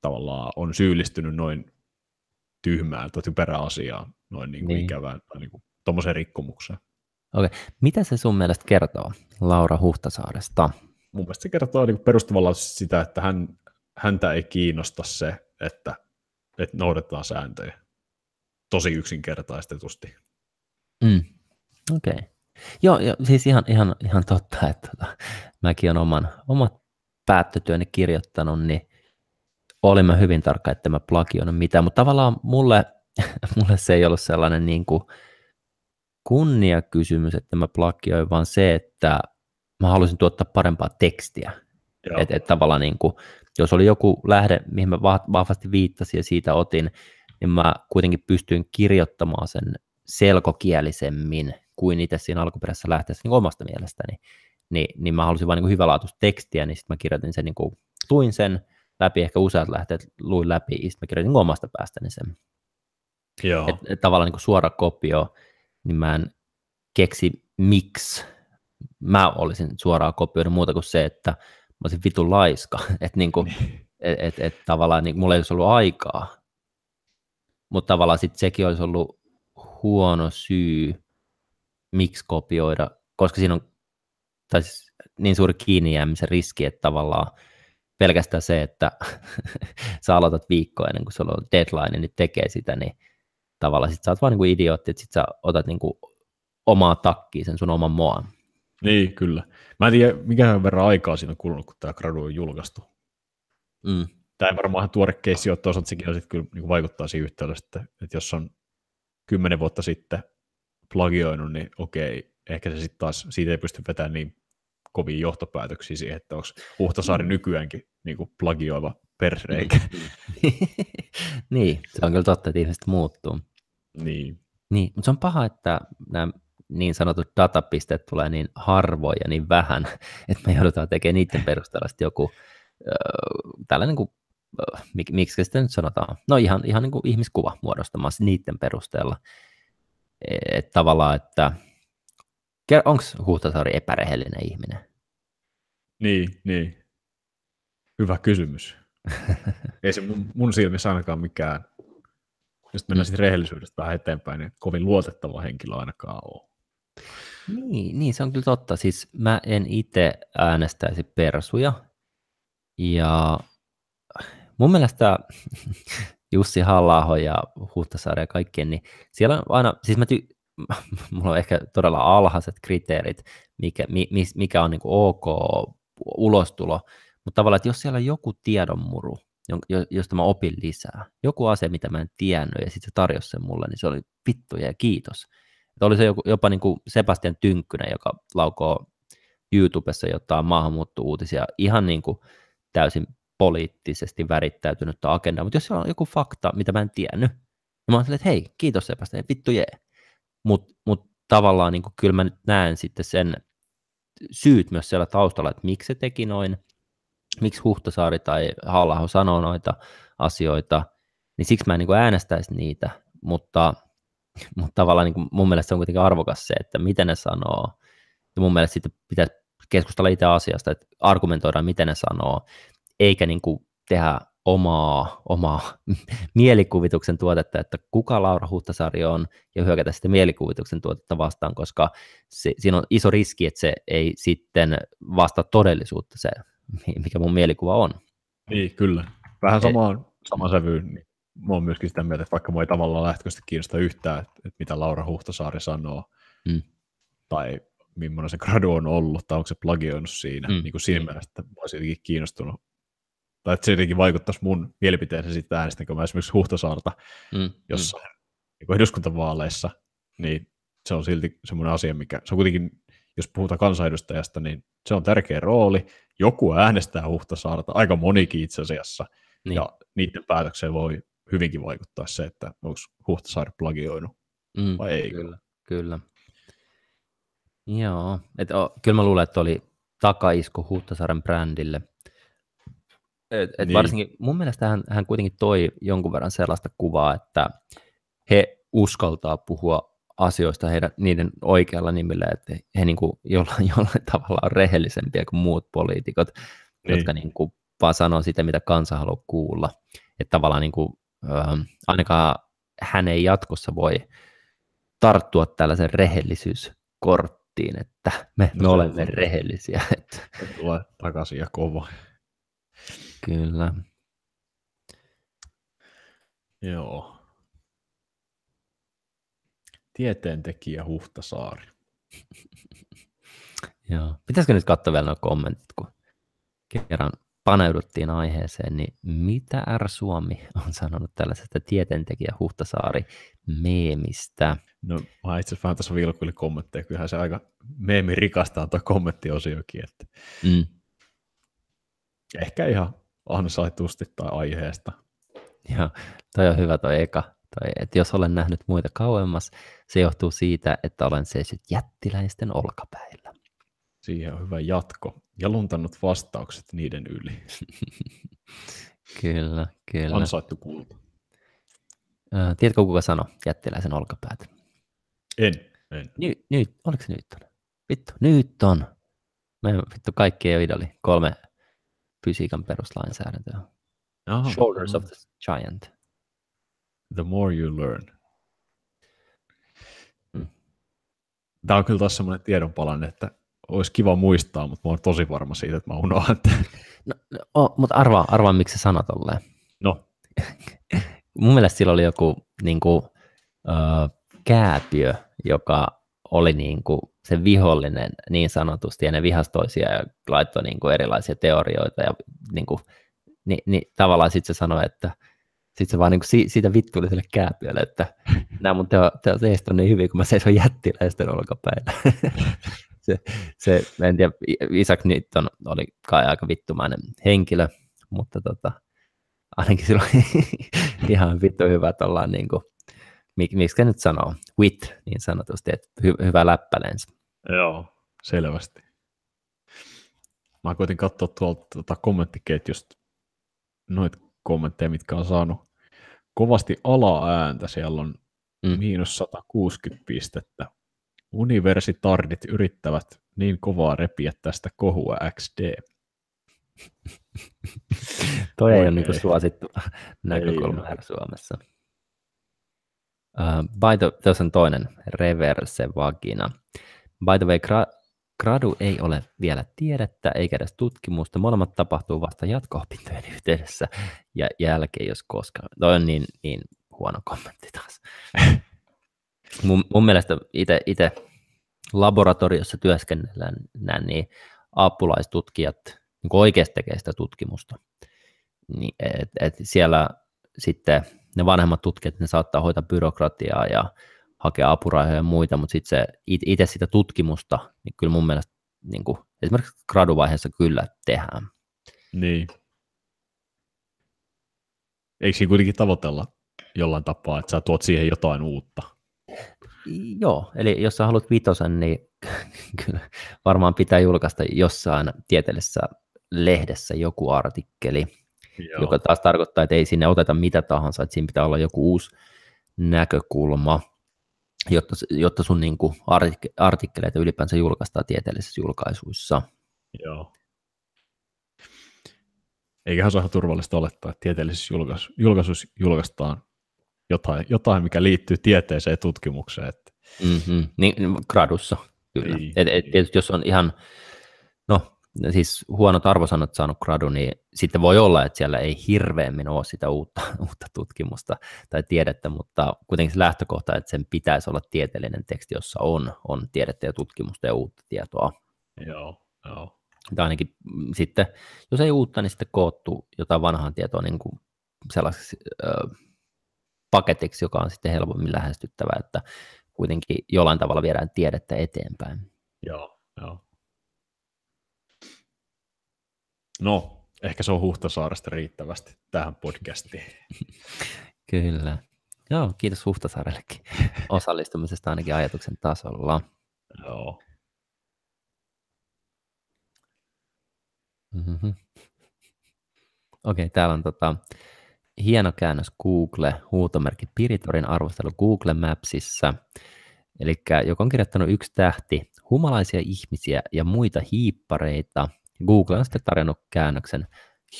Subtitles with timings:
[0.00, 1.72] tavallaan on syyllistynyt noin
[2.62, 4.84] tyhmään tai typerään asiaan, noin niin kuin niin.
[4.84, 6.78] ikävään tai niin kuin, tuommoiseen rikkomukseen.
[7.34, 7.58] Okei.
[7.80, 10.70] Mitä se sun mielestä kertoo Laura Huhtasaaresta?
[11.12, 13.48] Mun mielestä se kertoo niin perustavalla sitä, että hän,
[13.96, 15.94] häntä ei kiinnosta se, että,
[16.58, 17.87] että noudatetaan sääntöjä.
[18.70, 20.16] Tosi yksinkertaistetusti.
[21.04, 21.24] Mm.
[21.96, 22.12] Okei.
[22.12, 22.28] Okay.
[22.82, 25.16] Joo, jo, siis ihan, ihan, ihan totta, että tota,
[25.62, 26.74] mäkin olen oman, omat
[27.26, 28.88] päättötyöni kirjoittanut, niin
[29.82, 32.84] olimme hyvin tarkka, että mä plagioinut mitään, mutta tavallaan mulle,
[33.56, 35.02] mulle se ei ollut sellainen niin kuin
[36.24, 39.20] kunniakysymys, että mä plagioin, vaan se, että
[39.82, 41.52] mä halusin tuottaa parempaa tekstiä.
[42.18, 43.12] Että et tavallaan niin kuin,
[43.58, 46.90] jos oli joku lähde, mihin mä vahvasti viittasin ja siitä otin,
[47.40, 49.74] niin mä kuitenkin pystyin kirjoittamaan sen
[50.06, 54.18] selkokielisemmin kuin itse siinä alkuperäisessä lähteessä niin omasta mielestäni.
[54.70, 57.78] Ni, niin mä halusin vain niin hyvälaatuista tekstiä, niin sitten mä kirjoitin sen, niin kuin,
[58.10, 58.60] luin sen
[59.00, 62.36] läpi, ehkä useat lähteet luin läpi, ja sitten mä kirjoitin omasta päästäni sen.
[63.42, 63.68] Joo.
[63.68, 65.34] Et, et tavallaan niin kuin suora kopio,
[65.84, 66.34] niin mä en
[66.94, 68.24] keksi miksi
[69.00, 73.54] mä olisin suoraan kopioinut muuta kuin se, että mä olisin vitun laiska, että niin kuin,
[74.00, 76.37] et, et, et, tavallaan niin, mulla ei olisi ollut aikaa,
[77.70, 79.20] mutta tavallaan sitten sekin olisi ollut
[79.82, 80.94] huono syy,
[81.92, 83.60] miksi kopioida, koska siinä on
[84.50, 87.26] tai siis niin suuri kiinni jäämisen riski, että tavallaan
[87.98, 88.90] pelkästään se, että
[90.06, 92.98] sä aloitat viikkoa ennen kuin sulla on deadline, niin tekee sitä, niin
[93.58, 95.94] tavallaan sit sä oot vaan niin kuin idiootti, että sit sä otat niin kuin
[96.66, 98.28] omaa takkiin sen sun oman moan.
[98.82, 99.42] Niin, kyllä.
[99.80, 102.80] Mä en tiedä, mikä verran aikaa siinä on kulunut, kun tämä gradu on julkaistu.
[103.86, 104.06] Mm.
[104.38, 107.64] Tämä ei varmaan ihan tuore keissi ole, toisaalta sekin sitten kyllä niin vaikuttaa siihen yhteydessä,
[107.66, 108.50] että, että jos on
[109.26, 110.22] kymmenen vuotta sitten
[110.92, 114.36] plagioinut, niin okei, ehkä se sitten taas, siitä ei pysty vetämään niin
[114.92, 117.28] kovia johtopäätöksiä siihen, että onko Huhtasaari mm.
[117.28, 119.80] nykyäänkin niin kuin plagioiva persreikä.
[121.50, 123.38] niin, se on kyllä totta, että ihmiset muuttuu.
[124.02, 124.40] Niin.
[124.70, 125.80] Niin, mutta se on paha, että
[126.10, 126.32] nämä
[126.68, 129.84] niin sanotut datapisteet tulee niin harvoin ja niin vähän,
[130.28, 132.30] että me joudutaan tekemään niiden perusteella joku
[132.88, 132.94] äh,
[133.68, 134.17] tällainen kuin, äh,
[134.94, 139.16] mik, miksi sitä nyt sanotaan, no ihan, ihan niin kuin ihmiskuva muodostamassa niiden perusteella.
[140.52, 141.52] Että tavallaan, että
[142.84, 144.78] onko Huhtasaari epärehellinen ihminen?
[145.98, 146.84] Niin, niin.
[147.98, 148.76] Hyvä kysymys.
[149.82, 151.64] Ei se mun, mun silmissä ainakaan mikään,
[152.72, 153.06] jos mennään mm.
[153.06, 156.48] sitten rehellisyydestä vähän eteenpäin, niin kovin luotettava henkilö ainakaan ole.
[157.48, 158.76] Niin, niin, se on kyllä totta.
[158.76, 161.72] Siis mä en itse äänestäisi persuja.
[162.78, 163.38] Ja
[164.58, 165.18] mun mielestä
[166.32, 167.42] Jussi halla ja
[167.74, 168.82] Huhtasaari ja kaikkien, niin
[169.12, 170.38] siellä on aina, siis mä ty-
[171.10, 173.22] mulla on ehkä todella alhaiset kriteerit,
[173.58, 173.84] mikä,
[174.34, 175.24] mikä on niin kuin ok
[176.16, 176.80] ulostulo,
[177.24, 179.18] mutta tavallaan, että jos siellä on joku tiedonmuru,
[179.90, 183.42] josta mä opin lisää, joku asia, mitä mä en tiennyt, ja sitten se tarjosi sen
[183.42, 185.24] mulle, niin se oli vittuja ja kiitos.
[185.76, 188.86] Että oli se joku, jopa niin kuin Sebastian Tynkkynen, joka laukoo
[189.52, 192.18] YouTubessa jotain maahanmuutto-uutisia ihan niin kuin
[192.72, 193.06] täysin
[193.38, 197.96] poliittisesti värittäytynyttä agendaa, mutta jos siellä on joku fakta, mitä mä en tiennyt, niin mä
[197.96, 199.72] oon että hei, kiitos Sebastian, vittu jee.
[200.44, 203.34] Mutta mut tavallaan niin kyllä mä nyt näen sitten sen
[204.30, 206.56] syyt myös siellä taustalla, että miksi se teki noin,
[207.40, 209.74] miksi Huhtasaari tai halla sanoo noita
[210.18, 210.82] asioita,
[211.38, 212.90] niin siksi mä en niin äänestäisi niitä,
[213.22, 213.74] mutta,
[214.56, 217.72] mutta tavallaan niin mun mielestä se on kuitenkin arvokas se, että miten ne sanoo,
[218.36, 219.32] ja mun mielestä sitten pitäisi
[219.68, 222.46] keskustella itse asiasta, että argumentoidaan, miten ne sanoo,
[223.00, 225.60] eikä niin kuin tehdä omaa, omaa
[226.34, 231.90] mielikuvituksen tuotetta, että kuka Laura Huhtasaari on, ja hyökätä sitten mielikuvituksen tuotetta vastaan, koska
[232.28, 234.76] se, siinä on iso riski, että se ei sitten
[235.16, 236.28] vastaa todellisuutta se,
[237.04, 237.90] mikä mun mielikuva on.
[238.50, 239.10] Niin, kyllä.
[239.42, 240.94] Vähän samaan, sama sävyyn.
[240.94, 241.06] Niin
[241.46, 244.56] mä oon myöskin sitä mieltä, että vaikka mua ei tavallaan lähtökohtaisesti kiinnosta yhtään, että, että
[244.58, 246.04] mitä Laura Huhtasaari sanoo,
[246.48, 246.62] mm.
[247.28, 247.60] tai
[247.94, 250.62] millainen se gradu on ollut, tai onko se plagioinut siinä, mm.
[250.62, 251.06] niin kuin siinä mm.
[251.06, 252.60] mielessä, että mä olisin jotenkin kiinnostunut
[253.48, 256.92] tai että se jotenkin vaikuttaisi mun mielipiteeseen siitä äänestänkö mä esimerkiksi Huhtasaarta
[257.34, 258.18] mm, jossain mm.
[258.60, 259.70] Niin eduskuntavaaleissa,
[260.18, 260.50] niin
[260.88, 262.70] se on silti semmoinen asia, mikä, se on kuitenkin,
[263.16, 265.86] jos puhutaan kansanedustajasta, niin se on tärkeä rooli.
[266.18, 269.06] Joku äänestää Huhtasaarta, aika monikin itse asiassa,
[269.44, 269.54] niin.
[269.54, 271.02] ja niiden päätökseen voi
[271.32, 274.10] hyvinkin vaikuttaa se, että onko Huhtasaari plagioinut
[274.56, 275.10] mm, vai ei.
[275.10, 275.98] Kyllä, kyllä.
[277.66, 279.62] Joo, et, o, kyllä mä luulen, että oli
[280.00, 281.80] takaisku Huhtasaaren brändille–
[283.30, 283.74] et, et niin.
[283.74, 287.50] Varsinkin mun mielestä hän, hän kuitenkin toi jonkun verran sellaista kuvaa, että
[288.30, 294.40] he uskaltaa puhua asioista heidän, niiden oikealla nimillä, että he niin kuin jollain, jollain tavalla
[294.42, 296.96] on rehellisempiä kuin muut poliitikot, niin.
[296.96, 299.70] jotka niin kuin vaan sanoo sitä, mitä kansa haluaa kuulla.
[300.20, 300.88] Että tavallaan niin kuin,
[301.30, 302.34] äh, ainakaan
[302.82, 303.96] hän ei jatkossa voi
[305.00, 309.08] tarttua tällaisen rehellisyyskorttiin, että me, no, me olemme on.
[309.08, 309.82] rehellisiä.
[309.98, 310.16] Että.
[310.56, 311.88] Tulee takaisin ja kova.
[313.24, 313.74] Kyllä.
[316.62, 317.18] Joo.
[319.92, 321.66] Tieteentekijä Huhtasaari.
[323.90, 324.14] Joo.
[324.26, 325.92] Pitäisikö nyt katsoa vielä nuo kommentit, kun
[326.88, 327.12] kerran
[327.44, 333.04] paneuduttiin aiheeseen, niin mitä R Suomi on sanonut tällaisesta tieteentekijä Huhtasaari
[333.46, 334.56] meemistä?
[334.82, 337.40] No mä itse asiassa vähän tässä vilkuili kommentteja, kyllähän se aika
[337.78, 340.04] meemi rikastaa tuo kommenttiosiokin, että
[340.44, 340.66] mm.
[342.42, 342.94] ehkä ihan
[343.28, 344.92] ansaitusti tai aiheesta.
[345.76, 345.90] Joo,
[346.34, 347.22] toi on hyvä toi eka.
[347.60, 349.50] Toi, että jos olen nähnyt muita kauemmas,
[349.86, 353.32] se johtuu siitä, että olen seissyt jättiläisten olkapäillä.
[354.02, 355.22] Siihen on hyvä jatko.
[355.38, 357.42] Ja luntannut vastaukset niiden yli.
[359.20, 360.16] kyllä, kyllä.
[360.16, 360.96] Ansaittu kulta.
[362.34, 364.50] Ö, tiedätkö, kuka sanoi jättiläisen olkapäät?
[365.38, 365.54] En,
[365.90, 366.10] en.
[366.18, 367.48] Nyt, nyt, oliko se nyt on?
[367.88, 368.86] Vittu, nyt on.
[369.62, 370.92] Me vittu kaikki ei idoli.
[371.00, 371.32] Kolme
[372.24, 373.60] fysiikan peruslainsäädäntöä.
[374.26, 375.04] Aha, Shoulders aha.
[375.04, 375.90] of the Giant.
[377.14, 378.06] The more you learn.
[380.32, 380.46] Mm.
[381.66, 383.30] Tämä on kyllä taas semmoinen tiedonpalanne, että
[383.68, 386.40] olisi kiva muistaa, mutta mä oon tosi varma siitä, että mä unohdan.
[386.40, 386.64] tämän.
[387.06, 389.40] No, no, oh, mutta arvaa, arvaa, miksi sä sanot tolleen.
[389.80, 390.08] No,
[391.38, 393.02] Mun mielestä sillä oli joku niin kuin,
[393.68, 394.10] äh,
[394.44, 395.14] kääpiö,
[395.44, 395.86] joka
[396.30, 400.94] oli niin kuin, se vihollinen niin sanotusti, ja ne vihasi toisiaan ja laittoi niin kuin,
[400.94, 402.10] erilaisia teorioita, ja
[402.52, 402.78] niin kuin,
[403.44, 405.10] ni, ni, tavallaan sitten se sanoi, että
[405.68, 408.14] sitten se vaan niin kuin, si, siitä vittuli sille kääpiölle, että
[408.62, 411.92] nämä mun teo, teo, teistä on niin hyvin, kun mä seison jättiläisten olkapäillä.
[413.06, 413.18] se,
[413.58, 414.32] se, mä en tiedä,
[414.70, 417.68] Isaac Newton oli kai aika vittumainen henkilö,
[418.10, 418.72] mutta tota,
[419.56, 420.46] ainakin sillä oli
[421.14, 422.62] ihan vittu hyvä ollaan niin kuin,
[423.36, 427.17] mik, miksi nyt sanoo, wit niin sanotusti, että hy, hyvä läppälensä.
[427.48, 427.86] Joo,
[428.22, 428.82] selvästi.
[430.64, 432.96] Mä koitin katsoa tuolta tuota kommenttiketjusta
[433.90, 435.68] noita kommentteja, mitkä on saanut
[436.34, 437.68] kovasti alaääntä.
[437.68, 438.14] Siellä on
[438.66, 438.78] Mm.
[438.78, 440.66] miinus 160 pistettä.
[441.32, 445.74] Universitardit yrittävät niin kovaa repiä tästä kohua XD.
[448.58, 449.68] Toi ei ole niin suosittu
[450.22, 451.58] näkökulma täällä Suomessa.
[453.40, 456.50] Uh, by the, tässä on toinen, reverse vagina.
[457.24, 457.86] By the way, gra,
[458.42, 461.38] gradu ei ole vielä tiedettä eikä edes tutkimusta.
[461.38, 463.88] Molemmat tapahtuu vasta jatko-opintojen yhteydessä
[464.34, 465.68] ja jälkeen, jos koskaan.
[465.80, 466.60] Toi on niin, niin
[466.98, 468.00] huono kommentti taas.
[469.62, 470.38] mun, mun mielestä
[470.86, 471.12] itse
[471.92, 474.28] laboratoriossa työskennellään, niin
[474.76, 477.76] apulaistutkijat niin oikeasti tekee sitä tutkimusta.
[478.76, 480.08] Niin, et, et siellä
[480.58, 481.02] sitten
[481.36, 483.84] ne vanhemmat tutkijat, ne saattaa hoitaa byrokratiaa ja
[484.38, 488.52] hakea apurahoja ja muita, mutta sitten se itse sitä tutkimusta, niin kyllä mun mielestä
[488.82, 491.48] niin kuin, esimerkiksi graduvaiheessa kyllä tehdään.
[492.12, 492.46] Niin.
[495.20, 496.26] Eikö siinä kuitenkin tavoitella
[496.74, 498.82] jollain tapaa, että sä tuot siihen jotain uutta?
[500.20, 501.98] Joo, eli jos sä haluat vitosen, niin
[502.84, 503.00] kyllä
[503.44, 505.80] varmaan pitää julkaista jossain tieteellisessä
[506.30, 508.04] lehdessä joku artikkeli,
[508.58, 508.80] Joo.
[508.80, 512.16] joka taas tarkoittaa, että ei sinne oteta mitä tahansa, että siinä pitää olla joku uusi
[512.76, 513.80] näkökulma,
[514.70, 519.42] jotta, jotta sun niin kuin artik- artikkeleita ylipäänsä julkaistaan tieteellisissä julkaisuissa.
[520.04, 520.32] Joo.
[522.86, 526.42] Eiköhän se ole turvallista olettaa, että tieteellisessä julkaisu, julkaisuissa julkaistaan
[527.10, 529.68] jotain, jotain, mikä liittyy tieteeseen ja tutkimukseen.
[529.68, 529.88] Että,
[530.24, 530.68] Mm-hmm.
[530.76, 530.94] Niin,
[531.30, 531.76] gradussa,
[532.14, 532.36] kyllä.
[532.36, 532.92] Niin, Et, et, niin.
[532.92, 533.72] tietysti jos on ihan,
[535.30, 539.90] siis huonot arvosanat saanut gradu, niin sitten voi olla, että siellä ei hirveämmin ole sitä
[539.90, 541.36] uutta, uutta tutkimusta
[541.70, 546.48] tai tiedettä, mutta kuitenkin se lähtökohta, että sen pitäisi olla tieteellinen teksti, jossa on, on
[546.52, 548.32] tiedettä ja tutkimusta ja uutta tietoa.
[548.86, 549.74] joo, joo.
[550.16, 551.26] Tai ainakin mm, sitten,
[551.70, 554.40] jos ei uutta, niin sitten koottu jotain vanhaa tietoa niin kuin
[554.92, 555.68] sellaiseksi ö,
[556.90, 559.22] paketiksi, joka on sitten helpommin lähestyttävä, että
[559.74, 562.32] kuitenkin jollain tavalla viedään tiedettä eteenpäin.
[562.66, 563.47] Joo, joo.
[566.60, 570.04] No, ehkä se on Huhtasaaresta riittävästi tähän podcastiin.
[571.30, 571.78] Kyllä.
[572.30, 573.60] Joo, kiitos Huhtasaarellekin
[574.08, 576.20] osallistumisesta ainakin ajatuksen tasolla.
[576.86, 577.22] Joo.
[581.14, 581.54] Mm-hmm.
[583.24, 584.16] Okei, okay, täällä on tota,
[585.04, 589.34] hieno käännös Google, huutomerkki Piritorin arvostelu Google Mapsissa.
[590.20, 590.34] Eli
[590.66, 595.08] joka on kirjoittanut yksi tähti, humalaisia ihmisiä ja muita hiippareita.
[595.46, 597.06] Google on sitten tarjonnut käännöksen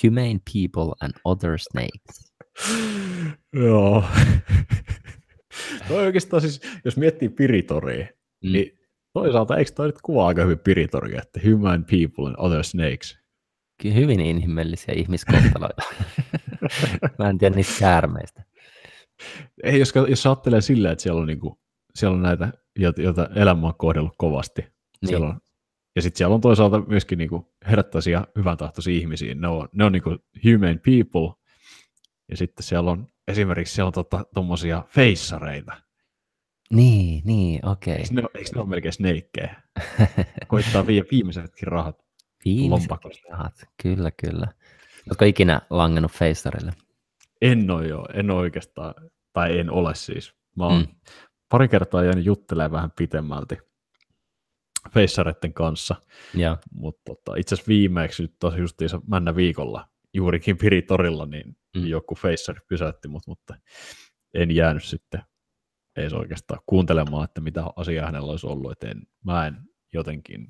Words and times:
Humane 0.03 0.39
People 0.53 0.93
and 1.01 1.13
Other 1.25 1.59
Snakes. 1.59 2.33
Joo. 3.67 4.05
toi 5.89 6.07
oikeastaan 6.07 6.41
siis, 6.43 6.61
jos 6.85 6.97
miettii 6.97 7.29
Piritoria, 7.29 8.07
Mm. 8.45 8.53
niin 8.53 8.79
toisaalta 9.13 9.57
eikö 9.57 9.71
toi 9.73 9.87
nyt 9.87 10.03
kuvaa 10.03 10.29
aika 10.29 10.43
hyvin 10.43 10.59
Piritoria, 10.59 11.23
että 11.23 11.41
human 11.51 11.85
people 11.85 12.27
and 12.27 12.35
other 12.39 12.65
snakes. 12.65 13.19
Kyllä 13.83 13.95
Hyvin 13.95 14.21
inhimillisiä 14.21 14.95
ihmiskohtaloita. 14.95 15.83
Mä 17.19 17.29
en 17.31 17.39
tiedä 17.39 17.57
niistä 17.57 17.81
käärmeistä. 17.81 18.45
Ei, 19.63 19.79
jos, 19.79 19.93
jos 20.09 20.27
ajattelee 20.27 20.61
silleen, 20.61 20.93
että 20.93 21.03
siellä 21.03 21.21
on, 21.21 21.27
niinku, 21.27 21.61
siellä 21.95 22.15
on 22.17 22.23
näitä, 22.23 22.53
joita, 22.79 23.03
joita 23.03 23.29
elämä 23.37 23.67
on 23.67 23.75
kohdellut 23.79 24.15
kovasti. 24.19 24.61
Niin. 24.63 25.09
Siellä 25.09 25.27
on, 25.27 25.41
ja 25.99 26.03
sitten 26.03 26.19
siellä 26.19 26.35
on 26.35 26.41
toisaalta 26.41 26.81
myöskin 26.81 27.19
niinku 27.19 27.53
herttäisiä 27.66 28.25
hyvän 28.37 28.57
tahtoisia 28.57 28.95
ihmisiä. 28.95 29.35
Ne 29.35 29.49
on, 29.49 29.69
ne 29.73 29.85
on 29.85 29.93
niinku 29.93 30.11
human 30.45 30.81
people. 30.85 31.45
Ja 32.31 32.37
sitten 32.37 32.62
siellä 32.62 32.91
on 32.91 33.07
esimerkiksi 33.29 33.75
siellä 33.75 33.87
on 33.87 33.93
tota, 33.93 34.25
tommosia 34.35 34.83
feissareita. 34.89 35.73
Niin, 36.73 37.23
niin, 37.25 37.66
okei. 37.66 37.95
Eikö 37.95 38.09
ne, 38.12 38.23
eikö 38.35 38.51
ne 38.55 38.61
ole 38.61 38.69
melkein 38.69 38.93
sneikkejä? 38.93 39.62
Koittaa 40.49 40.87
viiä 40.87 41.05
viimeisetkin 41.11 41.69
rahat. 41.69 41.99
Viimeiset 42.45 42.91
lompakosta. 42.91 43.29
rahat, 43.31 43.69
kyllä, 43.83 44.11
kyllä. 44.11 44.47
Oletko 45.09 45.25
ikinä 45.25 45.61
langennut 45.70 46.12
Facerille? 46.12 46.73
En 47.43 47.70
ole 47.70 47.87
jo, 47.87 48.05
en 48.15 48.31
ole 48.31 48.41
oikeastaan, 48.41 48.95
tai 49.33 49.59
en 49.59 49.70
ole 49.70 49.95
siis. 49.95 50.35
Mä 50.57 50.66
oon 50.66 50.81
mm. 50.81 50.87
pari 51.49 51.69
kertaa 51.69 52.05
jäänyt 52.05 52.25
juttelemaan 52.25 52.73
vähän 52.73 52.93
pitemmälti 52.97 53.68
feissareiden 54.94 55.55
kanssa, 55.55 55.97
ja. 56.35 56.56
mutta 56.73 57.02
tota, 57.06 57.36
itse 57.36 57.55
asiassa 57.55 57.69
viimeksi 57.69 58.23
nyt 58.23 58.35
tosi 58.40 58.59
justiinsa 58.59 59.01
männä 59.06 59.36
viikolla 59.36 59.89
juurikin 60.15 60.59
Piritorilla, 60.59 61.27
niin 61.27 61.56
mm. 61.77 61.86
joku 61.86 62.15
feissari 62.15 62.60
pysäytti 62.69 63.09
mut, 63.09 63.23
mutta 63.27 63.55
en 64.35 64.51
jäänyt 64.51 64.85
sitten 64.85 65.23
ei 65.97 66.10
se 66.10 66.16
oikeastaan 66.16 66.60
kuuntelemaan, 66.66 67.24
että 67.24 67.40
mitä 67.40 67.65
asiaa 67.77 68.06
hänellä 68.06 68.31
olisi 68.31 68.47
ollut, 68.47 68.73
että 68.73 68.89
en, 68.89 69.02
mä 69.24 69.47
en 69.47 69.56
jotenkin, 69.93 70.47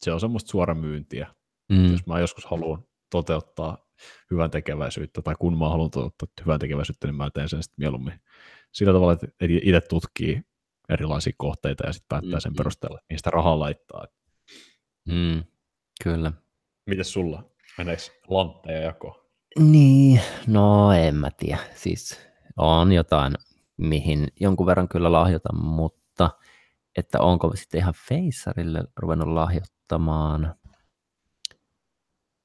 se 0.00 0.12
on 0.12 0.20
semmoista 0.20 0.50
suoramyyntiä, 0.50 1.34
mm. 1.72 1.92
jos 1.92 2.06
mä 2.06 2.20
joskus 2.20 2.46
haluan 2.46 2.84
toteuttaa 3.10 3.78
hyvän 4.30 4.50
tekeväisyyttä, 4.50 5.22
tai 5.22 5.34
kun 5.38 5.58
mä 5.58 5.68
haluan 5.68 5.90
toteuttaa 5.90 6.44
hyvän 6.44 6.60
tekeväisyyttä, 6.60 7.06
niin 7.06 7.14
mä 7.14 7.30
teen 7.30 7.48
sen 7.48 7.62
sitten 7.62 7.76
mieluummin 7.78 8.20
sillä 8.72 8.92
tavalla, 8.92 9.12
että 9.12 9.26
itse 9.40 9.80
tutkii 9.80 10.42
erilaisia 10.92 11.32
kohteita 11.36 11.86
ja 11.86 11.92
sitten 11.92 12.08
päättää 12.08 12.40
sen 12.40 12.50
mm-hmm. 12.50 12.56
perusteella, 12.56 12.98
mihin 13.08 13.18
sitä 13.18 13.30
rahaa 13.30 13.58
laittaa. 13.58 14.06
Mm, 15.08 15.44
kyllä. 16.04 16.32
Miten 16.86 17.04
sulla? 17.04 17.50
Meneekö 17.78 18.02
lantteja 18.28 18.80
jako? 18.80 19.30
Niin, 19.58 20.20
no 20.46 20.92
en 20.92 21.14
mä 21.14 21.30
tiedä. 21.30 21.58
Siis 21.74 22.20
on 22.56 22.92
jotain, 22.92 23.34
mihin 23.76 24.28
jonkun 24.40 24.66
verran 24.66 24.88
kyllä 24.88 25.12
lahjoitan, 25.12 25.64
mutta 25.64 26.30
että 26.96 27.20
onko 27.20 27.56
sitten 27.56 27.78
ihan 27.78 27.94
Feissarille 28.08 28.84
ruvennut 28.96 29.28
lahjoittamaan. 29.28 30.54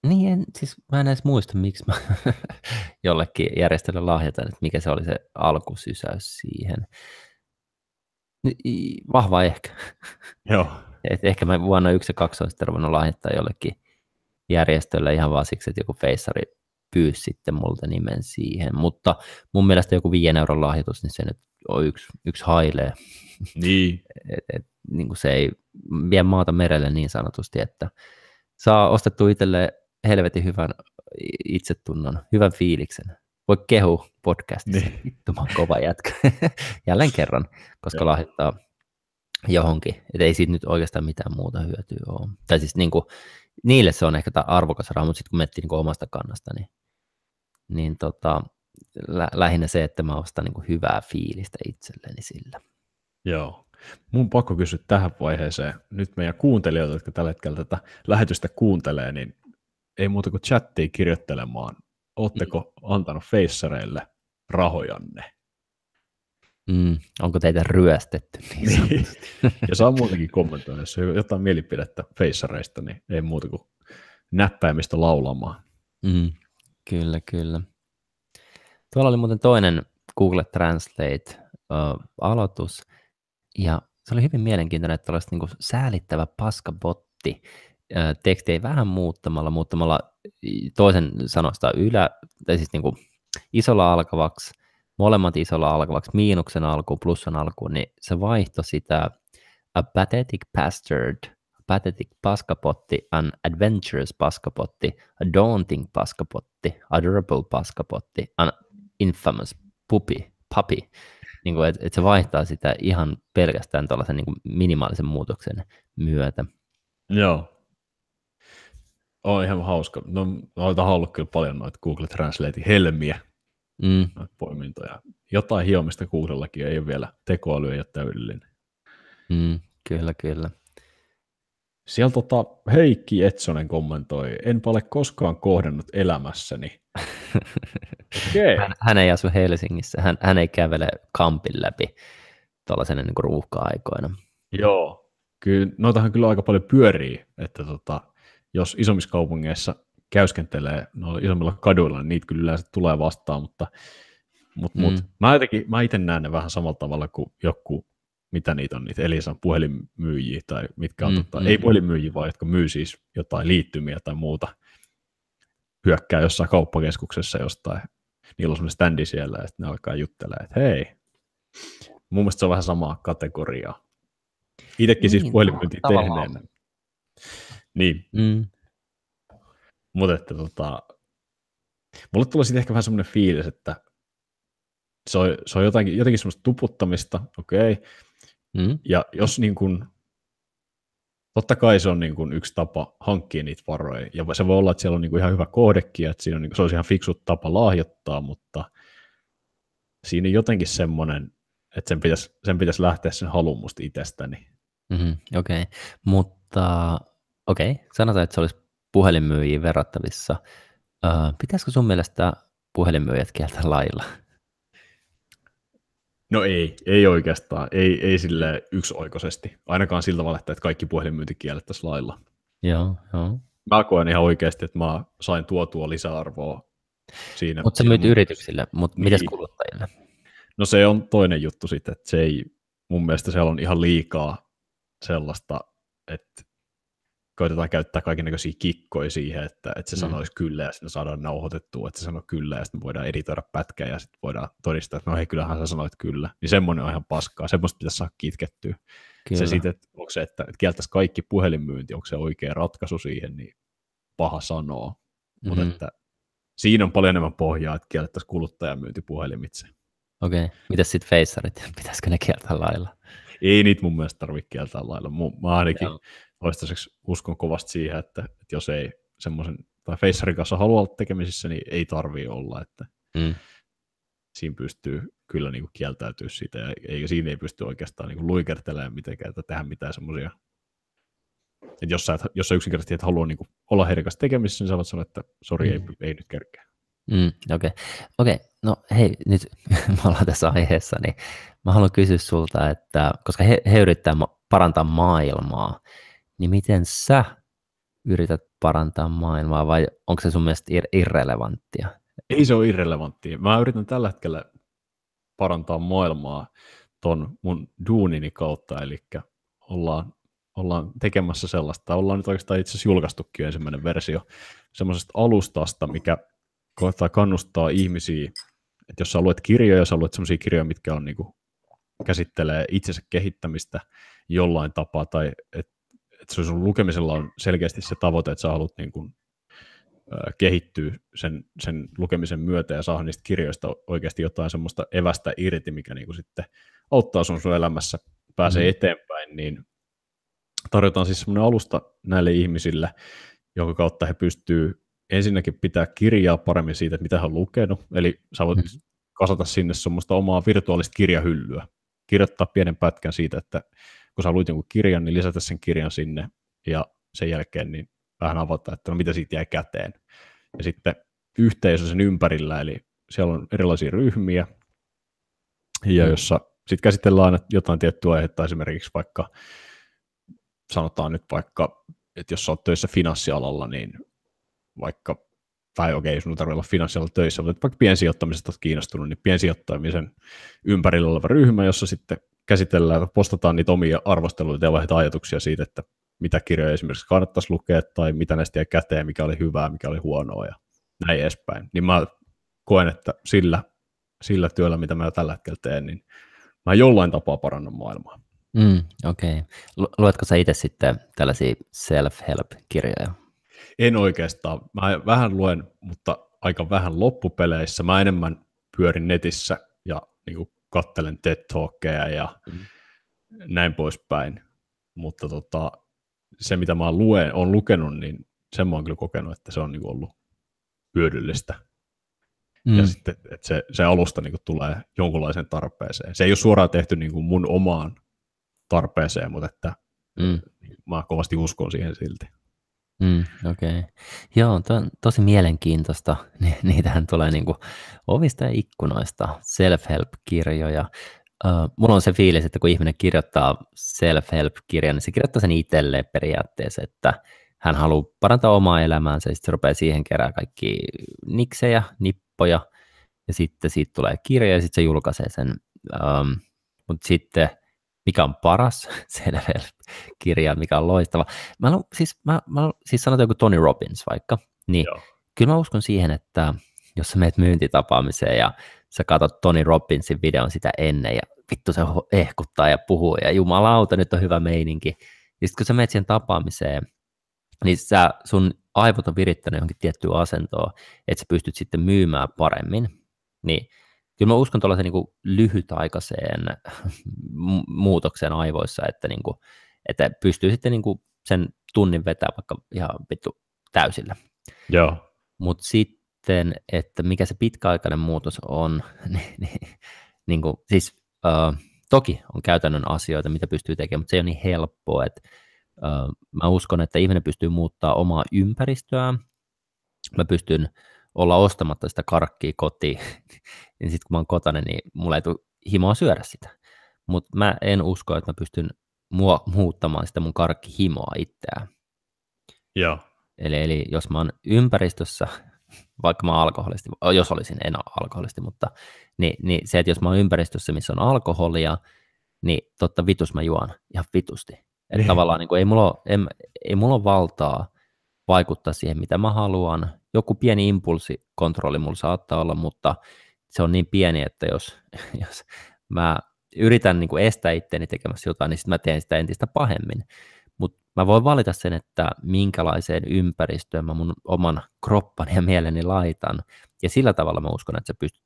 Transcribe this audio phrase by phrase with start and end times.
[0.08, 1.94] Niin, en, siis mä en edes muista, miksi mä
[3.04, 6.88] jollekin järjestölle lahjoitan, että mikä se oli se alkusysäys siihen.
[9.14, 9.70] Vahva ehkä.
[10.50, 10.68] Joo.
[11.10, 13.72] Et ehkä mä vuonna yksi ja kaksi olisin ruvennut lahjoittaa jollekin
[14.50, 16.42] järjestölle ihan vaan siksi, että joku feissari
[16.94, 18.76] pyysi sitten multa nimen siihen.
[18.76, 19.16] Mutta
[19.54, 22.94] mun mielestä joku 5 euron lahjoitus, niin se nyt on yksi, yksi hailee.
[23.56, 24.04] Niin.
[24.38, 25.52] et, et, niin kuin se ei
[26.10, 27.90] vie maata merelle niin sanotusti, että
[28.56, 29.74] saa ostettu itselle
[30.08, 30.70] helvetin hyvän
[31.46, 33.06] itsetunnon, hyvän fiiliksen.
[33.48, 34.90] Voi kehu podcastissa.
[34.90, 35.02] Niin.
[35.06, 36.12] Vittu, mä kova jätkä.
[36.88, 37.46] Jälleen kerran,
[37.82, 38.06] koska Joo.
[38.06, 38.54] lahjoittaa
[39.48, 39.96] johonkin.
[40.14, 42.30] Et ei siitä nyt oikeastaan mitään muuta hyötyä ole.
[42.48, 43.06] Tai siis niin kuin,
[43.64, 46.68] niille se on ehkä arvokas raha, mutta sitten kun miettii niin omasta kannasta, niin,
[47.68, 48.42] niin tota,
[49.08, 52.62] lä- lähinnä se, että mä ostan niin hyvää fiilistä itselleni sillä.
[53.26, 53.66] Joo.
[54.12, 55.74] Mun pakko kysyä tähän vaiheeseen.
[55.90, 57.78] Nyt meidän kuuntelijoita, jotka tällä hetkellä tätä
[58.08, 59.36] lähetystä kuuntelee, niin
[59.98, 61.76] ei muuta kuin chattiin kirjoittelemaan.
[62.16, 62.66] Oletteko mm.
[62.92, 64.08] antanut feissareille
[64.50, 65.36] rahojanne?
[66.72, 68.40] Mm, onko teitä ryöstetty?
[68.40, 69.06] Niin niin.
[69.70, 73.62] ja saa muutenkin kommentoida, jos on jotain mielipidettä feissareista, niin ei muuta kuin
[74.32, 75.64] näppäimistä laulamaan.
[76.06, 76.32] Mm,
[76.90, 77.62] kyllä, kyllä.
[78.94, 79.86] Tuolla oli muuten toinen
[80.18, 82.82] Google Translate-aloitus,
[83.58, 87.42] ja se oli hyvin mielenkiintoinen, että tällaista niin säälittävä paskabotti,
[88.24, 90.00] teksti ei vähän muuttamalla, muuttamalla
[90.78, 92.10] toisen sanoista ylä,
[92.46, 92.96] tai siis niin kuin
[93.54, 94.52] isolla alkavaksi,
[94.98, 99.12] molemmat isolla alkavaksi, miinuksen alkuun, plussan alkuun, niin se vaihto sitä
[99.76, 101.18] a pathetic bastard,
[101.60, 108.52] a pathetic paskapotti, an adventurous paskapotti, a daunting paskapotti, adorable paskapotti, an
[109.00, 109.56] infamous
[109.90, 110.16] puppy,
[110.56, 110.78] puppy.
[111.46, 116.46] Niin kuin, että et se vaihtaa sitä ihan pelkästään tuollaisen niin minimaalisen muutoksen myötä.
[117.10, 117.55] Joo.
[119.26, 120.02] On ihan hauska.
[120.06, 123.20] No, noita on ollut kyllä paljon noita Google Translate helmiä,
[123.82, 124.10] mm.
[124.38, 125.02] poimintoja.
[125.32, 128.50] Jotain hiomista Googlellakin ei ole vielä tekoäly ei ole täydellinen.
[129.30, 130.50] Mm, kyllä, kyllä.
[131.88, 136.82] Siellä tota Heikki Etsonen kommentoi, en ole koskaan kohdannut elämässäni.
[136.96, 138.56] okay.
[138.60, 140.88] hän, hän, ei asu Helsingissä, hän, hän ei kävele
[141.18, 141.96] kampin läpi
[142.68, 144.10] tuollaisena niin ruuhka-aikoina.
[144.52, 148.02] Joo, kyllä, noitahan kyllä aika paljon pyörii, että tota,
[148.56, 149.76] jos isommissa kaupungeissa
[150.10, 153.68] käyskentelee noilla isommilla kaduilla, niin niitä kyllä yleensä tulee vastaan, mutta,
[154.56, 154.84] mutta, mm.
[154.84, 157.86] mutta mä, jotenkin, mä itse näen ne vähän samalla tavalla kuin joku,
[158.32, 162.28] mitä niitä on, niitä Elisan puhelinmyyjiä tai mitkä on, mm, tota, mm, ei puhelinmyyjiä, vaan
[162.28, 164.48] jotka myy siis jotain liittymiä tai muuta,
[165.86, 167.82] hyökkää jossain kauppakeskuksessa jostain,
[168.38, 170.86] niillä on semmoinen standi siellä, ja sitten ne alkaa juttelemaan, että hei,
[172.10, 173.86] mun mielestä se on vähän samaa kategoriaa.
[174.80, 176.55] Itsekin siis niin, siis puhelinmyyntiä tehneenä.
[177.76, 178.06] Niin.
[178.12, 178.46] Mm.
[179.94, 180.84] Mutta että tota,
[182.14, 183.76] mulle tulee sitten ehkä vähän semmoinen fiilis, että
[185.10, 187.86] se on, se on jotakin, jotenkin semmoista tuputtamista, okei, okay.
[188.58, 188.80] mm.
[188.86, 189.86] ja jos niin kuin,
[191.34, 194.72] totta kai se on niin kuin yksi tapa hankkia niitä varoja, ja se voi olla,
[194.72, 196.76] että siellä on niin kuin ihan hyvä kohdekin, että siinä on, niin kuin, se olisi
[196.76, 198.72] ihan fiksu tapa lahjoittaa, mutta
[200.08, 201.32] siinä on jotenkin semmoinen,
[201.76, 204.48] että sen pitäisi, sen pitäisi lähteä sen halun musta itsestäni.
[204.90, 205.80] Mm-hmm, Okei, okay.
[206.06, 207.00] mutta
[207.48, 207.86] okei, okay.
[207.94, 208.56] sanotaan, että se olisi
[208.92, 210.36] puhelinmyyjiin verrattavissa.
[211.06, 212.34] Uh, pitäisikö sun mielestä
[212.74, 214.04] puhelinmyyjät kieltä lailla?
[216.32, 217.68] No ei, ei oikeastaan.
[217.72, 219.58] Ei, ei sille yksioikoisesti.
[219.66, 222.20] Ainakaan sillä tavalla, että kaikki puhelinmyynti kiellettäisiin lailla.
[222.64, 223.40] Joo, joo.
[223.70, 226.70] Mä koen ihan oikeasti, että mä sain tuotua lisäarvoa
[227.36, 227.62] siinä.
[227.64, 229.30] Mutta sä myyt yrityksille, mutta mitäs niin.
[229.30, 229.88] kuluttajille?
[230.58, 232.46] No se on toinen juttu sitten, että se ei,
[232.90, 234.50] mun mielestä siellä on ihan liikaa
[235.06, 235.60] sellaista,
[236.08, 236.44] että
[237.36, 240.00] koitetaan käyttää kaikenlaisia kikkoja siihen, että, että se Mm.
[240.00, 243.88] sanoisi kyllä ja sitten saadaan nauhoitettua, että se sanoo kyllä ja sitten voidaan editoida pätkää
[243.88, 246.30] ja sitten voidaan todistaa, että no hei, kyllähän sä sanoit kyllä.
[246.42, 248.76] Niin semmoinen on ihan paskaa, semmoista pitäisi saada kitkettyä.
[249.28, 249.40] Kyllä.
[249.40, 253.38] Se sitten, että onko se, että, että kieltäisi kaikki puhelinmyynti, onko se oikea ratkaisu siihen,
[253.38, 253.54] niin
[254.18, 254.90] paha sanoa.
[254.90, 255.50] Mm-hmm.
[255.50, 255.88] Mutta että
[256.58, 259.68] siinä on paljon enemmän pohjaa, että kiellettäisiin kuluttajamyynti puhelimitse.
[260.22, 260.58] Okei, okay.
[260.70, 262.98] mitäs sitten feissarit, pitäisikö ne kieltää lailla?
[263.42, 265.10] Ei niitä mun mielestä tarvitse kieltää lailla.
[265.42, 266.00] Mä ainakin Joo.
[266.40, 271.50] Toistaiseksi uskon kovasti siihen, että, että jos ei semmoisen, tai Facerin kanssa halua olla tekemisissä,
[271.50, 272.86] niin ei tarvii olla, että
[273.18, 273.36] Mm.
[274.38, 278.28] siinä pystyy kyllä niin kuin kieltäytyä siitä, ja eikä siinä ei pysty oikeastaan niin kuin
[278.28, 280.32] luikertelemaan mitenkään, että tehdä mitään semmoisia,
[281.64, 284.64] että jos sä, et, jos sä yksinkertaisesti et halua niin kuin olla heidän kanssa tekemisissä,
[284.64, 285.86] niin sä voit sanoa, että sori, ei, Mm.
[286.02, 286.66] ei nyt kerkeä.
[287.12, 287.72] Mm, Okei, okay.
[288.18, 288.38] okay.
[288.64, 289.42] no hei, nyt
[289.88, 291.16] me ollaan tässä aiheessa, niin
[291.66, 294.14] mä haluan kysyä sulta, että koska he, he yrittää
[294.50, 295.80] parantaa maailmaa,
[296.38, 297.26] niin miten sä
[298.06, 301.88] yrität parantaa maailmaa vai onko se sun mielestä ir- irrelevanttia?
[302.30, 303.38] Ei se ole irrelevanttia.
[303.38, 304.46] Mä yritän tällä hetkellä
[305.38, 306.48] parantaa maailmaa
[307.02, 308.98] ton mun duunini kautta, eli
[309.70, 310.14] ollaan,
[310.56, 314.22] ollaan tekemässä sellaista, ollaan nyt oikeastaan itse asiassa julkaistukin ensimmäinen versio
[314.74, 316.18] semmoisesta alustasta, mikä
[316.76, 318.32] koettaa kannustaa ihmisiä,
[318.90, 321.36] että jos sä luet kirjoja, sä luet semmoisia kirjoja, mitkä on niinku,
[322.06, 323.80] käsittelee itsensä kehittämistä
[324.30, 325.75] jollain tapaa, tai että
[326.26, 329.12] et se sun lukemisella on selkeästi se tavoite, että sä haluat niinku,
[330.14, 335.72] ö, kehittyä sen, sen lukemisen myötä ja saada niistä kirjoista oikeasti jotain semmoista evästä irti,
[335.72, 336.46] mikä niinku sitten
[336.92, 337.98] auttaa sun sun elämässä,
[338.36, 338.70] pääsee mm.
[338.70, 339.66] eteenpäin, niin
[340.72, 342.90] tarjotaan siis semmoinen alusta näille ihmisille,
[343.56, 348.22] jonka kautta he pystyy ensinnäkin pitää kirjaa paremmin siitä, että mitä he on lukenut, eli
[348.38, 348.80] sä voit mm.
[349.14, 351.68] kasata sinne semmoista omaa virtuaalista kirjahyllyä,
[352.08, 353.62] kirjoittaa pienen pätkän siitä, että
[354.16, 356.30] kun sä luit jonkun kirjan, niin lisätä sen kirjan sinne,
[356.68, 357.90] ja sen jälkeen niin
[358.22, 359.94] vähän avata, että no mitä siitä jäi käteen.
[360.58, 360.96] Ja sitten
[361.40, 362.78] yhteisö sen ympärillä, eli
[363.12, 364.48] siellä on erilaisia ryhmiä,
[365.86, 366.10] ja Mm.
[366.10, 369.30] jossa sitten käsitellään jotain tiettyä aihetta, esimerkiksi vaikka
[370.74, 371.86] sanotaan nyt vaikka,
[372.16, 373.94] että jos sä oot töissä finanssialalla, niin
[374.80, 375.16] vaikka,
[375.76, 380.12] tai okei, okay, sun tarvitse olla finanssialalla töissä, mutta vaikka piensijoittamisesta olet kiinnostunut, niin piensijoittamisen
[380.66, 385.84] ympärillä oleva ryhmä, jossa sitten käsitellään, postataan niitä omia arvosteluita ja vaihdetaan ajatuksia siitä, että
[386.20, 389.98] mitä kirjoja esimerkiksi kannattaisi lukea, tai mitä näistä jäi käteen, mikä oli hyvää, mikä oli
[389.98, 390.56] huonoa, ja
[391.08, 391.70] näin edespäin.
[391.74, 392.06] Niin mä
[392.66, 393.64] koen, että sillä,
[394.24, 396.06] sillä työllä, mitä mä tällä hetkellä teen, niin
[396.66, 398.20] mä jollain tapaa parannan maailmaa.
[398.54, 399.40] Mm, Okei.
[399.40, 399.88] Okay.
[399.98, 403.14] Luetko sä itse sitten tällaisia self-help-kirjoja?
[403.80, 404.62] En oikeastaan.
[404.74, 407.84] Mä vähän luen, mutta aika vähän loppupeleissä.
[407.84, 408.46] Mä enemmän
[408.78, 411.46] pyörin netissä ja niin kuin kattelen TED
[412.16, 412.60] ja Mm.
[413.48, 414.42] näin poispäin.
[414.96, 415.72] Mutta tota,
[416.40, 419.72] se, mitä mä luen, on lukenut, niin sen mä oon kyllä kokenut, että se on
[419.72, 420.10] niin ollut
[420.96, 421.54] hyödyllistä.
[422.66, 422.78] Mm.
[422.78, 426.16] Ja sitten, että se, se alusta niin tulee jonkunlaiseen tarpeeseen.
[426.16, 427.96] Se ei ole suoraan tehty niin mun omaan
[428.70, 429.74] tarpeeseen, mutta että
[430.20, 430.40] mm.
[430.86, 432.26] mä kovasti uskon siihen silti.
[433.00, 433.84] Mm, Okei.
[434.36, 436.16] Joo, to, tosi mielenkiintoista.
[436.42, 437.56] Ni, niitähän tulee niinku
[438.08, 440.86] ovista ja ikkunoista, self-help-kirjoja.
[441.46, 446.06] Uh, mulla on se fiilis, että kun ihminen kirjoittaa self-help-kirjan, niin se kirjoittaa sen itselleen
[446.14, 447.14] periaatteessa, että
[447.62, 450.80] hän haluaa parantaa omaa elämäänsä, ja sitten se rupeaa siihen kerää kaikki
[451.26, 452.66] niksejä, nippoja,
[453.28, 455.54] ja sitten siitä tulee kirja, ja sitten se julkaisee sen.
[455.94, 456.36] Um,
[456.88, 457.50] Mutta sitten
[458.06, 461.26] mikä on paras self-help-kirja, mikä on loistava.
[461.60, 464.38] Mä, haluan, siis, mä, mä siis sanotaan joku Tony Robbins vaikka,
[464.68, 465.00] niin Joo.
[465.36, 466.54] kyllä mä uskon siihen, että
[466.96, 468.54] jos sä meet myyntitapaamiseen ja
[468.90, 471.22] sä katsot Tony Robbinsin videon sitä ennen ja
[471.52, 474.90] vittu se ehkuttaa ja puhuu ja jumalauta, nyt on hyvä meininki.
[475.42, 476.84] Ja sitten kun sä meet siihen tapaamiseen,
[477.64, 480.72] niin sä, sun aivot on virittänyt johonkin tiettyyn asentoon,
[481.08, 483.04] että sä pystyt sitten myymään paremmin.
[483.42, 483.68] Niin
[484.18, 486.46] kyllä mä uskon tuollaiseen niin lyhytaikaiseen
[487.48, 489.36] mu- muutokseen aivoissa, että, niin kuin,
[489.90, 493.38] että pystyy sitten niin kuin sen tunnin vetää vaikka ihan vittu
[493.72, 494.16] täysillä.
[494.70, 495.14] Joo.
[495.38, 498.84] Mutta sitten, että mikä se pitkäaikainen muutos on,
[499.14, 499.78] niin, niin,
[500.28, 501.58] niin kuin, siis uh,
[501.90, 505.22] toki on käytännön asioita, mitä pystyy tekemään, mutta se ei ole niin helppoa, että
[505.78, 509.20] uh, mä uskon, että ihminen pystyy muuttaa omaa ympäristöään,
[510.18, 510.70] mä pystyn
[511.16, 513.00] olla ostamatta sitä karkkia kotiin,
[513.80, 515.36] niin sitten kun mä oon kotona, niin mulla ei tule
[515.72, 516.50] himoa syödä sitä.
[517.08, 518.70] Mutta mä en usko, että mä pystyn
[519.10, 521.68] mua, muuttamaan sitä mun karkkihimoa itseään.
[522.76, 523.00] Joo.
[523.38, 525.28] Eli, eli jos mä oon ympäristössä,
[526.04, 528.68] vaikka mä oon alkoholisti, jos olisin en alkoholisti, mutta
[529.18, 531.78] niin, niin se, että jos mä oon ympäristössä, missä on alkoholia,
[532.42, 534.54] niin totta vitus mä juon ihan vitusti.
[534.54, 535.08] Että niin.
[535.08, 536.28] tavallaan niin kuin, ei, mulla ole, en,
[536.66, 537.68] ei mulla ole valtaa
[538.28, 539.90] vaikuttaa siihen, mitä mä haluan.
[540.16, 542.96] Joku pieni impulssikontrolli mulla saattaa olla, mutta
[543.50, 544.78] se on niin pieni, että jos,
[545.28, 545.44] jos
[545.90, 546.18] mä
[546.56, 550.04] yritän niin kuin estää itteeni tekemässä jotain, niin sitten mä teen sitä entistä pahemmin.
[550.58, 556.40] Mutta mä voin valita sen, että minkälaiseen ympäristöön mä mun oman kroppani ja mieleni laitan.
[556.84, 558.22] Ja sillä tavalla mä uskon, että se pystyy,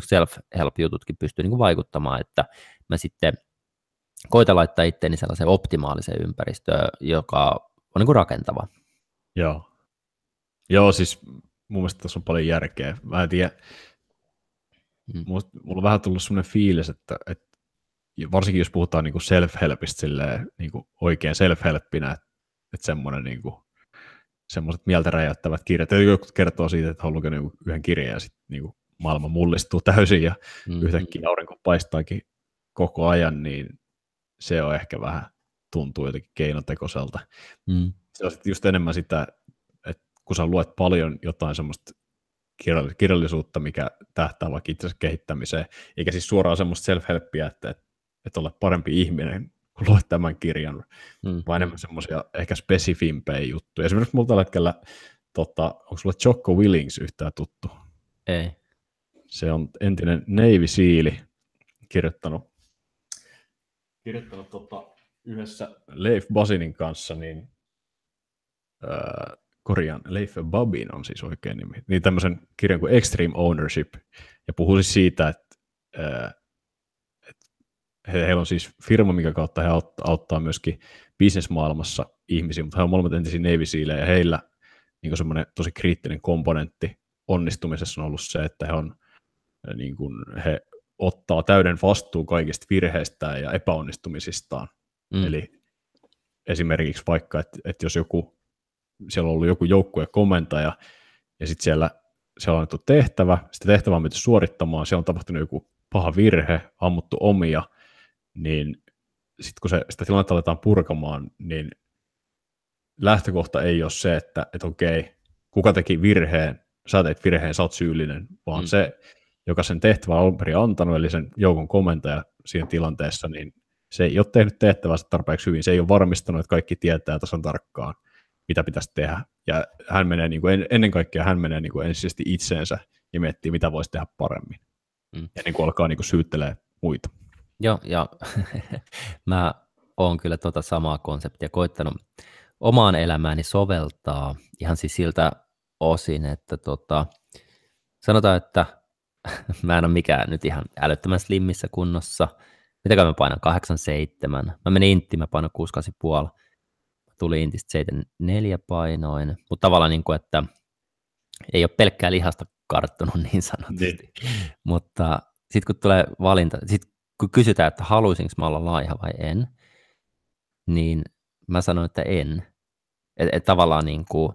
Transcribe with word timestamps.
self-help-jututkin 0.00 1.16
pystyy 1.16 1.42
niin 1.42 1.50
kuin 1.50 1.58
vaikuttamaan, 1.58 2.20
että 2.20 2.44
mä 2.88 2.96
sitten 2.96 3.34
koitan 4.30 4.56
laittaa 4.56 4.84
itteeni 4.84 5.16
sellaiseen 5.16 5.48
optimaaliseen 5.48 6.22
ympäristöön, 6.22 6.88
joka 7.00 7.50
on 7.94 8.00
niin 8.00 8.06
kuin 8.06 8.16
rakentava. 8.16 8.66
Joo. 9.36 9.75
Joo, 10.68 10.92
siis 10.92 11.20
mun 11.68 11.82
mielestä 11.82 12.02
tässä 12.02 12.18
on 12.18 12.22
paljon 12.22 12.46
järkeä. 12.46 12.96
Mä 13.02 13.22
en 13.22 13.28
tiedä, 13.28 13.50
mm. 15.14 15.24
mulla 15.26 15.50
on 15.66 15.82
vähän 15.82 16.00
tullut 16.00 16.22
sellainen 16.22 16.52
fiilis, 16.52 16.88
että, 16.88 17.16
että 17.26 17.46
varsinkin 18.32 18.58
jos 18.58 18.70
puhutaan 18.70 19.04
niin 19.04 19.14
self-helpistä 19.14 20.00
silleen, 20.00 20.50
niin 20.58 20.70
kuin 20.70 20.84
oikein 21.00 21.34
self-helppinä, 21.34 22.12
että, 22.12 22.26
että 22.72 22.86
semmoinen 22.86 23.24
niin 23.24 23.42
kuin, 23.42 23.54
semmoiset 24.48 24.86
mieltä 24.86 25.10
räjäyttävät 25.10 25.64
kirjat. 25.64 25.90
Joku 25.90 26.26
kertoo 26.34 26.68
siitä, 26.68 26.90
että 26.90 27.02
haluaa 27.02 27.30
niin 27.30 27.50
yhden 27.66 27.82
kirjan 27.82 28.10
ja 28.10 28.20
sitten 28.20 28.42
niin 28.48 28.72
maailma 28.98 29.28
mullistuu 29.28 29.80
täysin 29.80 30.22
ja 30.22 30.34
mm-hmm. 30.68 30.86
yhtäkkiä 30.86 31.22
aurinko 31.28 31.56
paistaakin 31.62 32.22
koko 32.72 33.08
ajan, 33.08 33.42
niin 33.42 33.80
se 34.40 34.62
on 34.62 34.74
ehkä 34.74 35.00
vähän 35.00 35.26
tuntuu 35.72 36.06
jotenkin 36.06 36.30
keinotekoiselta. 36.34 37.18
Mm. 37.66 37.92
Se 38.14 38.24
on 38.24 38.30
sitten 38.30 38.50
just 38.50 38.64
enemmän 38.64 38.94
sitä, 38.94 39.26
kun 40.26 40.36
sä 40.36 40.46
luet 40.46 40.68
paljon 40.76 41.18
jotain 41.22 41.54
semmoista 41.54 41.92
kirjallisuutta, 42.98 43.60
mikä 43.60 43.90
tähtää 44.14 44.50
vaikka 44.50 44.72
itsensä 44.72 44.96
kehittämiseen, 44.98 45.66
eikä 45.96 46.12
siis 46.12 46.26
suoraan 46.26 46.56
semmoista 46.56 46.92
self-helppiä, 46.92 47.46
että, 47.46 47.74
että, 48.24 48.40
ole 48.40 48.50
parempi 48.60 49.00
ihminen, 49.00 49.52
kun 49.74 49.86
luet 49.88 50.08
tämän 50.08 50.36
kirjan, 50.36 50.84
mm. 51.22 51.42
vaan 51.46 51.62
enemmän 51.62 51.78
semmoisia 51.78 52.24
ehkä 52.34 52.54
spesifimpejä 52.54 53.40
juttuja. 53.40 53.86
Esimerkiksi 53.86 54.16
mulla 54.16 54.28
tällä 54.28 54.42
hetkellä, 54.42 54.74
tota, 55.32 55.64
onko 55.64 55.96
sulle 55.96 56.14
Jocko 56.24 56.54
Willings 56.54 56.98
yhtään 56.98 57.32
tuttu? 57.36 57.68
Ei. 58.26 58.50
Se 59.26 59.52
on 59.52 59.68
entinen 59.80 60.24
Navy 60.26 60.66
Siili, 60.66 61.20
kirjoittanut, 61.88 62.50
kirjoittanut 64.04 64.50
tota, 64.50 64.86
yhdessä 65.24 65.70
Leif 65.88 66.26
Basinin 66.32 66.72
kanssa, 66.72 67.14
niin 67.14 67.48
äh, 68.84 69.45
korjaan, 69.66 70.00
Leif 70.08 70.34
Babin 70.44 70.94
on 70.94 71.04
siis 71.04 71.24
oikein 71.24 71.56
nimi, 71.56 71.82
niin 71.88 72.02
tämmöisen 72.02 72.40
kirjan 72.56 72.80
kuin 72.80 72.94
Extreme 72.94 73.34
Ownership, 73.36 73.94
ja 74.46 74.52
puhuu 74.56 74.76
siis 74.76 74.92
siitä, 74.92 75.28
että, 75.28 75.56
että 77.28 77.46
he, 78.12 78.26
heillä 78.26 78.40
on 78.40 78.46
siis 78.46 78.70
firma, 78.88 79.12
mikä 79.12 79.32
kautta 79.32 79.62
he 79.62 79.68
auttaa, 80.04 80.40
myöskin 80.40 80.80
bisnesmaailmassa 81.18 82.06
ihmisiä, 82.28 82.64
mutta 82.64 82.76
he 82.76 82.82
on 82.82 82.90
molemmat 82.90 83.12
entisiä 83.12 83.40
Navy 83.40 83.98
ja 83.98 84.06
heillä 84.06 84.40
niin 85.02 85.16
semmoinen 85.16 85.46
tosi 85.54 85.72
kriittinen 85.72 86.20
komponentti 86.20 86.98
onnistumisessa 87.28 88.00
on 88.00 88.06
ollut 88.06 88.20
se, 88.20 88.44
että 88.44 88.66
he 88.66 88.72
on 88.72 88.94
niin 89.74 89.96
kuin, 89.96 90.14
he 90.44 90.60
ottaa 90.98 91.42
täyden 91.42 91.78
vastuun 91.82 92.26
kaikista 92.26 92.66
virheistään 92.70 93.42
ja 93.42 93.52
epäonnistumisistaan. 93.52 94.68
Mm. 95.14 95.24
Eli 95.24 95.52
esimerkiksi 96.46 97.02
vaikka, 97.06 97.40
että, 97.40 97.58
että 97.64 97.86
jos 97.86 97.96
joku, 97.96 98.35
siellä 99.08 99.28
on 99.28 99.34
ollut 99.34 99.46
joku 99.46 99.64
joukkue 99.64 100.06
komentaja, 100.06 100.72
ja 101.40 101.46
sitten 101.46 101.64
siellä, 101.64 101.90
siellä 102.38 102.56
on 102.56 102.58
annettu 102.58 102.78
tehtävä, 102.78 103.38
sitä 103.52 103.66
tehtävää 103.66 103.96
on 103.96 104.02
menty 104.02 104.18
suorittamaan, 104.18 104.86
siellä 104.86 105.00
on 105.00 105.04
tapahtunut 105.04 105.40
joku 105.40 105.70
paha 105.92 106.16
virhe, 106.16 106.60
ammuttu 106.80 107.16
omia, 107.20 107.62
niin 108.34 108.82
sitten 109.40 109.60
kun 109.60 109.70
se, 109.70 109.84
sitä 109.90 110.04
tilannetta 110.04 110.34
aletaan 110.34 110.58
purkamaan, 110.58 111.30
niin 111.38 111.70
lähtökohta 113.00 113.62
ei 113.62 113.82
ole 113.82 113.90
se, 113.90 114.16
että, 114.16 114.46
että 114.52 114.66
okei, 114.66 115.16
kuka 115.50 115.72
teki 115.72 116.02
virheen, 116.02 116.60
sä 116.86 117.02
teit 117.02 117.24
virheen, 117.24 117.54
sä 117.54 117.62
oot 117.62 117.72
syyllinen, 117.72 118.26
vaan 118.46 118.64
mm. 118.64 118.66
se, 118.66 118.98
joka 119.46 119.62
sen 119.62 119.80
tehtävän 119.80 120.18
alun 120.18 120.36
perin 120.36 120.56
antanut, 120.56 120.96
eli 120.96 121.10
sen 121.10 121.30
joukon 121.36 121.68
komentaja 121.68 122.24
siinä 122.46 122.66
tilanteessa, 122.66 123.28
niin 123.28 123.54
se 123.92 124.04
ei 124.04 124.18
ole 124.18 124.26
tehnyt 124.32 124.58
tehtävänsä 124.58 125.06
tarpeeksi 125.10 125.46
hyvin, 125.46 125.62
se 125.62 125.70
ei 125.70 125.80
ole 125.80 125.88
varmistanut, 125.88 126.40
että 126.40 126.50
kaikki 126.50 126.76
tietää 126.76 127.18
tasan 127.18 127.42
tarkkaan, 127.42 127.94
mitä 128.48 128.64
pitäisi 128.64 128.90
tehdä. 128.94 129.20
Ja 129.46 129.64
hän 129.88 130.06
menee 130.06 130.28
niin 130.28 130.40
kuin, 130.40 130.66
ennen 130.70 130.90
kaikkea 130.90 131.24
hän 131.24 131.40
menee 131.40 131.60
niin 131.60 131.72
kuin 131.72 131.86
ensisijaisesti 131.86 132.22
itseensä 132.26 132.78
ja 133.12 133.20
miettii, 133.20 133.50
mitä 133.50 133.72
voisi 133.72 133.90
tehdä 133.90 134.06
paremmin. 134.16 134.60
Mm. 135.16 135.28
Ja 135.36 135.42
niin 135.44 135.54
kuin 135.54 135.64
alkaa 135.64 135.88
niin 135.88 135.96
kuin 135.96 136.06
syyttelee 136.06 136.56
muita. 136.82 137.08
Joo, 137.60 137.78
ja 137.84 138.08
mä 139.26 139.54
oon 139.96 140.16
kyllä 140.16 140.36
tuota 140.36 140.62
samaa 140.62 140.98
konseptia 140.98 141.48
koittanut 141.48 141.94
omaan 142.60 142.94
elämääni 142.94 143.42
soveltaa 143.42 144.34
ihan 144.60 144.76
siis 144.76 144.96
siltä 144.96 145.32
osin, 145.80 146.24
että 146.24 146.56
tota, 146.56 147.06
sanotaan, 148.02 148.36
että 148.36 148.66
mä 149.62 149.78
en 149.78 149.84
ole 149.84 149.92
mikään 149.92 150.30
nyt 150.30 150.44
ihan 150.44 150.64
älyttömän 150.80 151.20
slimmissä 151.20 151.68
kunnossa. 151.70 152.28
Mitäkään 152.84 153.06
mä 153.06 153.14
painan 153.14 153.40
87. 153.40 154.52
Mä 154.64 154.70
menin 154.70 154.90
intti, 154.90 155.16
mä 155.16 155.26
painan 155.26 155.50
68,5. 156.24 156.30
Tuli 157.18 157.42
intistä 157.42 157.72
74 157.72 158.58
painoin. 158.58 159.36
Mutta 159.50 159.66
tavallaan 159.66 159.90
niin 159.90 160.04
kuin, 160.04 160.16
että 160.16 160.42
ei 161.52 161.64
ole 161.64 161.68
pelkkää 161.68 162.10
lihasta 162.10 162.44
karttunut 162.66 163.14
niin 163.32 163.42
sanotusti. 163.42 164.12
Niin. 164.22 164.32
Mutta 164.64 165.22
sitten 165.50 165.74
kun 165.74 165.80
tulee 165.80 166.04
valinta, 166.20 166.58
sit 166.66 166.82
kun 167.20 167.30
kysytään, 167.30 167.68
että 167.68 167.84
haluaisinko 167.84 168.32
mä 168.38 168.46
olla 168.46 168.64
laiha 168.64 168.94
vai 169.02 169.10
en, 169.18 169.46
niin 170.66 171.02
mä 171.48 171.60
sanon, 171.60 171.84
että 171.84 172.02
en. 172.02 172.46
Että 173.16 173.36
et 173.36 173.44
tavallaan 173.44 173.84
niin 173.84 174.04
kuin, 174.10 174.32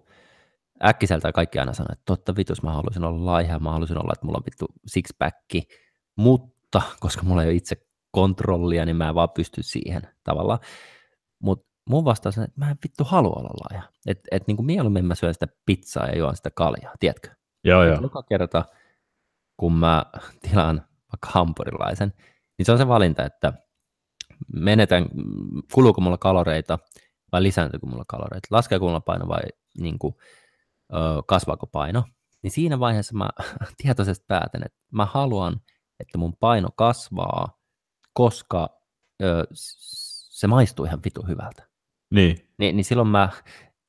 äkkiseltä 0.86 1.32
kaikki 1.32 1.60
aina 1.60 1.74
sanoo, 1.74 1.90
että 1.92 2.04
totta 2.06 2.36
vitus 2.36 2.64
mä 2.64 2.74
haluaisin 2.74 3.04
olla 3.04 3.26
laiha, 3.26 3.60
mä 3.60 3.72
haluaisin 3.72 3.98
olla, 3.98 4.14
että 4.14 4.26
mulla 4.26 4.38
on 4.38 4.46
vittu 4.46 4.66
sixpacki, 4.88 5.64
mutta 6.18 6.82
koska 7.00 7.24
mulla 7.24 7.44
ei 7.44 7.50
ole 7.50 7.56
itse 7.56 7.76
kontrollia, 8.12 8.86
niin 8.86 8.96
mä 8.96 9.10
en 9.10 9.16
vaan 9.16 9.30
pysty 9.30 9.64
siihen 9.64 10.02
tavallaan. 10.24 10.60
Mutta 11.40 11.71
mun 11.90 12.06
vastaus 12.06 12.38
on, 12.38 12.44
että 12.44 12.60
mä 12.60 12.70
en 12.70 12.78
vittu 12.84 13.04
halua 13.04 13.36
olla 13.40 13.50
laiha. 13.70 13.88
Että 14.08 14.28
et, 14.32 14.48
niin 14.48 14.58
kuin 14.58 14.66
mieluummin 14.66 15.06
mä 15.06 15.16
syön 15.16 15.34
sitä 15.34 15.48
pizzaa 15.66 16.08
ja 16.08 16.18
juon 16.18 16.36
sitä 16.36 16.50
kaljaa, 16.52 16.94
tiedätkö? 17.00 17.30
Joo, 17.64 17.84
joo. 17.84 18.02
Joka 18.02 18.24
kerta, 18.24 18.66
kun 19.58 19.74
mä 19.74 20.06
tilaan 20.42 20.86
vaikka 21.14 21.40
hampurilaisen, 21.40 22.14
niin 22.58 22.66
se 22.66 22.72
on 22.72 22.78
se 22.78 22.88
valinta, 22.88 23.26
että 23.26 23.54
menetän, 24.54 25.06
kuluuko 25.74 26.02
mulla 26.02 26.18
kaloreita 26.18 26.80
vai 27.32 27.44
lisääntyykö 27.44 27.88
mulla 27.88 28.06
kaloreita, 28.08 28.48
laskeeko 28.52 28.86
mulla 28.86 29.02
paino 29.02 29.28
vai 29.28 29.42
niin 29.78 30.00
kuin, 30.00 30.16
kasvaako 31.28 31.68
paino, 31.68 32.04
niin 32.44 32.52
siinä 32.52 32.80
vaiheessa 32.80 33.18
mä 33.18 33.30
tietoisesti 33.82 34.26
päätän, 34.28 34.64
että 34.66 34.80
mä 34.92 35.06
haluan, 35.06 35.62
että 36.00 36.18
mun 36.18 36.38
paino 36.40 36.70
kasvaa, 36.76 37.60
koska 38.14 38.70
ö, 39.24 39.48
se 40.32 40.48
maistuu 40.48 40.86
ihan 40.86 41.00
vitu 41.06 41.22
hyvältä. 41.28 41.71
Niin. 42.12 42.48
Ni, 42.58 42.72
niin 42.72 42.86
silloin, 42.86 43.08
mä, 43.08 43.30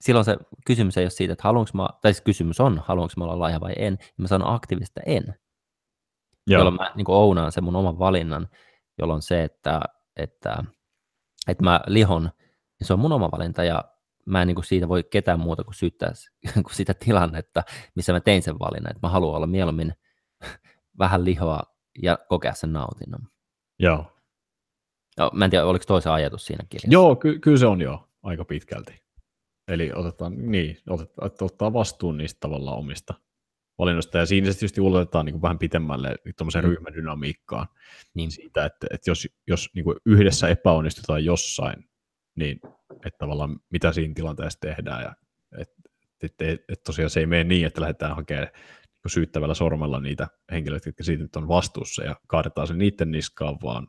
silloin 0.00 0.24
se 0.24 0.36
kysymys 0.66 0.96
ei 0.96 1.04
ole 1.04 1.10
siitä, 1.10 1.32
että 1.32 1.48
haluanko 1.48 1.70
mä, 1.74 1.88
tai 2.02 2.14
se 2.14 2.22
kysymys 2.22 2.60
on, 2.60 2.82
haluanko 2.84 3.12
mä 3.16 3.24
olla 3.24 3.38
laiha 3.38 3.60
vai 3.60 3.72
en, 3.76 3.98
ja 4.00 4.08
mä 4.16 4.28
sanon 4.28 4.54
aktiivista 4.54 5.00
en. 5.06 5.34
Joo. 6.46 6.60
Jolloin 6.60 6.76
mä 6.76 6.90
niin 6.94 7.04
ounaan 7.08 7.52
sen 7.52 7.64
mun 7.64 7.76
oman 7.76 7.98
valinnan, 7.98 8.48
jolloin 8.98 9.22
se, 9.22 9.44
että, 9.44 9.80
että, 10.16 10.64
että 11.48 11.64
mä 11.64 11.80
lihon, 11.86 12.22
niin 12.22 12.86
se 12.86 12.92
on 12.92 12.98
mun 12.98 13.12
oma 13.12 13.30
valinta, 13.32 13.64
ja 13.64 13.84
mä 14.26 14.42
en 14.42 14.46
niin 14.46 14.54
kuin 14.54 14.64
siitä 14.64 14.88
voi 14.88 15.04
ketään 15.04 15.40
muuta 15.40 15.64
kuin 15.64 15.74
syyttää 15.74 16.12
kuin 16.54 16.74
sitä 16.74 16.94
tilannetta, 16.94 17.62
missä 17.94 18.12
mä 18.12 18.20
tein 18.20 18.42
sen 18.42 18.58
valinnan, 18.58 18.90
että 18.90 19.06
mä 19.06 19.10
haluan 19.12 19.36
olla 19.36 19.46
mieluummin 19.46 19.94
vähän 20.98 21.24
lihoa 21.24 21.62
ja 22.02 22.18
kokea 22.28 22.54
sen 22.54 22.72
nautinnon. 22.72 23.28
Joo. 23.78 24.06
No, 25.18 25.30
mä 25.32 25.44
en 25.44 25.50
tiedä, 25.50 25.66
oliko 25.66 25.84
toisen 25.88 26.12
ajatus 26.12 26.46
siinä 26.46 26.64
kirjassa. 26.68 26.92
Joo, 26.92 27.16
ky- 27.16 27.38
kyllä 27.38 27.58
se 27.58 27.66
on 27.66 27.80
jo 27.80 28.08
aika 28.22 28.44
pitkälti. 28.44 29.02
Eli 29.68 29.92
otetaan, 29.94 30.50
niin, 30.50 30.76
otetaan, 30.88 31.30
ottaa 31.40 31.72
vastuun 31.72 32.18
niistä 32.18 32.40
tavallaan 32.40 32.78
omista 32.78 33.14
valinnoista, 33.78 34.18
ja 34.18 34.26
siinä 34.26 34.52
se 34.52 34.58
tietysti 34.58 34.80
ulotetaan 34.80 35.26
niin 35.26 35.32
kuin 35.32 35.42
vähän 35.42 35.58
pitemmälle 35.58 36.16
tuommoiseen 36.36 36.64
mm. 36.64 36.70
ryhmädynamiikkaan 36.70 37.66
niin. 38.14 38.30
siitä, 38.30 38.64
että, 38.64 38.86
että 38.90 39.10
jos, 39.10 39.28
jos 39.46 39.70
niin 39.74 39.84
kuin 39.84 39.96
yhdessä 40.06 40.48
epäonnistutaan 40.48 41.24
jossain, 41.24 41.88
niin 42.36 42.60
että 43.06 43.18
tavallaan 43.18 43.60
mitä 43.70 43.92
siinä 43.92 44.14
tilanteessa 44.14 44.60
tehdään 44.60 45.02
ja 45.02 45.14
että 45.58 45.82
et, 46.22 46.40
et, 46.40 46.64
et 46.68 46.82
tosiaan 46.82 47.10
se 47.10 47.20
ei 47.20 47.26
mene 47.26 47.44
niin, 47.44 47.66
että 47.66 47.80
lähdetään 47.80 48.16
hakemaan 48.16 48.48
niin 49.04 49.10
syyttävällä 49.12 49.54
sormella 49.54 50.00
niitä 50.00 50.28
henkilöitä, 50.52 50.88
jotka 50.88 51.04
siitä 51.04 51.22
nyt 51.22 51.36
on 51.36 51.48
vastuussa 51.48 52.04
ja 52.04 52.16
kaadetaan 52.26 52.66
se 52.66 52.74
niiden 52.74 53.10
niskaan, 53.10 53.58
vaan 53.62 53.88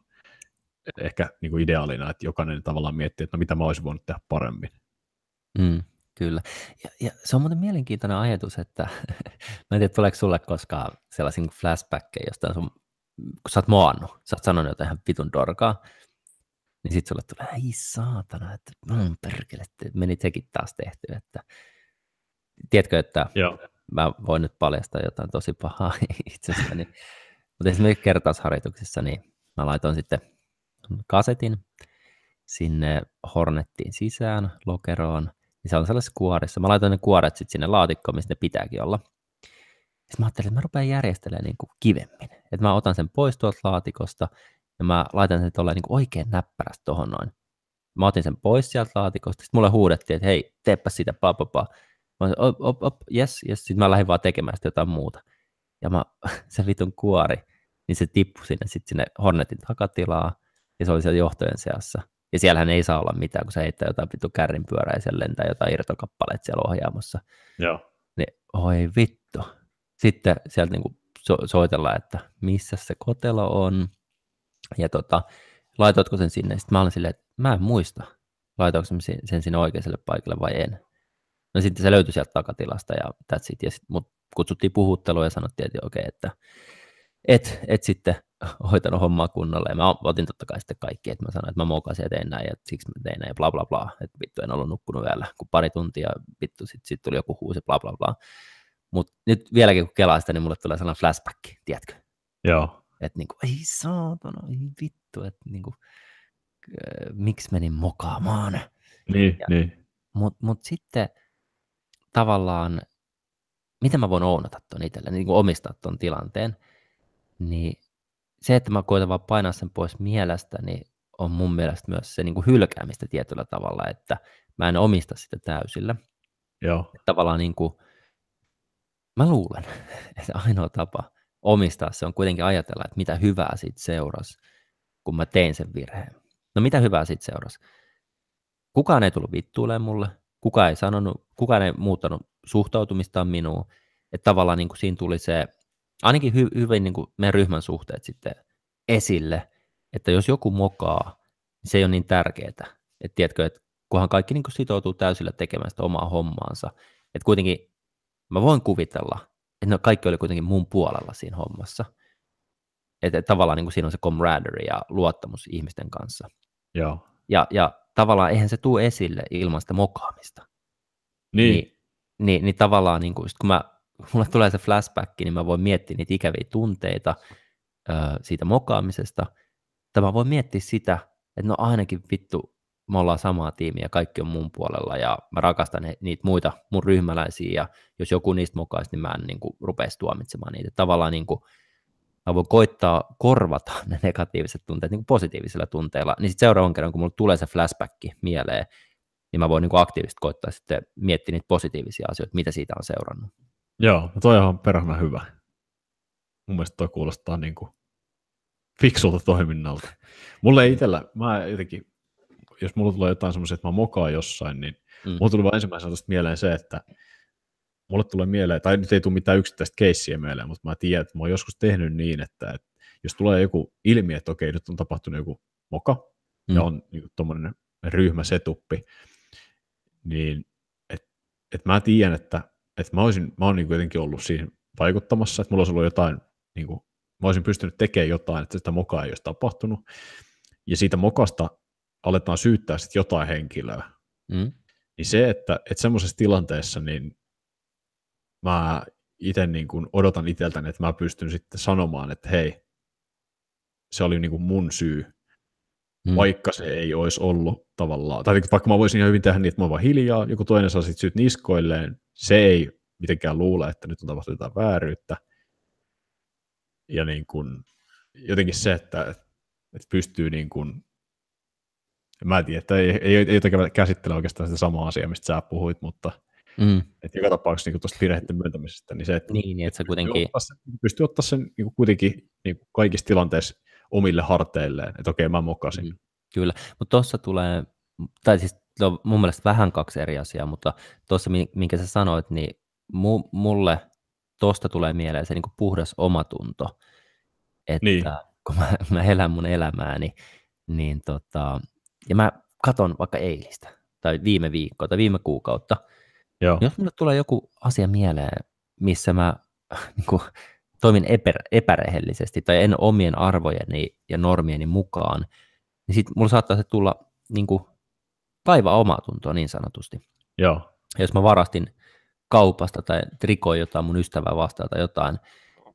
ehkä 1.02 1.30
niin 1.42 1.52
kuin 1.52 1.64
ideaalina, 1.64 2.10
että 2.10 2.26
jokainen 2.26 2.64
tavallaan 2.64 2.96
miettii, 2.96 3.24
että 3.24 3.38
no 3.38 3.40
mitä 3.40 3.56
mä 3.56 3.64
olisin 3.64 3.84
voinut 3.84 4.06
tehdä 4.06 4.20
paremmin. 4.30 4.70
Mm, 5.60 5.84
kyllä. 6.18 6.42
Ja, 6.84 6.90
ja 7.02 7.12
se 7.24 7.36
on 7.36 7.42
muuten 7.42 7.58
mielenkiintoinen 7.58 8.18
ajatus, 8.18 8.60
että 8.60 8.84
mä 9.72 9.76
en 9.76 9.80
tiedä, 9.80 9.94
tuleeko 9.94 10.16
sulle 10.16 10.40
koskaan 10.40 10.98
sellaisia 11.12 11.42
niin 11.42 11.52
flashbackkejä 11.52 12.26
jostain 12.28 12.54
sun, 12.54 12.70
kun 13.16 13.50
sä 13.50 13.60
oot 13.60 13.68
moannut, 13.68 14.12
sä 14.24 14.36
oot 14.36 14.44
sanonut 14.44 14.72
jotain 14.72 14.88
ihan 14.88 15.00
vitun 15.08 15.34
dorkaa, 15.34 15.82
niin 16.84 16.94
sitten 16.94 17.10
sulle 17.10 17.22
tulee, 17.22 17.64
ei 17.64 17.72
saatana, 17.74 18.54
että 18.54 18.72
mm, 18.92 19.16
perkele, 19.22 19.64
meni 19.94 20.18
sekin 20.20 20.50
taas 20.52 20.74
tehty, 20.78 21.08
että 21.16 21.40
tiedätkö, 22.70 23.00
että 23.00 23.26
Joo. 23.36 23.60
mä 23.92 24.12
voin 24.28 24.42
nyt 24.42 24.54
paljastaa 24.60 25.02
jotain 25.04 25.30
tosi 25.32 25.54
pahaa 25.54 25.94
itsestäni, 26.36 26.86
mutta 27.60 27.70
esimerkiksi 27.70 28.04
kertausharjoituksissa, 28.04 29.02
niin 29.02 29.34
mä 29.58 29.66
laitoin 29.66 29.96
sitten 29.96 30.33
kasetin 31.08 31.58
sinne 32.46 33.02
Hornettiin 33.36 33.94
sisään, 33.94 34.52
lokeroon, 34.66 35.24
niin 35.64 35.70
se 35.70 35.78
on 35.78 35.88
sellaisessa 35.88 36.12
kuorissa. 36.16 36.60
Mä 36.60 36.68
laitoin 36.68 36.92
ne 36.92 36.98
kuoret 36.98 37.38
sitten 37.38 37.52
sinne 37.52 37.68
laatikkoon, 37.68 38.16
mistä 38.16 38.32
ne 38.32 38.38
pitääkin 38.40 38.82
olla. 38.82 39.00
Sitten 40.14 40.20
mä 40.20 40.26
ajattelin, 40.26 40.48
että 40.48 40.58
mä 40.58 40.62
rupean 40.62 40.88
järjestelemään 40.88 41.44
niin 41.44 41.58
kuin 41.58 41.70
kivemmin. 41.80 42.30
Että 42.52 42.62
mä 42.62 42.74
otan 42.74 42.96
sen 42.96 43.10
pois 43.10 43.38
tuolta 43.38 43.60
laatikosta 43.64 44.28
ja 44.80 44.86
mä 44.86 45.06
laitan 45.14 45.40
sen 45.40 45.52
tuolla 45.56 45.74
niin 45.74 45.84
oikein 45.90 46.30
näppärästi 46.30 46.82
tuohon 46.86 47.10
noin. 47.10 47.32
Mä 47.96 48.08
otin 48.08 48.24
sen 48.24 48.38
pois 48.38 48.72
sieltä 48.72 48.92
laatikosta, 48.96 49.44
sitten 49.44 49.58
mulle 49.58 49.70
huudettiin, 49.70 50.16
että 50.16 50.28
hei, 50.28 50.56
teepä 50.64 50.90
sitä, 50.90 51.14
pa, 51.14 51.34
pa, 51.34 51.46
pa. 51.46 51.66
Mä 52.20 52.28
sanoin, 52.28 52.56
op, 52.56 52.62
op, 52.62 52.84
op, 52.84 52.96
yes, 53.16 53.40
yes. 53.50 53.60
Sitten 53.60 53.80
mä 53.80 53.92
lähdin 53.92 54.08
vaan 54.08 54.20
tekemään 54.20 54.58
sitä 54.58 54.68
jotain 54.68 54.90
muuta. 54.90 55.24
Ja 55.82 55.90
mä, 55.90 56.04
se 56.50 56.66
vitun 56.66 56.94
kuori, 56.94 57.36
niin 57.88 57.96
se 57.96 58.08
tippui 58.08 58.46
sinne, 58.46 58.68
sitten 58.68 58.90
sinne 58.90 59.06
Hornetin 59.24 59.58
takatilaa, 59.58 60.36
ja 60.84 60.86
se 60.86 60.92
oli 60.92 61.02
siellä 61.02 61.18
johtojen 61.18 61.58
seassa. 61.58 62.02
Ja 62.34 62.40
siellähän 62.40 62.70
ei 62.70 62.84
saa 62.84 63.00
olla 63.00 63.20
mitään, 63.20 63.46
kun 63.46 63.52
se 63.52 63.62
heittää 63.62 63.88
jotain 63.88 64.10
vittu 64.14 64.30
kärrin 64.30 64.66
pyörää 64.70 64.94
ja 64.96 65.02
sen 65.02 65.20
lentää 65.20 65.46
jotain 65.48 65.74
irtokappaleet 65.74 66.44
siellä 66.44 66.64
ohjaamossa. 66.68 67.20
Joo. 67.60 67.80
Niin, 68.18 68.40
oi 68.54 68.90
vittu. 68.96 69.40
Sitten 69.98 70.36
sieltä 70.50 70.72
niinku 70.72 70.98
so- 71.20 71.48
soitellaan, 71.48 71.98
että 71.98 72.20
missä 72.42 72.78
se 72.78 72.96
kotelo 73.00 73.64
on, 73.64 73.88
ja 74.78 74.90
tota, 74.90 75.22
laitoitko 75.78 76.18
sen 76.18 76.30
sinne? 76.30 76.58
Sitten 76.58 76.76
mä 76.76 76.82
olin 76.82 76.92
silleen, 76.92 77.10
että 77.10 77.24
mä 77.38 77.54
en 77.54 77.62
muista, 77.62 78.04
laitoinko 78.58 78.86
sen, 78.86 79.20
sen 79.26 79.42
sinne 79.42 79.58
oikealle 79.58 79.98
paikalle 80.06 80.40
vai 80.40 80.62
en. 80.62 80.80
No 81.54 81.62
sitten 81.62 81.84
se 81.84 81.92
löytyi 81.92 82.14
sieltä 82.14 82.32
takatilasta 82.34 82.94
ja 82.94 83.12
that's 83.34 83.46
it. 83.54 83.64
Ja 83.64 83.72
sit 83.72 83.84
mut 83.90 84.12
kutsuttiin 84.36 84.72
puhutteluun 84.74 85.26
ja 85.26 85.30
sanottiin, 85.30 85.66
että 85.66 85.80
okei, 85.84 86.02
okay, 86.02 86.08
että 86.08 86.32
et, 87.28 87.60
et 87.68 87.84
sitten 87.84 88.16
hoitanut 88.72 89.02
hommaa 89.02 89.28
kunnolla. 89.28 89.70
Ja 89.70 89.76
mä 89.76 89.96
otin 90.04 90.26
totta 90.26 90.46
kai 90.46 90.60
sitten 90.60 90.78
kaikki, 90.80 91.10
että 91.12 91.26
mä 91.26 91.32
sanoin, 91.32 91.50
että 91.50 91.62
mä 91.62 91.66
mokasin 91.66 92.04
ja 92.04 92.10
tein 92.10 92.30
näin 92.30 92.46
ja 92.46 92.54
siksi 92.64 92.88
mä 92.88 93.04
tein 93.04 93.20
näin 93.20 93.30
ja 93.30 93.36
bla 93.36 93.52
bla 93.52 93.66
bla. 93.66 93.92
Että 94.02 94.20
vittu 94.20 94.42
en 94.42 94.52
ollut 94.52 94.70
nukkunut 94.70 95.04
vielä 95.04 95.28
kuin 95.38 95.48
pari 95.52 95.70
tuntia, 95.70 96.10
vittu 96.42 96.66
sitten 96.66 96.86
sit 96.86 97.02
tuli 97.02 97.16
joku 97.16 97.38
huusi 97.42 97.60
bla 97.66 97.80
bla 97.80 97.94
bla. 97.98 98.16
Mutta 98.92 99.14
nyt 99.28 99.50
vieläkin 99.54 99.86
kun 99.86 99.94
kelaa 99.96 100.20
sitä, 100.20 100.34
niin 100.34 100.44
mulle 100.44 100.56
tulee 100.62 100.78
sellainen 100.78 101.00
flashback, 101.00 101.40
tiedätkö? 101.66 101.94
Joo. 102.44 102.84
Että 103.02 103.18
niinku, 103.18 103.36
ei 103.44 103.58
saatana, 103.64 104.48
ei 104.50 104.58
vittu, 104.82 105.24
että 105.24 105.50
niinku, 105.50 105.74
äh, 106.70 107.14
miksi 107.14 107.50
menin 107.52 107.74
mokaamaan. 107.74 108.60
Niin, 109.10 109.38
ja, 109.40 109.46
niin. 109.50 109.86
Mutta 110.14 110.46
mut 110.46 110.64
sitten 110.64 111.10
tavallaan, 112.14 112.82
miten 113.82 114.00
mä 114.00 114.10
voin 114.10 114.24
ounata 114.24 114.62
tuon 114.70 114.84
itselleni, 114.84 115.18
niin 115.18 115.30
omistaa 115.30 115.74
tuon 115.82 115.98
tilanteen, 115.98 116.58
niin 117.40 117.83
se, 118.44 118.56
että 118.56 118.72
mä 118.72 118.84
koitan 118.84 119.10
vaan 119.10 119.22
painaa 119.22 119.52
sen 119.52 119.70
pois 119.70 120.00
mielestä, 120.00 120.58
niin 120.62 120.88
on 121.18 121.32
mun 121.32 121.56
mielestä 121.56 121.92
myös 121.92 122.16
se 122.16 122.24
niin 122.24 122.34
kuin 122.34 122.46
hylkäämistä 122.46 123.08
tietyllä 123.08 123.46
tavalla, 123.46 123.90
että 123.90 124.18
mä 124.58 124.70
en 124.70 124.78
omista 124.78 125.16
sitä 125.18 125.38
täysillä. 125.46 125.96
Joo. 126.62 126.80
Että 126.80 127.06
tavallaan 127.06 127.40
niin 127.40 127.56
kuin, 127.56 127.74
mä 129.16 129.30
luulen, 129.30 129.64
että 130.20 130.40
ainoa 130.46 130.70
tapa 130.70 131.12
omistaa 131.42 131.92
se 131.92 132.06
on 132.06 132.14
kuitenkin 132.14 132.46
ajatella, 132.46 132.84
että 132.86 132.98
mitä 132.98 133.16
hyvää 133.16 133.54
siitä 133.56 133.82
seurasi, 133.82 134.38
kun 135.04 135.16
mä 135.16 135.26
tein 135.26 135.56
sen 135.56 135.74
virheen. 135.74 136.16
No 136.56 136.62
mitä 136.62 136.80
hyvää 136.80 137.06
siitä 137.06 137.26
seurasi? 137.26 137.60
Kukaan 138.74 139.04
ei 139.04 139.12
tullut 139.12 139.32
vittuuleen 139.32 139.82
mulle, 139.82 140.08
kukaan 140.42 140.70
ei 140.70 140.76
sanonut, 140.76 141.28
kukaan 141.36 141.62
ei 141.62 141.72
muuttanut 141.72 142.22
suhtautumistaan 142.46 143.28
minuun, 143.28 143.66
että 144.14 144.24
tavallaan 144.24 144.58
niin 144.58 144.70
kuin 144.70 144.78
siinä 144.78 144.98
tuli 144.98 145.20
se, 145.20 145.48
ainakin 146.04 146.34
hy, 146.34 146.48
hyvin 146.56 146.84
niin 146.84 146.94
kuin 146.94 147.08
meidän 147.18 147.34
ryhmän 147.34 147.62
suhteet 147.62 148.04
sitten 148.04 148.36
esille, 148.88 149.50
että 149.94 150.12
jos 150.12 150.28
joku 150.28 150.52
mokaa, 150.52 151.18
niin 151.64 151.72
se 151.72 151.78
ei 151.78 151.84
ole 151.84 151.92
niin 151.92 152.08
tärkeää. 152.08 152.50
Että 152.50 153.16
tiedätkö, 153.16 153.46
että 153.46 153.60
kunhan 153.90 154.10
kaikki 154.10 154.34
niin 154.34 154.44
kuin 154.44 154.54
sitoutuu 154.54 154.94
täysillä 154.94 155.32
tekemään 155.32 155.70
sitä 155.70 155.84
omaa 155.84 156.10
hommaansa, 156.10 156.68
että 157.16 157.26
kuitenkin 157.26 157.58
mä 158.30 158.42
voin 158.42 158.62
kuvitella, 158.62 159.20
että 159.62 159.76
ne 159.76 159.78
kaikki 159.78 160.10
oli 160.10 160.18
kuitenkin 160.18 160.44
mun 160.44 160.66
puolella 160.66 161.14
siinä 161.14 161.38
hommassa. 161.38 161.86
Että 163.02 163.18
et 163.18 163.26
tavallaan 163.26 163.56
niin 163.56 163.66
kuin 163.66 163.74
siinä 163.74 163.88
on 163.88 163.92
se 163.92 163.98
camaraderie 163.98 164.66
ja 164.66 164.82
luottamus 164.90 165.48
ihmisten 165.52 165.90
kanssa. 165.90 166.28
Joo. 166.76 167.08
Ja, 167.30 167.48
ja 167.52 167.80
tavallaan 167.96 168.32
eihän 168.32 168.50
se 168.50 168.58
tule 168.58 168.86
esille 168.86 169.24
ilman 169.32 169.62
sitä 169.62 169.74
mokaamista. 169.74 170.48
Niin. 171.36 171.54
Niin, 171.54 171.80
niin, 172.20 172.46
niin 172.46 172.56
tavallaan 172.56 173.02
niin 173.02 173.16
kuin, 173.16 173.30
kun 173.42 173.48
mä, 173.48 173.64
mulle 174.14 174.28
tulee 174.32 174.50
se 174.50 174.58
flashback, 174.58 175.14
niin 175.20 175.34
mä 175.34 175.46
voin 175.46 175.62
miettiä 175.62 175.98
niitä 175.98 176.14
ikäviä 176.14 176.48
tunteita 176.52 177.16
ö, 177.90 177.94
siitä 178.22 178.46
mokaamisesta. 178.46 179.26
Tai 179.94 180.04
mä 180.04 180.14
voin 180.14 180.28
miettiä 180.28 180.62
sitä, 180.62 180.94
että 181.38 181.48
no 181.48 181.56
ainakin 181.58 182.04
vittu, 182.12 182.54
me 182.88 183.00
ollaan 183.00 183.20
samaa 183.20 183.52
tiimiä, 183.52 183.90
kaikki 183.90 184.22
on 184.22 184.28
mun 184.28 184.52
puolella 184.52 184.98
ja 184.98 185.18
mä 185.32 185.42
rakastan 185.42 185.84
niitä 186.02 186.22
muita 186.24 186.52
mun 186.70 186.84
ryhmäläisiä 186.84 187.52
ja 187.54 187.70
jos 188.00 188.12
joku 188.12 188.34
niistä 188.34 188.58
mokaisi, 188.58 188.92
niin 188.92 189.00
mä 189.00 189.16
en 189.20 189.28
niin 189.28 189.40
kuin, 189.40 189.54
rupeisi 189.62 190.00
tuomitsemaan 190.00 190.54
niitä. 190.54 190.70
Tavallaan 190.76 191.12
niin 191.12 191.26
kuin, 191.26 191.40
mä 192.26 192.34
voin 192.34 192.48
koittaa 192.48 193.16
korvata 193.18 193.72
ne 193.86 194.00
negatiiviset 194.04 194.66
tunteet 194.66 194.92
niin 194.92 195.00
kuin 195.00 195.06
positiivisilla 195.06 195.66
tunteilla, 195.66 196.16
niin 196.20 196.30
sitten 196.30 196.48
seuraavan 196.48 196.74
kerran, 196.74 196.92
kun 196.92 197.02
mulle 197.02 197.14
tulee 197.18 197.38
se 197.38 197.46
flashback 197.46 197.94
mieleen, 198.22 198.66
niin 199.32 199.40
mä 199.40 199.50
voin 199.50 199.62
niin 199.62 199.70
aktiivisesti 199.74 200.20
koittaa 200.22 200.52
sitten 200.52 200.82
miettiä 200.96 201.34
niitä 201.34 201.46
positiivisia 201.48 202.08
asioita, 202.12 202.36
mitä 202.36 202.52
siitä 202.52 202.74
on 202.78 202.84
seurannut. 202.84 203.32
Joo, 203.80 204.02
no 204.02 204.22
toi 204.22 204.38
on 204.38 204.60
perhana 204.60 204.98
hyvä. 204.98 205.26
Mun 206.48 206.56
mielestä 206.56 206.78
toi 206.78 206.88
kuulostaa 206.88 207.38
niin 207.38 207.56
kuin 207.56 207.72
fiksulta 208.82 209.20
toiminnalta. 209.26 209.88
Mulle 210.42 210.64
ei 210.64 210.74
itsellä, 210.74 211.04
mä 211.16 211.46
jotenkin 211.46 211.94
jos 212.62 212.76
mulla 212.76 212.94
tulee 212.94 213.10
jotain 213.10 213.34
semmoisia, 213.34 213.56
että 213.56 213.68
mä 213.68 213.72
mokaan 213.72 214.14
jossain, 214.14 214.62
niin 214.62 214.78
mm. 215.06 215.12
mulla 215.12 215.30
tuli 215.30 215.44
vain 215.44 215.56
ensimmäisenä 215.56 215.90
tuosta 215.90 216.06
mieleen 216.08 216.38
se, 216.38 216.54
että 216.54 216.82
mulle 217.90 218.04
tulee 218.04 218.26
mieleen, 218.26 218.62
tai 218.62 218.78
nyt 218.78 218.92
ei 218.92 219.02
tule 219.02 219.14
mitään 219.14 219.38
yksittäistä 219.38 219.76
keissiä 219.78 220.18
mieleen, 220.18 220.48
mutta 220.48 220.70
mä 220.70 220.76
tiedän, 220.76 221.02
että 221.02 221.18
mä 221.18 221.22
oon 221.22 221.32
joskus 221.32 221.58
tehnyt 221.60 221.94
niin, 221.94 222.22
että, 222.22 222.52
että 222.52 222.68
jos 223.04 223.16
tulee 223.16 223.42
joku 223.42 223.74
ilmi, 223.86 224.14
että 224.14 224.32
okei, 224.32 224.52
nyt 224.52 224.70
on 224.70 224.76
tapahtunut 224.76 225.18
joku 225.18 225.42
moka, 225.72 226.12
mm. 226.48 226.56
ja 226.56 226.64
on 226.64 226.84
niin 226.92 227.04
tuommoinen 227.16 227.56
ryhmäsetuppi, 227.84 228.84
niin 230.04 230.46
että 230.90 231.08
et 231.56 231.66
mä 231.66 231.82
tiedän, 231.82 232.14
että 232.14 232.53
et 232.78 232.94
mä, 232.94 233.04
olisin, 233.04 233.34
mä 233.40 233.46
oon 233.46 233.56
niin 233.56 233.70
jotenkin 233.70 234.02
ollut 234.02 234.24
siihen 234.24 234.52
vaikuttamassa, 234.80 235.42
että 235.42 235.54
mulla 235.54 235.62
olisi 235.62 235.72
ollut 235.72 235.84
jotain, 235.84 236.18
niin 236.56 236.68
kuin, 236.68 236.80
mä 237.22 237.28
olisin 237.28 237.44
pystynyt 237.44 237.78
tekemään 237.78 238.10
jotain, 238.10 238.44
että 238.44 238.58
sitä 238.58 238.72
mokaa 238.72 239.04
ei 239.04 239.12
olisi 239.12 239.24
tapahtunut, 239.24 239.80
ja 240.68 240.78
siitä 240.78 240.98
mokasta 240.98 241.50
aletaan 242.04 242.38
syyttää 242.38 242.78
sitten 242.78 243.00
jotain 243.00 243.28
henkilöä, 243.28 243.84
mm. 244.32 244.52
niin 244.98 245.06
se, 245.06 245.30
että, 245.30 245.60
että 245.72 245.82
semmoisessa 245.82 246.18
tilanteessa 246.18 246.80
niin 246.80 247.18
mä 248.46 248.84
itse 249.20 249.48
niin 249.48 249.68
kuin 249.68 249.88
odotan 249.94 250.28
itseltäni, 250.28 250.70
että 250.70 250.84
mä 250.84 250.94
pystyn 250.94 251.32
sitten 251.32 251.60
sanomaan, 251.60 252.12
että 252.12 252.30
hei, 252.30 252.66
se 253.92 254.04
oli 254.04 254.20
niin 254.20 254.32
kuin 254.32 254.42
mun 254.42 254.72
syy, 254.72 255.06
mm. 256.08 256.16
vaikka 256.16 256.52
se 256.52 256.66
ei 256.66 256.94
olisi 256.94 257.24
ollut 257.24 257.68
tavallaan, 257.78 258.24
tai 258.24 258.42
vaikka 258.52 258.70
mä 258.70 258.78
voisin 258.78 259.00
ihan 259.00 259.08
hyvin 259.08 259.22
tehdä 259.22 259.40
niin, 259.40 259.50
että 259.50 259.62
mä 259.62 259.64
oon 259.64 259.70
vaan 259.70 259.82
hiljaa, 259.82 260.26
joku 260.30 260.46
toinen 260.46 260.70
saa 260.70 260.82
sitten 260.82 261.00
syyt 261.00 261.16
niskoilleen, 261.16 261.98
se 262.14 262.36
ei 262.36 262.70
mitenkään 263.00 263.38
luule, 263.38 263.70
että 263.70 263.88
nyt 263.88 264.02
on 264.02 264.08
tapahtunut 264.08 264.40
jotain 264.40 264.56
vääryyttä, 264.56 265.18
ja 266.90 267.06
niin 267.06 267.26
kuin, 267.26 267.64
jotenkin 268.14 268.56
se, 268.56 268.74
että, 268.74 269.16
että 269.74 269.88
pystyy 269.90 270.30
niin 270.30 270.50
kuin 270.50 270.84
Mä 272.26 272.40
en 272.40 272.46
tiedä, 272.46 272.60
että 272.60 272.78
ei, 272.78 272.90
ei, 272.90 273.16
ei 273.16 273.34
jotenkin 273.34 273.60
käsittele 273.74 274.16
oikeastaan 274.16 274.48
sitä 274.50 274.58
samaa 274.58 274.88
asiaa, 274.88 275.08
mistä 275.08 275.26
sä 275.26 275.42
puhuit, 275.42 275.82
mutta 275.82 276.12
mm. 276.58 276.82
että 277.04 277.18
joka 277.18 277.30
tapauksessa 277.30 277.72
niin 277.72 277.82
tuosta 277.82 277.98
virheiden 278.02 278.36
myöntämisestä, 278.36 278.96
niin 278.96 279.06
se, 279.06 279.16
että, 279.16 279.34
niin, 279.34 279.58
niin 279.58 279.68
että 279.68 279.78
sä 279.78 279.84
kuitenkin... 279.84 280.26
Ottaa 280.26 280.40
sen, 280.40 280.58
pystyy 280.82 281.04
ottaa 281.04 281.24
sen 281.24 281.52
niin 281.58 281.76
kuitenkin 281.76 282.30
niin 282.46 282.60
kaikissa 282.76 283.06
tilanteissa 283.06 283.64
omille 283.94 284.22
harteilleen, 284.22 284.94
että 285.00 285.12
okei, 285.12 285.30
mä 285.30 285.42
mokasin. 285.42 285.86
Mm. 285.86 285.98
Kyllä, 286.34 286.54
mutta 286.80 286.90
tuossa 286.90 287.18
tulee, 287.18 287.64
tai 288.24 288.40
siis 288.40 288.56
on 288.82 289.00
mun 289.04 289.22
mielestä 289.22 289.50
vähän 289.50 289.72
kaksi 289.72 290.00
eri 290.02 290.18
asiaa, 290.18 290.46
mutta 290.46 290.74
tuossa, 291.10 291.30
minkä 291.56 291.78
sä 291.78 291.88
sanoit, 291.88 292.30
niin 292.30 292.56
mu, 292.94 293.24
mulle 293.32 293.80
tuosta 294.40 294.70
tulee 294.70 294.94
mieleen 294.94 295.26
se 295.26 295.34
niin 295.34 295.42
kuin 295.42 295.54
puhdas 295.58 295.94
omatunto, 295.98 296.80
että 297.68 297.86
niin. 297.86 298.04
kun 298.48 298.56
mä, 298.56 298.70
mä 298.90 299.04
elän 299.04 299.32
mun 299.32 299.46
elämääni, 299.46 300.14
niin 300.68 301.02
tota, 301.06 301.62
ja 302.10 302.16
mä 302.16 302.32
katon 302.64 302.96
vaikka 303.00 303.18
eilistä, 303.18 303.70
tai 304.02 304.20
viime 304.24 304.52
viikkoa, 304.52 304.88
tai 304.88 304.98
viime 304.98 305.20
kuukautta, 305.24 305.78
Joo. 306.42 306.58
jos 306.62 306.78
mulle 306.78 306.92
tulee 306.96 307.16
joku 307.16 307.52
asia 307.62 307.88
mieleen, 307.88 308.46
missä 308.80 309.14
mä 309.14 309.36
niin 309.98 310.06
kuin, 310.06 310.22
toimin 310.84 311.06
epä, 311.08 311.32
epärehellisesti 311.52 312.42
tai 312.42 312.64
en 312.64 312.76
omien 312.78 313.18
arvojeni 313.18 313.96
ja 314.10 314.18
normieni 314.18 314.66
mukaan, 314.66 315.26
niin 315.88 315.96
sitten 315.96 316.14
mulla 316.16 316.30
saattaa 316.30 316.58
se 316.58 316.64
tulla 316.64 316.96
niin 317.30 317.48
kuin, 317.48 317.64
kaivaa 318.46 318.80
omaa 318.80 319.02
tuntoa 319.06 319.34
niin 319.34 319.50
sanotusti. 319.50 319.98
Joo. 320.38 320.54
Ja 320.98 321.04
jos 321.04 321.14
mä 321.14 321.24
varastin 321.24 321.76
kaupasta 322.30 322.82
tai 322.82 323.02
trikoin 323.20 323.60
jotain 323.60 323.86
mun 323.86 323.98
ystävää 323.98 324.36
vastaan 324.36 324.70
tai 324.70 324.80
jotain, 324.82 325.20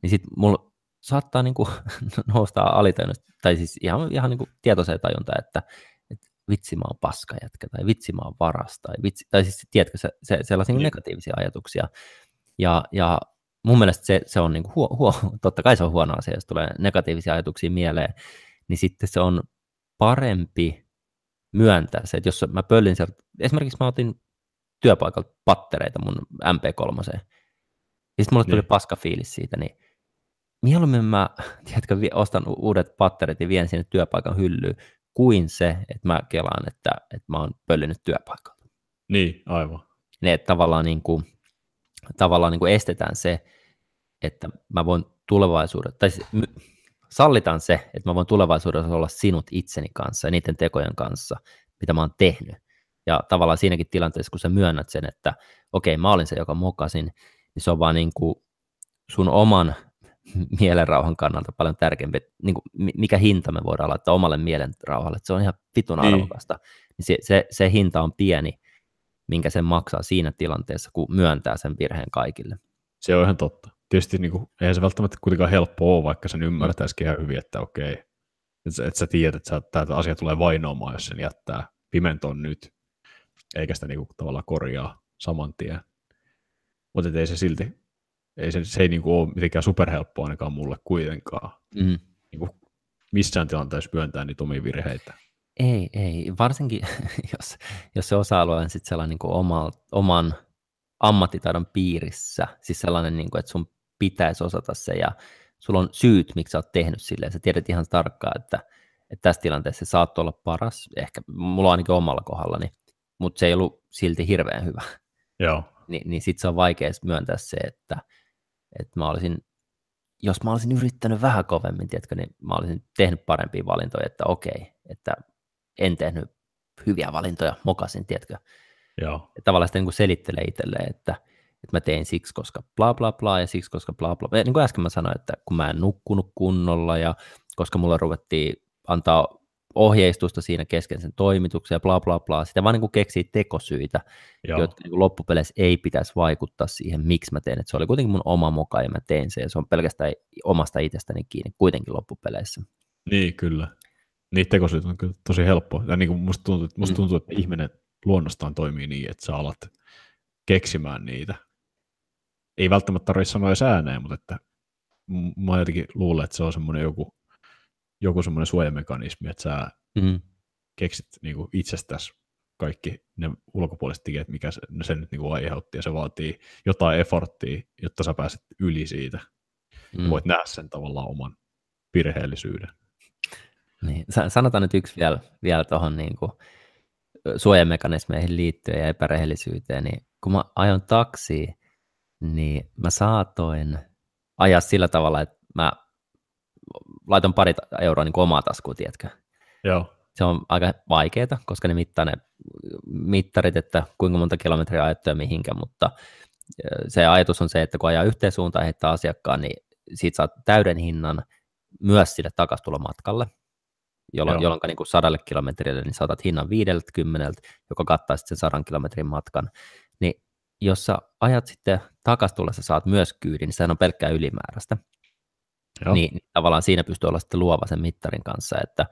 niin 0.02 0.10
sitten 0.10 0.30
mulla 0.36 0.72
saattaa 1.00 1.42
niin 1.42 1.54
kuin, 1.54 1.68
nousta 2.34 2.60
alitajunnasta, 2.60 3.24
tai 3.42 3.56
siis 3.56 3.78
ihan, 3.82 4.12
ihan 4.12 4.30
niin 4.30 4.38
kuin 4.38 4.50
tietoiseen 4.62 5.00
tajunta, 5.00 5.32
että, 5.38 5.62
että 6.10 6.26
vitsi 6.48 6.76
mä 6.76 6.84
oon 6.88 6.98
paska 7.00 7.36
jätkä, 7.42 7.66
tai 7.68 7.86
vitsi 7.86 8.12
mä 8.12 8.22
oon 8.24 8.34
varas, 8.40 8.78
tai, 8.82 8.94
vitsi, 9.02 9.24
tai 9.30 9.44
siis 9.44 9.66
tiedätkö, 9.70 9.98
se, 9.98 10.08
se, 10.22 10.38
sellaisia 10.42 10.74
niin. 10.74 10.82
negatiivisia 10.82 11.34
ajatuksia. 11.36 11.88
Ja, 12.58 12.84
ja 12.92 13.20
mun 13.68 13.78
mielestä 13.78 14.06
se, 14.06 14.20
se 14.26 14.40
on 14.40 14.52
niin 14.52 14.62
kuin 14.62 14.74
huo, 14.74 14.88
huo, 14.98 15.14
totta 15.42 15.62
kai 15.62 15.76
se 15.76 15.84
on 15.84 15.90
huono 15.90 16.14
asia, 16.18 16.34
jos 16.34 16.46
tulee 16.46 16.68
negatiivisia 16.78 17.32
ajatuksia 17.32 17.70
mieleen, 17.70 18.14
niin 18.68 18.78
sitten 18.78 19.08
se 19.08 19.20
on 19.20 19.42
parempi 19.98 20.86
myöntää 21.52 22.00
se, 22.04 22.16
että 22.16 22.28
jos 22.28 22.44
mä 22.52 22.62
pöllin 22.62 22.96
sieltä, 22.96 23.12
esimerkiksi 23.40 23.76
mä 23.80 23.86
otin 23.86 24.20
työpaikalta 24.80 25.34
pattereita 25.44 25.98
mun 26.04 26.16
MP3, 26.44 27.20
ja 28.18 28.24
sitten 28.24 28.36
mulle 28.36 28.44
tuli 28.44 28.60
niin. 28.60 28.68
paska 28.68 28.96
fiilis 28.96 29.34
siitä, 29.34 29.56
niin 29.56 29.78
mieluummin 30.62 31.04
mä, 31.04 31.30
tiedätkö, 31.64 31.96
ostan 32.14 32.42
uudet 32.46 32.96
patterit 32.96 33.40
ja 33.40 33.48
vien 33.48 33.68
sinne 33.68 33.84
työpaikan 33.90 34.36
hyllyyn, 34.36 34.76
kuin 35.14 35.48
se, 35.48 35.68
että 35.88 36.08
mä 36.08 36.22
kelaan, 36.28 36.68
että, 36.68 36.90
että 37.14 37.24
mä 37.28 37.40
oon 37.40 37.50
pöllinyt 37.66 38.04
työpaikalta. 38.04 38.64
Niin, 39.08 39.42
aivan. 39.46 39.80
Ne 40.20 40.32
että 40.32 40.46
tavallaan, 40.46 40.84
niin 40.84 41.02
kuin, 41.02 41.22
tavallaan 42.16 42.52
niin 42.52 42.60
kuin 42.60 42.72
estetään 42.72 43.16
se, 43.16 43.44
että 44.22 44.48
mä 44.68 44.84
voin 44.84 45.04
tulevaisuudessa, 45.26 45.98
tai 45.98 46.08
sallitaan 47.10 47.60
se, 47.60 47.74
että 47.74 48.10
mä 48.10 48.14
voin 48.14 48.26
tulevaisuudessa 48.26 48.96
olla 48.96 49.08
sinut 49.08 49.46
itseni 49.50 49.88
kanssa 49.94 50.26
ja 50.26 50.30
niiden 50.30 50.56
tekojen 50.56 50.94
kanssa, 50.96 51.36
mitä 51.80 51.92
mä 51.92 52.00
oon 52.00 52.14
tehnyt. 52.18 52.56
Ja 53.06 53.20
tavallaan 53.28 53.58
siinäkin 53.58 53.86
tilanteessa, 53.90 54.30
kun 54.30 54.38
sä 54.38 54.48
myönnät 54.48 54.88
sen, 54.88 55.04
että 55.04 55.34
okei, 55.72 55.94
okay, 55.94 56.02
mä 56.02 56.12
olin 56.12 56.26
se, 56.26 56.36
joka 56.36 56.54
mokasin, 56.54 57.04
niin 57.54 57.62
se 57.62 57.70
on 57.70 57.78
vaan 57.78 57.94
niin 57.94 58.10
kuin 58.14 58.34
sun 59.10 59.28
oman 59.28 59.74
mielenrauhan 60.60 61.16
kannalta 61.16 61.52
paljon 61.52 61.76
tärkeämpi, 61.76 62.18
niin 62.42 62.54
kuin 62.54 62.92
mikä 62.96 63.18
hinta 63.18 63.52
me 63.52 63.60
voidaan 63.64 63.90
laittaa 63.90 64.14
omalle 64.14 64.36
mielenrauhalle, 64.36 65.16
että 65.16 65.26
se 65.26 65.32
on 65.32 65.40
ihan 65.40 65.54
vitun 65.76 65.98
niin. 65.98 66.14
arvokasta. 66.14 66.58
Niin 66.98 67.04
se, 67.06 67.16
se, 67.20 67.46
se 67.50 67.72
hinta 67.72 68.02
on 68.02 68.12
pieni, 68.12 68.58
minkä 69.26 69.50
sen 69.50 69.64
maksaa 69.64 70.02
siinä 70.02 70.32
tilanteessa, 70.32 70.90
kun 70.92 71.06
myöntää 71.10 71.56
sen 71.56 71.76
virheen 71.78 72.10
kaikille. 72.10 72.56
Se 73.00 73.16
on 73.16 73.22
ihan 73.22 73.36
totta. 73.36 73.77
Tietysti 73.88 74.18
niin 74.18 74.32
kuin, 74.32 74.46
eihän 74.60 74.74
se 74.74 74.80
välttämättä 74.80 75.16
kuitenkaan 75.20 75.50
helppoa 75.50 75.96
ole, 75.96 76.04
vaikka 76.04 76.28
sen 76.28 76.42
ymmärtäisikin 76.42 77.06
ihan 77.06 77.18
hyvin, 77.20 77.38
että 77.38 77.60
okei, 77.60 77.92
että, 78.66 78.86
että 78.86 78.98
sä 78.98 79.06
tiedät, 79.06 79.34
että 79.36 79.60
tämä 79.60 79.96
asia 79.96 80.14
tulee 80.14 80.38
vainoamaan, 80.38 80.92
jos 80.92 81.06
sen 81.06 81.20
jättää 81.20 81.68
pimentoon 81.90 82.42
nyt, 82.42 82.74
eikä 83.56 83.74
sitä 83.74 83.86
niin 83.86 83.98
kuin, 83.98 84.08
tavallaan 84.16 84.44
korjaa 84.46 85.02
saman 85.20 85.54
tien. 85.54 85.80
Mutta 86.94 87.18
ei 87.18 87.26
se 87.26 87.36
silti, 87.36 87.78
ei 88.36 88.52
se, 88.52 88.64
se 88.64 88.82
ei 88.82 88.88
niin 88.88 89.02
kuin, 89.02 89.14
ole 89.14 89.28
mitenkään 89.34 89.62
superhelppoa 89.62 90.24
ainakaan 90.24 90.52
mulle 90.52 90.76
kuitenkaan. 90.84 91.50
Mm. 91.74 91.98
Niin 92.32 92.38
kuin, 92.38 92.50
missään 93.12 93.48
tilanteessa 93.48 93.90
myöntää 93.92 94.24
niitä 94.24 94.44
omia 94.44 94.64
virheitä. 94.64 95.14
Ei, 95.60 95.88
ei. 95.92 96.32
Varsinkin, 96.38 96.80
jos, 97.38 97.56
jos 97.94 98.08
se 98.08 98.16
osa-alue 98.16 98.56
on 98.56 98.70
sitten 98.70 98.88
sellainen 98.88 99.10
niin 99.10 99.18
kuin 99.18 99.32
oma, 99.32 99.70
oman 99.92 100.34
ammattitaidon 101.00 101.66
piirissä, 101.66 102.46
siis 102.60 102.80
sellainen, 102.80 103.16
niin 103.16 103.30
kuin, 103.30 103.38
että 103.38 103.50
sun 103.52 103.70
pitäisi 103.98 104.44
osata 104.44 104.74
se 104.74 104.92
ja 104.92 105.08
sulla 105.58 105.80
on 105.80 105.88
syyt, 105.92 106.32
miksi 106.34 106.52
sä 106.52 106.58
oot 106.58 106.72
tehnyt 106.72 107.02
silleen, 107.02 107.32
sä 107.32 107.38
tiedät 107.38 107.68
ihan 107.68 107.86
tarkkaan, 107.90 108.40
että, 108.42 108.58
että 109.10 109.22
tässä 109.22 109.42
tilanteessa 109.42 109.84
se 109.84 109.90
saat 109.90 110.18
olla 110.18 110.32
paras, 110.32 110.88
ehkä 110.96 111.20
mulla 111.26 111.68
on 111.68 111.72
ainakin 111.72 111.94
omalla 111.94 112.22
kohdallani, 112.24 112.70
mutta 113.18 113.38
se 113.38 113.46
ei 113.46 113.54
ollut 113.54 113.84
silti 113.90 114.28
hirveän 114.28 114.64
hyvä. 114.64 114.82
Joo. 115.40 115.62
Ni, 115.88 116.02
niin 116.04 116.22
sitten 116.22 116.40
se 116.40 116.48
on 116.48 116.56
vaikea 116.56 116.90
myöntää 117.04 117.36
se, 117.36 117.56
että, 117.56 117.96
että 118.80 119.00
mä 119.00 119.10
olisin, 119.10 119.38
jos 120.22 120.42
mä 120.42 120.52
olisin 120.52 120.72
yrittänyt 120.72 121.22
vähän 121.22 121.44
kovemmin, 121.44 121.88
tiedätkö, 121.88 122.14
niin 122.14 122.36
mä 122.42 122.54
olisin 122.54 122.84
tehnyt 122.96 123.26
parempia 123.26 123.66
valintoja, 123.66 124.06
että 124.06 124.24
okei, 124.26 124.72
että 124.90 125.12
en 125.78 125.96
tehnyt 125.96 126.30
hyviä 126.86 127.12
valintoja, 127.12 127.56
mokasin, 127.64 128.06
tiedätkö. 128.06 128.36
Joo. 129.00 129.32
Ja 129.36 129.42
tavallaan 129.44 129.68
sitten 129.68 129.84
niin 129.84 129.92
selittelee 129.92 130.44
itselleen, 130.44 130.90
että, 130.90 131.14
että 131.64 131.76
mä 131.76 131.80
tein 131.80 132.06
siksi, 132.06 132.34
koska 132.34 132.62
bla 132.76 132.94
bla 132.94 133.12
bla 133.12 133.40
ja 133.40 133.46
siksi, 133.46 133.70
koska 133.70 133.92
bla 133.92 134.16
bla. 134.16 134.38
Ja 134.38 134.44
niin 134.44 134.54
kuin 134.54 134.64
äsken 134.64 134.82
mä 134.82 134.88
sanoin, 134.88 135.20
että 135.20 135.32
kun 135.44 135.56
mä 135.56 135.70
en 135.70 135.80
nukkunut 135.80 136.32
kunnolla 136.34 136.98
ja 136.98 137.14
koska 137.56 137.78
mulla 137.78 137.96
ruvettiin 137.96 138.62
antaa 138.86 139.38
ohjeistusta 139.74 140.40
siinä 140.40 140.64
kesken 140.64 141.00
sen 141.00 141.12
toimituksen 141.12 141.76
ja 141.76 141.80
bla 141.80 142.00
bla 142.00 142.20
bla. 142.20 142.44
Sitä 142.44 142.62
vaan 142.62 142.72
niin 142.72 142.80
kuin 142.80 142.92
keksii 142.92 143.24
tekosyitä, 143.24 144.00
Joo. 144.48 144.60
jotka 144.60 144.80
niin 144.84 144.98
loppupeleissä 144.98 145.54
ei 145.56 145.76
pitäisi 145.76 146.12
vaikuttaa 146.16 146.66
siihen, 146.66 147.06
miksi 147.06 147.32
mä 147.32 147.40
teen. 147.40 147.60
Et 147.60 147.68
se 147.68 147.76
oli 147.76 147.86
kuitenkin 147.86 148.12
mun 148.12 148.22
oma 148.24 148.50
moka 148.50 148.82
ja 148.82 148.88
mä 148.88 148.98
tein 149.06 149.30
sen 149.30 149.42
ja 149.42 149.48
se 149.48 149.58
on 149.58 149.68
pelkästään 149.68 150.12
omasta 150.44 150.78
itsestäni 150.78 151.24
kiinni 151.24 151.54
kuitenkin 151.58 151.94
loppupeleissä. 151.94 152.60
Niin, 153.10 153.34
kyllä. 153.34 153.68
Niitä 154.34 154.50
tekosyitä 154.50 154.88
on 154.88 154.96
kyllä 154.96 155.14
tosi 155.26 155.44
helppo. 155.44 155.82
Ja 155.86 155.96
niin 155.96 156.08
kuin 156.08 156.20
musta 156.20 156.44
tuntuu, 156.44 156.68
musta 156.76 156.92
mm. 156.92 156.96
tuntuu, 156.96 157.16
että 157.16 157.32
ihminen 157.36 157.70
luonnostaan 158.04 158.54
toimii 158.54 158.86
niin, 158.86 159.10
että 159.10 159.26
sä 159.26 159.36
alat 159.36 159.58
keksimään 160.46 161.04
niitä. 161.04 161.34
Ei 162.58 162.70
välttämättä 162.70 163.06
tarvitse 163.06 163.32
sanoa 163.32 163.48
edes 163.48 163.62
ääneen, 163.62 164.02
mutta 164.02 164.14
että 164.14 164.38
mä 165.36 165.58
jotenkin 165.58 165.86
luulen, 165.94 166.24
että 166.24 166.36
se 166.36 166.42
on 166.44 166.52
semmoinen 166.52 166.82
joku, 166.82 167.14
joku 168.00 168.22
semmoinen 168.22 168.46
suojamekanismi, 168.46 169.30
että 169.30 169.42
sä 169.42 169.70
mm. 169.94 170.20
keksit 170.76 171.06
niin 171.22 171.36
kuin 171.36 171.48
itsestäsi 171.52 172.12
kaikki 172.56 173.04
ne 173.16 173.30
ulkopuoliset 173.54 174.04
tekijät, 174.04 174.28
mikä 174.28 174.50
se, 174.50 174.60
se 174.82 174.94
nyt 174.94 175.10
niin 175.10 175.20
kuin 175.20 175.32
aiheutti, 175.32 175.78
ja 175.78 175.82
se 175.82 175.92
vaatii 175.92 176.38
jotain 176.66 177.00
efforttia, 177.00 177.62
jotta 177.82 178.04
sä 178.04 178.14
pääset 178.14 178.42
yli 178.60 178.86
siitä. 178.86 179.20
Mm. 179.98 180.10
Voit 180.10 180.24
nähdä 180.24 180.42
sen 180.46 180.70
tavallaan 180.70 181.08
oman 181.08 181.36
virheellisyyden. 181.94 182.68
Niin. 183.82 184.04
Sanotaan 184.28 184.62
nyt 184.62 184.74
yksi 184.74 184.96
vielä, 184.96 185.18
vielä 185.42 185.64
tuohon 185.64 185.96
niin 185.96 186.16
kuin 186.16 186.32
suojamekanismeihin 187.36 188.36
liittyen 188.36 188.78
ja 188.78 188.88
epärehellisyyteen, 188.88 189.84
niin 189.84 190.06
kun 190.20 190.32
mä 190.32 190.44
ajon 190.56 190.82
taksiin, 190.82 191.54
niin 192.20 192.70
mä 192.76 192.90
saatoin 192.90 193.78
ajaa 194.38 194.60
sillä 194.60 194.88
tavalla, 194.88 195.20
että 195.20 195.36
mä 195.54 195.72
laitan 197.06 197.34
pari 197.34 197.54
euroa 197.80 198.04
niin 198.04 198.12
omaa 198.16 198.42
taskuun, 198.42 198.76
tiedätkö? 198.76 199.08
Joo. 199.64 199.94
Se 200.14 200.24
on 200.24 200.40
aika 200.48 200.72
vaikeaa, 200.88 201.38
koska 201.46 201.68
ne 201.68 201.74
mittaa 201.74 202.04
ne 202.04 202.12
mittarit, 202.86 203.56
että 203.56 203.82
kuinka 203.98 204.18
monta 204.18 204.36
kilometriä 204.36 204.84
ajettu 204.84 205.10
ja 205.10 205.14
mihinkä, 205.14 205.54
mutta 205.54 205.90
se 206.88 207.06
ajatus 207.06 207.42
on 207.42 207.48
se, 207.48 207.62
että 207.62 207.78
kun 207.78 207.88
ajaa 207.88 208.02
yhteen 208.02 208.32
suuntaan 208.32 208.64
heittää 208.64 208.90
asiakkaan, 208.90 209.40
niin 209.40 209.64
siitä 209.94 210.16
saat 210.16 210.30
täyden 210.44 210.76
hinnan 210.76 211.22
myös 211.80 212.16
sille 212.16 212.30
takastulomatkalle, 212.36 213.26
jolloin, 214.12 214.42
jolloin 214.42 214.60
niin 214.66 214.76
kuin 214.76 214.86
sadalle 214.86 215.18
kilometrille 215.18 215.82
niin 215.82 215.94
saatat 215.94 216.24
hinnan 216.24 216.50
50, 216.50 217.32
joka 217.70 217.84
kattaa 217.84 218.16
sitten 218.16 218.28
sen 218.28 218.40
sadan 218.40 218.64
kilometrin 218.64 219.06
matkan. 219.06 219.50
Niin 220.00 220.14
jos 220.60 220.86
sä 220.86 220.98
ajat 221.20 221.46
sitten 221.46 221.80
takastullessa 222.02 222.62
saat 222.62 222.86
myös 222.86 223.12
kyydin, 223.20 223.46
niin 223.46 223.54
sehän 223.54 223.70
on 223.70 223.78
pelkkää 223.78 224.10
ylimääräistä. 224.10 224.76
Joo. 225.84 225.94
Niin, 225.94 226.14
niin 226.14 226.26
tavallaan 226.32 226.62
siinä 226.62 226.84
pystyy 226.84 227.08
olla 227.08 227.18
sitten 227.18 227.40
luova 227.40 227.66
sen 227.66 227.80
mittarin 227.80 228.24
kanssa, 228.24 228.56
että 228.64 228.86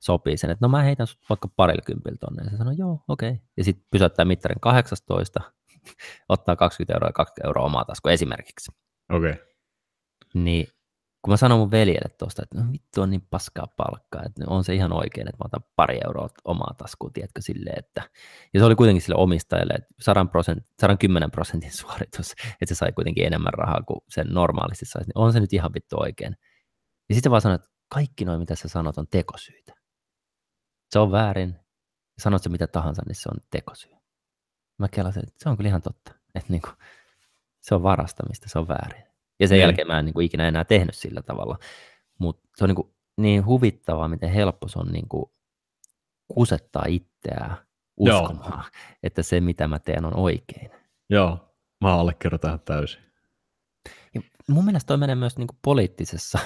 sopii 0.00 0.36
sen, 0.36 0.50
että 0.50 0.64
no 0.64 0.68
mä 0.68 0.82
heitän 0.82 1.06
sut 1.06 1.20
vaikka 1.28 1.48
parilla 1.56 1.82
kympillä 1.86 2.18
tonne. 2.20 2.42
Ja 2.44 2.50
se 2.50 2.56
sanoo, 2.56 2.74
joo, 2.78 3.04
okei. 3.08 3.30
Okay. 3.30 3.42
Ja 3.56 3.64
sitten 3.64 3.86
pysäyttää 3.90 4.24
mittarin 4.24 4.60
18, 4.60 5.40
ottaa 6.28 6.56
20 6.56 6.94
euroa 6.94 7.08
ja 7.08 7.12
20 7.12 7.48
euroa 7.48 7.64
omaa 7.64 7.84
tasku 7.84 8.08
esimerkiksi. 8.08 8.72
Okei. 9.12 9.30
Okay. 9.30 9.44
Niin 10.34 10.68
kun 11.26 11.32
mä 11.32 11.36
sanon 11.36 11.58
mun 11.58 11.70
veljelle 11.70 12.08
tuosta, 12.18 12.42
että 12.42 12.60
no 12.60 12.72
vittu 12.72 13.02
on 13.02 13.10
niin 13.10 13.26
paskaa 13.30 13.66
palkkaa, 13.76 14.22
että 14.26 14.44
on 14.46 14.64
se 14.64 14.74
ihan 14.74 14.92
oikein, 14.92 15.28
että 15.28 15.36
mä 15.44 15.46
otan 15.46 15.70
pari 15.76 15.98
euroa 16.04 16.28
omaa 16.44 16.74
taskuun, 16.76 17.12
tiedätkö, 17.12 17.42
silleen, 17.42 17.78
että, 17.78 18.02
ja 18.54 18.60
se 18.60 18.66
oli 18.66 18.74
kuitenkin 18.74 19.02
sille 19.02 19.14
omistajalle, 19.18 19.74
että 19.74 19.94
100 20.00 20.24
prosent, 20.24 20.64
110 20.80 21.30
prosentin 21.30 21.72
suoritus, 21.80 22.32
että 22.32 22.74
se 22.74 22.74
sai 22.74 22.92
kuitenkin 22.92 23.26
enemmän 23.26 23.54
rahaa 23.54 23.82
kuin 23.82 24.00
sen 24.08 24.26
normaalisti 24.30 24.84
saisi, 24.84 25.08
niin 25.08 25.18
on 25.18 25.32
se 25.32 25.40
nyt 25.40 25.52
ihan 25.52 25.74
vittu 25.74 25.96
oikein. 26.00 26.36
Ja 27.08 27.14
sitten 27.14 27.30
vaan 27.30 27.42
sanoin, 27.42 27.60
että 27.60 27.70
kaikki 27.88 28.24
noin, 28.24 28.40
mitä 28.40 28.54
sä 28.54 28.68
sanot, 28.68 28.98
on 28.98 29.06
tekosyitä. 29.10 29.72
Se 30.90 30.98
on 30.98 31.12
väärin, 31.12 31.56
sanot 32.18 32.42
se 32.42 32.48
mitä 32.48 32.66
tahansa, 32.66 33.02
niin 33.06 33.14
se 33.14 33.28
on 33.28 33.38
tekosyy. 33.50 33.92
Mä 34.78 34.88
kelasin, 34.88 35.22
että 35.22 35.34
se 35.38 35.48
on 35.48 35.56
kyllä 35.56 35.68
ihan 35.68 35.82
totta, 35.82 36.12
että 36.34 36.52
niin 36.52 36.62
kuin, 36.62 36.74
se 37.60 37.74
on 37.74 37.82
varastamista, 37.82 38.48
se 38.48 38.58
on 38.58 38.68
väärin. 38.68 39.15
Ja 39.40 39.48
sen 39.48 39.56
niin. 39.56 39.62
jälkeen 39.62 39.86
mä 39.86 39.98
en 39.98 40.04
niin 40.04 40.14
kuin 40.14 40.26
ikinä 40.26 40.48
enää 40.48 40.64
tehnyt 40.64 40.94
sillä 40.94 41.22
tavalla. 41.22 41.58
Mutta 42.18 42.48
se 42.56 42.64
on 42.64 42.68
niin, 42.68 42.76
kuin 42.76 42.94
niin 43.16 43.46
huvittavaa, 43.46 44.08
miten 44.08 44.30
helppo 44.30 44.68
se 44.68 44.78
on 44.78 44.92
niin 44.92 45.08
kuin 45.08 45.30
kusettaa 46.28 46.84
itseään 46.88 47.56
uskomaan, 47.96 48.52
Joo. 48.52 48.70
että 49.02 49.22
se 49.22 49.40
mitä 49.40 49.68
mä 49.68 49.78
teen 49.78 50.04
on 50.04 50.16
oikein. 50.16 50.70
Joo, 51.10 51.54
mä 51.80 51.94
allekirjoitan 51.94 52.60
täysin. 52.60 53.02
Ja 54.14 54.20
mun 54.48 54.64
mielestä 54.64 54.86
toi 54.86 54.96
menee 54.96 55.14
myös 55.14 55.38
niin 55.38 55.46
kuin 55.46 55.58
poliittisessa 55.62 56.38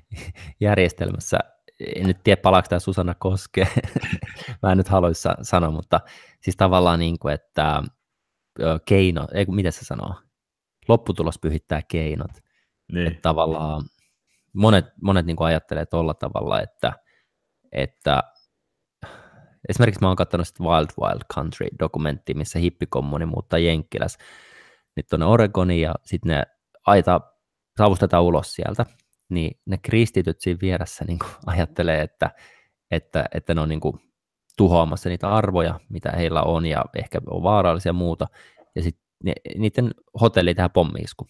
järjestelmässä. 0.60 1.38
En 1.96 2.06
nyt 2.06 2.22
tiedä, 2.24 2.42
palaako 2.42 2.68
tämä 2.68 2.78
Susanna 2.80 3.14
Koske. 3.14 3.68
mä 4.62 4.72
en 4.72 4.78
nyt 4.78 4.88
haluaisi 4.88 5.28
sanoa, 5.42 5.70
mutta 5.70 6.00
siis 6.40 6.56
tavallaan 6.56 6.98
niin 6.98 7.18
kuin, 7.18 7.34
että 7.34 7.82
keino, 8.84 9.26
ei 9.32 9.46
miten 9.46 9.72
se 9.72 9.84
sanoo, 9.84 10.14
lopputulos 10.88 11.38
pyhittää 11.38 11.82
keinot. 11.82 12.30
Niin. 12.92 13.06
Että 13.06 13.20
tavallaan 13.22 13.82
monet, 14.52 14.86
monet 15.02 15.26
niin 15.26 15.36
kuin 15.36 15.46
ajattelee 15.46 15.86
tuolla 15.86 16.14
tavalla, 16.14 16.60
että, 16.60 16.92
että 17.72 18.22
esimerkiksi 19.68 20.00
mä 20.00 20.08
oon 20.08 20.16
katsonut 20.16 20.46
Wild 20.60 20.88
Wild 21.00 21.20
Country-dokumentti, 21.34 22.34
missä 22.34 22.58
hippikommuni 22.58 23.26
muuttaa 23.26 23.58
Jenkkiläs 23.58 24.18
nyt 24.96 25.06
tuonne 25.10 25.26
Oregoniin 25.26 25.80
ja 25.80 25.94
sitten 26.04 26.28
ne 26.28 26.42
aita 26.86 27.20
saavustetaan 27.78 28.22
ulos 28.22 28.54
sieltä, 28.54 28.86
niin 29.28 29.60
ne 29.66 29.78
kristityt 29.78 30.40
siinä 30.40 30.58
vieressä 30.62 31.04
niin 31.04 31.18
kuin 31.18 31.30
ajattelee, 31.54 32.00
että, 32.00 32.30
että, 32.90 33.24
että 33.34 33.54
ne 33.54 33.60
on 33.60 33.68
niin 33.68 33.80
kuin 33.80 34.00
tuhoamassa 34.56 35.08
niitä 35.08 35.28
arvoja, 35.28 35.80
mitä 35.88 36.10
heillä 36.10 36.42
on 36.42 36.66
ja 36.66 36.84
ehkä 36.98 37.18
on 37.30 37.42
vaarallisia 37.42 37.90
ja 37.90 37.92
muuta, 37.92 38.26
ja 38.74 38.82
sitten 38.82 39.05
niiden 39.56 39.90
hotelli 40.20 40.54
tehdään 40.54 40.70
pommiisku. 40.70 41.26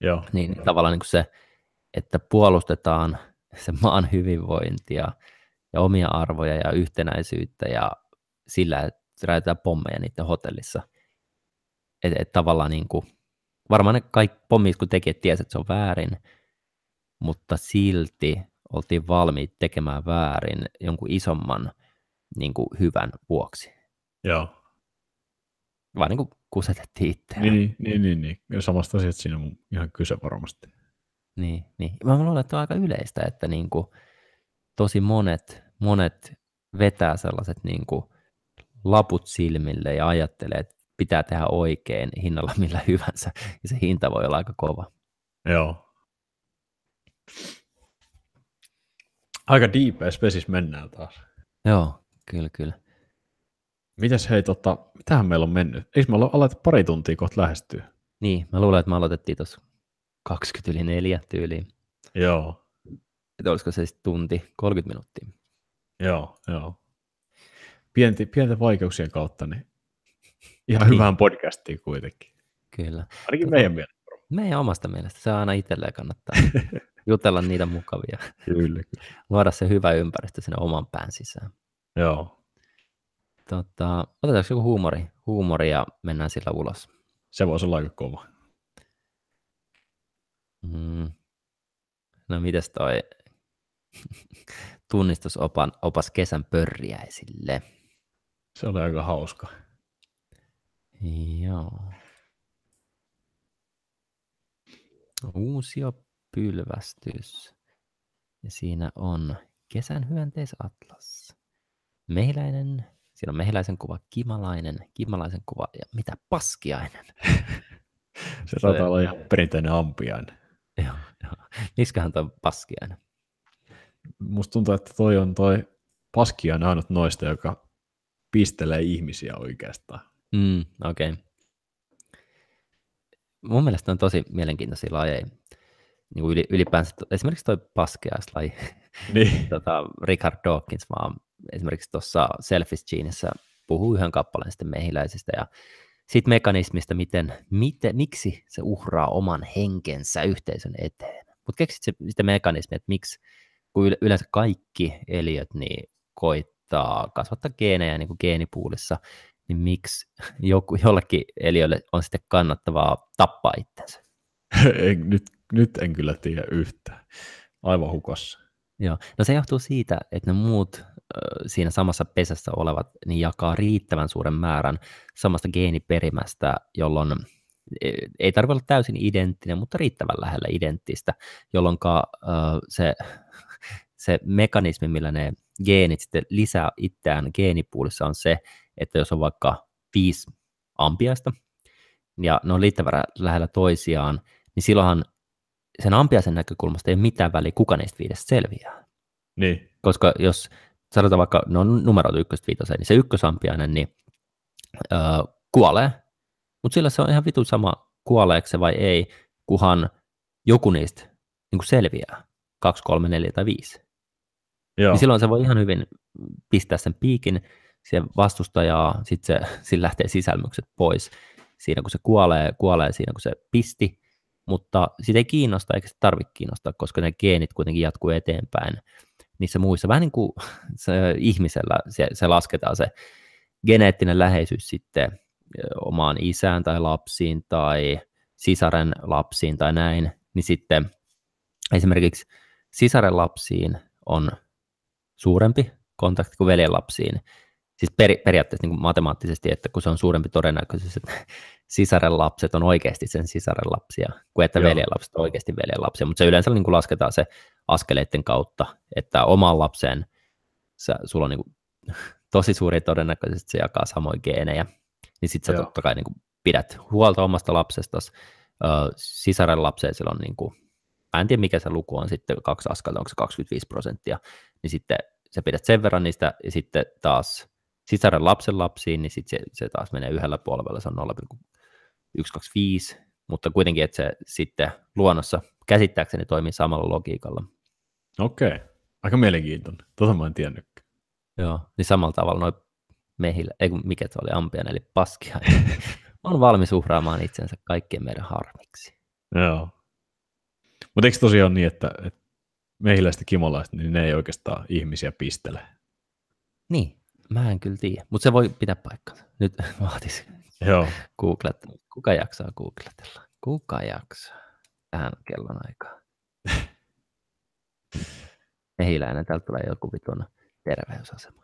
Joo. 0.00 0.24
Niin 0.32 0.62
tavallaan 0.64 0.92
niin 0.92 1.00
kuin 1.00 1.08
se, 1.08 1.30
että 1.94 2.18
puolustetaan 2.18 3.18
se 3.56 3.72
maan 3.82 4.08
hyvinvointia 4.12 5.08
ja 5.72 5.80
omia 5.80 6.08
arvoja 6.08 6.54
ja 6.54 6.72
yhtenäisyyttä 6.72 7.68
ja 7.68 7.92
sillä, 8.48 8.80
että 8.80 9.00
räjätetään 9.24 9.58
pommeja 9.58 9.98
niiden 10.00 10.26
hotellissa. 10.26 10.82
Että 12.04 12.22
et 12.22 12.32
tavallaan 12.32 12.70
niin 12.70 12.88
kuin, 12.88 13.06
varmaan 13.70 13.94
ne 13.94 14.00
kaikki 14.00 14.38
pommiiskun 14.48 14.88
tekijät 14.88 15.20
tiesivät, 15.20 15.46
että 15.46 15.52
se 15.52 15.58
on 15.58 15.68
väärin, 15.68 16.10
mutta 17.20 17.56
silti 17.56 18.40
oltiin 18.72 19.08
valmiit 19.08 19.54
tekemään 19.58 20.04
väärin 20.06 20.64
jonkun 20.80 21.10
isomman 21.10 21.72
niin 22.36 22.54
kuin 22.54 22.68
hyvän 22.80 23.10
vuoksi. 23.28 23.72
Joo. 24.24 24.59
Vaan 25.96 26.08
niin 26.08 26.16
kuin 26.16 26.30
kusetettiin 26.50 27.10
itseään. 27.10 27.42
Niin, 27.42 27.76
niin, 27.78 28.02
niin, 28.02 28.20
niin. 28.20 28.42
Ja 28.52 28.62
samasta 28.62 28.98
asiasta 28.98 29.22
siinä 29.22 29.36
on 29.36 29.56
ihan 29.72 29.90
kyse 29.92 30.16
varmasti. 30.22 30.66
Niin, 31.36 31.64
niin. 31.78 31.96
Mä 32.04 32.18
luulen, 32.18 32.40
että 32.40 32.56
on 32.56 32.60
aika 32.60 32.74
yleistä, 32.74 33.22
että 33.26 33.48
niin 33.48 33.70
kuin 33.70 33.86
tosi 34.76 35.00
monet, 35.00 35.62
monet 35.78 36.32
vetää 36.78 37.16
sellaiset 37.16 37.64
niin 37.64 37.86
kuin 37.86 38.04
laput 38.84 39.26
silmille 39.26 39.94
ja 39.94 40.08
ajattelee, 40.08 40.58
että 40.58 40.74
pitää 40.96 41.22
tehdä 41.22 41.46
oikein 41.46 42.10
hinnalla 42.22 42.52
millä 42.58 42.80
hyvänsä, 42.88 43.30
ja 43.62 43.68
se 43.68 43.78
hinta 43.82 44.10
voi 44.10 44.24
olla 44.24 44.36
aika 44.36 44.54
kova. 44.56 44.92
Joo. 45.48 45.86
Aika 49.46 49.72
deep 49.72 49.96
spesis 50.10 50.48
mennään 50.48 50.90
taas. 50.90 51.22
Joo, 51.64 52.04
kyllä, 52.30 52.48
kyllä. 52.52 52.80
Mitäs 54.00 54.30
hei, 54.30 54.42
tota, 54.42 54.78
mitähän 54.96 55.26
meillä 55.26 55.44
on 55.44 55.50
mennyt? 55.50 55.88
Eikö 55.96 56.10
me 56.10 56.16
olla 56.16 56.30
aloitettu 56.32 56.62
pari 56.62 56.84
tuntia 56.84 57.16
kohta 57.16 57.40
lähestyä? 57.40 57.84
Niin, 58.20 58.48
mä 58.52 58.60
luulen, 58.60 58.80
että 58.80 58.90
me 58.90 58.96
aloitettiin 58.96 59.36
tuossa 59.36 59.60
20 60.22 60.70
yli 60.70 60.84
neljä 60.84 61.20
tyyliin. 61.28 61.68
Joo. 62.14 62.66
Että 63.38 63.50
olisiko 63.50 63.72
se 63.72 63.86
sitten 63.86 64.02
tunti, 64.02 64.52
30 64.56 64.88
minuuttia. 64.88 65.28
Joo, 66.00 66.38
joo. 66.48 66.80
Pienti, 67.92 68.26
pienten 68.26 68.58
vaikeuksien 68.58 69.10
kautta, 69.10 69.46
niin 69.46 69.66
ihan 70.68 70.86
niin. 70.86 70.94
hyvään 70.94 71.16
podcastiin 71.16 71.80
kuitenkin. 71.80 72.30
Kyllä. 72.76 73.06
Ainakin 73.26 73.46
tota, 73.46 73.50
meidän 73.50 73.72
mielestä. 73.72 73.94
Meidän 74.30 74.60
omasta 74.60 74.88
mielestä. 74.88 75.20
Se 75.20 75.30
aina 75.30 75.52
itselleen 75.52 75.92
kannattaa 75.92 76.36
jutella 77.06 77.42
niitä 77.42 77.66
mukavia. 77.66 78.18
Kyllä, 78.44 78.82
kyllä. 78.82 79.04
Luoda 79.30 79.50
se 79.50 79.68
hyvä 79.68 79.92
ympäristö 79.92 80.40
sinne 80.40 80.56
oman 80.60 80.86
pään 80.86 81.12
sisään. 81.12 81.50
Joo. 81.96 82.39
Tota, 83.50 84.00
otetaanko 84.22 84.46
joku 84.50 84.62
huumori, 84.62 85.10
huumori 85.26 85.70
ja 85.70 85.86
mennään 86.02 86.30
sillä 86.30 86.52
ulos? 86.52 86.88
Se 87.30 87.46
voisi 87.46 87.66
olla 87.66 87.76
aika 87.76 87.90
kova. 87.90 88.26
Mm. 90.62 91.12
No 92.28 92.40
mites 92.40 92.70
toi 92.70 93.00
tunnistusopan 94.90 95.72
opas 95.82 96.10
kesän 96.10 96.44
pörriäisille? 96.44 97.62
Se 98.58 98.66
oli 98.66 98.80
aika 98.80 99.02
hauska. 99.02 99.46
Joo. 101.40 101.92
Uusio 105.34 105.92
pylvästys. 106.34 107.54
Ja 108.42 108.50
siinä 108.50 108.90
on 108.94 109.36
kesän 109.68 110.08
hyönteisatlas. 110.08 111.36
Mehiläinen, 112.06 112.86
siinä 113.20 113.30
on 113.30 113.36
mehiläisen 113.36 113.78
kuva, 113.78 113.98
kimalainen, 114.10 114.76
kimalaisen 114.94 115.40
kuva 115.46 115.68
ja 115.78 115.84
mitä 115.94 116.12
paskiainen. 116.28 117.06
Se 118.46 118.56
taitaa 118.60 118.86
olla 118.86 119.00
ihan 119.00 119.16
perinteinen 119.28 119.72
ampiainen. 119.72 120.38
Joo, 120.78 120.96
joo. 121.24 121.32
Miskähän 121.76 122.12
toi 122.12 122.30
paskiainen? 122.42 122.98
Musta 124.18 124.52
tuntuu, 124.52 124.74
että 124.74 124.94
toi 124.96 125.16
on 125.16 125.34
toi 125.34 125.68
paskiainen 126.14 126.68
ainut 126.68 126.90
noista, 126.90 127.26
joka 127.26 127.68
pistelee 128.30 128.80
ihmisiä 128.80 129.36
oikeastaan. 129.36 130.00
Mm, 130.32 130.60
okei. 130.84 131.10
Okay. 131.10 131.22
Mun 133.42 133.64
mielestä 133.64 133.92
on 133.92 133.98
tosi 133.98 134.24
mielenkiintoisia 134.30 134.92
lajeja. 134.92 135.26
Niin 136.14 136.22
kuin 136.22 136.44
ylipäänsä, 136.50 136.94
esimerkiksi 137.10 137.44
toi 137.44 137.58
paskeaislaji. 137.74 138.52
Niin. 139.12 139.48
tota, 139.50 139.84
Richard 140.02 140.36
Dawkins 140.44 140.86
vaan 140.90 141.16
esimerkiksi 141.52 141.90
tuossa 141.92 142.28
Selfish 142.40 142.84
Geneissa 142.84 143.30
puhuu 143.66 143.94
yhden 143.94 144.10
kappaleen 144.10 144.52
sitten 144.52 144.68
mehiläisistä 144.68 145.32
ja 145.36 145.46
siitä 146.08 146.28
mekanismista, 146.28 146.94
miten, 146.94 147.32
miten, 147.50 147.96
miksi 147.96 148.44
se 148.48 148.62
uhraa 148.64 149.06
oman 149.06 149.42
henkensä 149.56 150.22
yhteisön 150.22 150.74
eteen. 150.78 151.26
Mutta 151.46 151.58
keksit 151.58 151.82
se, 151.82 151.92
sitä 152.08 152.22
mekanismia, 152.22 152.76
että 152.76 152.88
miksi, 152.88 153.20
kun 153.72 153.96
yleensä 154.00 154.24
kaikki 154.30 154.94
eliöt 155.08 155.54
niin 155.54 155.90
koittaa 156.14 157.08
kasvattaa 157.14 157.50
geenejä 157.58 157.98
niin 157.98 158.08
kuin 158.08 158.16
geenipuulissa, 158.20 158.98
niin 159.48 159.58
miksi 159.58 160.08
joku, 160.38 160.76
jollekin 160.84 161.24
eliölle 161.40 161.80
on 161.92 162.02
sitten 162.02 162.20
kannattavaa 162.28 163.10
tappaa 163.16 163.52
itsensä? 163.58 164.04
en, 164.90 165.10
nyt, 165.10 165.22
nyt 165.52 165.70
en 165.78 165.92
kyllä 165.92 166.14
tiedä 166.14 166.44
yhtään. 166.50 167.06
Aivan 167.62 167.90
hukassa. 167.90 168.38
Joo, 168.80 168.98
no 169.18 169.24
se 169.24 169.34
johtuu 169.34 169.58
siitä, 169.58 169.98
että 170.12 170.32
ne 170.32 170.38
muut 170.38 170.84
siinä 171.46 171.70
samassa 171.70 172.04
pesässä 172.04 172.52
olevat 172.56 172.90
niin 173.06 173.20
jakaa 173.20 173.54
riittävän 173.54 174.08
suuren 174.08 174.34
määrän 174.34 174.78
samasta 175.16 175.48
geeniperimästä, 175.48 176.54
jolloin 176.76 177.12
e, 177.80 177.90
ei 178.18 178.32
tarvitse 178.32 178.52
olla 178.52 178.62
täysin 178.66 178.96
identtinen, 178.96 179.58
mutta 179.58 179.78
riittävän 179.78 180.16
lähellä 180.20 180.48
identtistä, 180.50 181.14
jolloin 181.52 181.78
se, 182.68 182.94
se 183.96 184.18
mekanismi, 184.24 184.88
millä 184.88 185.12
ne 185.12 185.32
geenit 185.64 186.00
sitten 186.00 186.22
lisää 186.30 186.70
itseään 186.76 187.30
geenipuulissa 187.34 188.06
on 188.06 188.14
se, 188.14 188.38
että 188.76 188.98
jos 188.98 189.12
on 189.12 189.20
vaikka 189.20 189.68
viisi 189.94 190.30
ampiaista 190.78 191.32
ja 192.22 192.40
ne 192.44 192.52
on 192.52 192.60
riittävän 192.60 193.02
lähellä 193.18 193.46
toisiaan, 193.46 194.20
niin 194.54 194.62
silloinhan 194.62 195.04
sen 195.82 195.94
ampiaisen 195.94 196.34
näkökulmasta 196.34 196.90
ei 196.90 196.94
ole 196.94 197.02
mitään 197.02 197.32
väliä, 197.32 197.52
kuka 197.54 197.76
niistä 197.76 197.98
viidestä 197.98 198.28
selviää. 198.28 198.84
Niin. 199.36 199.70
Koska 199.82 200.12
jos 200.18 200.50
sanotaan 200.94 201.18
vaikka, 201.18 201.42
ne 201.46 201.58
on 201.58 201.84
numeroitu 201.84 202.18
ykköstä 202.18 202.46
viitoseen, 202.46 202.78
niin 202.78 202.86
se 202.86 202.94
ykkösampiainen 202.94 203.74
niin, 203.74 203.94
öö, 204.92 204.98
kuolee, 205.52 205.90
mutta 206.62 206.74
sillä 206.74 206.90
se 206.90 207.02
on 207.02 207.10
ihan 207.10 207.24
vitu 207.24 207.44
sama, 207.44 207.72
kuoleeko 208.04 208.48
se 208.48 208.60
vai 208.60 208.72
ei, 208.72 209.08
kuhan 209.46 209.90
joku 210.46 210.70
niistä 210.70 211.02
niin 211.52 211.66
selviää, 211.66 212.24
kaksi, 212.58 212.82
kolme, 212.82 213.08
neljä 213.08 213.32
tai 213.32 213.44
viisi. 213.44 213.80
Joo. 214.78 214.92
Niin 214.92 214.98
silloin 214.98 215.20
se 215.20 215.28
voi 215.28 215.40
ihan 215.40 215.58
hyvin 215.58 215.86
pistää 216.50 216.78
sen 216.78 216.94
piikin 216.94 217.42
siihen 217.84 218.06
vastustajaa, 218.16 219.00
sitten 219.04 219.26
se, 219.26 219.56
sillä 219.68 219.84
lähtee 219.84 220.08
sisälmykset 220.08 220.64
pois 220.76 221.10
siinä, 221.58 221.82
kun 221.82 221.90
se 221.90 221.98
kuolee, 222.02 222.52
kuolee 222.58 222.92
siinä, 222.92 223.12
kun 223.12 223.20
se 223.20 223.32
pisti, 223.50 224.00
mutta 224.46 224.88
sitä 225.02 225.18
ei 225.18 225.24
kiinnosta 225.24 225.74
eikä 225.74 225.88
se 225.88 225.96
tarvitse 226.00 226.32
kiinnostaa, 226.34 226.72
koska 226.72 227.00
ne 227.00 227.12
geenit 227.12 227.52
kuitenkin 227.52 227.82
jatkuu 227.82 228.10
eteenpäin 228.10 228.78
niissä 229.38 229.58
muissa. 229.58 229.88
Vähän 229.88 230.00
niin 230.00 230.12
kuin 230.12 230.32
se 230.76 230.92
ihmisellä 231.18 231.78
se, 231.88 232.08
se 232.12 232.26
lasketaan 232.26 232.76
se 232.76 232.86
geneettinen 233.66 234.18
läheisyys 234.18 234.68
sitten 234.68 235.18
omaan 235.84 236.16
isään 236.20 236.62
tai 236.62 236.80
lapsiin 236.80 237.44
tai 237.48 238.00
sisaren 238.36 238.92
lapsiin 239.02 239.56
tai 239.56 239.72
näin, 239.72 240.10
niin 240.34 240.42
sitten 240.42 240.90
esimerkiksi 241.74 242.26
sisaren 242.70 243.16
lapsiin 243.16 243.78
on 244.06 244.30
suurempi 245.16 245.70
kontakti 245.96 246.36
kuin 246.36 246.46
veljen 246.46 246.72
lapsiin. 246.72 247.20
Siis 247.80 247.92
per, 247.96 248.16
periaatteessa 248.24 248.66
niin 248.66 248.70
kuin 248.70 248.82
matemaattisesti, 248.82 249.52
että 249.52 249.68
kun 249.68 249.82
se 249.82 249.90
on 249.90 249.98
suurempi 249.98 250.28
todennäköisyys, 250.28 250.96
että 250.96 251.12
sisaren 251.76 252.18
lapset 252.18 252.54
on 252.54 252.62
oikeasti 252.62 253.06
sen 253.06 253.26
sisaren 253.26 253.72
lapsia, 253.72 254.08
kuin 254.34 254.44
että 254.44 254.62
veljen 254.62 254.86
lapset 254.90 255.16
on 255.16 255.22
oikeasti 255.22 255.52
veljen 255.56 255.82
lapsia. 255.82 256.06
Mutta 256.06 256.18
se 256.18 256.28
yleensä 256.28 256.50
niin 256.50 256.64
kuin 256.64 256.72
lasketaan 256.72 257.12
se 257.12 257.26
askeleiden 257.68 258.24
kautta, 258.24 258.66
että 258.96 259.24
oman 259.24 259.58
lapseen 259.58 260.06
sä, 260.76 260.98
sulla 261.04 261.24
on 261.24 261.30
niin 261.30 261.44
kuin, 261.44 261.56
tosi 262.32 262.54
suuri 262.54 262.80
todennäköisesti, 262.80 263.44
että 263.44 263.52
se 263.52 263.58
jakaa 263.58 263.86
samoin 263.86 264.20
geenejä, 264.22 264.66
niin 265.20 265.28
sitten 265.28 265.46
sä 265.46 265.52
Joo. 265.52 265.64
totta 265.64 265.82
kai 265.82 265.94
niin 265.94 266.04
kuin, 266.04 266.16
pidät 266.42 266.78
huolta 266.90 267.22
omasta 267.22 267.52
lapsestasi. 267.52 268.12
sisaren 268.96 269.62
lapseen 269.62 269.94
sillä 269.94 270.10
on 270.10 270.18
niin 270.18 270.36
kuin, 270.36 270.54
mä 271.12 271.20
en 271.20 271.26
tiedä 271.26 271.40
mikä 271.40 271.58
se 271.58 271.70
luku 271.70 271.98
on 271.98 272.08
sitten, 272.08 272.36
kaksi 272.42 272.68
askelta, 272.72 273.00
onko 273.00 273.08
se 273.08 273.14
25 273.16 273.66
prosenttia, 273.66 274.18
niin 274.62 274.70
sitten 274.70 274.98
sä 275.34 275.42
pidät 275.42 275.64
sen 275.64 275.82
verran 275.82 276.02
niistä, 276.02 276.34
ja 276.44 276.50
sitten 276.50 276.86
taas 277.02 277.49
sisaren 277.90 278.24
lapsen 278.24 278.58
lapsiin, 278.58 279.02
niin 279.02 279.10
sitten 279.10 279.38
se, 279.38 279.44
se 279.52 279.68
taas 279.68 279.92
menee 279.92 280.10
yhdellä 280.10 280.38
puolella, 280.38 280.80
se 280.80 280.88
on 280.88 280.94
0,125, 280.94 282.96
mutta 283.28 283.50
kuitenkin, 283.50 283.84
että 283.84 283.96
se 283.96 284.12
sitten 284.26 284.72
luonnossa 284.96 285.40
käsittääkseni 285.66 286.24
toimii 286.24 286.52
samalla 286.52 286.88
logiikalla. 286.88 287.44
Okei, 288.18 288.60
aika 289.02 289.16
mielenkiintoinen. 289.16 289.86
Tota 289.96 290.14
mä 290.14 290.26
en 290.26 290.34
tiennyt. 290.34 290.66
Joo, 291.38 291.60
niin 291.76 291.84
samalla 291.84 292.12
tavalla 292.12 292.40
noin 292.40 292.52
mehillä, 293.18 293.54
ei 293.60 293.70
kun 293.70 293.80
mikä 293.84 294.06
se 294.10 294.18
oli, 294.22 294.30
ampian 294.32 294.68
eli 294.68 294.80
paskia, 294.94 295.40
on 296.24 296.40
valmis 296.40 296.72
uhraamaan 296.72 297.22
itsensä 297.22 297.56
kaikkien 297.64 298.04
meidän 298.04 298.24
harmiksi. 298.24 298.98
Joo. 299.34 299.68
Mutta 300.94 301.06
eikö 301.06 301.18
tosiaan 301.18 301.54
niin, 301.54 301.66
että, 301.66 301.90
että 302.04 302.20
mehiläiset 302.78 303.20
ja 303.20 303.24
kimolaiset, 303.24 303.74
niin 303.74 303.92
ne 303.92 304.04
ei 304.04 304.14
oikeastaan 304.14 304.66
ihmisiä 304.68 305.12
pistele? 305.12 305.60
Niin, 306.68 306.99
mä 307.30 307.50
en 307.50 307.60
kyllä 307.60 307.76
tiedä, 307.76 308.04
mutta 308.10 308.22
se 308.22 308.32
voi 308.32 308.48
pitää 308.48 308.76
paikkansa. 308.76 309.24
Nyt 309.38 309.54
vaatisi 309.80 310.24
Joo. 310.60 310.88
googlet. 311.18 311.66
Kuka 311.94 312.14
jaksaa 312.14 312.52
googletella? 312.56 313.26
Kuka 313.40 313.82
jaksaa 313.82 314.38
tähän 314.90 315.12
kellon 315.26 315.58
aikaan? 315.66 316.02
Mehiläinen, 318.78 319.26
täältä 319.26 319.46
tulee 319.46 319.62
joku 319.66 319.92
vitun 319.92 320.24
terveysasema. 320.64 321.40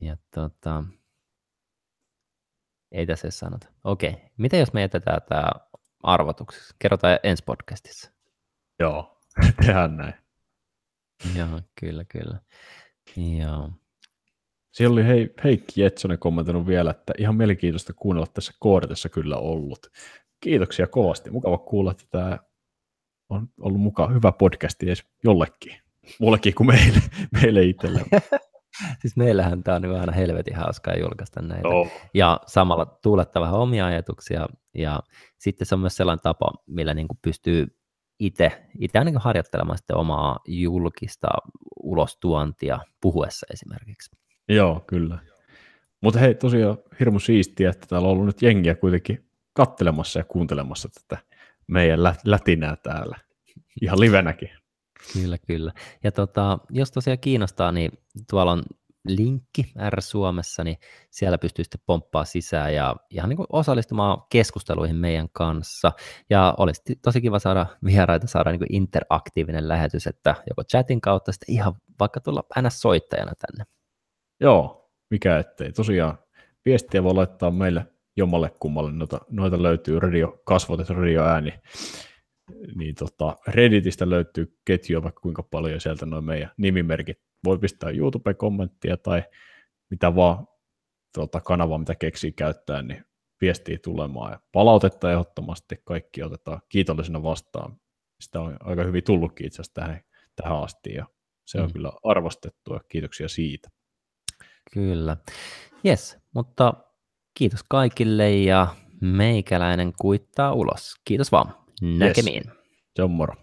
Ja 0.00 0.16
tota, 0.34 0.84
ei 2.92 3.06
tässä 3.06 3.30
sanota. 3.30 3.66
Okei, 3.84 4.16
mitä 4.36 4.56
jos 4.56 4.72
me 4.72 4.80
jätetään 4.80 5.20
tämä 5.28 5.48
arvotuksessa? 6.02 6.74
Kerrotaan 6.78 7.18
ensi 7.22 7.42
podcastissa. 7.46 8.10
Joo, 8.80 9.20
tehdään 9.60 9.96
näin. 9.96 10.14
Joo, 11.36 11.60
kyllä, 11.80 12.04
kyllä. 12.04 12.40
Joo. 13.38 13.70
Siellä 14.72 14.92
oli 14.92 15.04
hei, 15.04 15.34
Heikki 15.44 15.80
Jetsonen 15.80 16.18
kommentoinut 16.18 16.66
vielä, 16.66 16.90
että 16.90 17.12
ihan 17.18 17.36
mielenkiintoista 17.36 17.92
kuunnella 17.92 18.26
tässä 18.26 18.52
koodetessa 18.58 19.08
kyllä 19.08 19.36
ollut. 19.36 19.86
Kiitoksia 20.40 20.86
kovasti. 20.86 21.30
Mukava 21.30 21.58
kuulla, 21.58 21.90
että 21.90 22.04
tämä 22.10 22.38
on 23.28 23.48
ollut 23.60 23.80
mukaan 23.80 24.14
hyvä 24.14 24.32
podcasti 24.32 24.86
edes 24.86 25.04
jollekin. 25.24 25.76
Mullekin 26.20 26.54
kuin 26.54 26.66
meille, 26.66 26.98
meille 27.42 27.62
itselle. 27.62 28.00
siis 29.00 29.16
meillähän 29.16 29.62
tämä 29.62 29.76
on 29.76 29.82
nyt 29.82 29.92
aina 29.92 30.12
helvetin 30.12 30.56
hauskaa 30.56 30.94
julkaista 30.94 31.42
näitä. 31.42 31.68
Oh. 31.68 31.90
Ja 32.14 32.40
samalla 32.46 32.86
tuuletta 33.02 33.40
vähän 33.40 33.54
omia 33.54 33.86
ajatuksia. 33.86 34.46
Ja 34.74 35.00
sitten 35.38 35.66
se 35.66 35.74
on 35.74 35.80
myös 35.80 35.96
sellainen 35.96 36.22
tapa, 36.22 36.50
millä 36.66 36.94
niin 36.94 37.08
kuin 37.08 37.18
pystyy 37.22 37.66
itse, 38.18 38.66
itse 38.78 38.98
ainakin 38.98 39.20
harjoittelemaan 39.20 39.78
sitten 39.78 39.96
omaa 39.96 40.38
julkista 40.46 41.28
ulostuontia 41.82 42.78
puhuessa 43.00 43.46
esimerkiksi. 43.52 44.16
Joo, 44.48 44.84
kyllä. 44.86 45.18
Mutta 46.00 46.20
hei, 46.20 46.34
tosiaan 46.34 46.78
hirmu 47.00 47.18
siistiä, 47.18 47.70
että 47.70 47.86
täällä 47.86 48.08
on 48.08 48.12
ollut 48.12 48.26
nyt 48.26 48.42
jengiä 48.42 48.74
kuitenkin 48.74 49.30
kattelemassa 49.52 50.18
ja 50.18 50.24
kuuntelemassa 50.24 50.88
tätä 50.88 51.22
meidän 51.66 52.00
lätinää 52.24 52.76
täällä. 52.76 53.16
Ihan 53.82 54.00
livenäkin. 54.00 54.50
Kyllä, 55.12 55.38
kyllä. 55.38 55.72
Ja 56.04 56.12
tota, 56.12 56.58
jos 56.70 56.90
tosiaan 56.90 57.18
kiinnostaa, 57.18 57.72
niin 57.72 57.90
tuolla 58.30 58.52
on 58.52 58.62
linkki 59.08 59.72
R 59.90 60.02
Suomessa, 60.02 60.64
niin 60.64 60.76
siellä 61.10 61.38
pystyy 61.38 61.64
sitten 61.64 61.80
pomppaa 61.86 62.24
sisään 62.24 62.74
ja 62.74 62.96
ihan 63.10 63.28
niin 63.28 63.36
kuin 63.36 63.46
osallistumaan 63.52 64.22
keskusteluihin 64.30 64.96
meidän 64.96 65.28
kanssa. 65.32 65.92
Ja 66.30 66.54
olisi 66.58 66.82
tosi 67.02 67.20
kiva 67.20 67.38
saada 67.38 67.66
vieraita, 67.84 68.26
saada 68.26 68.50
niin 68.50 68.60
kuin 68.60 68.74
interaktiivinen 68.74 69.68
lähetys, 69.68 70.06
että 70.06 70.34
joko 70.48 70.64
chatin 70.64 71.00
kautta 71.00 71.32
sitten 71.32 71.54
ihan 71.54 71.74
vaikka 72.00 72.20
tulla 72.20 72.42
aina 72.56 72.70
soittajana 72.70 73.32
tänne. 73.34 73.64
Joo, 74.40 74.90
mikä 75.10 75.38
ettei. 75.38 75.72
Tosiaan 75.72 76.18
viestiä 76.64 77.02
voi 77.02 77.14
laittaa 77.14 77.50
meille 77.50 77.86
jommalle 78.16 78.50
kummalle. 78.60 78.92
Noita, 78.92 79.20
noita 79.30 79.62
löytyy 79.62 80.00
radio, 80.00 80.40
kasvotet 80.44 80.90
radioääni 80.90 81.52
niin 82.74 82.94
tota, 82.94 83.36
Redditistä 83.46 84.10
löytyy 84.10 84.58
ketjua 84.64 85.02
vaikka 85.02 85.20
kuinka 85.20 85.42
paljon 85.42 85.80
sieltä 85.80 86.06
noin 86.06 86.24
meidän 86.24 86.50
nimimerkit. 86.56 87.18
Voi 87.44 87.58
pistää 87.58 87.90
YouTube-kommenttia 87.90 88.96
tai 88.96 89.22
mitä 89.90 90.14
vaan 90.14 90.48
tota, 91.14 91.40
kanavaa, 91.40 91.78
mitä 91.78 91.94
keksii 91.94 92.32
käyttää, 92.32 92.82
niin 92.82 93.04
viestiä 93.40 93.78
tulemaan 93.84 94.32
ja 94.32 94.40
palautetta 94.52 95.10
ehdottomasti 95.10 95.76
kaikki 95.84 96.22
otetaan 96.22 96.60
kiitollisena 96.68 97.22
vastaan. 97.22 97.80
Sitä 98.20 98.40
on 98.40 98.56
aika 98.60 98.84
hyvin 98.84 99.04
tullutkin 99.04 99.46
itse 99.46 99.56
asiassa 99.56 99.74
tähän, 99.74 100.00
tähän 100.36 100.62
asti 100.62 100.94
ja 100.94 101.06
se 101.46 101.60
on 101.60 101.66
mm. 101.66 101.72
kyllä 101.72 101.92
arvostettu 102.04 102.74
ja 102.74 102.80
kiitoksia 102.88 103.28
siitä. 103.28 103.68
Kyllä. 104.72 105.16
Yes, 105.86 106.18
mutta 106.34 106.74
kiitos 107.34 107.60
kaikille 107.68 108.30
ja 108.30 108.76
meikäläinen 109.00 109.92
kuittaa 110.00 110.52
ulos. 110.52 110.94
Kiitos 111.04 111.32
vaan. 111.32 111.65
Näkemiin. 111.82 112.42
Yes. 112.46 112.56
Se 112.96 113.02
on 113.02 113.10
moro. 113.10 113.34